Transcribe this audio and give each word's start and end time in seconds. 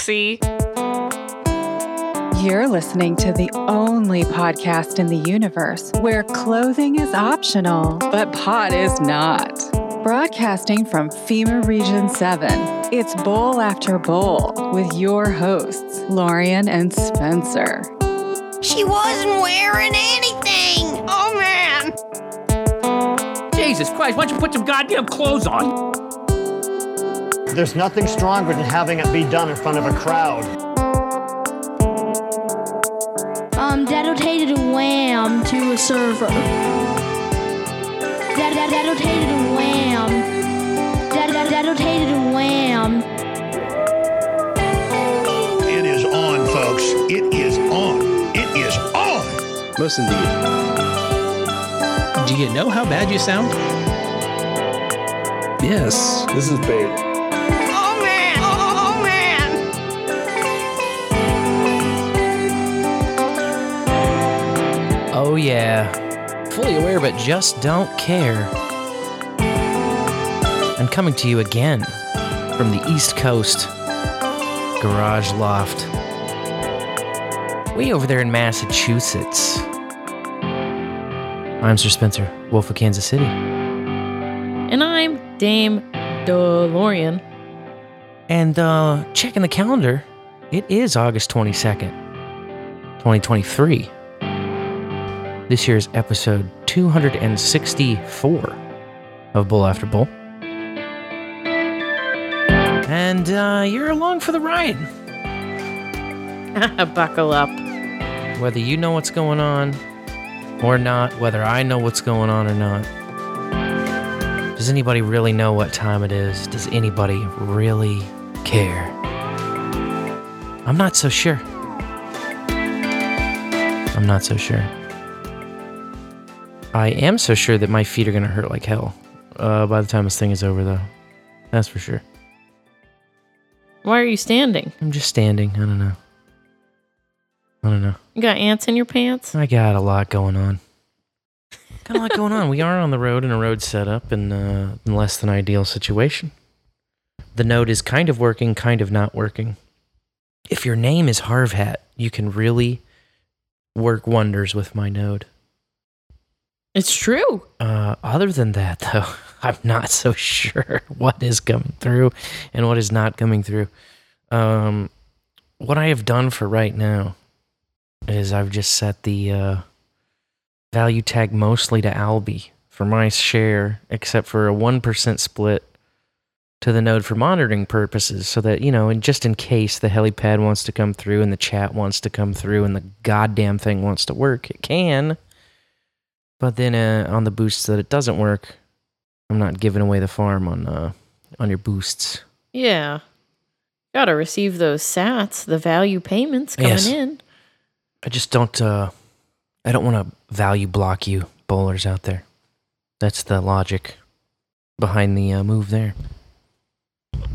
See? 0.00 0.38
You're 2.42 2.66
listening 2.68 3.16
to 3.16 3.32
the 3.32 3.50
only 3.52 4.24
podcast 4.24 4.98
in 4.98 5.08
the 5.08 5.22
universe 5.30 5.92
where 6.00 6.22
clothing 6.22 6.98
is 6.98 7.12
optional, 7.12 7.98
but 7.98 8.32
pot 8.32 8.72
is 8.72 8.98
not. 9.00 9.52
Broadcasting 10.02 10.86
from 10.86 11.10
FEMA 11.10 11.66
Region 11.66 12.08
7, 12.08 12.48
it's 12.90 13.14
Bowl 13.22 13.60
After 13.60 13.98
Bowl 13.98 14.54
with 14.72 14.90
your 14.94 15.30
hosts, 15.30 16.00
Lorian 16.08 16.66
and 16.66 16.94
Spencer. 16.94 17.82
She 18.62 18.84
wasn't 18.84 19.42
wearing 19.42 19.92
anything. 19.94 21.04
Oh 21.08 21.34
man. 21.38 21.92
Jesus 23.54 23.90
Christ, 23.90 24.16
why 24.16 24.24
don't 24.24 24.34
you 24.34 24.40
put 24.40 24.54
some 24.54 24.64
goddamn 24.64 25.04
clothes 25.04 25.46
on? 25.46 25.89
There's 27.54 27.74
nothing 27.74 28.06
stronger 28.06 28.52
than 28.54 28.64
having 28.64 29.00
it 29.00 29.12
be 29.12 29.24
done 29.24 29.50
in 29.50 29.56
front 29.56 29.76
of 29.76 29.84
a 29.84 29.92
crowd. 29.92 30.44
Um, 33.56 33.84
Dad 33.84 34.06
rotated 34.06 34.56
a 34.56 34.60
wham 34.72 35.44
to 35.46 35.72
a 35.72 35.76
server. 35.76 36.28
Dad, 38.36 38.54
dad, 38.54 38.70
dad 38.70 38.86
rotated 38.86 39.28
a 39.28 39.54
wham. 39.56 40.08
Dad, 41.10 41.32
dad, 41.32 41.50
dad 41.50 41.66
rotated 41.66 42.08
a 42.08 42.30
wham. 42.32 43.02
It 45.68 45.84
is 45.84 46.04
on, 46.04 46.46
folks. 46.46 46.84
It 47.10 47.34
is 47.34 47.58
on. 47.58 48.00
It 48.34 48.48
is 48.56 48.76
on. 48.94 49.26
Listen 49.76 50.06
to 50.06 50.12
you. 50.12 50.18
Do 52.28 52.34
you 52.40 52.48
know 52.54 52.70
how 52.70 52.84
bad 52.84 53.10
you 53.10 53.18
sound? 53.18 53.50
Yes. 55.62 56.24
This 56.32 56.48
is 56.48 56.58
bait. 56.60 57.09
Oh, 65.12 65.34
yeah. 65.34 65.92
Fully 66.50 66.76
aware, 66.76 67.00
but 67.00 67.16
just 67.18 67.60
don't 67.60 67.90
care. 67.98 68.48
I'm 70.78 70.86
coming 70.86 71.14
to 71.14 71.28
you 71.28 71.40
again 71.40 71.82
from 72.56 72.70
the 72.70 72.80
East 72.88 73.16
Coast 73.16 73.66
Garage 74.80 75.32
Loft. 75.32 75.86
Way 77.76 77.92
over 77.92 78.06
there 78.06 78.20
in 78.20 78.30
Massachusetts. 78.30 79.58
I'm 81.62 81.76
Sir 81.76 81.88
Spencer, 81.88 82.30
Wolf 82.52 82.70
of 82.70 82.76
Kansas 82.76 83.04
City. 83.04 83.24
And 83.24 84.82
I'm 84.82 85.38
Dame 85.38 85.80
DeLorean. 86.24 87.20
And 88.28 88.58
uh, 88.60 89.04
checking 89.12 89.42
the 89.42 89.48
calendar, 89.48 90.04
it 90.52 90.64
is 90.70 90.94
August 90.94 91.32
22nd, 91.32 91.90
2023. 92.98 93.90
This 95.50 95.66
year's 95.66 95.88
episode 95.94 96.48
264 96.68 98.56
of 99.34 99.48
Bowl 99.48 99.66
After 99.66 99.84
Bowl. 99.84 100.06
And 102.88 103.28
uh, 103.28 103.64
you're 103.66 103.90
along 103.90 104.20
for 104.20 104.30
the 104.30 104.38
ride. 104.38 104.78
Buckle 106.94 107.32
up. 107.32 107.48
Whether 108.38 108.60
you 108.60 108.76
know 108.76 108.92
what's 108.92 109.10
going 109.10 109.40
on 109.40 109.74
or 110.62 110.78
not, 110.78 111.18
whether 111.18 111.42
I 111.42 111.64
know 111.64 111.80
what's 111.80 112.00
going 112.00 112.30
on 112.30 112.46
or 112.46 112.54
not. 112.54 112.84
Does 114.56 114.68
anybody 114.68 115.02
really 115.02 115.32
know 115.32 115.52
what 115.52 115.72
time 115.72 116.04
it 116.04 116.12
is? 116.12 116.46
Does 116.46 116.68
anybody 116.68 117.26
really 117.38 118.00
care? 118.44 118.88
I'm 120.64 120.76
not 120.76 120.94
so 120.94 121.08
sure. 121.08 121.40
I'm 123.96 124.06
not 124.06 124.22
so 124.22 124.36
sure. 124.36 124.64
I 126.72 126.88
am 126.88 127.18
so 127.18 127.34
sure 127.34 127.58
that 127.58 127.68
my 127.68 127.82
feet 127.82 128.06
are 128.06 128.12
going 128.12 128.22
to 128.22 128.28
hurt 128.28 128.48
like 128.48 128.64
hell 128.64 128.94
uh, 129.36 129.66
by 129.66 129.80
the 129.80 129.88
time 129.88 130.04
this 130.04 130.18
thing 130.18 130.30
is 130.30 130.44
over, 130.44 130.62
though. 130.62 130.80
That's 131.50 131.66
for 131.66 131.80
sure. 131.80 132.00
Why 133.82 134.00
are 134.00 134.04
you 134.04 134.16
standing? 134.16 134.72
I'm 134.80 134.92
just 134.92 135.08
standing. 135.08 135.50
I 135.54 135.58
don't 135.58 135.78
know. 135.78 135.92
I 137.64 137.70
don't 137.70 137.82
know. 137.82 137.94
You 138.14 138.22
got 138.22 138.36
ants 138.36 138.68
in 138.68 138.76
your 138.76 138.84
pants? 138.84 139.34
I 139.34 139.46
got 139.46 139.74
a 139.74 139.80
lot 139.80 140.10
going 140.10 140.36
on. 140.36 140.60
Got 141.84 141.96
a 141.96 142.00
lot 142.00 142.12
going 142.12 142.32
on. 142.32 142.48
We 142.48 142.60
are 142.60 142.78
on 142.78 142.92
the 142.92 142.98
road 142.98 143.24
in 143.24 143.32
a 143.32 143.38
road 143.38 143.62
setup 143.62 144.12
in, 144.12 144.30
uh, 144.30 144.76
in 144.86 144.94
less 144.94 145.16
than 145.16 145.28
ideal 145.28 145.64
situation. 145.64 146.30
The 147.34 147.44
node 147.44 147.68
is 147.68 147.82
kind 147.82 148.08
of 148.08 148.20
working, 148.20 148.54
kind 148.54 148.80
of 148.80 148.92
not 148.92 149.14
working. 149.14 149.56
If 150.48 150.64
your 150.64 150.76
name 150.76 151.08
is 151.08 151.22
Harvhat, 151.22 151.76
you 151.96 152.10
can 152.10 152.30
really 152.30 152.80
work 153.74 154.06
wonders 154.06 154.54
with 154.54 154.74
my 154.74 154.88
node. 154.88 155.26
It's 156.74 156.94
true. 156.94 157.42
Uh, 157.58 157.96
other 158.02 158.30
than 158.30 158.52
that, 158.52 158.80
though, 158.92 159.06
I'm 159.42 159.56
not 159.64 159.90
so 159.90 160.12
sure 160.12 160.82
what 160.98 161.22
is 161.22 161.40
coming 161.40 161.74
through 161.80 162.12
and 162.52 162.66
what 162.66 162.78
is 162.78 162.92
not 162.92 163.16
coming 163.16 163.42
through. 163.42 163.68
Um, 164.30 164.90
what 165.58 165.78
I 165.78 165.86
have 165.86 166.04
done 166.04 166.30
for 166.30 166.48
right 166.48 166.74
now 166.74 167.16
is 168.08 168.32
I've 168.32 168.50
just 168.50 168.72
set 168.72 169.02
the 169.02 169.32
uh, 169.32 169.56
value 170.72 171.02
tag 171.02 171.32
mostly 171.32 171.82
to 171.82 171.94
Alby 171.96 172.52
for 172.68 172.84
my 172.84 173.08
share, 173.08 173.80
except 173.90 174.26
for 174.26 174.48
a 174.48 174.54
1% 174.54 175.18
split 175.18 175.64
to 176.60 176.72
the 176.72 176.82
node 176.82 177.04
for 177.04 177.14
monitoring 177.14 177.66
purposes, 177.66 178.28
so 178.28 178.40
that, 178.42 178.60
you 178.60 178.70
know, 178.70 178.88
and 178.88 179.02
just 179.02 179.24
in 179.24 179.34
case 179.34 179.78
the 179.78 179.88
helipad 179.88 180.40
wants 180.40 180.62
to 180.64 180.72
come 180.72 180.92
through 180.94 181.22
and 181.22 181.32
the 181.32 181.36
chat 181.36 181.74
wants 181.74 182.00
to 182.00 182.10
come 182.10 182.32
through 182.32 182.64
and 182.64 182.76
the 182.76 182.84
goddamn 183.02 183.58
thing 183.58 183.82
wants 183.82 184.04
to 184.04 184.14
work, 184.14 184.50
it 184.50 184.62
can. 184.62 185.16
But 186.40 186.56
then 186.56 186.74
uh, 186.74 187.06
on 187.14 187.22
the 187.24 187.30
boosts 187.30 187.66
that 187.66 187.78
it 187.78 187.88
doesn't 187.88 188.18
work, 188.18 188.56
I'm 189.28 189.38
not 189.38 189.60
giving 189.60 189.82
away 189.82 190.00
the 190.00 190.08
farm 190.08 190.48
on 190.48 190.66
uh, 190.66 190.92
on 191.38 191.48
your 191.48 191.58
boosts. 191.58 192.22
Yeah. 192.52 193.00
Gotta 193.94 194.14
receive 194.16 194.58
those 194.58 194.82
sats, 194.82 195.44
the 195.44 195.58
value 195.58 196.00
payments 196.00 196.56
coming 196.56 196.72
Yes. 196.72 196.86
in. 196.88 197.20
I 198.02 198.08
just 198.08 198.30
don't. 198.32 198.60
Uh, 198.60 198.90
I 199.64 199.70
don't 199.72 199.84
want 199.84 200.08
to 200.08 200.34
value 200.34 200.66
block 200.66 201.06
you 201.06 201.26
bowlers 201.46 201.84
out 201.86 202.02
there. 202.04 202.24
That's 203.00 203.22
the 203.22 203.40
logic 203.40 203.96
behind 204.78 205.16
the 205.18 205.32
uh, 205.32 205.44
move 205.44 205.70
there. 205.70 205.94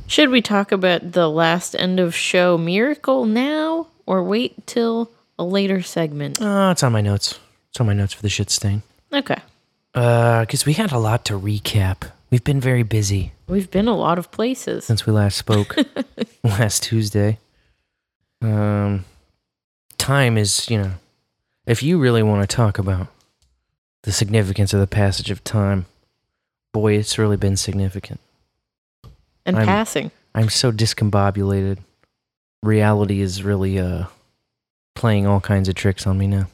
Should 0.07 0.29
we 0.29 0.41
talk 0.41 0.71
about 0.71 1.11
the 1.13 1.29
last 1.29 1.75
end 1.75 1.99
of 1.99 2.15
show 2.15 2.57
miracle 2.57 3.25
now 3.25 3.87
or 4.05 4.23
wait 4.23 4.65
till 4.65 5.11
a 5.37 5.43
later 5.43 5.81
segment? 5.81 6.41
Uh, 6.41 6.69
it's 6.71 6.83
on 6.83 6.91
my 6.91 7.01
notes. 7.01 7.39
It's 7.69 7.79
on 7.79 7.87
my 7.87 7.93
notes 7.93 8.13
for 8.13 8.21
the 8.21 8.29
shit 8.29 8.49
stain. 8.49 8.81
Okay. 9.15 9.37
Uh, 9.93 10.41
because 10.41 10.65
we 10.65 10.73
had 10.73 10.91
a 10.91 10.97
lot 10.97 11.23
to 11.25 11.39
recap. 11.39 12.11
We've 12.29 12.43
been 12.43 12.59
very 12.59 12.83
busy 12.83 13.31
We've 13.47 13.69
been 13.71 13.87
a 13.87 13.95
lot 13.95 14.17
of 14.19 14.29
places. 14.31 14.83
since 14.85 15.05
we 15.05 15.13
last 15.13 15.37
spoke 15.37 15.75
last 16.43 16.83
Tuesday. 16.83 17.37
Um, 18.41 19.05
time 19.97 20.37
is, 20.37 20.69
you 20.69 20.77
know, 20.79 20.91
if 21.65 21.81
you 21.81 21.97
really 21.99 22.23
want 22.23 22.47
to 22.47 22.53
talk 22.55 22.77
about 22.77 23.07
the 24.03 24.11
significance 24.11 24.73
of 24.73 24.79
the 24.79 24.87
passage 24.87 25.31
of 25.31 25.43
time, 25.43 25.85
boy, 26.73 26.93
it's 26.97 27.17
really 27.17 27.37
been 27.37 27.55
significant. 27.55 28.19
And 29.45 29.55
I'm- 29.57 29.65
passing. 29.67 30.11
I'm 30.33 30.49
so 30.49 30.71
discombobulated. 30.71 31.77
Reality 32.61 33.21
is 33.21 33.41
really 33.43 33.79
uh 33.79 34.05
playing 34.95 35.25
all 35.27 35.39
kinds 35.39 35.69
of 35.69 35.75
tricks 35.75 36.05
on 36.05 36.17
me 36.17 36.27
now. 36.27 36.47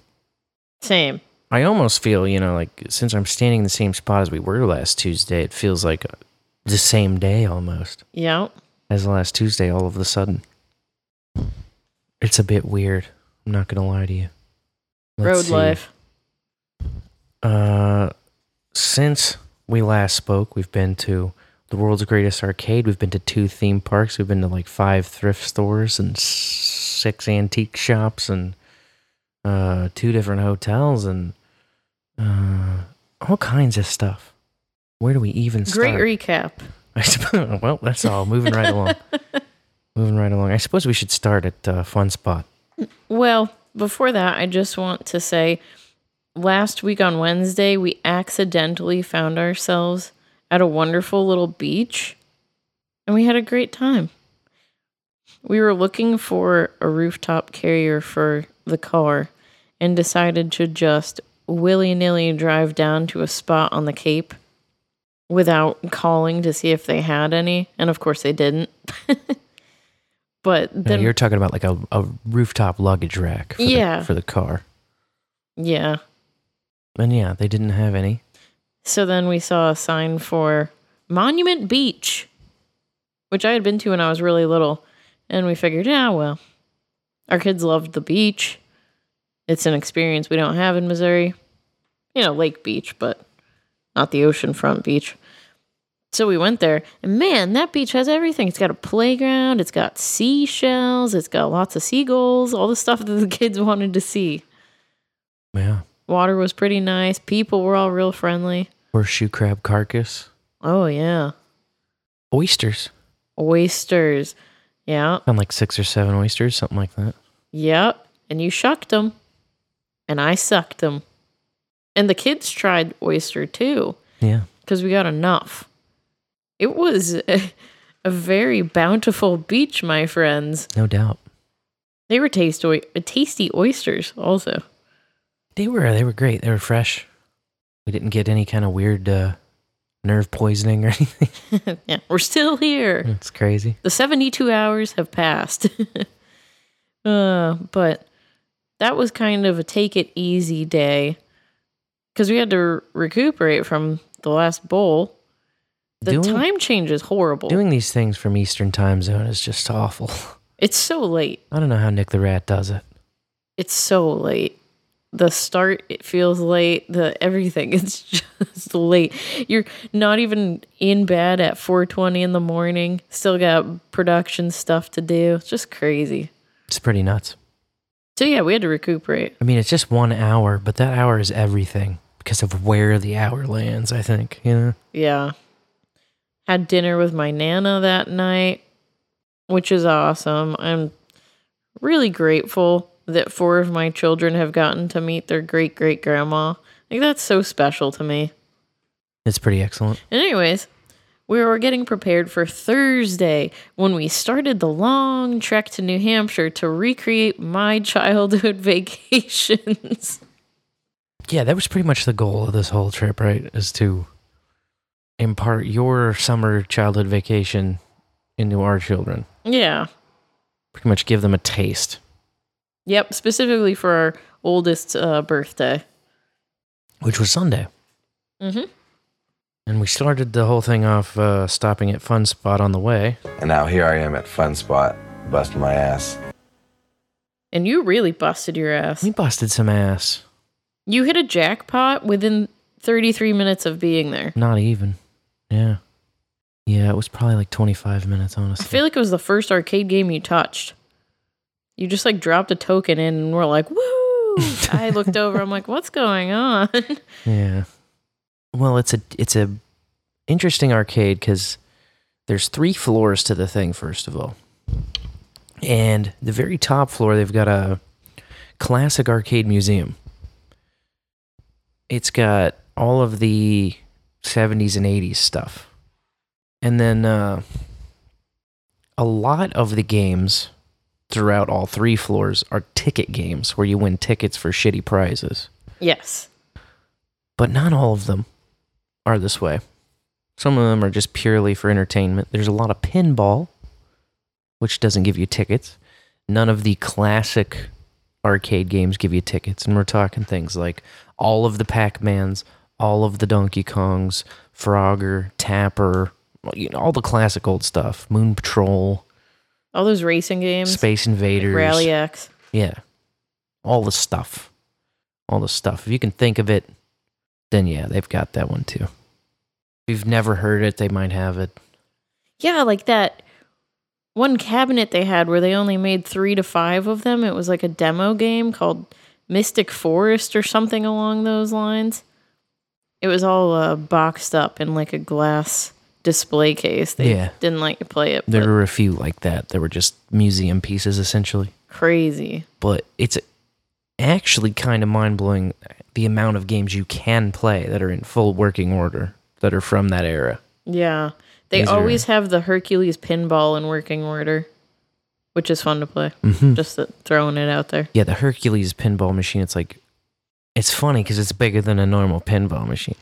Same. 0.82 1.20
I 1.52 1.64
almost 1.64 2.02
feel, 2.02 2.28
you 2.28 2.40
know, 2.40 2.54
like 2.54 2.84
since 2.90 3.14
I'm 3.14 3.26
standing 3.26 3.60
in 3.60 3.64
the 3.64 3.70
same 3.70 3.94
spot 3.94 4.22
as 4.22 4.32
we 4.32 4.40
were 4.40 4.66
last 4.66 4.98
Tuesday, 4.98 5.44
it 5.44 5.52
feels 5.54 5.84
like 5.84 6.06
uh, 6.06 6.16
the 6.66 6.78
same 6.78 7.20
day 7.20 7.46
almost 7.46 8.04
Yeah. 8.14 8.48
as 8.90 9.06
last 9.06 9.36
Tuesday 9.36 9.70
all 9.70 9.86
of 9.86 9.98
a 9.98 10.06
sudden. 10.06 10.44
It's 12.22 12.40
a 12.40 12.44
bit 12.44 12.64
weird. 12.64 13.08
I'm 13.46 13.52
not 13.52 13.68
going 13.68 13.82
to 13.82 13.88
lie 13.88 14.06
to 14.06 14.14
you. 14.14 14.30
Let's 15.18 15.36
Road 15.38 15.46
see. 15.46 15.52
life. 15.52 15.92
Uh, 17.44 18.10
since 18.74 19.38
we 19.68 19.82
last 19.82 20.16
spoke, 20.16 20.56
we've 20.56 20.72
been 20.72 20.96
to 20.96 21.34
the 21.70 21.78
world's 21.78 22.04
greatest 22.06 22.44
arcade. 22.44 22.86
We've 22.86 23.00
been 23.00 23.10
to 23.10 23.20
two 23.20 23.48
theme 23.48 23.82
parks. 23.82 24.18
We've 24.18 24.28
been 24.28 24.42
to 24.42 24.48
like 24.48 24.68
five 24.68 25.06
thrift 25.08 25.44
stores 25.44 26.00
and 26.00 26.18
six 26.18 27.28
antique 27.28 27.76
shops 27.76 28.30
and 28.30 28.54
uh, 29.44 29.90
two 29.96 30.12
different 30.12 30.42
hotels 30.42 31.06
and 31.06 31.34
uh, 32.18 32.82
all 33.22 33.38
kinds 33.38 33.78
of 33.78 33.86
stuff. 33.86 34.34
Where 35.00 35.14
do 35.14 35.20
we 35.20 35.30
even 35.32 35.66
start? 35.66 35.96
Great 35.96 36.20
recap. 36.20 36.52
I 36.96 37.02
suppose, 37.02 37.62
well, 37.62 37.80
that's 37.82 38.06
all. 38.06 38.26
Moving 38.26 38.54
right 38.54 38.70
along. 38.70 38.96
Moving 39.96 40.18
right 40.18 40.32
along. 40.32 40.52
I 40.52 40.58
suppose 40.58 40.86
we 40.86 40.94
should 40.94 41.12
start 41.12 41.46
at 41.46 41.68
uh, 41.68 41.84
Fun 41.84 42.10
Spot. 42.10 42.46
Well, 43.10 43.54
before 43.76 44.12
that, 44.12 44.38
I 44.38 44.46
just 44.46 44.78
want 44.78 45.06
to 45.08 45.20
say 45.20 45.60
last 46.36 46.84
week 46.84 47.00
on 47.02 47.20
Wednesday, 47.20 47.78
we 47.78 48.00
accidentally 48.04 49.02
found 49.02 49.38
ourselves 49.38 50.12
at 50.50 50.62
a 50.62 50.68
wonderful 50.68 51.26
little 51.26 51.48
beach 51.48 52.18
and 53.08 53.14
we 53.14 53.26
had 53.26 53.36
a 53.36 53.42
great 53.42 53.72
time. 53.72 54.10
we 55.44 55.60
were 55.60 55.74
looking 55.74 56.18
for 56.18 56.72
a 56.80 56.88
rooftop 56.88 57.52
carrier 57.52 58.00
for 58.00 58.46
the 58.66 58.78
car 58.78 59.30
and 59.80 59.96
decided 59.96 60.52
to 60.52 60.68
just 60.68 61.20
willy 61.52 61.94
nilly 61.96 62.32
drive 62.34 62.76
down 62.76 63.08
to 63.08 63.22
a 63.22 63.28
spot 63.28 63.72
on 63.74 63.86
the 63.86 63.94
Cape 63.94 64.34
without 65.30 65.92
calling 65.92 66.42
to 66.42 66.52
see 66.54 66.72
if 66.72 66.86
they 66.86 67.02
had 67.02 67.34
any. 67.34 67.70
And 67.78 67.90
of 67.90 68.00
course, 68.00 68.22
they 68.22 68.34
didn't. 68.34 68.70
but 70.44 70.70
then, 70.74 71.02
you're 71.02 71.14
talking 71.14 71.38
about 71.38 71.52
like 71.54 71.64
a, 71.64 71.78
a 71.92 72.06
rooftop 72.26 72.80
luggage 72.80 73.18
rack 73.18 73.54
for, 73.56 73.62
Yeah. 73.62 74.00
the, 74.00 74.06
for 74.06 74.14
the 74.14 74.22
car. 74.22 74.62
yeah. 75.56 75.98
And 77.00 77.16
yeah, 77.16 77.34
they 77.34 77.48
didn't 77.48 77.70
have 77.70 77.96
any. 77.96 78.22
So 78.84 79.06
then 79.06 79.30
we 79.30 79.40
saw 79.40 79.70
a 79.70 79.76
sign 79.78 80.20
for 80.20 80.70
Monument 81.08 81.70
Beach, 81.70 82.28
which 83.30 83.46
I 83.46 83.52
had 83.54 83.64
been 83.64 83.78
to 83.80 83.92
when 83.92 84.02
I 84.02 84.10
was 84.10 84.22
really 84.22 84.46
little. 84.46 84.84
And 85.30 85.46
we 85.46 85.56
figured, 85.56 85.86
yeah, 85.88 86.10
well, 86.10 86.38
our 87.30 87.40
kids 87.40 87.64
loved 87.64 87.94
the 87.94 88.02
beach. 88.02 88.60
It's 89.48 89.66
an 89.66 89.74
experience 89.74 90.30
we 90.30 90.36
don't 90.36 90.56
have 90.58 90.76
in 90.76 90.90
Missouri. 90.90 91.34
You 92.16 92.24
know, 92.24 92.34
Lake 92.34 92.64
Beach, 92.64 92.98
but 93.00 93.22
not 93.96 94.12
the 94.12 94.22
oceanfront 94.22 94.84
beach. 94.84 95.16
So 96.14 96.28
we 96.28 96.38
went 96.38 96.60
there, 96.60 96.84
and 97.02 97.18
man, 97.18 97.54
that 97.54 97.72
beach 97.72 97.94
has 97.94 98.10
everything. 98.10 98.50
It's 98.50 98.58
got 98.60 98.70
a 98.70 98.74
playground, 98.74 99.62
it's 99.62 99.72
got 99.72 99.98
seashells, 99.98 101.14
it's 101.14 101.30
got 101.30 101.46
lots 101.46 101.78
of 101.78 101.84
seagulls, 101.84 102.54
all 102.54 102.68
the 102.68 102.76
stuff 102.76 103.00
that 103.00 103.14
the 103.14 103.28
kids 103.40 103.60
wanted 103.60 103.94
to 103.94 104.02
see. 104.02 104.44
Yeah. 105.54 105.82
Water 106.08 106.36
was 106.36 106.52
pretty 106.52 106.82
nice. 106.82 107.18
People 107.18 107.64
were 107.64 107.76
all 107.78 107.92
real 107.92 108.12
friendly. 108.12 108.70
Horseshoe 108.92 109.30
crab 109.30 109.64
carcass. 109.64 110.28
Oh, 110.60 110.86
yeah. 110.86 111.32
Oysters. 112.34 112.90
Oysters. 113.40 114.36
Yeah. 114.86 115.20
Found 115.20 115.38
like 115.38 115.54
six 115.54 115.80
or 115.80 115.86
seven 115.86 116.14
oysters, 116.16 116.58
something 116.58 116.78
like 116.78 116.94
that. 116.96 117.16
Yep. 117.54 118.06
And 118.30 118.42
you 118.42 118.50
shucked 118.50 118.90
them. 118.90 119.14
And 120.10 120.20
I 120.20 120.36
sucked 120.36 120.80
them. 120.80 121.04
And 121.96 122.10
the 122.10 122.16
kids 122.16 122.50
tried 122.50 122.94
oyster 123.04 123.46
too, 123.46 123.96
Yeah. 124.20 124.42
because 124.62 124.84
we 124.84 124.90
got 124.90 125.06
enough. 125.06 125.68
It 126.60 126.76
was 126.76 127.16
a, 127.16 127.52
a 128.06 128.10
very 128.10 128.62
bountiful 128.62 129.38
beach, 129.38 129.84
my 129.84 130.06
friends. 130.06 130.68
No 130.76 130.88
doubt. 130.88 131.18
They 132.10 132.20
were 132.20 132.30
taste 132.30 132.66
tasty 133.06 133.50
oysters, 133.54 134.14
also. 134.18 134.64
They 135.56 135.68
were 135.68 135.92
they 135.94 136.04
were 136.04 136.14
great. 136.14 136.42
They 136.42 136.50
were 136.50 136.58
fresh. 136.58 137.06
We 137.86 137.92
didn't 137.92 138.10
get 138.10 138.30
any 138.30 138.46
kind 138.46 138.64
of 138.66 138.72
weird 138.72 139.08
uh, 139.10 139.34
nerve 140.04 140.30
poisoning 140.32 140.86
or 140.86 140.88
anything. 141.00 141.78
yeah, 141.88 141.98
we're 142.10 142.20
still 142.20 142.58
here. 142.58 143.04
It's 143.08 143.30
crazy. 143.30 143.76
The 143.82 143.90
72 143.90 144.52
hours 144.52 144.94
have 144.94 145.12
passed. 145.12 145.68
uh, 147.06 147.56
but 147.72 148.08
that 148.80 148.96
was 148.96 149.12
kind 149.12 149.46
of 149.46 149.60
a 149.60 149.64
take 149.64 149.96
it 149.98 150.12
easy 150.16 150.66
day 150.66 151.18
because 152.14 152.30
we 152.30 152.38
had 152.38 152.50
to 152.52 152.82
recuperate 152.94 153.66
from 153.66 154.00
the 154.22 154.30
last 154.30 154.68
bowl. 154.68 155.18
The 156.02 156.14
Doing- 156.14 156.36
time 156.36 156.60
change 156.60 156.92
is 156.92 157.04
horrible. 157.04 157.50
Doing 157.50 157.70
these 157.70 157.92
things 157.92 158.18
from 158.18 158.36
Eastern 158.36 158.72
time 158.72 159.02
zone 159.02 159.28
is 159.28 159.40
just 159.40 159.70
awful. 159.70 160.10
it's 160.58 160.78
so 160.78 161.02
late. 161.02 161.46
I 161.52 161.60
don't 161.60 161.70
know 161.70 161.78
how 161.78 161.90
Nick 161.90 162.10
the 162.10 162.20
Rat 162.20 162.46
does 162.46 162.70
it. 162.70 162.82
It's 163.58 163.74
so 163.74 164.12
late. 164.12 164.58
The 165.14 165.30
start 165.30 165.84
it 165.90 166.06
feels 166.06 166.40
late. 166.40 166.92
The 166.92 167.22
everything 167.22 167.74
it's 167.74 168.02
just 168.02 168.74
late. 168.74 169.14
You're 169.50 169.66
not 169.94 170.20
even 170.20 170.64
in 170.80 171.06
bed 171.06 171.40
at 171.40 171.56
4:20 171.56 172.22
in 172.22 172.32
the 172.32 172.40
morning. 172.40 173.02
Still 173.10 173.38
got 173.38 173.92
production 173.92 174.52
stuff 174.52 174.90
to 174.92 175.02
do. 175.02 175.36
It's 175.36 175.48
just 175.48 175.70
crazy. 175.70 176.32
It's 176.68 176.80
pretty 176.80 177.04
nuts. 177.04 177.36
So 178.22 178.26
yeah, 178.26 178.42
we 178.42 178.54
had 178.54 178.62
to 178.62 178.68
recuperate. 178.68 179.36
I 179.42 179.46
mean, 179.46 179.58
it's 179.58 179.68
just 179.68 179.90
one 179.90 180.12
hour, 180.12 180.60
but 180.60 180.76
that 180.76 180.96
hour 180.96 181.18
is 181.18 181.32
everything 181.32 181.98
because 182.20 182.44
of 182.44 182.64
where 182.64 183.00
the 183.00 183.18
hour 183.18 183.48
lands, 183.48 183.92
I 183.92 184.04
think, 184.04 184.40
you 184.44 184.54
know? 184.54 184.74
Yeah. 184.94 185.32
Had 186.46 186.68
dinner 186.68 187.00
with 187.00 187.16
my 187.16 187.32
Nana 187.32 187.80
that 187.80 188.12
night, 188.12 188.62
which 189.48 189.72
is 189.72 189.86
awesome. 189.86 190.56
I'm 190.60 190.92
really 191.80 192.10
grateful 192.10 192.92
that 193.08 193.32
four 193.32 193.58
of 193.58 193.72
my 193.72 193.90
children 193.90 194.36
have 194.36 194.52
gotten 194.52 194.88
to 194.90 195.02
meet 195.02 195.28
their 195.28 195.42
great 195.42 195.74
great 195.74 196.04
grandma. 196.04 196.54
Like, 196.92 197.00
that's 197.00 197.24
so 197.24 197.42
special 197.42 197.92
to 197.94 198.04
me. 198.04 198.34
It's 199.26 199.40
pretty 199.40 199.64
excellent. 199.64 200.00
And, 200.12 200.22
anyways, 200.22 200.68
we 201.32 201.42
were 201.46 201.58
getting 201.60 201.86
prepared 201.86 202.30
for 202.30 202.46
Thursday 202.46 203.52
when 203.76 203.96
we 203.96 204.10
started 204.10 204.60
the 204.60 204.68
long 204.68 205.40
trek 205.40 205.70
to 205.70 205.82
New 205.82 205.98
Hampshire 205.98 206.50
to 206.50 206.68
recreate 206.68 207.40
my 207.40 207.80
childhood 207.80 208.58
vacations. 208.58 210.20
Yeah, 211.30 211.46
that 211.46 211.56
was 211.56 211.68
pretty 211.68 211.88
much 211.88 212.04
the 212.04 212.12
goal 212.12 212.44
of 212.48 212.52
this 212.52 212.68
whole 212.68 212.92
trip, 212.92 213.22
right? 213.22 213.50
Is 213.54 213.72
to 213.74 214.08
impart 215.20 215.68
your 215.68 216.16
summer 216.16 216.64
childhood 216.64 217.08
vacation 217.08 217.80
into 218.38 218.60
our 218.60 218.78
children. 218.78 219.24
yeah. 219.46 219.86
Pretty 220.74 220.90
much 220.90 221.06
give 221.06 221.22
them 221.22 221.34
a 221.34 221.38
taste. 221.38 222.00
Yep. 222.88 223.14
Specifically 223.14 223.74
for 223.74 223.92
our 223.92 224.14
oldest 224.44 224.98
uh, 224.98 225.22
birthday. 225.22 225.82
which 227.00 227.22
was 227.22 227.32
Sunday. 227.32 227.68
Mm-hmm. 228.42 228.70
And 229.72 229.80
we 229.80 229.88
started 229.88 230.34
the 230.34 230.46
whole 230.48 230.60
thing 230.60 230.84
off 230.84 231.18
uh, 231.18 231.48
stopping 231.48 231.92
at 231.92 232.02
Fun 232.02 232.26
Spot 232.26 232.60
on 232.60 232.74
the 232.74 232.78
way. 232.78 233.18
And 233.40 233.48
now 233.48 233.68
here 233.68 233.86
I 233.86 234.00
am 234.00 234.16
at 234.16 234.28
Fun 234.28 234.54
Spot, 234.54 234.98
busting 235.32 235.62
my 235.62 235.74
ass. 235.74 236.18
And 237.54 237.66
you 237.66 237.82
really 237.84 238.12
busted 238.12 238.58
your 238.58 238.74
ass. 238.74 239.02
We 239.02 239.12
busted 239.12 239.50
some 239.50 239.70
ass. 239.70 240.24
You 240.86 241.06
hit 241.06 241.16
a 241.16 241.24
jackpot 241.24 242.06
within 242.06 242.50
33 242.82 243.32
minutes 243.32 243.66
of 243.66 243.80
being 243.80 244.12
there. 244.12 244.34
Not 244.36 244.60
even. 244.60 244.96
Yeah. 245.50 245.78
Yeah, 246.66 246.90
it 246.90 246.98
was 246.98 247.08
probably 247.08 247.36
like 247.38 247.50
25 247.50 248.08
minutes, 248.08 248.38
honestly. 248.38 248.66
I 248.66 248.68
feel 248.68 248.84
like 248.84 248.98
it 248.98 249.00
was 249.00 249.10
the 249.12 249.18
first 249.18 249.54
arcade 249.54 249.88
game 249.88 250.12
you 250.12 250.20
touched. 250.20 250.74
You 251.78 251.88
just 251.88 252.04
like 252.04 252.20
dropped 252.20 252.52
a 252.52 252.56
token 252.56 253.00
in 253.00 253.14
and 253.14 253.32
we're 253.32 253.46
like, 253.46 253.70
woo! 253.70 253.78
I 254.74 254.92
looked 254.94 255.16
over, 255.16 255.40
I'm 255.40 255.50
like, 255.50 255.70
what's 255.70 255.90
going 255.90 256.32
on? 256.32 256.68
yeah. 257.26 257.64
Well, 258.54 258.78
it's 258.78 258.94
a 258.94 259.02
it's 259.18 259.36
a 259.36 259.50
interesting 260.28 260.74
arcade 260.74 261.20
because 261.20 261.58
there's 262.28 262.48
three 262.48 262.74
floors 262.74 263.24
to 263.24 263.36
the 263.36 263.48
thing. 263.48 263.74
First 263.74 264.08
of 264.08 264.18
all, 264.18 264.36
and 265.64 266.14
the 266.22 266.32
very 266.32 266.58
top 266.58 266.90
floor 266.90 267.16
they've 267.16 267.32
got 267.32 267.48
a 267.48 267.80
classic 268.60 269.08
arcade 269.08 269.48
museum. 269.48 269.96
It's 271.90 272.10
got 272.10 272.56
all 272.78 273.02
of 273.02 273.20
the 273.20 273.76
70s 274.24 274.78
and 274.78 274.86
80s 274.86 275.18
stuff, 275.18 275.70
and 276.62 276.80
then 276.80 277.06
uh, 277.06 277.42
a 278.98 279.04
lot 279.04 279.52
of 279.54 279.76
the 279.76 279.84
games 279.84 280.50
throughout 281.10 281.50
all 281.50 281.66
three 281.66 281.96
floors 281.96 282.44
are 282.52 282.64
ticket 282.76 283.12
games 283.12 283.58
where 283.58 283.68
you 283.68 283.78
win 283.78 283.98
tickets 283.98 284.38
for 284.38 284.52
shitty 284.52 284.84
prizes 284.84 285.50
yes. 285.80 286.30
but 287.36 287.50
not 287.50 287.74
all 287.74 287.94
of 287.94 288.06
them 288.06 288.26
are 289.06 289.20
this 289.20 289.42
way. 289.42 289.60
Some 290.38 290.58
of 290.58 290.64
them 290.64 290.84
are 290.84 290.90
just 290.90 291.14
purely 291.14 291.54
for 291.54 291.70
entertainment. 291.70 292.30
There's 292.32 292.48
a 292.48 292.52
lot 292.52 292.72
of 292.72 292.82
pinball, 292.82 293.48
which 294.60 294.80
doesn't 294.80 295.04
give 295.04 295.18
you 295.18 295.26
tickets. 295.26 295.78
None 296.28 296.50
of 296.50 296.64
the 296.64 296.76
classic 296.76 297.68
arcade 298.26 298.70
games 298.70 298.98
give 298.98 299.14
you 299.14 299.22
tickets. 299.22 299.66
And 299.66 299.76
we're 299.76 299.84
talking 299.84 300.24
things 300.24 300.56
like 300.56 300.84
all 301.18 301.46
of 301.46 301.58
the 301.58 301.66
Pac 301.66 302.02
Mans, 302.02 302.46
all 302.80 303.04
of 303.04 303.20
the 303.20 303.28
Donkey 303.28 303.64
Kongs, 303.64 304.24
Frogger, 304.56 305.32
Tapper, 305.38 306.12
you 306.54 306.70
know, 306.70 306.80
all 306.80 306.92
the 306.92 307.02
classic 307.02 307.48
old 307.48 307.64
stuff. 307.64 308.10
Moon 308.10 308.34
Patrol, 308.36 309.06
All 309.74 309.86
those 309.86 310.04
racing 310.04 310.40
games. 310.42 310.72
Space 310.74 311.06
like 311.06 311.14
Invaders. 311.14 311.56
Rally 311.56 311.92
X. 311.92 312.30
Yeah. 312.52 312.74
All 313.64 313.84
the 313.84 313.92
stuff. 313.92 314.52
All 315.30 315.40
the 315.40 315.48
stuff. 315.48 315.86
If 315.88 315.94
you 315.94 316.00
can 316.00 316.12
think 316.12 316.40
of 316.40 316.50
it, 316.50 316.68
then 317.52 317.68
yeah, 317.68 317.86
they've 317.88 318.10
got 318.10 318.34
that 318.34 318.50
one 318.50 318.64
too. 318.64 318.86
If 318.86 318.90
you've 319.88 320.06
never 320.08 320.36
heard 320.36 320.64
it, 320.64 320.78
they 320.78 320.90
might 320.90 321.12
have 321.12 321.38
it. 321.38 321.58
Yeah, 322.40 322.64
like 322.64 322.86
that 322.86 323.22
one 324.14 324.36
cabinet 324.38 324.92
they 324.92 325.06
had 325.06 325.28
where 325.30 325.40
they 325.42 325.54
only 325.54 325.78
made 325.78 326.06
three 326.06 326.36
to 326.36 326.44
five 326.44 326.88
of 326.88 327.04
them. 327.04 327.24
It 327.24 327.36
was 327.36 327.48
like 327.48 327.64
a 327.64 327.68
demo 327.68 328.14
game 328.14 328.52
called 328.52 328.86
Mystic 329.30 329.72
Forest 329.72 330.36
or 330.36 330.44
something 330.44 330.86
along 330.86 331.24
those 331.24 331.54
lines. 331.54 332.04
It 333.02 333.08
was 333.08 333.24
all 333.24 333.54
uh, 333.54 333.76
boxed 333.76 334.36
up 334.36 334.60
in 334.60 334.74
like 334.76 334.92
a 334.94 334.98
glass 335.00 335.72
display 336.04 336.54
case. 336.56 336.94
They 336.96 337.12
Yeah. 337.12 337.30
didn't 337.40 337.60
let 337.62 337.80
you 337.80 337.86
play 337.86 338.14
it. 338.14 338.26
There 338.28 338.48
were 338.48 338.62
a 338.62 338.68
few 338.68 338.92
like 338.92 339.22
that. 339.22 339.50
They 339.50 339.60
were 339.60 339.70
just 339.70 339.96
museum 340.12 340.62
pieces 340.62 340.98
essentially. 341.00 341.52
crazy. 341.70 342.44
But 342.60 342.86
it's 342.98 343.18
actually 343.98 344.52
kind 344.52 344.84
of 344.84 344.90
mind 344.90 345.18
blowing 345.18 345.54
the 345.94 346.06
amount 346.06 346.38
of 346.38 346.48
games 346.48 346.74
you 346.74 346.86
can 346.86 347.32
play 347.32 347.68
that 347.68 347.82
are 347.82 347.92
in 347.92 348.02
full 348.02 348.34
working 348.34 348.72
order 348.72 349.14
that 349.42 349.54
are 349.54 349.62
from 349.62 349.90
that 349.90 350.06
era. 350.06 350.40
Yeah. 350.66 351.12
They 351.50 351.60
These 351.62 351.70
are- 351.70 351.80
always 351.80 352.06
have 352.06 352.30
the 352.30 352.42
Hercules 352.42 352.98
pinball 352.98 353.58
in 353.58 353.68
working 353.68 354.04
order. 354.04 354.48
which 355.34 355.50
is 355.50 355.62
fun 355.62 355.80
to 355.80 355.88
play. 355.88 356.12
Mhm. 356.26 356.58
Just 356.58 356.78
throwing 357.06 357.38
it 357.38 357.48
out 357.50 357.70
there. 357.70 357.88
Yeah, 357.94 358.04
the 358.04 358.16
Hercules 358.16 358.74
pinball 358.74 359.16
machine. 359.16 359.42
It's 359.42 359.56
like, 359.56 359.78
it's 360.56 360.74
funny 360.74 361.04
because 361.04 361.18
it's 361.18 361.32
bigger 361.32 361.62
than 361.62 361.80
a 361.80 361.86
normal 361.86 362.20
pinball 362.20 362.68
machine. 362.68 362.98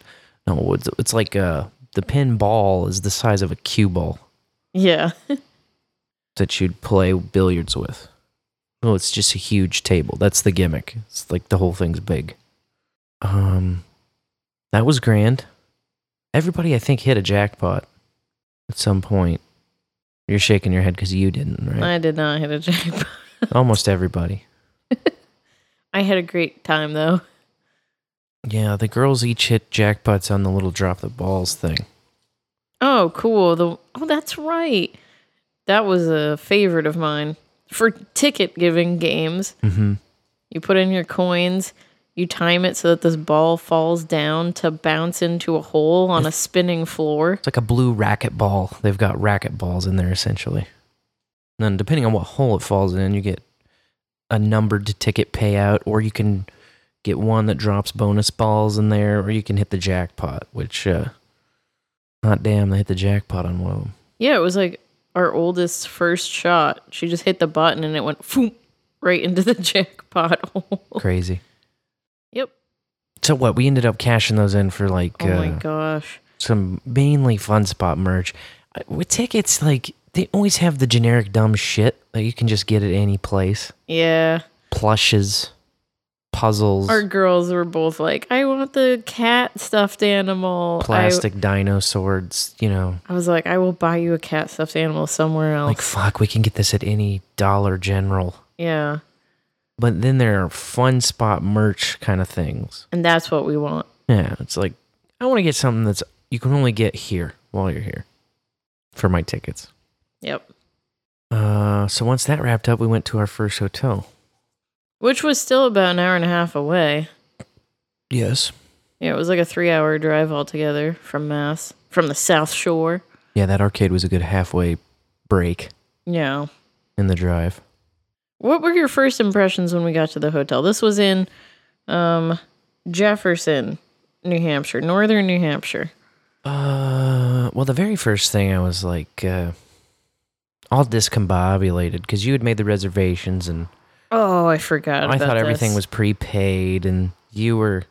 No, 0.45 0.73
it's, 0.75 0.87
it's 0.99 1.11
like 1.11 1.35
uh, 1.35 1.65
the 1.95 2.03
pinball 2.03 2.87
is 2.87 3.01
the 3.01 3.09
size 3.09 3.41
of 3.41 3.51
a 3.51 3.55
cue 3.55 3.89
ball 3.89 4.19
Yeah. 4.75 5.11
that 6.35 6.61
you'd 6.61 6.81
play 6.81 7.13
billiards 7.13 7.75
with. 7.75 8.07
Oh, 8.83 8.93
it's 8.93 9.09
just 9.09 9.33
a 9.33 9.39
huge 9.39 9.81
table. 9.81 10.15
That's 10.19 10.43
the 10.43 10.51
gimmick. 10.51 10.97
It's 11.07 11.31
like 11.31 11.49
the 11.49 11.57
whole 11.57 11.73
thing's 11.73 11.99
big. 11.99 12.35
Um, 13.21 13.83
that 14.71 14.85
was 14.85 14.99
grand. 14.99 15.45
Everybody, 16.33 16.75
I 16.75 16.79
think, 16.79 17.01
hit 17.01 17.17
a 17.17 17.21
jackpot 17.21 17.87
at 18.69 18.77
some 18.77 19.01
point. 19.01 19.41
You're 20.27 20.39
shaking 20.39 20.71
your 20.71 20.83
head 20.83 20.95
because 20.95 21.13
you 21.13 21.31
didn't, 21.31 21.67
right? 21.67 21.95
I 21.95 21.97
did 21.97 22.15
not 22.15 22.39
hit 22.39 22.51
a 22.51 22.59
jackpot. 22.59 23.07
Almost 23.51 23.89
everybody. 23.89 24.45
I 25.93 26.01
had 26.03 26.17
a 26.17 26.21
great 26.21 26.63
time 26.63 26.93
though. 26.93 27.21
Yeah, 28.47 28.77
the 28.77 28.87
girls 28.87 29.25
each 29.25 29.47
hit 29.47 29.69
jackpots 29.71 30.31
on 30.31 30.43
the 30.43 30.51
little 30.51 30.71
drop 30.71 30.99
the 30.99 31.09
balls 31.09 31.55
thing. 31.55 31.77
Oh, 32.79 33.11
cool. 33.15 33.55
The 33.55 33.77
oh, 33.95 34.05
that's 34.05 34.37
right. 34.37 34.93
That 35.67 35.85
was 35.85 36.07
a 36.07 36.37
favorite 36.37 36.85
of 36.85 36.95
mine 36.95 37.35
for 37.67 37.91
ticket 37.91 38.55
giving 38.55 38.97
games. 38.97 39.55
Mm-hmm. 39.63 39.93
You 40.51 40.61
put 40.61 40.77
in 40.77 40.91
your 40.91 41.03
coins. 41.03 41.73
You 42.19 42.27
time 42.27 42.65
it 42.65 42.75
so 42.75 42.89
that 42.89 43.01
this 43.01 43.15
ball 43.15 43.55
falls 43.55 44.03
down 44.03 44.51
to 44.53 44.69
bounce 44.69 45.21
into 45.21 45.55
a 45.55 45.61
hole 45.61 46.11
on 46.11 46.25
a 46.25 46.31
spinning 46.31 46.83
floor. 46.83 47.33
It's 47.33 47.47
like 47.47 47.55
a 47.55 47.61
blue 47.61 47.93
racket 47.93 48.37
ball. 48.37 48.77
They've 48.81 48.97
got 48.97 49.19
racket 49.19 49.57
balls 49.57 49.85
in 49.87 49.95
there 49.95 50.11
essentially. 50.11 50.67
And 51.57 51.63
then 51.63 51.77
depending 51.77 52.05
on 52.05 52.11
what 52.11 52.23
hole 52.23 52.57
it 52.57 52.61
falls 52.61 52.93
in, 52.93 53.13
you 53.13 53.21
get 53.21 53.41
a 54.29 54.37
numbered 54.37 54.99
ticket 54.99 55.31
payout, 55.31 55.79
or 55.85 56.01
you 56.01 56.11
can 56.11 56.45
get 57.03 57.17
one 57.17 57.45
that 57.45 57.55
drops 57.55 57.93
bonus 57.93 58.29
balls 58.29 58.77
in 58.77 58.89
there, 58.89 59.21
or 59.21 59.31
you 59.31 59.41
can 59.41 59.55
hit 59.55 59.69
the 59.69 59.77
jackpot, 59.77 60.45
which 60.51 60.85
uh 60.85 61.05
hot 62.23 62.43
damn, 62.43 62.69
they 62.69 62.77
hit 62.77 62.87
the 62.87 62.95
jackpot 62.95 63.45
on 63.45 63.59
one 63.59 63.71
of 63.71 63.79
them. 63.79 63.93
Yeah, 64.17 64.35
it 64.35 64.41
was 64.41 64.57
like 64.57 64.81
our 65.15 65.33
oldest 65.33 65.87
first 65.87 66.29
shot. 66.29 66.83
She 66.91 67.07
just 67.07 67.23
hit 67.23 67.39
the 67.39 67.47
button 67.47 67.83
and 67.83 67.95
it 67.95 68.03
went 68.03 68.21
foom, 68.23 68.53
right 69.01 69.21
into 69.21 69.41
the 69.41 69.53
jackpot 69.55 70.49
hole. 70.49 70.83
Crazy. 70.97 71.39
Yep. 72.33 72.49
So 73.21 73.35
what? 73.35 73.55
We 73.55 73.67
ended 73.67 73.85
up 73.85 73.97
cashing 73.97 74.35
those 74.37 74.55
in 74.55 74.69
for 74.69 74.87
like 74.89 75.13
Oh 75.21 75.27
my 75.27 75.49
uh, 75.49 75.59
gosh. 75.59 76.19
some 76.37 76.79
mainly 76.85 77.37
fun 77.37 77.65
spot 77.65 77.97
merch. 77.97 78.33
With 78.87 79.09
tickets, 79.09 79.61
like 79.61 79.93
they 80.13 80.29
always 80.31 80.57
have 80.57 80.79
the 80.79 80.87
generic 80.87 81.31
dumb 81.31 81.55
shit 81.55 82.01
that 82.13 82.23
you 82.23 82.33
can 82.33 82.47
just 82.47 82.65
get 82.67 82.81
at 82.83 82.91
any 82.91 83.17
place. 83.17 83.71
Yeah. 83.87 84.41
Plushes, 84.71 85.51
puzzles, 86.31 86.89
Our 86.89 87.03
girls 87.03 87.51
were 87.51 87.65
both 87.65 87.99
like, 87.99 88.27
I 88.31 88.45
want 88.45 88.73
the 88.73 89.01
cat 89.05 89.59
stuffed 89.59 90.01
animal. 90.03 90.79
I- 90.81 90.85
plastic 90.85 91.39
dinosaurs. 91.39 92.55
You 92.59 92.69
know, 92.69 92.99
I 93.09 93.13
was 93.13 93.27
like, 93.27 93.47
I 93.47 93.57
will 93.57 93.73
buy 93.73 93.97
you 93.97 94.13
a 94.13 94.19
cat 94.19 94.49
stuffed 94.49 94.75
animal 94.75 95.07
somewhere 95.07 95.55
else. 95.55 95.67
like 95.67 95.81
fuck, 95.81 96.19
we 96.19 96.27
can 96.27 96.41
get 96.41 96.53
this 96.53 96.73
at 96.73 96.83
any 96.83 97.21
Dollar 97.35 97.77
General. 97.77 98.35
yeah. 98.57 98.99
But 99.79 100.01
then 100.01 100.17
there 100.17 100.43
are 100.43 100.49
fun 100.49 100.99
spot 101.01 101.41
merch 101.41 101.99
kind 102.01 102.19
of 102.21 102.27
things. 102.27 102.85
And 102.91 103.03
that's 103.03 103.31
what 103.31 103.45
we 103.45 103.55
want. 103.57 103.85
Yeah, 104.09 104.35
it's 104.39 104.57
like 104.57 104.73
I 105.21 105.25
want 105.25 105.37
to 105.39 105.43
get 105.43 105.55
something 105.55 105.85
that's 105.85 106.03
you 106.29 106.39
can 106.39 106.53
only 106.53 106.71
get 106.71 106.95
here 106.95 107.33
while 107.51 107.71
you're 107.71 107.81
here 107.81 108.05
for 108.91 109.07
my 109.09 109.21
tickets. 109.21 109.67
Yep. 110.21 110.49
Uh, 111.31 111.87
so 111.87 112.05
once 112.05 112.25
that 112.25 112.41
wrapped 112.41 112.67
up, 112.67 112.79
we 112.79 112.87
went 112.87 113.05
to 113.05 113.17
our 113.19 113.27
first 113.27 113.59
hotel. 113.59 114.07
Which 114.99 115.23
was 115.23 115.39
still 115.39 115.65
about 115.65 115.91
an 115.91 115.99
hour 115.99 116.15
and 116.15 116.25
a 116.25 116.27
half 116.27 116.55
away. 116.55 117.07
Yes. 118.09 118.51
Yeah, 118.99 119.13
it 119.13 119.17
was 119.17 119.29
like 119.29 119.39
a 119.39 119.45
three 119.45 119.69
hour 119.71 119.97
drive 119.97 120.31
altogether 120.31 120.93
from 120.93 121.27
Mass, 121.29 121.73
from 121.89 122.07
the 122.07 122.15
South 122.15 122.51
Shore. 122.51 123.01
Yeah, 123.33 123.45
that 123.45 123.61
arcade 123.61 123.91
was 123.93 124.03
a 124.03 124.09
good 124.09 124.23
halfway 124.23 124.77
break 125.29 125.69
Yeah. 126.05 126.47
in 126.97 127.07
the 127.07 127.15
drive. 127.15 127.61
What 128.39 128.61
were 128.61 128.73
your 128.73 128.87
first 128.87 129.19
impressions 129.19 129.73
when 129.73 129.83
we 129.83 129.91
got 129.93 130.09
to 130.11 130.19
the 130.19 130.31
hotel? 130.31 130.61
This 130.61 130.81
was 130.81 130.97
in 130.99 131.27
um, 131.87 132.39
Jefferson, 132.89 133.77
New 134.23 134.39
Hampshire, 134.39 134.81
northern 134.81 135.27
New 135.27 135.39
Hampshire. 135.39 135.91
Uh, 136.45 137.49
well, 137.53 137.65
the 137.65 137.73
very 137.73 137.95
first 137.95 138.31
thing 138.31 138.51
I 138.53 138.59
was 138.59 138.83
like, 138.83 139.23
uh, 139.25 139.51
all 140.71 140.85
discombobulated 140.85 142.01
because 142.01 142.25
you 142.25 142.31
had 142.31 142.43
made 142.43 142.57
the 142.57 142.65
reservations 142.65 143.47
and 143.47 143.67
Oh, 144.11 144.47
I 144.47 144.57
forgot. 144.57 145.11
I 145.11 145.17
thought 145.19 145.37
everything 145.37 145.69
this. 145.71 145.75
was 145.75 145.85
prepaid 145.85 146.85
and 146.85 147.11
you 147.31 147.57
were 147.57 147.83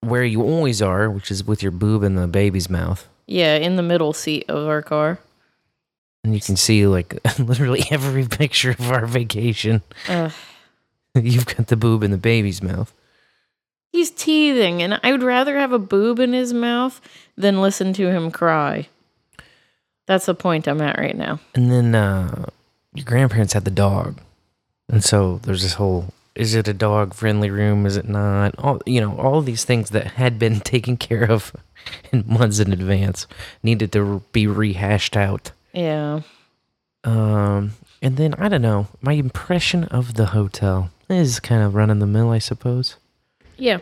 where 0.00 0.22
you 0.24 0.42
always 0.42 0.80
are, 0.82 1.10
which 1.10 1.30
is 1.30 1.44
with 1.44 1.62
your 1.62 1.72
boob 1.72 2.02
in 2.04 2.14
the 2.14 2.28
baby's 2.28 2.68
mouth. 2.70 3.08
Yeah, 3.26 3.56
in 3.56 3.76
the 3.76 3.82
middle 3.82 4.12
seat 4.12 4.44
of 4.48 4.68
our 4.68 4.82
car. 4.82 5.18
And 6.24 6.34
you 6.34 6.40
can 6.40 6.56
see 6.56 6.86
like 6.86 7.20
literally 7.38 7.84
every 7.90 8.26
picture 8.28 8.70
of 8.70 8.90
our 8.90 9.06
vacation. 9.06 9.82
Ugh. 10.08 10.32
You've 11.14 11.46
got 11.46 11.68
the 11.68 11.76
boob 11.76 12.02
in 12.02 12.10
the 12.10 12.18
baby's 12.18 12.62
mouth. 12.62 12.92
He's 13.92 14.10
teething, 14.10 14.82
and 14.82 14.98
I 15.04 15.12
would 15.12 15.22
rather 15.22 15.56
have 15.56 15.70
a 15.70 15.78
boob 15.78 16.18
in 16.18 16.32
his 16.32 16.52
mouth 16.52 17.00
than 17.36 17.60
listen 17.60 17.92
to 17.92 18.10
him 18.10 18.32
cry. 18.32 18.88
That's 20.06 20.26
the 20.26 20.34
point 20.34 20.66
I'm 20.66 20.80
at 20.80 20.98
right 20.98 21.16
now. 21.16 21.38
And 21.54 21.70
then 21.70 21.94
uh, 21.94 22.46
your 22.92 23.04
grandparents 23.04 23.52
had 23.52 23.64
the 23.64 23.70
dog, 23.70 24.18
and 24.88 25.04
so 25.04 25.38
there's 25.44 25.62
this 25.62 25.74
whole: 25.74 26.12
is 26.34 26.56
it 26.56 26.66
a 26.66 26.74
dog 26.74 27.14
friendly 27.14 27.50
room? 27.50 27.86
Is 27.86 27.96
it 27.96 28.08
not? 28.08 28.56
All 28.58 28.82
you 28.84 29.00
know, 29.00 29.16
all 29.16 29.40
these 29.40 29.64
things 29.64 29.90
that 29.90 30.08
had 30.08 30.40
been 30.40 30.58
taken 30.60 30.96
care 30.96 31.30
of 31.30 31.54
in 32.10 32.24
months 32.26 32.58
in 32.58 32.72
advance 32.72 33.28
needed 33.62 33.92
to 33.92 34.22
be 34.32 34.48
rehashed 34.48 35.16
out. 35.16 35.52
Yeah. 35.74 36.20
Um, 37.04 37.72
and 38.00 38.16
then 38.16 38.34
I 38.34 38.48
don't 38.48 38.62
know. 38.62 38.86
My 39.02 39.12
impression 39.12 39.84
of 39.84 40.14
the 40.14 40.26
hotel 40.26 40.90
is 41.10 41.40
kind 41.40 41.62
of 41.62 41.74
run 41.74 41.90
in 41.90 41.98
the 41.98 42.06
mill, 42.06 42.30
I 42.30 42.38
suppose. 42.38 42.96
Yeah. 43.56 43.78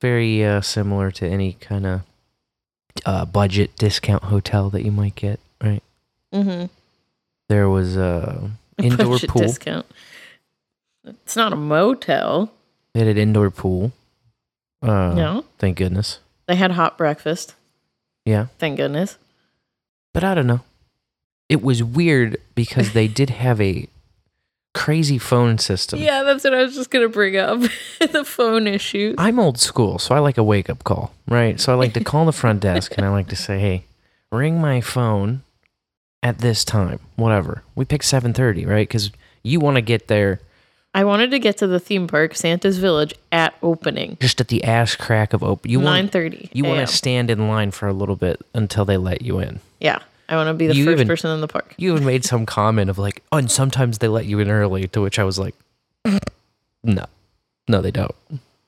Very 0.00 0.44
uh, 0.44 0.60
similar 0.62 1.10
to 1.12 1.26
any 1.28 1.52
kind 1.54 1.86
of 1.86 2.00
uh, 3.04 3.24
budget 3.24 3.76
discount 3.76 4.24
hotel 4.24 4.70
that 4.70 4.84
you 4.84 4.90
might 4.92 5.14
get, 5.14 5.38
right? 5.62 5.82
Mm-hmm. 6.34 6.66
There 7.48 7.68
was 7.68 7.96
a 7.96 8.50
indoor 8.78 9.10
Budget 9.10 9.30
pool. 9.30 9.42
discount. 9.42 9.86
It's 11.04 11.36
not 11.36 11.52
a 11.52 11.56
motel. 11.56 12.50
They 12.94 13.00
had 13.00 13.08
an 13.08 13.18
indoor 13.18 13.50
pool. 13.50 13.92
Uh, 14.82 15.14
No. 15.14 15.44
Thank 15.58 15.76
goodness. 15.78 16.18
They 16.46 16.56
had 16.56 16.72
hot 16.72 16.98
breakfast. 16.98 17.54
Yeah. 18.24 18.46
Thank 18.58 18.76
goodness. 18.76 19.16
But 20.12 20.24
I 20.24 20.34
don't 20.34 20.46
know. 20.46 20.60
It 21.48 21.62
was 21.62 21.82
weird 21.82 22.38
because 22.54 22.92
they 22.92 23.08
did 23.08 23.30
have 23.30 23.60
a 23.60 23.88
crazy 24.74 25.18
phone 25.18 25.58
system. 25.58 26.00
Yeah, 26.00 26.22
that's 26.22 26.44
what 26.44 26.54
I 26.54 26.62
was 26.62 26.74
just 26.74 26.90
gonna 26.90 27.08
bring 27.08 27.36
up. 27.36 27.60
the 28.00 28.24
phone 28.24 28.66
issues. 28.66 29.14
I'm 29.18 29.38
old 29.38 29.58
school, 29.58 29.98
so 29.98 30.14
I 30.14 30.18
like 30.18 30.38
a 30.38 30.44
wake 30.44 30.68
up 30.68 30.84
call, 30.84 31.12
right? 31.28 31.58
So 31.60 31.72
I 31.72 31.76
like 31.76 31.94
to 31.94 32.04
call 32.04 32.26
the 32.26 32.32
front 32.32 32.60
desk 32.60 32.94
and 32.96 33.06
I 33.06 33.10
like 33.10 33.28
to 33.28 33.36
say, 33.36 33.58
"Hey, 33.58 33.84
ring 34.32 34.60
my 34.60 34.80
phone 34.80 35.42
at 36.22 36.38
this 36.38 36.64
time, 36.64 37.00
whatever." 37.16 37.62
We 37.74 37.84
pick 37.84 38.02
7:30, 38.02 38.66
right? 38.66 38.88
Cuz 38.88 39.10
you 39.42 39.60
want 39.60 39.76
to 39.76 39.82
get 39.82 40.08
there 40.08 40.40
I 40.96 41.04
wanted 41.04 41.30
to 41.32 41.38
get 41.38 41.58
to 41.58 41.66
the 41.66 41.78
theme 41.78 42.06
park, 42.06 42.34
Santa's 42.34 42.78
Village, 42.78 43.12
at 43.30 43.52
opening. 43.62 44.16
just 44.18 44.40
at 44.40 44.48
the 44.48 44.64
ass 44.64 44.94
crack 44.96 45.34
of 45.34 45.44
open. 45.44 45.70
You 45.70 45.78
want 45.78 46.10
9:30 46.10 46.48
You 46.54 46.64
want 46.64 46.80
to 46.80 46.92
stand 46.92 47.30
in 47.30 47.48
line 47.48 47.70
for 47.70 47.86
a 47.86 47.92
little 47.92 48.16
bit 48.16 48.40
until 48.54 48.86
they 48.86 48.96
let 48.96 49.20
you 49.20 49.38
in. 49.38 49.60
Yeah. 49.78 49.98
I 50.28 50.36
want 50.36 50.48
to 50.48 50.54
be 50.54 50.66
the 50.66 50.74
You 50.74 50.84
first 50.84 50.92
even- 50.92 51.08
person 51.08 51.30
in 51.30 51.40
the 51.40 51.48
park. 51.48 51.74
You 51.76 51.92
even 51.92 52.04
made 52.04 52.24
some 52.24 52.46
comment 52.46 52.90
of 52.90 52.98
like, 52.98 53.22
"Oh, 53.32 53.36
and 53.38 53.50
sometimes 53.50 53.98
they 53.98 54.08
let 54.08 54.26
you 54.26 54.38
in 54.40 54.50
early," 54.50 54.88
to 54.88 55.00
which 55.00 55.18
I 55.18 55.24
was 55.24 55.38
like, 55.38 55.54
"No. 56.82 57.04
No, 57.68 57.80
they 57.82 57.90
don't. 57.90 58.14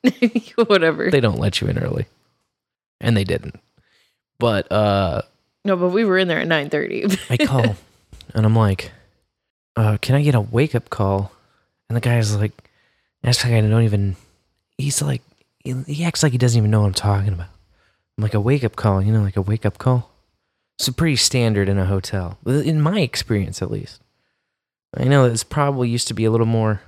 Whatever. 0.66 1.10
They 1.10 1.20
don't 1.20 1.38
let 1.38 1.60
you 1.60 1.68
in 1.68 1.78
early." 1.78 2.06
And 3.00 3.16
they 3.16 3.24
didn't. 3.24 3.58
But 4.38 4.70
uh 4.70 5.22
no, 5.64 5.76
but 5.76 5.88
we 5.88 6.04
were 6.04 6.18
in 6.18 6.28
there 6.28 6.38
at 6.40 6.48
9:30. 6.48 7.18
I 7.30 7.36
call 7.44 7.76
and 8.34 8.46
I'm 8.46 8.56
like, 8.56 8.92
uh, 9.76 9.98
can 10.00 10.14
I 10.14 10.22
get 10.22 10.34
a 10.34 10.40
wake 10.40 10.74
up 10.74 10.90
call? 10.90 11.32
And 11.88 11.96
the 11.96 12.00
guy's 12.00 12.34
like, 12.36 12.52
acts 13.24 13.44
like 13.44 13.52
I 13.54 13.60
don't 13.60 13.82
even, 13.82 14.16
he's 14.76 15.00
like, 15.02 15.22
he, 15.64 15.72
he 15.86 16.04
acts 16.04 16.22
like 16.22 16.32
he 16.32 16.38
doesn't 16.38 16.58
even 16.58 16.70
know 16.70 16.80
what 16.80 16.86
I'm 16.88 16.94
talking 16.94 17.32
about. 17.32 17.48
I'm 18.16 18.22
like, 18.22 18.34
a 18.34 18.40
wake 18.40 18.64
up 18.64 18.76
call, 18.76 19.00
you 19.02 19.12
know, 19.12 19.22
like 19.22 19.36
a 19.36 19.42
wake 19.42 19.64
up 19.66 19.78
call. 19.78 20.10
It's 20.78 20.88
pretty 20.90 21.16
standard 21.16 21.68
in 21.68 21.78
a 21.78 21.86
hotel, 21.86 22.38
in 22.46 22.80
my 22.80 23.00
experience 23.00 23.60
at 23.62 23.70
least. 23.70 24.00
I 24.96 25.04
know 25.04 25.24
it's 25.24 25.44
probably 25.44 25.88
used 25.88 26.08
to 26.08 26.14
be 26.14 26.24
a 26.24 26.30
little 26.30 26.46
more 26.46 26.80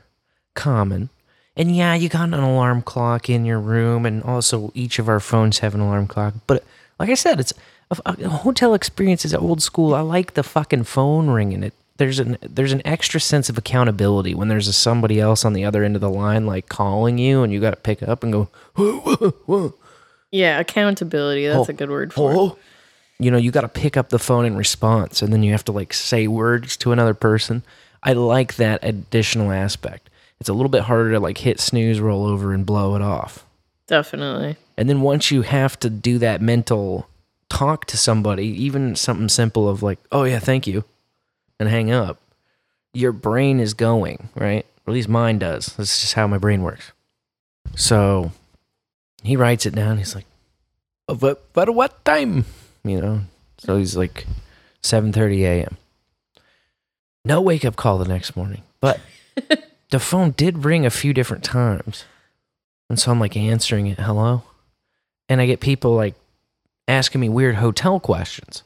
common. 0.54 1.08
And 1.56 1.74
yeah, 1.74 1.94
you 1.94 2.08
got 2.08 2.28
an 2.28 2.34
alarm 2.34 2.82
clock 2.82 3.28
in 3.28 3.44
your 3.44 3.58
room, 3.58 4.06
and 4.06 4.22
also 4.22 4.70
each 4.74 4.98
of 4.98 5.08
our 5.08 5.20
phones 5.20 5.58
have 5.58 5.74
an 5.74 5.80
alarm 5.80 6.06
clock. 6.06 6.34
But 6.46 6.64
like 6.98 7.10
I 7.10 7.14
said, 7.14 7.40
it's 7.40 7.52
a, 7.90 7.98
a 8.06 8.28
hotel 8.28 8.74
experience 8.74 9.24
is 9.24 9.34
old 9.34 9.60
school. 9.60 9.94
I 9.94 10.00
like 10.00 10.34
the 10.34 10.44
fucking 10.44 10.84
phone 10.84 11.28
ringing. 11.28 11.64
It 11.64 11.74
there's 11.96 12.18
an 12.20 12.38
there's 12.40 12.72
an 12.72 12.80
extra 12.86 13.20
sense 13.20 13.50
of 13.50 13.58
accountability 13.58 14.34
when 14.34 14.48
there's 14.48 14.68
a 14.68 14.72
somebody 14.72 15.20
else 15.20 15.44
on 15.44 15.52
the 15.52 15.64
other 15.66 15.84
end 15.84 15.96
of 15.96 16.00
the 16.00 16.08
line 16.08 16.46
like 16.46 16.68
calling 16.68 17.18
you 17.18 17.42
and 17.42 17.52
you 17.52 17.60
got 17.60 17.70
to 17.72 17.76
pick 17.76 18.02
up 18.02 18.22
and 18.22 18.32
go 18.32 18.48
whoa, 18.76 19.00
whoa, 19.00 19.30
whoa. 19.44 19.74
Yeah, 20.30 20.60
accountability. 20.60 21.46
That's 21.48 21.68
Oh, 21.68 21.72
a 21.72 21.74
good 21.74 21.90
word 21.90 22.14
for 22.14 22.32
it. 22.32 22.36
Oh, 22.38 22.56
you 23.20 23.30
know 23.30 23.36
you 23.36 23.50
got 23.50 23.60
to 23.60 23.68
pick 23.68 23.96
up 23.96 24.08
the 24.08 24.18
phone 24.18 24.44
in 24.46 24.56
response 24.56 25.22
and 25.22 25.32
then 25.32 25.42
you 25.42 25.52
have 25.52 25.64
to 25.66 25.72
like 25.72 25.92
say 25.92 26.26
words 26.26 26.76
to 26.78 26.92
another 26.92 27.14
person. 27.14 27.62
I 28.02 28.14
like 28.14 28.56
that 28.56 28.80
additional 28.82 29.52
aspect. 29.52 30.08
It's 30.40 30.48
a 30.48 30.54
little 30.54 30.70
bit 30.70 30.82
harder 30.84 31.12
to 31.12 31.20
like 31.20 31.38
hit 31.38 31.60
snooze 31.60 32.00
roll 32.00 32.24
over 32.26 32.52
and 32.54 32.64
blow 32.64 32.96
it 32.96 33.02
off. 33.02 33.44
Definitely. 33.86 34.56
and 34.76 34.88
then 34.88 35.00
once 35.02 35.30
you 35.30 35.42
have 35.42 35.78
to 35.80 35.90
do 35.90 36.18
that 36.18 36.40
mental 36.40 37.08
talk 37.48 37.84
to 37.86 37.96
somebody 37.96 38.46
even 38.46 38.94
something 38.94 39.28
simple 39.28 39.68
of 39.68 39.82
like 39.82 39.98
oh 40.12 40.22
yeah 40.22 40.38
thank 40.38 40.68
you 40.68 40.84
and 41.58 41.68
hang 41.68 41.90
up 41.90 42.18
your 42.94 43.10
brain 43.12 43.58
is 43.58 43.74
going 43.74 44.28
right? 44.36 44.64
Or 44.86 44.92
at 44.92 44.94
least 44.94 45.08
mine 45.08 45.38
does. 45.40 45.66
That's 45.76 46.00
just 46.00 46.14
how 46.14 46.26
my 46.28 46.38
brain 46.38 46.62
works. 46.62 46.92
So 47.76 48.30
he 49.22 49.36
writes 49.36 49.66
it 49.66 49.74
down. 49.74 49.98
He's 49.98 50.14
like 50.14 50.24
"Uh, 51.08 51.14
but 51.14 51.52
but 51.52 51.74
what 51.74 52.04
time 52.04 52.44
you 52.84 53.00
know 53.00 53.20
so 53.58 53.76
he's 53.76 53.96
like 53.96 54.26
7:30 54.82 55.40
a.m. 55.42 55.76
no 57.24 57.40
wake 57.40 57.64
up 57.64 57.76
call 57.76 57.98
the 57.98 58.08
next 58.08 58.36
morning 58.36 58.62
but 58.80 59.00
the 59.90 60.00
phone 60.00 60.32
did 60.32 60.64
ring 60.64 60.86
a 60.86 60.90
few 60.90 61.12
different 61.12 61.44
times 61.44 62.04
and 62.88 62.98
so 62.98 63.10
I'm 63.10 63.20
like 63.20 63.36
answering 63.36 63.86
it 63.86 64.00
hello 64.00 64.42
and 65.28 65.40
I 65.40 65.46
get 65.46 65.60
people 65.60 65.94
like 65.94 66.14
asking 66.88 67.20
me 67.20 67.28
weird 67.28 67.56
hotel 67.56 68.00
questions 68.00 68.62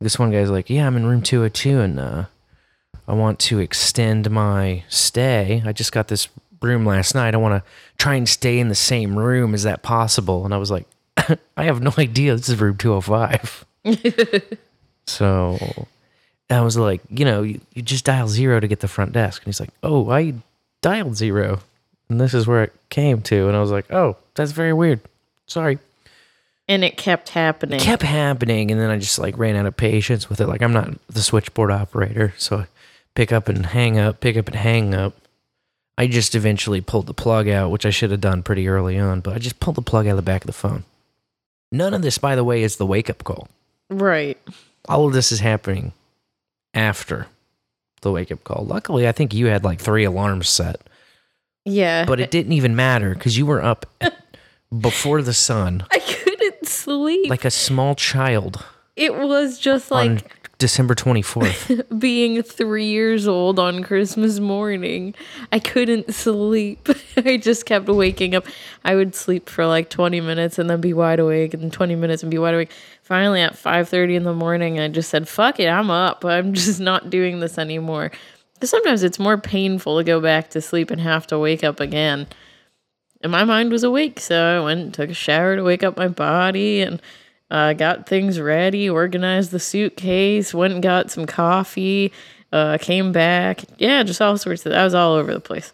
this 0.00 0.18
one 0.18 0.30
guy's 0.30 0.50
like 0.50 0.70
yeah 0.70 0.86
I'm 0.86 0.96
in 0.96 1.06
room 1.06 1.22
202 1.22 1.80
and 1.80 2.00
uh 2.00 2.24
I 3.06 3.14
want 3.14 3.38
to 3.40 3.58
extend 3.58 4.30
my 4.30 4.84
stay. 4.88 5.62
I 5.66 5.72
just 5.72 5.92
got 5.92 6.08
this 6.08 6.28
room 6.60 6.86
last 6.86 7.14
night. 7.14 7.34
I 7.34 7.38
want 7.38 7.62
to 7.62 7.70
try 7.98 8.14
and 8.14 8.28
stay 8.28 8.58
in 8.58 8.68
the 8.68 8.74
same 8.74 9.18
room. 9.18 9.54
Is 9.54 9.64
that 9.64 9.82
possible? 9.82 10.44
And 10.44 10.54
I 10.54 10.58
was 10.58 10.70
like, 10.70 10.86
I 11.56 11.64
have 11.64 11.82
no 11.82 11.92
idea. 11.98 12.36
This 12.36 12.48
is 12.48 12.60
room 12.60 12.76
205. 12.76 13.64
so 15.06 15.86
I 16.50 16.60
was 16.60 16.76
like, 16.76 17.00
you 17.10 17.24
know, 17.24 17.42
you, 17.42 17.60
you 17.74 17.82
just 17.82 18.04
dial 18.04 18.28
zero 18.28 18.60
to 18.60 18.68
get 18.68 18.80
the 18.80 18.88
front 18.88 19.12
desk. 19.12 19.42
And 19.42 19.46
he's 19.46 19.60
like, 19.60 19.70
oh, 19.82 20.10
I 20.10 20.34
dialed 20.80 21.16
zero. 21.16 21.60
And 22.08 22.20
this 22.20 22.34
is 22.34 22.46
where 22.46 22.64
it 22.64 22.72
came 22.90 23.22
to. 23.22 23.48
And 23.48 23.56
I 23.56 23.60
was 23.60 23.70
like, 23.70 23.90
oh, 23.92 24.16
that's 24.34 24.52
very 24.52 24.72
weird. 24.72 25.00
Sorry. 25.46 25.78
And 26.68 26.84
it 26.84 26.96
kept 26.96 27.30
happening. 27.30 27.80
It 27.80 27.82
kept 27.82 28.02
happening. 28.02 28.70
And 28.70 28.80
then 28.80 28.90
I 28.90 28.98
just 28.98 29.18
like 29.18 29.36
ran 29.36 29.56
out 29.56 29.66
of 29.66 29.76
patience 29.76 30.28
with 30.28 30.40
it. 30.40 30.46
Like, 30.46 30.62
I'm 30.62 30.72
not 30.72 30.90
the 31.08 31.22
switchboard 31.22 31.70
operator. 31.70 32.34
So 32.38 32.58
I 32.58 32.66
pick 33.14 33.32
up 33.32 33.48
and 33.48 33.66
hang 33.66 33.98
up, 33.98 34.20
pick 34.20 34.36
up 34.36 34.46
and 34.46 34.56
hang 34.56 34.94
up. 34.94 35.14
I 35.98 36.06
just 36.06 36.34
eventually 36.34 36.80
pulled 36.80 37.06
the 37.06 37.14
plug 37.14 37.48
out, 37.48 37.70
which 37.70 37.84
I 37.84 37.90
should 37.90 38.10
have 38.10 38.20
done 38.20 38.42
pretty 38.42 38.66
early 38.68 38.98
on, 38.98 39.20
but 39.20 39.34
I 39.34 39.38
just 39.38 39.60
pulled 39.60 39.76
the 39.76 39.82
plug 39.82 40.06
out 40.06 40.12
of 40.12 40.16
the 40.16 40.22
back 40.22 40.42
of 40.42 40.46
the 40.46 40.52
phone. 40.52 40.84
None 41.72 41.94
of 41.94 42.02
this, 42.02 42.18
by 42.18 42.36
the 42.36 42.44
way, 42.44 42.62
is 42.62 42.76
the 42.76 42.86
wake 42.86 43.10
up 43.10 43.24
call. 43.24 43.48
right. 43.90 44.38
All 44.88 45.06
of 45.06 45.12
this 45.12 45.30
is 45.32 45.40
happening 45.40 45.92
after 46.74 47.26
the 48.02 48.10
wake 48.10 48.32
up 48.32 48.42
call. 48.44 48.64
Luckily, 48.64 49.06
I 49.08 49.12
think 49.12 49.32
you 49.32 49.46
had 49.46 49.64
like 49.64 49.80
three 49.80 50.04
alarms 50.04 50.48
set, 50.48 50.76
Yeah. 51.64 52.04
but 52.04 52.18
it 52.20 52.30
didn't 52.30 52.52
even 52.52 52.74
matter 52.76 53.14
because 53.14 53.38
you 53.38 53.46
were 53.46 53.62
up 53.62 53.86
before 54.80 55.22
the 55.22 55.32
sun 55.34 55.84
I 55.90 55.98
couldn't 56.00 56.66
sleep. 56.66 57.30
like 57.30 57.44
a 57.44 57.50
small 57.50 57.94
child 57.94 58.64
it 58.96 59.14
was 59.14 59.58
just 59.58 59.90
like 59.90 60.41
December 60.62 60.94
24th. 60.94 61.98
being 61.98 62.40
three 62.40 62.84
years 62.84 63.26
old 63.26 63.58
on 63.58 63.82
Christmas 63.82 64.38
morning. 64.38 65.12
I 65.50 65.58
couldn't 65.58 66.14
sleep. 66.14 66.88
I 67.16 67.36
just 67.36 67.66
kept 67.66 67.88
waking 67.88 68.36
up. 68.36 68.46
I 68.84 68.94
would 68.94 69.16
sleep 69.16 69.48
for 69.48 69.66
like 69.66 69.90
20 69.90 70.20
minutes 70.20 70.60
and 70.60 70.70
then 70.70 70.80
be 70.80 70.94
wide 70.94 71.18
awake, 71.18 71.52
and 71.52 71.72
20 71.72 71.96
minutes 71.96 72.22
and 72.22 72.30
be 72.30 72.38
wide 72.38 72.54
awake. 72.54 72.70
Finally, 73.02 73.40
at 73.40 73.54
5:30 73.54 74.14
in 74.14 74.22
the 74.22 74.32
morning, 74.32 74.78
I 74.78 74.86
just 74.86 75.10
said, 75.10 75.28
"Fuck 75.28 75.58
it, 75.58 75.66
I'm 75.66 75.90
up. 75.90 76.24
I'm 76.24 76.54
just 76.54 76.78
not 76.78 77.10
doing 77.10 77.40
this 77.40 77.58
anymore." 77.58 78.12
Because 78.54 78.70
sometimes 78.70 79.02
it's 79.02 79.18
more 79.18 79.36
painful 79.36 79.98
to 79.98 80.04
go 80.04 80.20
back 80.20 80.50
to 80.50 80.60
sleep 80.60 80.92
and 80.92 81.00
have 81.00 81.26
to 81.26 81.40
wake 81.40 81.64
up 81.64 81.80
again. 81.80 82.28
And 83.20 83.32
my 83.32 83.42
mind 83.42 83.72
was 83.72 83.82
awake, 83.82 84.20
so 84.20 84.40
I 84.40 84.64
went 84.64 84.80
and 84.80 84.94
took 84.94 85.10
a 85.10 85.14
shower 85.14 85.56
to 85.56 85.64
wake 85.64 85.82
up 85.82 85.96
my 85.96 86.06
body 86.06 86.82
and 86.82 87.02
uh, 87.52 87.74
got 87.74 88.06
things 88.08 88.40
ready, 88.40 88.88
organized 88.90 89.50
the 89.52 89.60
suitcase, 89.60 90.52
went 90.54 90.72
and 90.72 90.82
got 90.82 91.10
some 91.10 91.26
coffee, 91.26 92.10
uh, 92.50 92.78
came 92.80 93.12
back. 93.12 93.60
Yeah, 93.78 94.02
just 94.02 94.20
all 94.20 94.36
sorts 94.38 94.66
of. 94.66 94.72
I 94.72 94.82
was 94.82 94.94
all 94.94 95.12
over 95.14 95.32
the 95.32 95.38
place. 95.40 95.72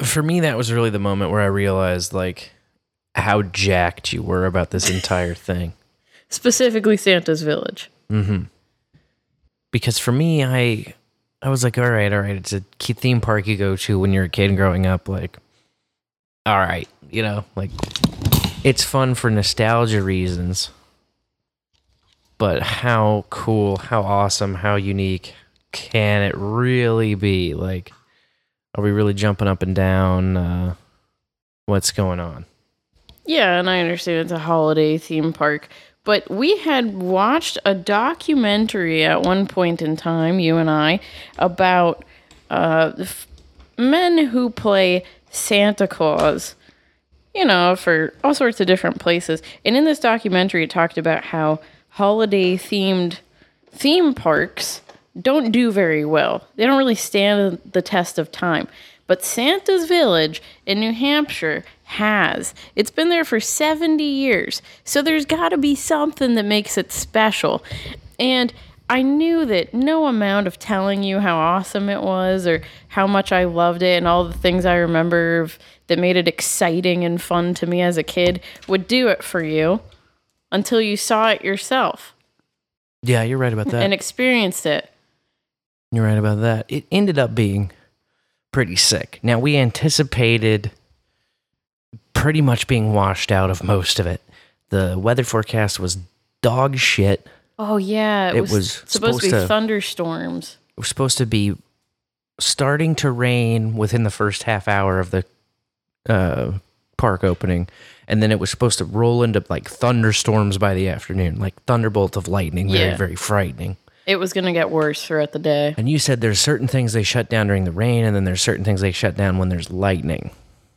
For 0.00 0.22
me, 0.22 0.40
that 0.40 0.56
was 0.56 0.70
really 0.72 0.90
the 0.90 0.98
moment 1.00 1.30
where 1.32 1.40
I 1.40 1.46
realized 1.46 2.12
like 2.12 2.52
how 3.14 3.42
jacked 3.42 4.12
you 4.12 4.22
were 4.22 4.46
about 4.46 4.70
this 4.70 4.88
entire 4.88 5.34
thing. 5.48 5.72
Specifically, 6.28 6.96
Santa's 6.96 7.42
Village. 7.42 7.90
because 9.70 9.98
for 9.98 10.12
me 10.12 10.42
i 10.42 10.94
i 11.42 11.48
was 11.50 11.62
like 11.62 11.76
all 11.76 11.90
right 11.90 12.10
all 12.12 12.20
right 12.22 12.36
it's 12.36 12.54
a 12.54 12.62
key 12.78 12.94
theme 12.94 13.20
park 13.20 13.46
you 13.46 13.54
go 13.56 13.76
to 13.76 13.98
when 13.98 14.12
you're 14.14 14.24
a 14.24 14.28
kid 14.30 14.56
growing 14.56 14.86
up 14.86 15.08
like 15.10 15.36
all 16.46 16.56
right 16.58 16.88
you 17.10 17.22
know 17.22 17.44
like 17.54 17.70
it's 18.64 18.82
fun 18.82 19.14
for 19.14 19.28
nostalgia 19.30 20.02
reasons 20.02 20.70
but 22.38 22.62
how 22.62 23.24
cool 23.30 23.76
how 23.76 24.02
awesome 24.02 24.54
how 24.54 24.76
unique 24.76 25.34
can 25.72 26.22
it 26.22 26.34
really 26.36 27.14
be? 27.14 27.54
Like 27.54 27.92
are 28.74 28.82
we 28.82 28.90
really 28.90 29.14
jumping 29.14 29.48
up 29.48 29.62
and 29.62 29.74
down? 29.74 30.36
Uh 30.36 30.74
what's 31.66 31.92
going 31.92 32.20
on? 32.20 32.46
Yeah, 33.26 33.58
and 33.58 33.68
I 33.68 33.80
understand 33.80 34.20
it's 34.20 34.32
a 34.32 34.38
holiday 34.38 34.96
theme 34.96 35.34
park, 35.34 35.68
but 36.04 36.30
we 36.30 36.56
had 36.56 36.94
watched 36.94 37.58
a 37.66 37.74
documentary 37.74 39.04
at 39.04 39.20
one 39.20 39.46
point 39.46 39.82
in 39.82 39.96
time, 39.96 40.38
you 40.38 40.56
and 40.56 40.70
I, 40.70 41.00
about 41.38 42.06
uh, 42.48 42.92
f- 42.98 43.26
men 43.76 44.16
who 44.28 44.48
play 44.48 45.04
Santa 45.30 45.86
Claus, 45.86 46.54
you 47.34 47.44
know, 47.44 47.76
for 47.76 48.14
all 48.24 48.32
sorts 48.32 48.58
of 48.62 48.66
different 48.66 48.98
places. 48.98 49.42
And 49.62 49.76
in 49.76 49.84
this 49.84 50.00
documentary, 50.00 50.64
it 50.64 50.70
talked 50.70 50.96
about 50.96 51.24
how 51.24 51.60
holiday 51.98 52.56
themed 52.56 53.18
theme 53.72 54.14
parks 54.14 54.82
don't 55.20 55.50
do 55.50 55.72
very 55.72 56.04
well. 56.04 56.46
They 56.54 56.64
don't 56.64 56.78
really 56.78 56.94
stand 56.94 57.58
the 57.72 57.82
test 57.82 58.20
of 58.20 58.30
time. 58.30 58.68
But 59.08 59.24
Santa's 59.24 59.88
Village 59.88 60.40
in 60.64 60.78
New 60.78 60.92
Hampshire 60.92 61.64
has. 61.86 62.54
It's 62.76 62.92
been 62.92 63.08
there 63.08 63.24
for 63.24 63.40
70 63.40 64.04
years. 64.04 64.62
So 64.84 65.02
there's 65.02 65.26
got 65.26 65.48
to 65.48 65.58
be 65.58 65.74
something 65.74 66.36
that 66.36 66.44
makes 66.44 66.78
it 66.78 66.92
special. 66.92 67.64
And 68.16 68.52
I 68.88 69.02
knew 69.02 69.44
that 69.46 69.74
no 69.74 70.06
amount 70.06 70.46
of 70.46 70.56
telling 70.56 71.02
you 71.02 71.18
how 71.18 71.36
awesome 71.36 71.88
it 71.88 72.02
was 72.02 72.46
or 72.46 72.62
how 72.86 73.08
much 73.08 73.32
I 73.32 73.42
loved 73.42 73.82
it 73.82 73.96
and 73.96 74.06
all 74.06 74.24
the 74.24 74.38
things 74.38 74.64
I 74.64 74.76
remember 74.76 75.48
that 75.88 75.98
made 75.98 76.14
it 76.14 76.28
exciting 76.28 77.04
and 77.04 77.20
fun 77.20 77.54
to 77.54 77.66
me 77.66 77.82
as 77.82 77.96
a 77.96 78.04
kid 78.04 78.40
would 78.68 78.86
do 78.86 79.08
it 79.08 79.24
for 79.24 79.42
you 79.42 79.80
until 80.52 80.80
you 80.80 80.96
saw 80.96 81.30
it 81.30 81.42
yourself 81.42 82.14
yeah 83.02 83.22
you're 83.22 83.38
right 83.38 83.52
about 83.52 83.66
that 83.70 83.82
and 83.82 83.92
experienced 83.94 84.66
it. 84.66 84.92
You're 85.90 86.04
right 86.04 86.18
about 86.18 86.40
that. 86.42 86.66
It 86.68 86.84
ended 86.92 87.18
up 87.18 87.34
being 87.34 87.70
pretty 88.52 88.76
sick. 88.76 89.20
Now, 89.22 89.38
we 89.38 89.56
anticipated 89.56 90.70
pretty 92.12 92.42
much 92.42 92.66
being 92.66 92.92
washed 92.92 93.32
out 93.32 93.48
of 93.50 93.62
most 93.64 93.98
of 93.98 94.06
it. 94.06 94.20
The 94.68 94.96
weather 94.98 95.24
forecast 95.24 95.80
was 95.80 95.96
dog 96.42 96.76
shit. 96.76 97.26
Oh 97.58 97.78
yeah, 97.78 98.30
it, 98.30 98.36
It 98.36 98.40
was, 98.42 98.52
was 98.52 98.72
supposed, 98.72 98.92
supposed 98.92 99.20
to 99.20 99.26
be 99.26 99.30
to- 99.30 99.46
thunderstorms. 99.48 100.58
It 100.76 100.80
was 100.80 100.88
supposed 100.88 101.16
to 101.18 101.26
be 101.26 101.56
starting 102.38 102.94
to 102.96 103.10
rain 103.10 103.74
within 103.74 104.02
the 104.02 104.10
first 104.10 104.42
half 104.42 104.68
hour 104.68 105.00
of 105.00 105.10
the 105.10 105.24
uh, 106.08 106.52
park 106.98 107.24
opening. 107.24 107.66
And 108.08 108.22
then 108.22 108.32
it 108.32 108.40
was 108.40 108.50
supposed 108.50 108.78
to 108.78 108.84
roll 108.84 109.22
into 109.22 109.44
like 109.48 109.68
thunderstorms 109.68 110.58
by 110.58 110.74
the 110.74 110.88
afternoon, 110.88 111.38
like 111.38 111.62
thunderbolt 111.64 112.16
of 112.16 112.26
lightning. 112.26 112.68
Very, 112.70 112.88
Yeah. 112.90 112.96
very 112.96 113.14
frightening. 113.14 113.76
It 114.06 114.16
was 114.16 114.32
gonna 114.32 114.54
get 114.54 114.70
worse 114.70 115.04
throughout 115.04 115.32
the 115.32 115.38
day. 115.38 115.74
And 115.76 115.88
you 115.88 115.98
said 115.98 116.20
there's 116.22 116.40
certain 116.40 116.66
things 116.66 116.94
they 116.94 117.02
shut 117.02 117.28
down 117.28 117.46
during 117.48 117.64
the 117.64 117.70
rain, 117.70 118.04
and 118.04 118.16
then 118.16 118.24
there's 118.24 118.40
certain 118.42 118.64
things 118.64 118.80
they 118.80 118.90
shut 118.92 119.14
down 119.16 119.36
when 119.38 119.50
there's 119.50 119.70
lightning. 119.70 120.30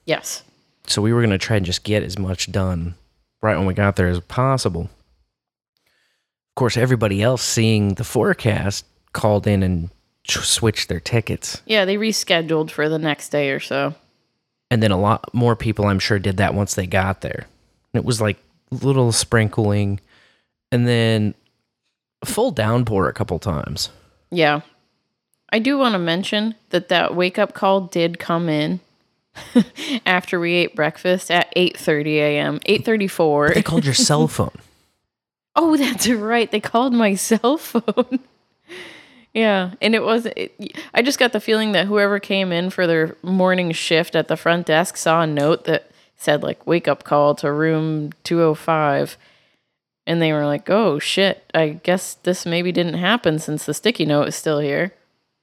Yes. 0.05 0.43
So 0.87 1.01
we 1.01 1.13
were 1.13 1.21
going 1.21 1.29
to 1.31 1.37
try 1.37 1.55
and 1.57 1.65
just 1.65 1.83
get 1.83 2.03
as 2.03 2.19
much 2.19 2.51
done 2.51 2.95
right 3.41 3.55
when 3.57 3.65
we 3.67 3.73
got 3.73 3.95
there 3.95 4.07
as 4.07 4.19
possible. 4.19 4.89
Of 6.49 6.55
course, 6.55 6.75
everybody 6.75 7.21
else 7.21 7.41
seeing 7.41 7.93
the 7.93 8.03
forecast 8.03 8.85
called 9.13 9.47
in 9.47 9.63
and 9.63 9.89
switched 10.27 10.89
their 10.89 10.99
tickets. 10.99 11.61
Yeah, 11.65 11.85
they 11.85 11.95
rescheduled 11.95 12.71
for 12.71 12.89
the 12.89 12.99
next 12.99 13.29
day 13.29 13.51
or 13.51 13.59
so. 13.61 13.95
And 14.71 14.81
then 14.81 14.91
a 14.91 14.99
lot 14.99 15.31
more 15.33 15.55
people, 15.55 15.85
I'm 15.85 15.99
sure, 15.99 16.17
did 16.17 16.37
that 16.37 16.55
once 16.55 16.73
they 16.73 16.87
got 16.87 17.21
there. 17.21 17.45
And 17.93 18.01
it 18.01 18.05
was 18.05 18.21
like 18.21 18.37
little 18.71 19.11
sprinkling 19.11 19.99
and 20.71 20.87
then 20.87 21.35
full 22.23 22.51
downpour 22.51 23.09
a 23.09 23.13
couple 23.13 23.37
times. 23.37 23.89
Yeah. 24.31 24.61
I 25.49 25.59
do 25.59 25.77
want 25.77 25.93
to 25.93 25.99
mention 25.99 26.55
that 26.69 26.87
that 26.87 27.13
wake 27.15 27.37
up 27.37 27.53
call 27.53 27.81
did 27.81 28.17
come 28.17 28.47
in 28.47 28.79
after 30.05 30.39
we 30.39 30.53
ate 30.53 30.75
breakfast 30.75 31.29
at 31.29 31.53
8:30 31.55 32.05
a.m. 32.15 32.59
8:34. 32.59 33.53
They 33.53 33.61
called 33.61 33.85
your 33.85 33.93
cell 33.93 34.27
phone. 34.27 34.51
Oh, 35.53 35.75
that's 35.75 36.07
right. 36.07 36.49
They 36.49 36.61
called 36.61 36.93
my 36.93 37.15
cell 37.29 37.57
phone. 37.57 38.19
Yeah, 39.33 39.71
and 39.81 39.95
it 39.95 40.03
was. 40.03 40.25
It, 40.35 40.77
I 40.93 41.01
just 41.01 41.19
got 41.19 41.31
the 41.31 41.39
feeling 41.39 41.71
that 41.71 41.87
whoever 41.87 42.19
came 42.19 42.51
in 42.51 42.69
for 42.69 42.85
their 42.87 43.15
morning 43.23 43.71
shift 43.71 44.15
at 44.15 44.27
the 44.27 44.37
front 44.37 44.67
desk 44.67 44.97
saw 44.97 45.21
a 45.21 45.27
note 45.27 45.65
that 45.65 45.89
said 46.17 46.43
like 46.43 46.67
"wake 46.67 46.87
up 46.87 47.03
call 47.03 47.35
to 47.35 47.51
room 47.51 48.11
205," 48.23 49.17
and 50.05 50.21
they 50.21 50.33
were 50.33 50.45
like, 50.45 50.69
"Oh 50.69 50.99
shit! 50.99 51.43
I 51.53 51.79
guess 51.83 52.15
this 52.15 52.45
maybe 52.45 52.71
didn't 52.71 52.95
happen 52.95 53.39
since 53.39 53.65
the 53.65 53.73
sticky 53.73 54.05
note 54.05 54.27
is 54.27 54.35
still 54.35 54.59
here." 54.59 54.93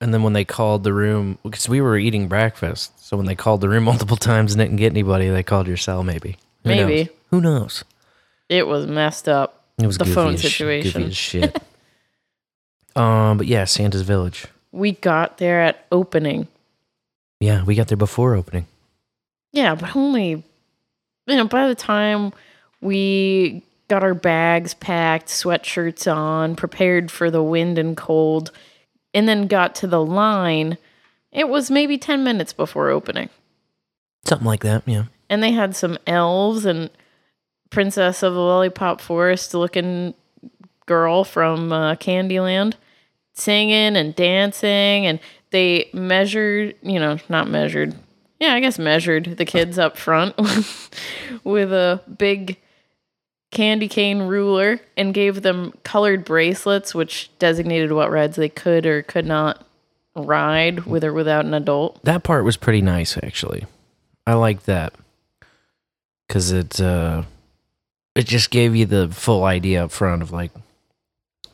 And 0.01 0.15
then 0.15 0.23
when 0.23 0.33
they 0.33 0.45
called 0.45 0.85
the 0.85 0.93
room, 0.93 1.39
because 1.43 1.69
we 1.69 1.81
were 1.81 1.97
eating 1.99 2.29
breakfast, 2.29 3.05
so 3.05 3.17
when 3.17 3.27
they 3.27 3.35
called 3.35 3.61
the 3.61 3.69
room 3.69 3.85
multiple 3.93 4.17
times 4.17 4.53
and 4.53 4.61
didn't 4.61 4.77
get 4.77 4.93
anybody, 4.93 5.29
they 5.29 5.43
called 5.43 5.67
your 5.67 5.77
cell. 5.77 6.05
Maybe. 6.05 6.37
Who 6.65 6.69
Maybe. 6.69 7.05
knows? 7.05 7.09
Who 7.31 7.41
knows? 7.41 7.85
It 8.49 8.67
was 8.67 8.87
messed 8.87 9.29
up. 9.29 9.65
It 9.79 9.87
was 9.87 9.99
the 9.99 10.05
phone 10.07 10.37
sh- 10.37 10.43
situation. 10.43 11.05
as 11.05 11.17
shit. 11.17 11.63
Um, 12.99 13.39
but 13.39 13.47
yeah, 13.47 13.65
Santa's 13.65 14.03
Village. 14.03 14.47
We 14.73 14.93
got 14.93 15.39
there 15.39 15.63
at 15.63 15.87
opening. 15.91 16.49
Yeah, 17.41 17.65
we 17.65 17.75
got 17.75 17.89
there 17.89 17.97
before 17.97 18.35
opening. 18.35 18.67
Yeah, 19.53 19.75
but 19.75 19.97
only 19.97 20.43
you 21.29 21.37
know, 21.37 21.47
by 21.47 21.69
the 21.69 21.75
time 21.75 22.33
we 22.81 23.63
got 23.89 24.03
our 24.03 24.15
bags 24.15 24.75
packed, 24.75 25.29
sweatshirts 25.29 26.13
on, 26.13 26.57
prepared 26.57 27.11
for 27.11 27.31
the 27.31 27.43
wind 27.43 27.79
and 27.79 27.97
cold, 27.97 28.51
and 29.15 29.29
then 29.29 29.47
got 29.47 29.75
to 29.77 29.87
the 29.87 30.03
line, 30.03 30.79
it 31.31 31.49
was 31.49 31.71
maybe 31.71 31.99
10 31.99 32.25
minutes 32.25 32.53
before 32.53 32.89
opening. 32.89 33.29
Something 34.25 34.47
like 34.47 34.63
that. 34.63 34.83
Yeah. 34.87 35.05
And 35.29 35.43
they 35.43 35.53
had 35.53 35.77
some 35.77 35.99
elves 36.07 36.65
and 36.65 36.91
Princess 37.71 38.23
of 38.23 38.33
the 38.33 38.41
Lollipop 38.41 39.01
Forest 39.01 39.53
looking 39.53 40.15
girl 40.87 41.25
from 41.25 41.73
uh, 41.73 41.95
Candyland 41.97 42.75
singing 43.39 43.97
and 43.97 44.15
dancing. 44.15 45.07
And 45.07 45.21
they 45.51 45.89
measured, 45.93 46.75
you 46.83 46.99
know, 46.99 47.19
not 47.29 47.49
measured. 47.49 47.95
Yeah, 48.41 48.55
I 48.55 48.61
guess 48.61 48.79
measured 48.79 49.37
the 49.37 49.45
kids 49.45 49.79
up 49.79 49.97
front 49.97 50.37
with 51.45 51.73
a 51.73 52.01
big 52.19 52.59
candy 53.51 53.89
cane 53.89 54.23
ruler 54.23 54.81
and 54.97 55.15
gave 55.15 55.43
them 55.43 55.73
colored 55.83 56.25
bracelets, 56.25 56.95
which 56.95 57.31
designated 57.39 57.93
what 57.93 58.11
rides 58.11 58.37
they 58.37 58.49
could 58.49 58.87
or 58.87 59.03
could 59.03 59.27
not 59.27 59.67
ride 60.15 60.85
with 60.85 61.05
or 61.05 61.13
without 61.13 61.45
an 61.45 61.55
adult. 61.55 62.03
That 62.05 62.23
part 62.23 62.45
was 62.45 62.57
pretty 62.57 62.83
nice, 62.83 63.17
actually. 63.17 63.67
I 64.27 64.35
like 64.35 64.65
that 64.65 64.95
because 66.27 66.53
it 66.53 66.81
uh, 66.81 67.23
it 68.15 68.27
just 68.27 68.51
gave 68.51 68.77
you 68.77 68.85
the 68.87 69.09
full 69.09 69.45
idea 69.45 69.85
up 69.85 69.91
front 69.91 70.23
of 70.23 70.31
like 70.31 70.51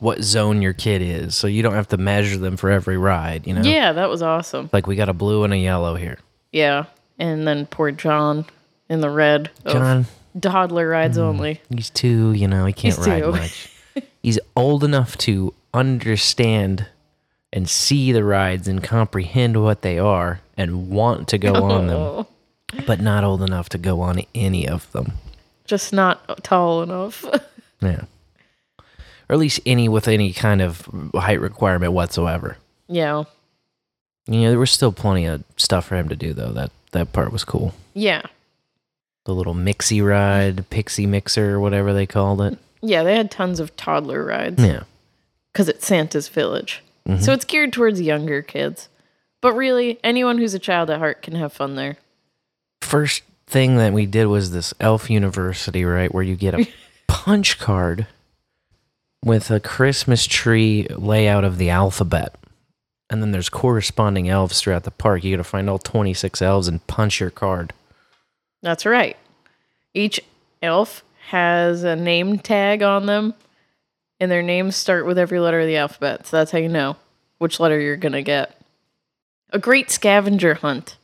what 0.05 0.21
zone 0.21 0.61
your 0.61 0.73
kid 0.73 1.01
is, 1.01 1.35
so 1.35 1.47
you 1.47 1.61
don't 1.63 1.73
have 1.73 1.87
to 1.89 1.97
measure 1.97 2.37
them 2.37 2.55
for 2.57 2.69
every 2.69 2.97
ride. 2.97 3.45
You 3.47 3.53
know, 3.55 3.61
Yeah, 3.63 3.91
that 3.93 4.09
was 4.09 4.21
awesome. 4.21 4.69
like 4.71 4.85
we 4.87 4.95
got 4.95 5.09
a 5.09 5.13
blue 5.13 5.43
and 5.43 5.51
a 5.53 5.57
yellow 5.57 5.95
here. 5.95 6.19
Yeah. 6.51 6.85
And 7.19 7.47
then 7.47 7.65
poor 7.65 7.91
John 7.91 8.45
in 8.89 9.01
the 9.01 9.09
red. 9.09 9.49
John, 9.67 10.05
Toddler 10.39 10.87
rides 10.87 11.17
mm, 11.17 11.21
only. 11.21 11.61
he's 11.73 11.89
two. 11.89 12.31
You 12.33 12.47
know, 12.47 12.65
he 12.65 12.73
can't 12.73 12.95
He's 12.95 13.07
ride 13.07 13.23
two. 13.23 13.31
much. 13.31 13.69
he's 14.21 14.39
old 14.55 14.83
enough 14.83 15.17
to 15.19 15.53
understand 15.73 16.87
and 17.53 17.69
see 17.69 18.11
the 18.11 18.23
rides 18.23 18.67
and 18.67 18.83
comprehend 18.83 19.61
what 19.63 19.81
they 19.81 19.97
are 19.97 20.41
and 20.57 20.89
want 20.89 21.27
to 21.29 21.37
go 21.37 21.53
on 21.63 21.87
them, 21.87 21.97
Oh, 21.97 22.27
but 22.85 22.99
not 22.99 23.23
old 23.23 23.41
enough 23.41 23.69
to 23.69 23.77
go 23.77 24.01
on 24.01 24.21
any 24.35 24.67
of 24.67 24.91
them. 24.91 25.13
just 25.65 25.93
not 25.93 26.43
tall 26.43 26.83
enough. 26.83 27.25
Yeah. 27.81 28.05
Or 29.29 29.33
at 29.33 29.39
least 29.39 29.59
any 29.65 29.89
with 29.89 30.07
any 30.07 30.33
kind 30.33 30.61
of 30.61 30.87
height 31.15 31.39
requirement 31.41 31.93
whatsoever. 31.93 32.57
yeah. 32.87 33.23
You 34.27 34.41
know, 34.41 34.49
there 34.49 34.57
was 34.59 34.71
still 34.71 34.91
plenty 34.91 35.25
of 35.27 35.43
stuff 35.55 35.85
for 35.85 35.95
him 35.97 36.09
to 36.09 36.15
do 36.15 36.33
though. 36.33 36.51
That 36.51 36.71
that 36.93 37.13
part 37.13 37.31
was 37.31 37.43
cool. 37.43 37.75
Yeah. 37.93 38.23
The 39.25 39.35
little 39.35 39.53
mixie 39.53 40.01
ride, 40.03 40.67
pixie 40.71 41.05
mixer, 41.05 41.59
whatever 41.59 41.93
they 41.93 42.07
called 42.07 42.41
it. 42.41 42.57
Yeah, 42.81 43.03
they 43.03 43.15
had 43.15 43.29
tons 43.29 43.59
of 43.59 43.75
toddler 43.77 44.23
rides 44.25 44.63
Yeah. 44.63 44.83
because 45.53 45.69
it's 45.69 45.85
Santa's 45.85 46.27
village. 46.27 46.81
Mm-hmm. 47.07 47.21
So 47.21 47.33
it's 47.33 47.45
geared 47.45 47.71
towards 47.71 48.01
younger 48.01 48.41
kids. 48.41 48.89
But 49.41 49.53
really, 49.53 49.99
anyone 50.03 50.39
who's 50.39 50.55
a 50.55 50.59
child 50.59 50.89
at 50.89 50.97
heart 50.97 51.21
can 51.21 51.35
have 51.35 51.53
fun 51.53 51.75
there. 51.75 51.97
First 52.81 53.21
thing 53.45 53.77
that 53.77 53.93
we 53.93 54.07
did 54.07 54.25
was 54.25 54.49
this 54.51 54.73
Elf 54.79 55.07
University, 55.11 55.85
right, 55.85 56.11
where 56.11 56.23
you 56.23 56.35
get 56.35 56.55
a 56.59 56.67
punch 57.07 57.59
card 57.59 58.07
with 59.25 59.51
a 59.51 59.59
Christmas 59.59 60.25
tree 60.25 60.87
layout 60.91 61.43
of 61.43 61.57
the 61.57 61.69
alphabet. 61.69 62.35
And 63.09 63.21
then 63.21 63.31
there's 63.31 63.49
corresponding 63.49 64.29
elves 64.29 64.61
throughout 64.61 64.83
the 64.83 64.91
park. 64.91 65.23
You 65.23 65.35
got 65.35 65.43
to 65.43 65.49
find 65.49 65.69
all 65.69 65.79
26 65.79 66.41
elves 66.41 66.67
and 66.67 66.85
punch 66.87 67.19
your 67.19 67.31
card. 67.31 67.73
That's 68.61 68.85
right. 68.85 69.17
Each 69.93 70.19
elf 70.61 71.03
has 71.29 71.83
a 71.83 71.95
name 71.95 72.37
tag 72.39 72.83
on 72.83 73.07
them, 73.07 73.33
and 74.19 74.31
their 74.31 74.41
names 74.41 74.75
start 74.75 75.05
with 75.05 75.17
every 75.17 75.39
letter 75.39 75.59
of 75.59 75.67
the 75.67 75.77
alphabet. 75.77 76.27
So 76.27 76.37
that's 76.37 76.51
how 76.51 76.59
you 76.59 76.69
know 76.69 76.95
which 77.39 77.59
letter 77.59 77.79
you're 77.79 77.97
going 77.97 78.13
to 78.13 78.21
get. 78.21 78.59
A 79.51 79.59
great 79.59 79.89
scavenger 79.91 80.55
hunt. 80.55 80.97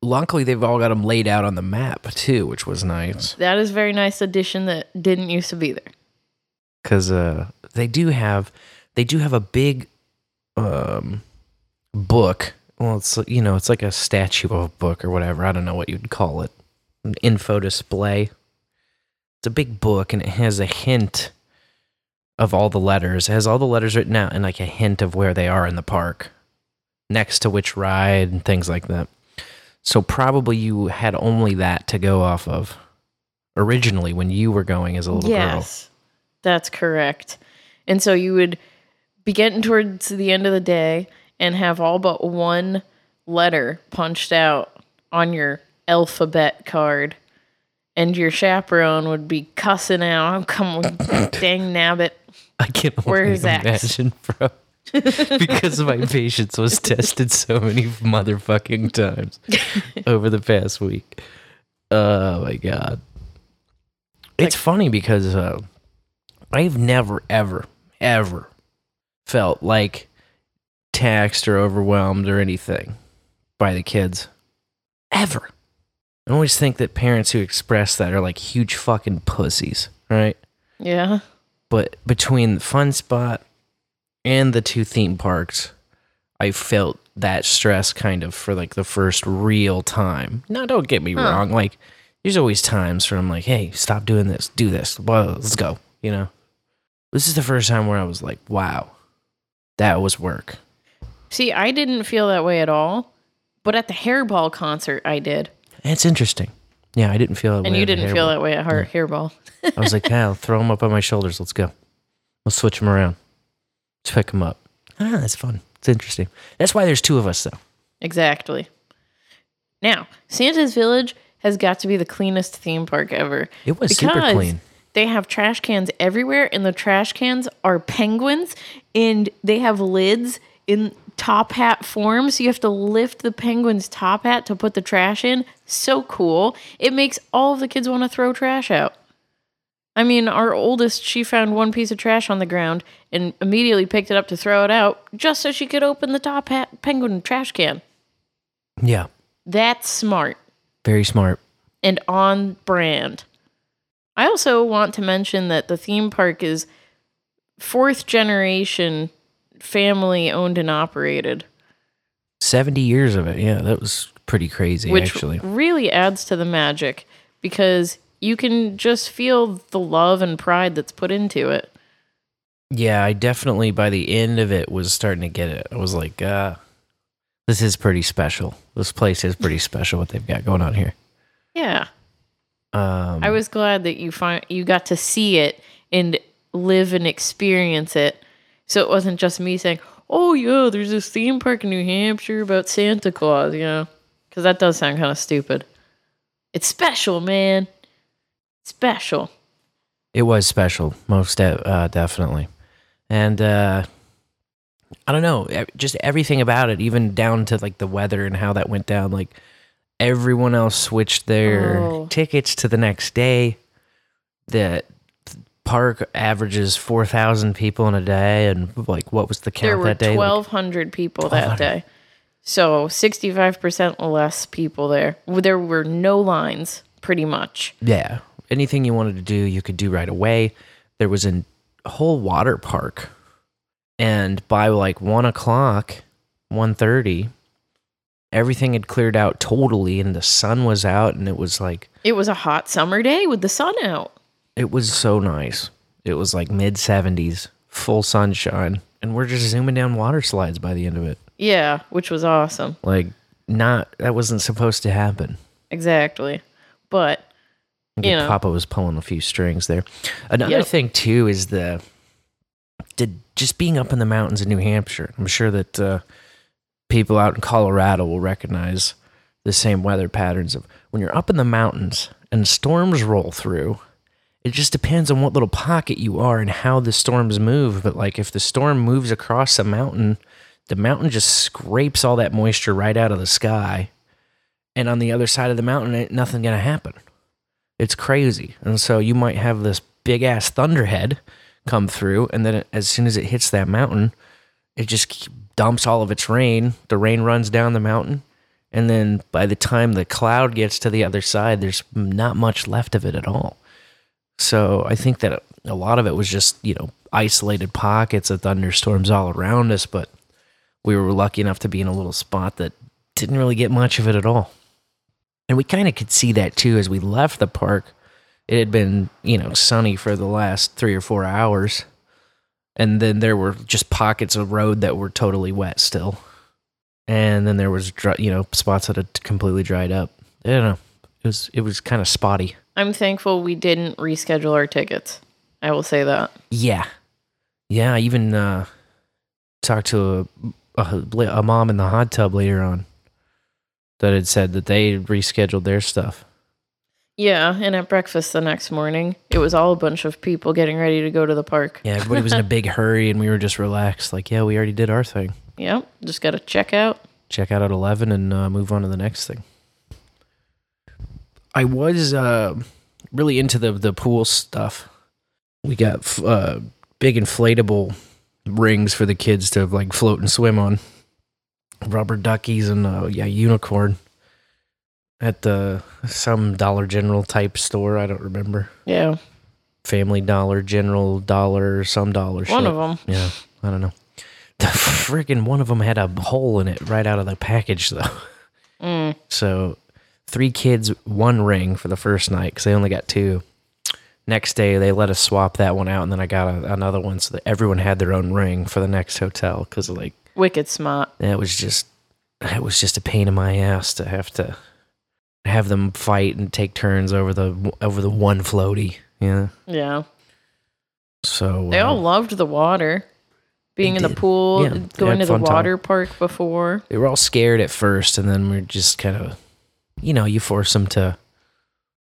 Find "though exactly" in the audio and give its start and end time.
117.44-118.68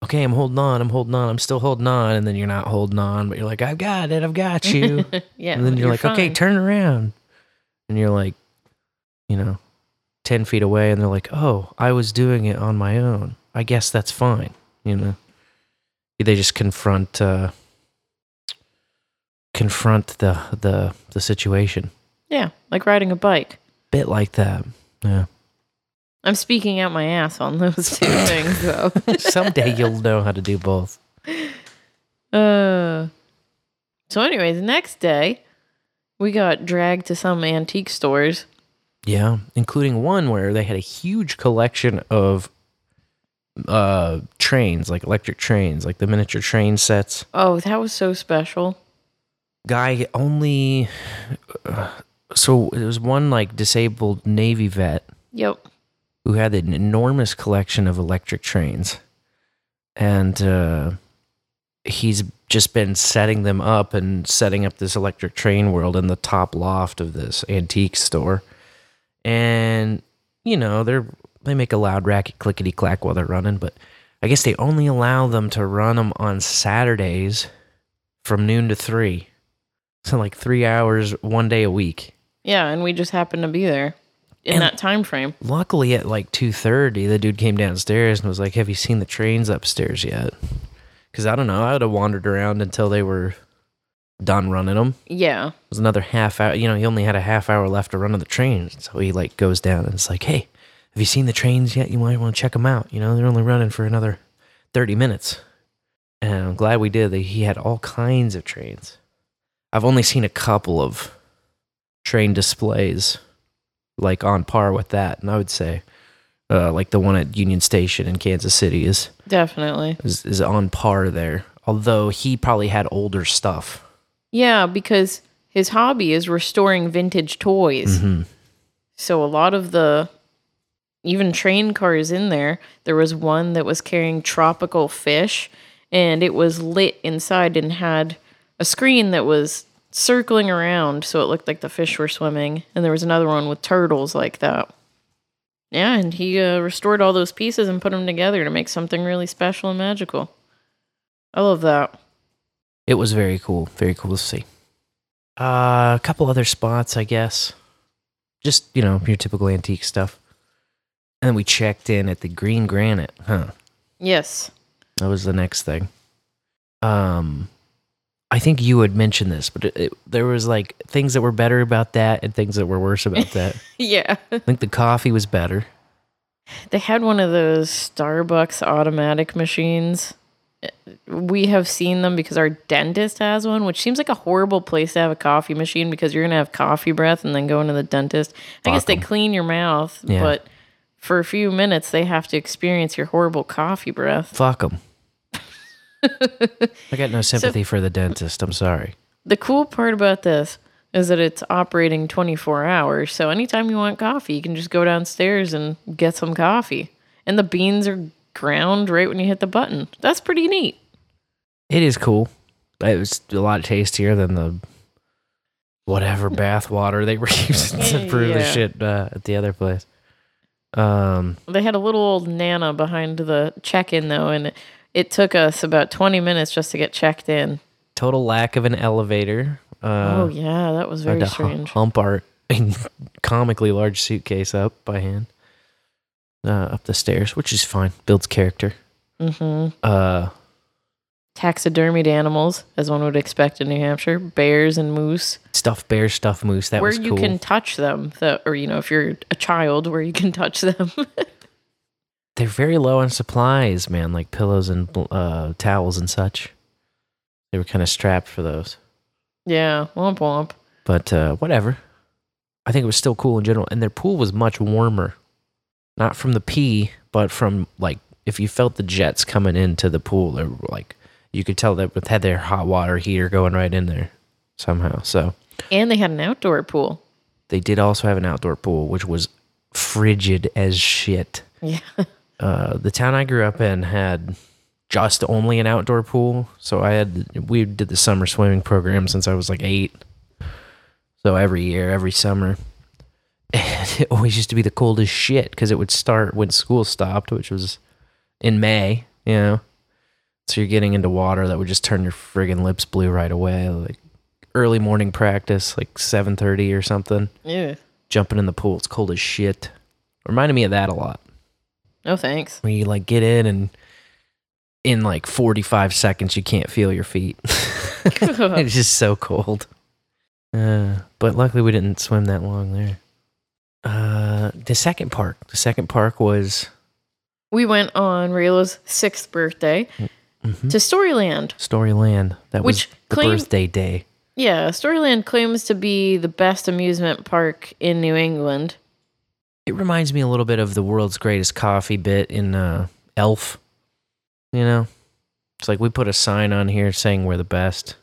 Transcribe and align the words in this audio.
Okay, 0.04 0.22
I'm 0.24 0.34
holding 0.34 0.58
on. 0.60 0.82
I'm 0.82 0.90
holding 0.90 1.16
on. 1.16 1.30
I'm 1.30 1.40
still 1.40 1.60
holding 1.62 1.88
on, 1.88 2.16
and 2.16 2.26
then 2.28 2.36
you're 2.36 2.48
not 2.48 2.68
holding 2.68 3.00
on, 3.00 3.30
but 3.30 3.38
you're 3.38 3.48
like, 3.48 3.62
I've 3.62 3.78
got 3.78 4.12
it. 4.12 4.22
I've 4.24 4.34
got 4.34 4.66
you. 4.74 5.06
yeah. 5.38 5.54
and 5.56 5.66
then 5.66 5.78
you're, 5.78 5.90
like, 5.90 6.04
okay, 6.04 6.30
turn 6.30 6.56
around, 6.58 7.14
and 7.90 7.98
you're 7.98 8.10
like, 8.10 8.36
you 9.30 9.38
know, 9.38 9.58
ten 10.24 10.46
feet 10.46 10.64
away, 10.64 10.92
and 10.92 11.02
they're 11.02 11.08
like, 11.08 11.32
oh, 11.32 11.74
I 11.78 11.92
was 11.92 12.12
doing 12.12 12.46
it 12.46 12.58
on 12.58 12.78
my 12.78 12.98
own. 12.98 13.36
I 13.54 13.64
guess 13.64 13.90
that's 13.90 14.12
fine. 14.12 14.54
You 14.84 14.96
know, 14.96 15.16
they 16.20 16.36
just 16.36 16.56
confront, 16.56 17.22
uh 17.22 17.52
confront 19.54 20.18
the 20.20 20.40
the 20.60 20.94
the 21.12 21.22
situation. 21.22 21.92
Yeah, 22.30 22.50
like 22.72 22.86
riding 22.86 23.12
a 23.12 23.16
bike. 23.16 23.60
Bit 23.92 24.08
like 24.08 24.34
that. 24.34 24.66
Yeah. 25.04 25.26
I'm 26.24 26.36
speaking 26.36 26.80
out 26.80 26.92
my 26.94 27.06
ass 27.06 27.42
on 27.42 27.58
those 27.58 28.00
two 28.00 28.06
things, 28.26 28.62
though. 28.62 28.92
Someday 29.20 29.76
you'll 29.76 30.00
know 30.00 30.22
how 30.24 30.32
to 30.32 30.42
do 30.42 30.58
both. 30.58 30.98
Uh, 32.32 33.08
so, 34.10 34.22
anyways, 34.22 34.56
the 34.56 34.62
next 34.62 35.00
day, 35.00 35.42
we 36.20 36.32
got 36.32 36.66
dragged 36.66 37.06
to 37.08 37.16
some 37.16 37.44
antique 37.44 37.90
stores. 37.90 38.46
Yeah, 39.06 39.40
including 39.56 40.02
one 40.04 40.30
where 40.30 40.54
they 40.54 40.64
had 40.64 40.78
a 40.78 40.80
huge 40.80 41.38
collection 41.38 42.02
of 42.10 42.50
uh 43.68 44.22
trains, 44.40 44.90
like 44.90 45.04
electric 45.04 45.38
trains, 45.38 45.86
like 45.86 45.98
the 46.00 46.08
miniature 46.08 46.42
train 46.42 46.78
sets. 46.78 47.26
Oh, 47.34 47.60
that 47.60 47.80
was 47.80 47.92
so 47.94 48.14
special. 48.14 48.78
Guy 49.68 50.08
only 50.14 50.88
uh, 51.66 51.92
so 52.36 52.70
it 52.70 52.84
was 52.84 53.00
one 53.00 53.30
like 53.30 53.56
disabled 53.56 54.26
navy 54.26 54.68
vet 54.68 55.04
Yep. 55.34 55.68
who 56.26 56.34
had 56.34 56.54
an 56.56 56.74
enormous 56.74 57.34
collection 57.36 57.88
of 57.88 57.98
electric 57.98 58.42
trains. 58.42 58.98
And 59.96 60.42
uh 60.42 60.92
he's 61.86 62.24
just 62.50 62.74
been 62.74 62.96
setting 62.96 63.44
them 63.44 63.60
up 63.60 63.94
and 63.94 64.26
setting 64.28 64.66
up 64.66 64.78
this 64.78 64.96
electric 64.96 65.36
train 65.36 65.72
world 65.74 65.96
in 65.98 66.08
the 66.08 66.16
top 66.16 66.56
loft 66.56 67.02
of 67.02 67.14
this 67.14 67.44
antique 67.50 67.96
store. 67.98 68.42
And 69.26 70.02
you 70.44 70.58
know, 70.58 70.84
they're 70.84 71.06
they 71.44 71.54
make 71.56 71.74
a 71.74 71.78
loud 71.78 72.06
racket 72.06 72.40
clickety 72.40 72.72
clack 72.72 73.04
while 73.04 73.14
they're 73.14 73.26
running, 73.26 73.58
but 73.58 73.74
I 74.22 74.28
guess 74.28 74.44
they 74.44 74.56
only 74.56 74.88
allow 74.88 75.28
them 75.28 75.50
to 75.52 75.66
run 75.66 75.98
them 75.98 76.14
on 76.18 76.40
Saturdays 76.40 77.48
from 78.24 78.46
noon 78.48 78.70
to 78.70 78.76
3. 78.76 79.28
So 80.06 80.18
like 80.18 80.36
3 80.36 80.66
hours 80.66 81.12
one 81.22 81.48
day 81.48 81.64
a 81.64 81.72
week. 81.72 82.14
Yeah, 82.44 82.68
and 82.68 82.84
we 82.84 82.92
just 82.92 83.12
happened 83.12 83.44
to 83.44 83.48
be 83.48 83.66
there 83.66 83.96
in 84.44 84.56
And- 84.56 84.62
that 84.62 84.78
time 84.78 85.04
frame. 85.06 85.34
Luckily, 85.42 85.94
at 85.94 86.06
like 86.06 86.30
two 86.32 86.52
thirty, 86.52 87.08
the 87.08 87.18
dude 87.18 87.38
came 87.38 87.56
downstairs 87.56 88.20
and 88.20 88.28
was 88.28 88.38
like, 88.38 88.56
"Have 88.56 88.68
you 88.68 88.76
seen 88.76 89.00
the 89.00 89.06
trains 89.06 89.48
upstairs 89.48 90.04
yet?" 90.04 90.34
Because 91.10 91.26
I 91.26 91.38
don't 91.38 91.48
know, 91.48 91.64
I 91.64 91.72
would 91.72 91.82
have 91.84 91.92
wandered 91.92 92.28
around 92.28 92.62
until 92.62 92.90
they 92.90 93.02
were 93.02 93.34
done 94.26 94.50
running 94.50 94.76
them. 94.76 94.96
Yeah. 95.08 95.48
It 95.50 95.54
was 95.70 95.80
another 95.80 96.02
half 96.02 96.40
hour. 96.42 96.54
You 96.56 96.68
know, 96.68 96.76
he 96.76 96.86
only 96.86 97.04
had 97.04 97.16
a 97.16 97.22
half 97.22 97.50
hour 97.50 97.68
left 97.68 97.92
to 97.92 97.98
run 97.98 98.14
of 98.14 98.20
the 98.20 98.26
trains, 98.26 98.78
so 98.84 99.00
he 99.00 99.12
like 99.12 99.36
goes 99.38 99.60
down 99.60 99.86
and 99.86 99.94
it's 99.94 100.10
like, 100.10 100.24
"Hey, 100.24 100.48
have 100.94 101.00
you 101.02 101.06
seen 101.06 101.26
the 101.26 101.34
trains 101.34 101.76
yet? 101.76 101.90
You 101.92 102.00
might 102.00 102.20
want 102.20 102.36
to 102.36 102.40
check 102.42 102.54
them 102.54 102.66
out. 102.66 102.88
You 102.92 103.00
know, 103.00 103.16
they're 103.16 103.26
only 103.26 103.42
running 103.44 103.70
for 103.70 103.86
another 103.86 104.20
thirty 104.74 104.96
minutes." 104.96 105.40
And 106.22 106.34
I'm 106.50 106.56
glad 106.56 106.80
we 106.80 106.90
did. 106.90 107.12
They- 107.12 107.22
He 107.22 107.44
had 107.44 107.58
all 107.58 107.80
kinds 107.80 108.36
of 108.36 108.46
trains. 108.46 108.98
I've 109.74 109.84
only 109.86 110.04
seen 110.04 110.24
a 110.24 110.30
couple 110.30 110.80
of 110.82 111.12
train 112.06 112.34
displays 112.34 113.18
like 113.98 114.24
on 114.24 114.44
par 114.44 114.72
with 114.74 114.90
that, 114.90 115.20
and 115.22 115.30
I 115.30 115.38
would 115.38 115.50
say 115.50 115.82
uh, 116.50 116.72
like 116.72 116.92
the 116.92 117.00
one 117.00 117.16
at 117.16 117.36
Union 117.38 117.62
Station 117.62 118.06
in 118.08 118.18
Kansas 118.18 118.54
City 118.54 118.86
is, 118.86 119.10
Definitely. 119.28 119.98
is 120.04 120.26
is 120.26 120.42
on 120.42 120.70
par 120.70 121.10
there. 121.10 121.46
Although 121.66 122.10
he 122.10 122.36
probably 122.38 122.68
had 122.68 122.88
older 122.92 123.24
stuff. 123.26 123.84
Yeah, 124.34 124.66
because 124.66 125.22
his 125.48 125.70
hobby 125.70 126.12
is 126.12 126.28
restoring 126.28 126.90
vintage 126.90 127.38
toys. 127.38 128.00
Mhm. 128.00 128.26
So 128.96 129.24
a 129.24 129.28
lot 129.28 129.54
of 129.54 129.70
the 129.72 130.10
even 131.04 131.32
train 131.32 131.74
cars 131.74 132.12
in 132.12 132.30
there, 132.30 132.60
there 132.86 132.96
was 132.96 133.14
one 133.14 133.54
that 133.54 133.66
was 133.66 133.80
carrying 133.80 134.22
tropical 134.22 134.88
fish 134.88 135.50
and 135.92 136.24
it 136.24 136.34
was 136.34 136.62
lit 136.62 137.00
inside 137.04 137.56
and 137.56 137.74
had 137.74 138.18
a 138.60 138.66
screen 138.66 139.12
that 139.12 139.26
was 139.26 139.66
circling 139.92 140.50
around 140.50 141.04
so 141.06 141.22
it 141.22 141.26
looked 141.26 141.48
like 141.48 141.60
the 141.60 141.70
fish 141.70 142.00
were 142.00 142.08
swimming 142.08 142.64
and 142.74 142.84
there 142.84 142.92
was 142.92 143.04
another 143.04 143.28
one 143.28 143.48
with 143.48 143.62
turtles 143.62 144.16
like 144.16 144.40
that. 144.40 144.74
Yeah, 145.70 145.96
and 145.96 146.14
he 146.14 146.40
uh, 146.40 146.60
restored 146.60 147.02
all 147.02 147.14
those 147.14 147.32
pieces 147.32 147.68
and 147.68 147.82
put 147.82 147.92
them 147.92 148.08
together 148.08 148.44
to 148.44 148.50
make 148.50 148.70
something 148.70 149.04
really 149.04 149.28
special 149.28 149.70
and 149.70 149.78
magical. 149.78 150.32
I 151.34 151.42
love 151.42 151.62
that. 151.62 152.00
It 152.86 152.96
was 152.96 153.14
very 153.14 153.40
cool. 153.40 153.66
Very 153.78 153.94
cool 153.94 154.12
to 154.12 154.18
see. 154.18 154.46
Uh, 155.40 155.98
a 155.98 156.02
couple 156.04 156.30
other 156.30 156.46
spots, 156.46 156.98
I 156.98 157.04
guess. 157.04 157.54
Just, 158.44 158.66
you 158.76 158.82
know, 158.82 159.02
your 159.08 159.16
typical 159.16 159.48
antique 159.48 159.84
stuff. 159.84 160.20
And 161.22 161.30
then 161.30 161.36
we 161.36 161.44
checked 161.44 161.90
in 161.90 162.10
at 162.10 162.20
the 162.20 162.28
Green 162.28 162.68
Granite, 162.68 163.14
huh? 163.26 163.48
Yes. 164.00 164.52
That 164.98 165.08
was 165.08 165.24
the 165.24 165.34
next 165.34 165.64
thing. 165.64 165.88
Um, 166.82 167.48
I 168.30 168.40
think 168.40 168.62
you 168.62 168.82
had 168.82 168.96
mentioned 168.96 169.32
this, 169.32 169.50
but 169.50 169.64
it, 169.66 169.78
it, 169.78 169.94
there 170.06 170.26
was 170.26 170.48
like 170.48 170.76
things 170.88 171.14
that 171.14 171.22
were 171.22 171.32
better 171.32 171.62
about 171.62 171.94
that 171.94 172.24
and 172.24 172.36
things 172.36 172.56
that 172.56 172.66
were 172.66 172.80
worse 172.80 173.06
about 173.06 173.28
that. 173.32 173.56
Yeah. 173.78 174.18
I 174.32 174.40
think 174.40 174.60
the 174.60 174.68
coffee 174.68 175.12
was 175.12 175.26
better. 175.26 175.66
They 176.70 176.80
had 176.80 177.02
one 177.02 177.20
of 177.20 177.32
those 177.32 177.70
Starbucks 177.70 178.62
automatic 178.62 179.36
machines. 179.36 180.14
We 181.08 181.48
have 181.48 181.68
seen 181.68 182.02
them 182.02 182.16
because 182.16 182.38
our 182.38 182.50
dentist 182.50 183.20
has 183.20 183.46
one, 183.48 183.66
which 183.66 183.82
seems 183.82 183.98
like 183.98 184.10
a 184.10 184.14
horrible 184.14 184.62
place 184.62 184.94
to 184.94 185.00
have 185.00 185.12
a 185.12 185.16
coffee 185.16 185.54
machine 185.54 185.90
because 185.90 186.14
you're 186.14 186.24
going 186.24 186.32
to 186.32 186.38
have 186.38 186.52
coffee 186.52 186.92
breath 186.92 187.24
and 187.26 187.34
then 187.36 187.48
go 187.48 187.62
into 187.62 187.74
the 187.74 187.84
dentist. 187.84 188.34
I 188.66 188.72
guess 188.72 188.86
they 188.86 188.96
'em. 188.96 189.02
clean 189.02 189.34
your 189.34 189.44
mouth, 189.44 190.00
Yeah. 190.04 190.22
but 190.22 190.48
for 190.98 191.20
a 191.20 191.26
few 191.26 191.52
minutes 191.52 191.92
they 191.92 192.06
have 192.06 192.28
to 192.30 192.38
experience 192.38 192.98
your 192.98 193.08
horrible 193.08 193.44
coffee 193.44 193.92
breath. 193.92 194.36
Fuck 194.36 194.60
them. 194.60 194.78
I 196.92 196.96
got 196.98 197.12
no 197.12 197.22
sympathy 197.22 197.64
for 197.64 197.80
the 197.80 197.90
dentist. 197.90 198.42
I'm 198.44 198.52
sorry. 198.54 198.96
The 199.26 199.38
cool 199.38 199.66
part 199.66 199.94
about 199.94 200.24
this 200.24 200.58
is 200.94 201.08
that 201.08 201.20
it's 201.20 201.44
operating 201.50 202.08
24 202.08 202.66
hours. 202.66 203.12
So 203.14 203.30
anytime 203.30 203.70
you 203.70 203.78
want 203.78 204.00
coffee, 204.00 204.34
you 204.36 204.42
can 204.42 204.56
just 204.56 204.70
go 204.70 204.84
downstairs 204.86 205.54
and 205.54 205.76
get 205.96 206.16
some 206.16 206.34
coffee. 206.34 206.92
And 207.26 207.40
the 207.40 207.44
beans 207.44 207.88
are 207.88 208.00
ground 208.34 208.90
right 208.90 209.08
when 209.08 209.20
you 209.20 209.26
hit 209.26 209.40
the 209.40 209.48
button. 209.48 209.88
That's 210.00 210.20
pretty 210.20 210.48
neat. 210.48 210.80
It 211.70 211.84
is 211.84 211.98
cool. 211.98 212.30
It 212.82 212.98
was 212.98 213.22
a 213.32 213.40
lot 213.40 213.64
tastier 213.64 214.16
than 214.16 214.36
the 214.36 214.60
whatever 215.86 216.30
bath 216.32 216.70
water 216.70 217.06
they 217.06 217.18
were 217.18 217.28
using 217.48 217.80
to 217.80 218.10
brew 218.10 218.34
the 218.34 218.44
shit 218.44 218.82
uh, 218.82 219.10
at 219.12 219.24
the 219.24 219.36
other 219.36 219.54
place. 219.54 219.86
Um, 220.74 221.38
They 221.48 221.62
had 221.62 221.76
a 221.76 221.80
little 221.80 222.02
old 222.02 222.28
Nana 222.28 222.74
behind 222.74 223.18
the 223.18 223.54
check 223.62 223.94
in, 223.94 224.08
though, 224.08 224.30
and 224.30 224.52
it, 224.94 225.12
took 225.12 225.36
us 225.36 225.64
about 225.64 225.92
20 225.92 226.20
minutes 226.20 226.52
just 226.52 226.72
to 226.72 226.78
get 226.78 226.94
checked 226.94 227.30
in. 227.30 227.60
total 227.96 228.26
lack 228.26 228.56
of 228.56 228.66
an 228.66 228.74
elevator. 228.76 229.60
Uh, 229.84 230.24
oh, 230.24 230.28
yeah, 230.30 230.72
that 230.72 230.90
was 230.90 231.04
very 231.04 231.20
to 231.20 231.28
strange. 231.28 231.70
Hump 231.72 231.98
our 231.98 232.24
comically 233.22 233.72
large 233.72 234.02
suitcase 234.02 234.56
up 234.56 234.74
by 234.86 235.00
hand 235.00 235.28
uh, 236.46 236.50
up 236.74 236.84
the 236.84 236.94
stairs, 236.94 237.36
which 237.36 237.52
is 237.54 237.64
fine. 237.64 237.92
Builds 238.06 238.28
character. 238.28 238.74
hmm 239.20 239.68
Uh, 239.82 240.30
Taxidermied 241.36 242.06
animals, 242.06 242.64
as 242.78 242.92
one 242.92 243.02
would 243.04 243.16
expect 243.16 243.60
in 243.60 243.68
New 243.68 243.80
Hampshire, 243.80 244.20
bears 244.20 244.78
and 244.78 244.94
moose, 244.94 245.40
stuffed 245.52 245.88
bear, 245.88 246.08
stuffed 246.08 246.44
moose. 246.44 246.70
That 246.70 246.82
where 246.84 246.90
was 246.90 247.00
you 247.00 247.16
can 247.16 247.40
touch 247.40 247.76
them, 247.76 248.14
the, 248.20 248.40
or, 248.46 248.54
you 248.54 248.68
know, 248.68 248.78
if 248.78 248.92
you're 248.92 249.18
a 249.32 249.36
child, 249.36 249.88
where 249.88 250.02
you 250.02 250.14
can 250.14 250.32
touch 250.32 250.62
them. 250.62 250.92
They're 252.36 252.48
very 252.48 252.78
low 252.78 253.00
on 253.00 253.10
supplies, 253.10 253.90
man, 253.90 254.12
like 254.14 254.30
pillows 254.30 254.70
and 254.70 254.88
uh, 255.10 255.54
towels 255.58 255.98
and 255.98 256.08
such. 256.10 256.50
They 257.52 257.58
were 257.58 257.64
kind 257.64 257.82
of 257.82 257.90
strapped 257.90 258.28
for 258.28 258.42
those. 258.44 258.78
yeah, 259.46 259.88
womp 259.96 260.20
womp. 260.20 260.52
But 260.86 261.12
uh, 261.14 261.36
whatever. 261.38 261.78
I 262.66 262.72
think 262.72 262.84
it 262.84 262.88
was 262.88 262.96
still 262.96 263.16
cool 263.16 263.40
in 263.40 263.44
general. 263.44 263.68
And 263.72 263.82
their 263.82 263.90
pool 263.90 264.18
was 264.18 264.32
much 264.34 264.60
warmer. 264.60 265.16
Not 265.98 266.16
from 266.16 266.34
the 266.34 266.40
pee, 266.42 266.92
but 267.12 267.30
from 267.32 267.68
like 267.80 268.00
if 268.26 268.40
you 268.40 268.48
felt 268.48 268.76
the 268.76 268.84
jets 268.84 269.24
coming 269.26 269.56
into 269.56 269.90
the 269.90 270.00
pool, 270.00 270.40
or 270.40 270.50
like 270.70 270.96
you 271.32 271.44
could 271.44 271.58
tell 271.58 271.76
that 271.76 271.96
it 271.96 272.08
had 272.08 272.22
their 272.22 272.38
hot 272.38 272.66
water 272.68 272.98
heater 272.98 273.30
going 273.30 273.54
right 273.54 273.74
in 273.74 273.86
there 273.86 274.10
somehow. 274.58 275.02
So 275.02 275.34
And 275.72 275.90
they 275.92 275.98
had 275.98 276.12
an 276.12 276.20
outdoor 276.20 276.64
pool. 276.64 277.02
they 277.50 277.60
did 277.60 277.78
also 277.80 278.08
have 278.08 278.18
an 278.18 278.26
outdoor 278.26 278.56
pool, 278.56 278.88
which 278.88 279.06
was 279.06 279.28
frigid 279.74 280.50
as 280.56 280.80
shit. 280.80 281.42
Yeah. 281.62 281.80
Uh, 282.40 282.76
the 282.78 282.92
town 282.92 283.14
I 283.14 283.24
grew 283.24 283.44
up 283.46 283.62
in 283.62 283.84
had 283.84 284.36
just 284.90 285.24
only 285.30 285.60
an 285.60 285.68
outdoor 285.68 286.04
pool, 286.04 286.50
so 286.60 286.82
I 286.82 286.92
had 286.92 287.48
we 287.48 287.64
did 287.64 287.88
the 287.88 287.96
summer 287.96 288.26
swimming 288.26 288.62
program 288.62 289.08
since 289.08 289.28
I 289.30 289.34
was 289.36 289.50
like 289.50 289.64
eight. 289.64 289.94
So 291.22 291.36
every 291.36 291.64
year, 291.64 291.90
every 291.90 292.12
summer, 292.12 292.58
and 293.54 294.02
it 294.02 294.08
always 294.10 294.36
used 294.36 294.50
to 294.50 294.56
be 294.56 294.62
the 294.62 294.72
coldest 294.72 295.14
shit 295.14 295.52
because 295.52 295.72
it 295.72 295.78
would 295.78 295.92
start 295.92 296.34
when 296.34 296.50
school 296.50 296.84
stopped, 296.84 297.32
which 297.32 297.52
was 297.52 297.78
in 298.42 298.60
May. 298.60 299.06
You 299.26 299.34
know, 299.34 299.62
so 300.48 300.60
you're 300.60 300.68
getting 300.68 300.94
into 300.94 301.10
water 301.10 301.48
that 301.48 301.58
would 301.58 301.68
just 301.68 301.84
turn 301.84 302.04
your 302.04 302.12
friggin' 302.12 302.64
lips 302.64 302.86
blue 302.86 303.10
right 303.10 303.32
away. 303.32 303.70
Like 303.70 303.98
early 304.56 304.80
morning 304.80 305.12
practice, 305.12 305.78
like 305.78 305.98
seven 305.98 306.36
thirty 306.36 306.74
or 306.74 306.82
something. 306.82 307.30
Yeah. 307.44 307.76
Jumping 308.10 308.40
in 308.40 308.46
the 308.46 308.54
pool, 308.54 308.78
it's 308.78 308.88
cold 308.88 309.12
as 309.12 309.20
shit. 309.20 309.72
Reminded 310.28 310.54
me 310.54 310.64
of 310.64 310.72
that 310.72 310.90
a 310.90 310.94
lot. 310.94 311.22
No 312.06 312.18
thanks. 312.18 312.60
When 312.62 312.74
you 312.74 312.86
like 312.86 313.06
get 313.06 313.24
in 313.24 313.46
and 313.46 313.70
in 314.84 315.02
like 315.02 315.26
45 315.26 315.94
seconds 315.94 316.36
you 316.36 316.44
can't 316.44 316.70
feel 316.70 316.92
your 316.92 317.06
feet. 317.06 317.38
it's 318.06 318.74
just 318.74 318.96
so 318.96 319.16
cold. 319.16 319.68
Uh, 320.54 320.98
but 321.20 321.36
luckily 321.36 321.62
we 321.62 321.72
didn't 321.72 322.00
swim 322.00 322.26
that 322.26 322.44
long 322.44 322.74
there. 322.74 323.00
Uh, 323.84 324.52
the 324.54 324.76
second 324.76 325.12
park. 325.12 325.38
The 325.50 325.58
second 325.58 325.88
park 325.88 326.20
was 326.20 326.70
We 327.52 327.66
went 327.66 327.94
on 327.96 328.32
Rayla's 328.32 328.80
sixth 328.86 329.32
birthday 329.32 329.88
mhm, 330.44 330.70
to 330.72 330.78
Storyland. 330.78 331.50
Storyland. 331.58 332.38
That 332.52 332.64
was 332.64 332.76
Which 332.78 332.90
the 333.10 333.16
claim- 333.16 333.30
birthday 333.32 333.68
day. 333.68 334.06
Yeah, 334.36 334.70
Storyland 334.70 335.26
claims 335.26 335.64
to 335.66 335.76
be 335.76 336.18
the 336.18 336.28
best 336.28 336.68
amusement 336.68 337.24
park 337.26 337.74
in 337.80 338.02
New 338.02 338.16
England. 338.16 338.78
It 339.68 339.76
reminds 339.76 340.12
me 340.12 340.22
a 340.22 340.28
little 340.28 340.46
bit 340.46 340.58
of 340.60 340.74
the 340.74 340.82
world's 340.82 341.18
greatest 341.20 341.54
coffee 341.54 341.98
bit 341.98 342.32
in 342.32 342.56
uh, 342.56 342.88
Elf. 343.16 343.58
You 344.52 344.64
know, 344.64 344.88
it's 345.60 345.68
like 345.68 345.80
we 345.80 345.90
put 345.90 346.08
a 346.08 346.14
sign 346.14 346.52
on 346.52 346.68
here 346.68 346.92
saying 346.92 347.26
we're 347.26 347.38
the 347.38 347.44
best. 347.44 347.96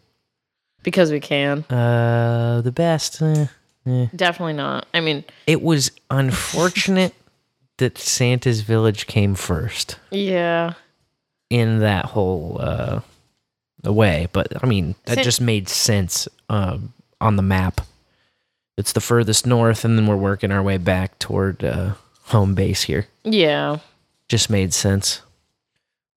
Because 0.85 1.11
we 1.11 1.21
can. 1.21 1.65
Uh, 1.65 2.61
the 2.63 2.73
best. 2.73 3.21
eh, 3.21 3.47
eh. 3.87 4.07
Definitely 4.15 4.55
not. 4.55 4.87
I 4.95 5.01
mean, 5.01 5.25
It 5.47 5.63
was 5.63 5.91
unfortunate 6.11 7.15
that 7.79 7.99
Santa's 7.99 8.61
Village 8.61 9.07
came 9.07 9.35
first 9.35 9.99
yeah. 10.11 10.75
in 11.49 11.81
that 11.81 12.07
whole 12.07 12.59
uh, 12.61 13.01
way, 13.85 14.29
but 14.33 14.63
I 14.63 14.67
mean 14.67 14.95
that 15.07 15.15
San- 15.17 15.25
just 15.25 15.41
made 15.41 15.69
sense 15.69 16.29
um, 16.49 16.93
on 17.21 17.37
the 17.37 17.43
map. 17.43 17.81
It's 18.77 18.93
the 18.93 19.01
furthest 19.01 19.47
north, 19.47 19.85
and 19.85 19.99
then 19.99 20.07
we're 20.07 20.17
working 20.17 20.53
our 20.53 20.63
way 20.63 20.79
back 20.79 21.19
toward 21.19 21.63
uh, 21.65 21.95
home 22.25 22.55
base 22.55 22.83
here. 22.83 23.09
Yeah. 23.25 23.79
Just 24.29 24.49
made 24.49 24.73
sense. 24.73 25.21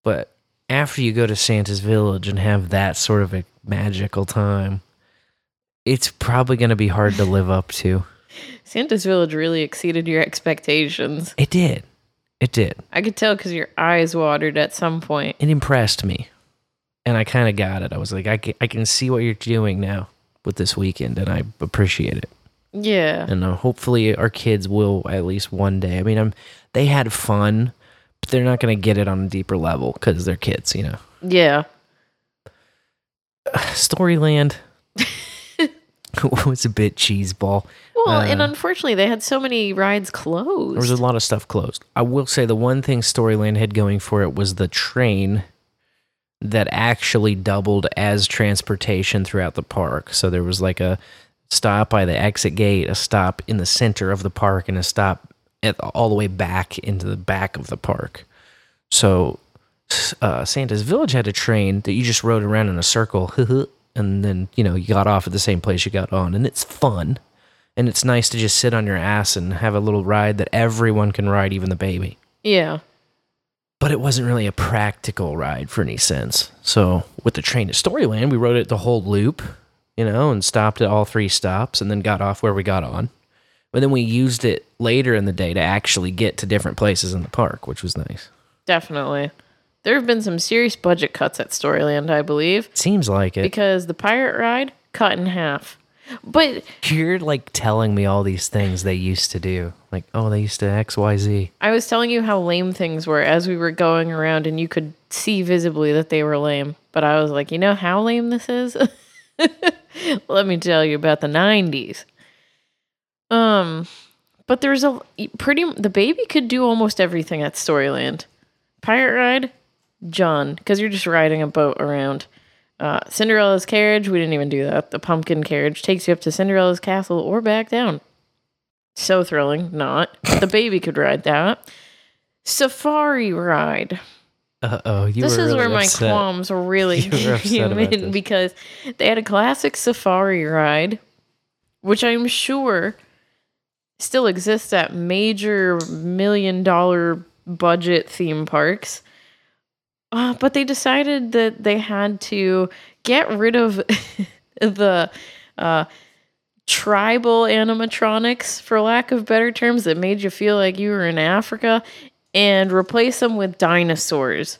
But 0.03 0.33
after 0.69 1.01
you 1.01 1.11
go 1.11 1.25
to 1.27 1.35
Santa's 1.35 1.79
Village 1.79 2.27
and 2.27 2.39
have 2.39 2.69
that 2.69 2.95
sort 2.95 3.21
of 3.21 3.33
a 3.33 3.43
magical 3.65 4.25
time, 4.25 4.81
it's 5.85 6.09
probably 6.11 6.57
going 6.57 6.69
to 6.69 6.75
be 6.75 6.87
hard 6.87 7.15
to 7.15 7.25
live 7.25 7.49
up 7.49 7.69
to. 7.73 8.03
Santa's 8.63 9.05
Village 9.05 9.33
really 9.33 9.61
exceeded 9.61 10.07
your 10.07 10.21
expectations. 10.21 11.33
It 11.37 11.49
did. 11.49 11.83
It 12.39 12.51
did. 12.51 12.75
I 12.91 13.01
could 13.01 13.15
tell 13.15 13.35
because 13.35 13.53
your 13.53 13.69
eyes 13.77 14.15
watered 14.15 14.57
at 14.57 14.73
some 14.73 15.01
point. 15.01 15.35
it 15.39 15.49
impressed 15.49 16.03
me 16.03 16.27
and 17.05 17.17
i 17.17 17.23
kind 17.25 17.49
of 17.49 17.55
got 17.57 17.81
it 17.81 17.91
i 17.91 17.97
was 17.97 18.13
like 18.13 18.27
I 18.27 18.37
can, 18.37 18.53
I 18.61 18.67
can 18.67 18.85
see 18.85 19.09
what 19.09 19.17
you're 19.17 19.33
doing 19.33 19.79
now 19.81 20.07
with 20.45 20.55
this 20.55 20.77
weekend 20.77 21.17
and 21.19 21.27
i 21.29 21.43
appreciate 21.59 22.17
it 22.17 22.29
Yeah. 22.71 23.25
and 23.29 23.43
uh, 23.43 23.55
hopefully 23.55 24.15
our 24.15 24.29
kids 24.29 24.69
will 24.69 25.05
at 25.09 25.25
least 25.25 25.51
one 25.51 25.79
day 25.81 25.99
i 25.99 26.03
mean 26.03 26.17
i'm 26.17 26.33
they 26.71 26.85
had 26.85 27.11
fun 27.11 27.73
but 28.21 28.29
they're 28.29 28.43
not 28.45 28.61
going 28.61 28.75
to 28.77 28.81
get 28.81 28.97
it 28.97 29.09
on 29.09 29.25
a 29.25 29.27
deeper 29.29 29.57
level 29.57 29.91
because 29.93 30.23
they're 30.23 30.37
kids 30.37 30.73
you 30.75 30.83
know 30.83 30.97
Yeah. 31.21 31.63
storyland 33.73 34.55
was 36.45 36.65
a 36.65 36.69
bit 36.69 36.95
cheeseball 36.95 37.65
Well, 37.95 38.21
and 38.21 38.41
Uh, 38.41 38.45
unfortunately, 38.45 38.95
they 38.95 39.07
had 39.07 39.23
so 39.23 39.39
many 39.39 39.73
rides 39.73 40.09
closed. 40.09 40.75
There 40.75 40.81
was 40.81 40.91
a 40.91 41.01
lot 41.01 41.15
of 41.15 41.23
stuff 41.23 41.47
closed. 41.47 41.83
I 41.95 42.01
will 42.01 42.25
say 42.25 42.45
the 42.45 42.55
one 42.55 42.81
thing 42.81 43.01
Storyland 43.01 43.57
had 43.57 43.73
going 43.73 43.99
for 43.99 44.21
it 44.21 44.35
was 44.35 44.55
the 44.55 44.67
train 44.67 45.43
that 46.41 46.67
actually 46.71 47.35
doubled 47.35 47.87
as 47.95 48.27
transportation 48.27 49.23
throughout 49.23 49.55
the 49.55 49.63
park. 49.63 50.13
So 50.13 50.29
there 50.29 50.43
was 50.43 50.61
like 50.61 50.81
a 50.81 50.99
stop 51.49 51.89
by 51.89 52.03
the 52.03 52.17
exit 52.17 52.55
gate, 52.55 52.89
a 52.89 52.95
stop 52.95 53.41
in 53.47 53.57
the 53.57 53.65
center 53.65 54.11
of 54.11 54.23
the 54.23 54.29
park, 54.29 54.67
and 54.67 54.77
a 54.77 54.83
stop 54.83 55.33
at, 55.63 55.79
all 55.79 56.09
the 56.09 56.15
way 56.15 56.27
back 56.27 56.77
into 56.79 57.05
the 57.05 57.15
back 57.15 57.55
of 57.55 57.67
the 57.67 57.77
park. 57.77 58.25
So 58.91 59.39
uh, 60.21 60.43
Santa's 60.45 60.81
Village 60.81 61.13
had 61.13 61.27
a 61.27 61.31
train 61.31 61.81
that 61.81 61.93
you 61.93 62.03
just 62.03 62.23
rode 62.23 62.43
around 62.43 62.69
in 62.69 62.77
a 62.77 62.83
circle, 62.83 63.33
and 63.95 64.23
then 64.23 64.49
you 64.55 64.63
know 64.63 64.75
you 64.75 64.87
got 64.87 65.07
off 65.07 65.27
at 65.27 65.33
the 65.33 65.39
same 65.39 65.61
place 65.61 65.85
you 65.85 65.91
got 65.91 66.13
on, 66.13 66.33
and 66.33 66.45
it's 66.45 66.63
fun, 66.63 67.19
and 67.77 67.87
it's 67.89 68.03
nice 68.03 68.29
to 68.29 68.37
just 68.37 68.57
sit 68.57 68.73
on 68.73 68.85
your 68.87 68.97
ass 68.97 69.35
and 69.35 69.53
have 69.55 69.75
a 69.75 69.79
little 69.79 70.03
ride 70.03 70.37
that 70.37 70.49
everyone 70.53 71.11
can 71.11 71.29
ride, 71.29 71.53
even 71.53 71.69
the 71.69 71.75
baby. 71.75 72.17
yeah. 72.43 72.79
But 73.79 73.91
it 73.91 73.99
wasn't 73.99 74.27
really 74.27 74.47
a 74.47 74.53
practical 74.53 75.35
ride 75.35 75.69
for 75.69 75.81
any 75.81 75.97
sense. 75.97 76.53
So 76.61 77.03
with 77.25 77.33
the 77.33 77.41
train 77.41 77.67
at 77.67 77.75
Storyland, 77.75 78.29
we 78.31 78.37
rode 78.37 78.55
it 78.55 78.69
the 78.69 78.77
whole 78.77 79.03
loop, 79.03 79.41
you 79.97 80.05
know, 80.05 80.31
and 80.31 80.41
stopped 80.41 80.79
at 80.79 80.87
all 80.87 81.03
three 81.03 81.27
stops, 81.27 81.81
and 81.81 81.91
then 81.91 81.99
got 81.99 82.21
off 82.21 82.41
where 82.41 82.53
we 82.53 82.63
got 82.63 82.85
on. 82.85 83.09
But 83.73 83.81
then 83.81 83.91
we 83.91 83.99
used 83.99 84.45
it 84.45 84.65
later 84.79 85.13
in 85.15 85.25
the 85.25 85.33
day 85.33 85.53
to 85.53 85.59
actually 85.59 86.11
get 86.11 86.37
to 86.37 86.45
different 86.45 86.77
places 86.77 87.13
in 87.13 87.23
the 87.23 87.29
park, 87.29 87.67
which 87.67 87.83
was 87.83 87.97
nice. 87.97 88.29
Definitely. 88.65 89.31
There 89.83 89.95
have 89.95 90.05
been 90.07 90.21
some 90.21 90.39
serious 90.39 90.75
budget 90.75 91.13
cuts 91.13 91.39
at 91.39 91.49
Storyland, 91.49 92.09
I 92.09 92.21
believe, 92.21 92.69
Seems 92.73 93.09
like 93.09 93.37
it. 93.37 93.41
because 93.43 93.87
the 93.87 93.93
pirate 93.93 94.39
ride 94.39 94.71
cut 94.93 95.17
in 95.19 95.25
half. 95.25 95.77
But 96.23 96.63
You're 96.85 97.19
like 97.19 97.49
telling 97.53 97.95
me 97.95 98.05
all 98.05 98.23
these 98.23 98.47
things 98.49 98.83
they 98.83 98.93
used 98.93 99.31
to 99.31 99.39
do. 99.39 99.73
Like, 99.91 100.03
oh, 100.13 100.29
they 100.29 100.41
used 100.41 100.59
to 100.59 100.65
X, 100.69 100.97
Y, 100.97 101.17
Z. 101.17 101.51
I 101.61 101.71
was 101.71 101.87
telling 101.87 102.09
you 102.11 102.21
how 102.21 102.39
lame 102.41 102.73
things 102.73 103.07
were 103.07 103.21
as 103.21 103.47
we 103.47 103.55
were 103.57 103.71
going 103.71 104.11
around, 104.11 104.45
and 104.47 104.59
you 104.59 104.67
could 104.67 104.93
see 105.09 105.41
visibly 105.41 105.93
that 105.93 106.09
they 106.09 106.23
were 106.23 106.37
lame. 106.37 106.75
But 106.91 107.03
I 107.03 107.21
was 107.21 107.31
like, 107.31 107.51
you 107.51 107.57
know 107.57 107.73
how 107.75 108.01
lame 108.01 108.29
this 108.29 108.49
is? 108.49 108.75
Let 110.27 110.45
me 110.45 110.57
tell 110.57 110.83
you 110.83 110.95
about 110.95 111.21
the 111.21 111.27
90s. 111.27 112.03
Um, 113.31 113.87
but 114.45 114.61
there's 114.61 114.83
a 114.83 114.99
pretty, 115.37 115.63
the 115.73 115.89
baby 115.89 116.25
could 116.27 116.47
do 116.47 116.65
almost 116.65 116.99
everything 117.01 117.41
at 117.41 117.53
Storyland. 117.53 118.25
Pirate 118.81 119.15
ride, 119.17 119.51
John, 120.09 120.55
because 120.55 120.79
you're 120.79 120.89
just 120.89 121.07
riding 121.07 121.41
a 121.41 121.47
boat 121.47 121.77
around. 121.79 122.25
Uh, 122.79 122.99
Cinderella's 123.09 123.65
carriage, 123.65 124.09
we 124.09 124.19
didn't 124.19 124.33
even 124.33 124.49
do 124.49 124.65
that. 124.65 124.91
The 124.91 124.99
pumpkin 124.99 125.43
carriage 125.43 125.81
takes 125.83 126.07
you 126.07 126.13
up 126.13 126.21
to 126.21 126.31
Cinderella's 126.31 126.79
castle 126.79 127.19
or 127.19 127.39
back 127.39 127.69
down. 127.69 128.01
So 128.95 129.23
thrilling, 129.23 129.69
not. 129.71 130.17
The 130.39 130.47
baby 130.47 130.79
could 130.79 130.97
ride 130.97 131.23
that. 131.23 131.71
Safari 132.43 133.31
ride. 133.31 133.99
Uh 134.61 134.81
oh, 134.85 135.11
this 135.11 135.33
is 135.33 135.37
really 135.37 135.55
where 135.55 135.69
my 135.69 135.83
upset. 135.83 136.09
qualms 136.09 136.49
really 136.51 136.99
You 136.99 137.29
were 137.29 137.35
upset 137.35 137.41
came 137.43 137.79
in 137.79 138.11
because 138.11 138.53
they 138.97 139.07
had 139.07 139.17
a 139.17 139.23
classic 139.23 139.75
safari 139.75 140.45
ride, 140.45 140.99
which 141.81 142.03
I'm 142.03 142.27
sure 142.27 142.95
still 143.99 144.25
exists 144.27 144.73
at 144.73 144.93
major 144.93 145.79
million 145.89 146.63
dollar 146.63 147.23
budget 147.45 148.09
theme 148.09 148.45
parks. 148.45 149.02
Uh, 150.13 150.35
but 150.35 150.53
they 150.53 150.63
decided 150.63 151.31
that 151.31 151.63
they 151.63 151.79
had 151.79 152.21
to 152.21 152.69
get 153.01 153.27
rid 153.31 153.55
of 153.55 153.77
the 154.61 155.09
uh, 155.57 155.85
tribal 156.67 157.41
animatronics, 157.41 158.61
for 158.61 158.79
lack 158.79 159.11
of 159.11 159.25
better 159.25 159.51
terms, 159.51 159.85
that 159.85 159.97
made 159.97 160.21
you 160.21 160.29
feel 160.29 160.55
like 160.55 160.77
you 160.77 160.91
were 160.91 161.07
in 161.07 161.17
Africa, 161.17 161.81
and 162.31 162.71
replace 162.71 163.21
them 163.21 163.37
with 163.37 163.57
dinosaurs. 163.57 164.59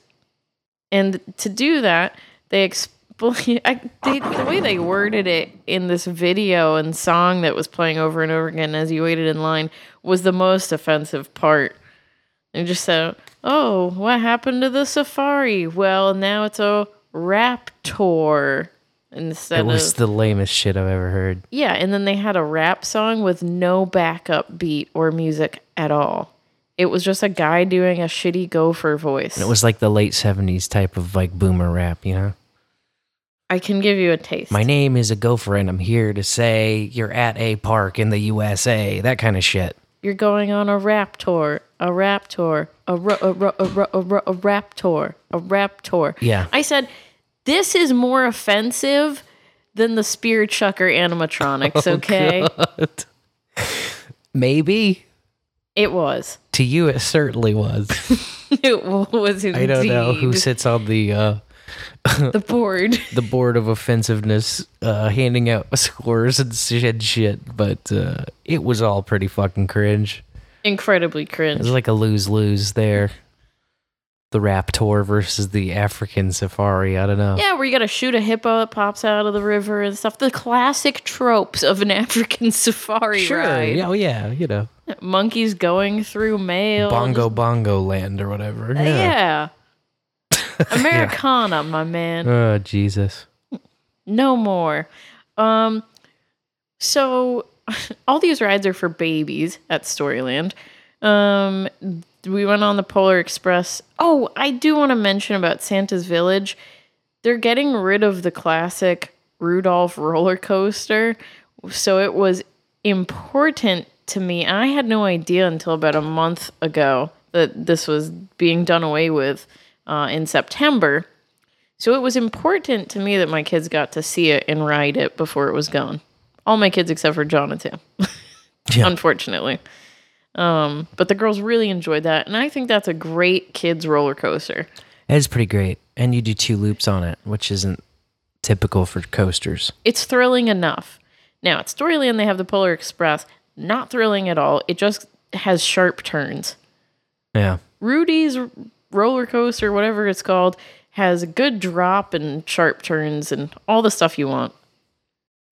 And 0.91 1.21
to 1.37 1.49
do 1.49 1.81
that, 1.81 2.17
they 2.49 2.63
explain 2.63 3.61
the 3.63 4.45
way 4.47 4.59
they 4.59 4.79
worded 4.79 5.27
it 5.27 5.51
in 5.67 5.85
this 5.85 6.05
video 6.05 6.77
and 6.77 6.95
song 6.95 7.41
that 7.41 7.55
was 7.55 7.67
playing 7.67 7.99
over 7.99 8.23
and 8.23 8.31
over 8.31 8.47
again 8.47 8.73
as 8.73 8.91
you 8.91 9.03
waited 9.03 9.27
in 9.27 9.43
line 9.43 9.69
was 10.01 10.23
the 10.23 10.33
most 10.33 10.71
offensive 10.71 11.31
part. 11.35 11.75
They 12.53 12.63
just 12.63 12.83
said, 12.83 13.15
"Oh, 13.43 13.89
what 13.91 14.19
happened 14.21 14.61
to 14.61 14.69
the 14.69 14.85
safari? 14.85 15.67
Well, 15.67 16.13
now 16.13 16.43
it's 16.43 16.59
a 16.59 16.87
raptor." 17.13 18.67
Instead 19.15 19.59
It 19.59 19.65
was 19.67 19.91
of 19.91 19.97
the 19.97 20.07
lamest 20.07 20.51
shit 20.51 20.75
I've 20.75 20.87
ever 20.87 21.11
heard. 21.11 21.43
yeah, 21.51 21.73
and 21.73 21.93
then 21.93 22.03
they 22.05 22.15
had 22.15 22.35
a 22.35 22.43
rap 22.43 22.83
song 22.83 23.21
with 23.21 23.43
no 23.43 23.85
backup 23.85 24.57
beat 24.57 24.89
or 24.95 25.11
music 25.11 25.61
at 25.77 25.91
all. 25.91 26.31
It 26.79 26.87
was 26.87 27.03
just 27.03 27.21
a 27.21 27.29
guy 27.29 27.63
doing 27.63 28.01
a 28.01 28.05
shitty 28.05 28.49
gopher 28.49 28.97
voice. 28.97 29.35
And 29.37 29.45
it 29.45 29.49
was 29.49 29.63
like 29.63 29.77
the 29.77 29.91
late 29.91 30.13
70s 30.13 30.67
type 30.67 30.97
of 30.97 31.13
like 31.13 31.31
boomer 31.31 31.71
rap, 31.71 32.03
you 32.03 32.15
know? 32.15 32.33
I 33.51 33.59
can 33.59 33.81
give 33.81 33.99
you 33.99 34.11
a 34.11 34.17
taste. 34.17 34.51
My 34.51 34.63
name 34.63 34.97
is 34.97 35.11
a 35.11 35.15
gopher 35.15 35.57
and 35.57 35.69
I'm 35.69 35.77
here 35.77 36.11
to 36.11 36.23
say 36.23 36.89
you're 36.91 37.11
at 37.11 37.37
a 37.37 37.57
park 37.57 37.99
in 37.99 38.09
the 38.09 38.17
USA. 38.17 38.99
That 39.01 39.19
kind 39.19 39.37
of 39.37 39.43
shit. 39.43 39.77
You're 40.01 40.15
going 40.15 40.51
on 40.51 40.69
a 40.69 40.77
rap 40.79 41.17
tour, 41.17 41.61
a 41.83 41.91
rap 41.93 42.27
tour, 42.29 42.69
a, 42.87 42.95
ru- 42.95 43.17
a, 43.21 43.33
ru- 43.33 43.51
a, 43.59 43.65
ru- 43.65 43.85
a, 43.93 44.01
ru- 44.01 44.21
a 44.25 44.33
rap 44.33 44.73
tour, 44.73 45.15
a 45.31 45.37
rap 45.37 45.81
tour. 45.81 46.15
Yeah. 46.21 46.47
I 46.51 46.61
said, 46.63 46.87
this 47.45 47.75
is 47.75 47.91
more 47.93 48.25
offensive 48.25 49.21
than 49.75 49.95
the 49.95 50.03
spear 50.03 50.47
chucker 50.47 50.87
animatronics, 50.87 51.85
Oh, 51.87 51.93
okay? 51.95 52.47
God. 52.57 53.05
Maybe 54.33 55.05
It 55.75 55.91
was. 55.91 56.37
to 56.53 56.63
you, 56.63 56.87
it 56.87 56.99
certainly 56.99 57.53
was. 57.53 57.89
It 58.61 58.85
was 58.85 59.43
indeed. 59.43 59.63
I 59.63 59.65
don't 59.65 59.87
know 59.87 60.13
who 60.13 60.31
sits 60.31 60.67
on 60.67 60.85
the 60.85 61.11
uh, 61.11 61.35
the 62.31 62.37
board. 62.39 62.99
the 63.15 63.23
board 63.23 63.57
of 63.57 63.67
offensiveness, 63.67 64.67
uh, 64.83 65.09
handing 65.09 65.49
out 65.49 65.67
scores 65.75 66.39
and 66.39 66.53
shit, 66.53 67.01
shit, 67.01 67.57
but 67.57 67.91
uh, 67.91 68.25
it 68.45 68.63
was 68.63 68.79
all 68.79 69.01
pretty 69.01 69.25
fucking 69.27 69.65
cringe. 69.65 70.23
Incredibly 70.63 71.25
cringe. 71.25 71.59
was 71.59 71.71
like 71.71 71.87
a 71.87 71.93
lose 71.93 72.29
lose 72.29 72.73
there. 72.73 73.11
The 74.31 74.39
Raptor 74.39 75.05
versus 75.05 75.49
the 75.49 75.73
African 75.73 76.31
Safari. 76.31 76.97
I 76.97 77.05
don't 77.05 77.19
know. 77.19 77.35
Yeah, 77.37 77.53
where 77.53 77.65
you 77.65 77.71
gotta 77.71 77.87
shoot 77.87 78.15
a 78.15 78.19
hippo 78.19 78.59
that 78.59 78.71
pops 78.71 79.05
out 79.05 79.27
of 79.27 79.33
the 79.33 79.43
river 79.43 79.83
and 79.83 79.95
stuff. 79.95 80.17
The 80.17 80.31
classic 80.31 81.03
tropes 81.03 81.61
of 81.61 81.81
an 81.81 81.91
African 82.03 82.49
safari 82.49 83.19
sure. 83.19 83.37
ride. 83.39 83.75
Yeah, 83.77 83.89
oh, 83.89 83.93
yeah. 83.93 84.31
You 84.31 84.47
know, 84.47 84.67
Monkeys 85.01 85.53
going 85.53 86.03
through 86.03 86.39
mail. 86.39 86.89
Bongo 86.89 87.29
Bongo 87.29 87.79
Land 87.81 88.21
or 88.21 88.29
whatever. 88.29 88.73
Yeah. 88.73 89.49
yeah. 90.31 90.65
Americana, 90.71 91.63
my 91.63 91.83
man. 91.83 92.27
Oh 92.27 92.57
Jesus. 92.57 93.27
No 94.05 94.35
more. 94.35 94.87
Um 95.37 95.83
so 96.79 97.45
all 98.07 98.19
these 98.19 98.41
rides 98.41 98.65
are 98.65 98.73
for 98.73 98.89
babies 98.89 99.59
at 99.69 99.83
Storyland. 99.83 100.53
Um 101.01 101.69
we 102.25 102.45
went 102.45 102.63
on 102.63 102.77
the 102.77 102.83
Polar 102.83 103.19
Express. 103.19 103.81
Oh, 103.99 104.29
I 104.35 104.51
do 104.51 104.75
want 104.75 104.91
to 104.91 104.95
mention 104.95 105.35
about 105.35 105.61
Santa's 105.61 106.05
Village. 106.05 106.57
They're 107.23 107.37
getting 107.37 107.73
rid 107.73 108.03
of 108.03 108.23
the 108.23 108.31
classic 108.31 109.13
Rudolph 109.39 109.97
roller 109.97 110.37
coaster. 110.37 111.17
So 111.69 111.99
it 111.99 112.13
was 112.13 112.43
important 112.83 113.87
to 114.07 114.19
me. 114.19 114.45
I 114.45 114.67
had 114.67 114.85
no 114.85 115.05
idea 115.05 115.47
until 115.47 115.73
about 115.73 115.95
a 115.95 116.01
month 116.01 116.51
ago 116.61 117.11
that 117.31 117.65
this 117.65 117.87
was 117.87 118.09
being 118.09 118.63
done 118.63 118.83
away 118.83 119.09
with 119.09 119.47
uh, 119.87 120.07
in 120.11 120.25
September. 120.25 121.05
So 121.77 121.93
it 121.93 122.01
was 122.01 122.15
important 122.15 122.89
to 122.91 122.99
me 122.99 123.17
that 123.17 123.29
my 123.29 123.43
kids 123.43 123.67
got 123.67 123.91
to 123.93 124.03
see 124.03 124.31
it 124.31 124.45
and 124.47 124.65
ride 124.65 124.95
it 124.95 125.17
before 125.17 125.49
it 125.49 125.53
was 125.53 125.67
gone. 125.67 126.01
All 126.45 126.57
my 126.57 126.69
kids 126.69 126.91
except 126.91 127.15
for 127.15 127.23
Jonathan, 127.25 127.79
Yeah. 128.75 128.87
unfortunately. 128.87 129.59
Um, 130.35 130.87
but 130.95 131.07
the 131.07 131.15
girls 131.15 131.39
really 131.41 131.69
enjoyed 131.69 132.03
that, 132.03 132.27
and 132.27 132.35
I 132.35 132.49
think 132.49 132.67
that's 132.67 132.87
a 132.87 132.93
great 132.93 133.53
kids 133.53 133.85
roller 133.87 134.15
coaster. 134.15 134.67
It 135.07 135.15
is 135.15 135.27
pretty 135.27 135.45
great, 135.45 135.77
and 135.95 136.13
you 136.15 136.21
do 136.21 136.33
two 136.33 136.57
loops 136.57 136.87
on 136.87 137.03
it, 137.03 137.19
which 137.23 137.51
isn't 137.51 137.83
typical 138.41 138.85
for 138.85 139.01
coasters. 139.01 139.71
It's 139.85 140.05
thrilling 140.05 140.47
enough. 140.47 140.99
Now 141.43 141.59
at 141.59 141.67
Storyland 141.67 142.17
they 142.17 142.25
have 142.25 142.37
the 142.37 142.45
Polar 142.45 142.73
Express, 142.73 143.25
not 143.55 143.89
thrilling 143.89 144.27
at 144.27 144.37
all. 144.37 144.61
It 144.67 144.77
just 144.77 145.05
has 145.33 145.63
sharp 145.63 146.01
turns. 146.03 146.55
Yeah. 147.35 147.57
Rudy's 147.79 148.37
roller 148.91 149.25
coaster, 149.25 149.71
whatever 149.71 150.07
it's 150.07 150.21
called, 150.21 150.57
has 150.91 151.21
a 151.23 151.27
good 151.27 151.59
drop 151.59 152.13
and 152.13 152.47
sharp 152.49 152.81
turns 152.81 153.31
and 153.31 153.53
all 153.67 153.81
the 153.81 153.91
stuff 153.91 154.17
you 154.17 154.27
want. 154.27 154.53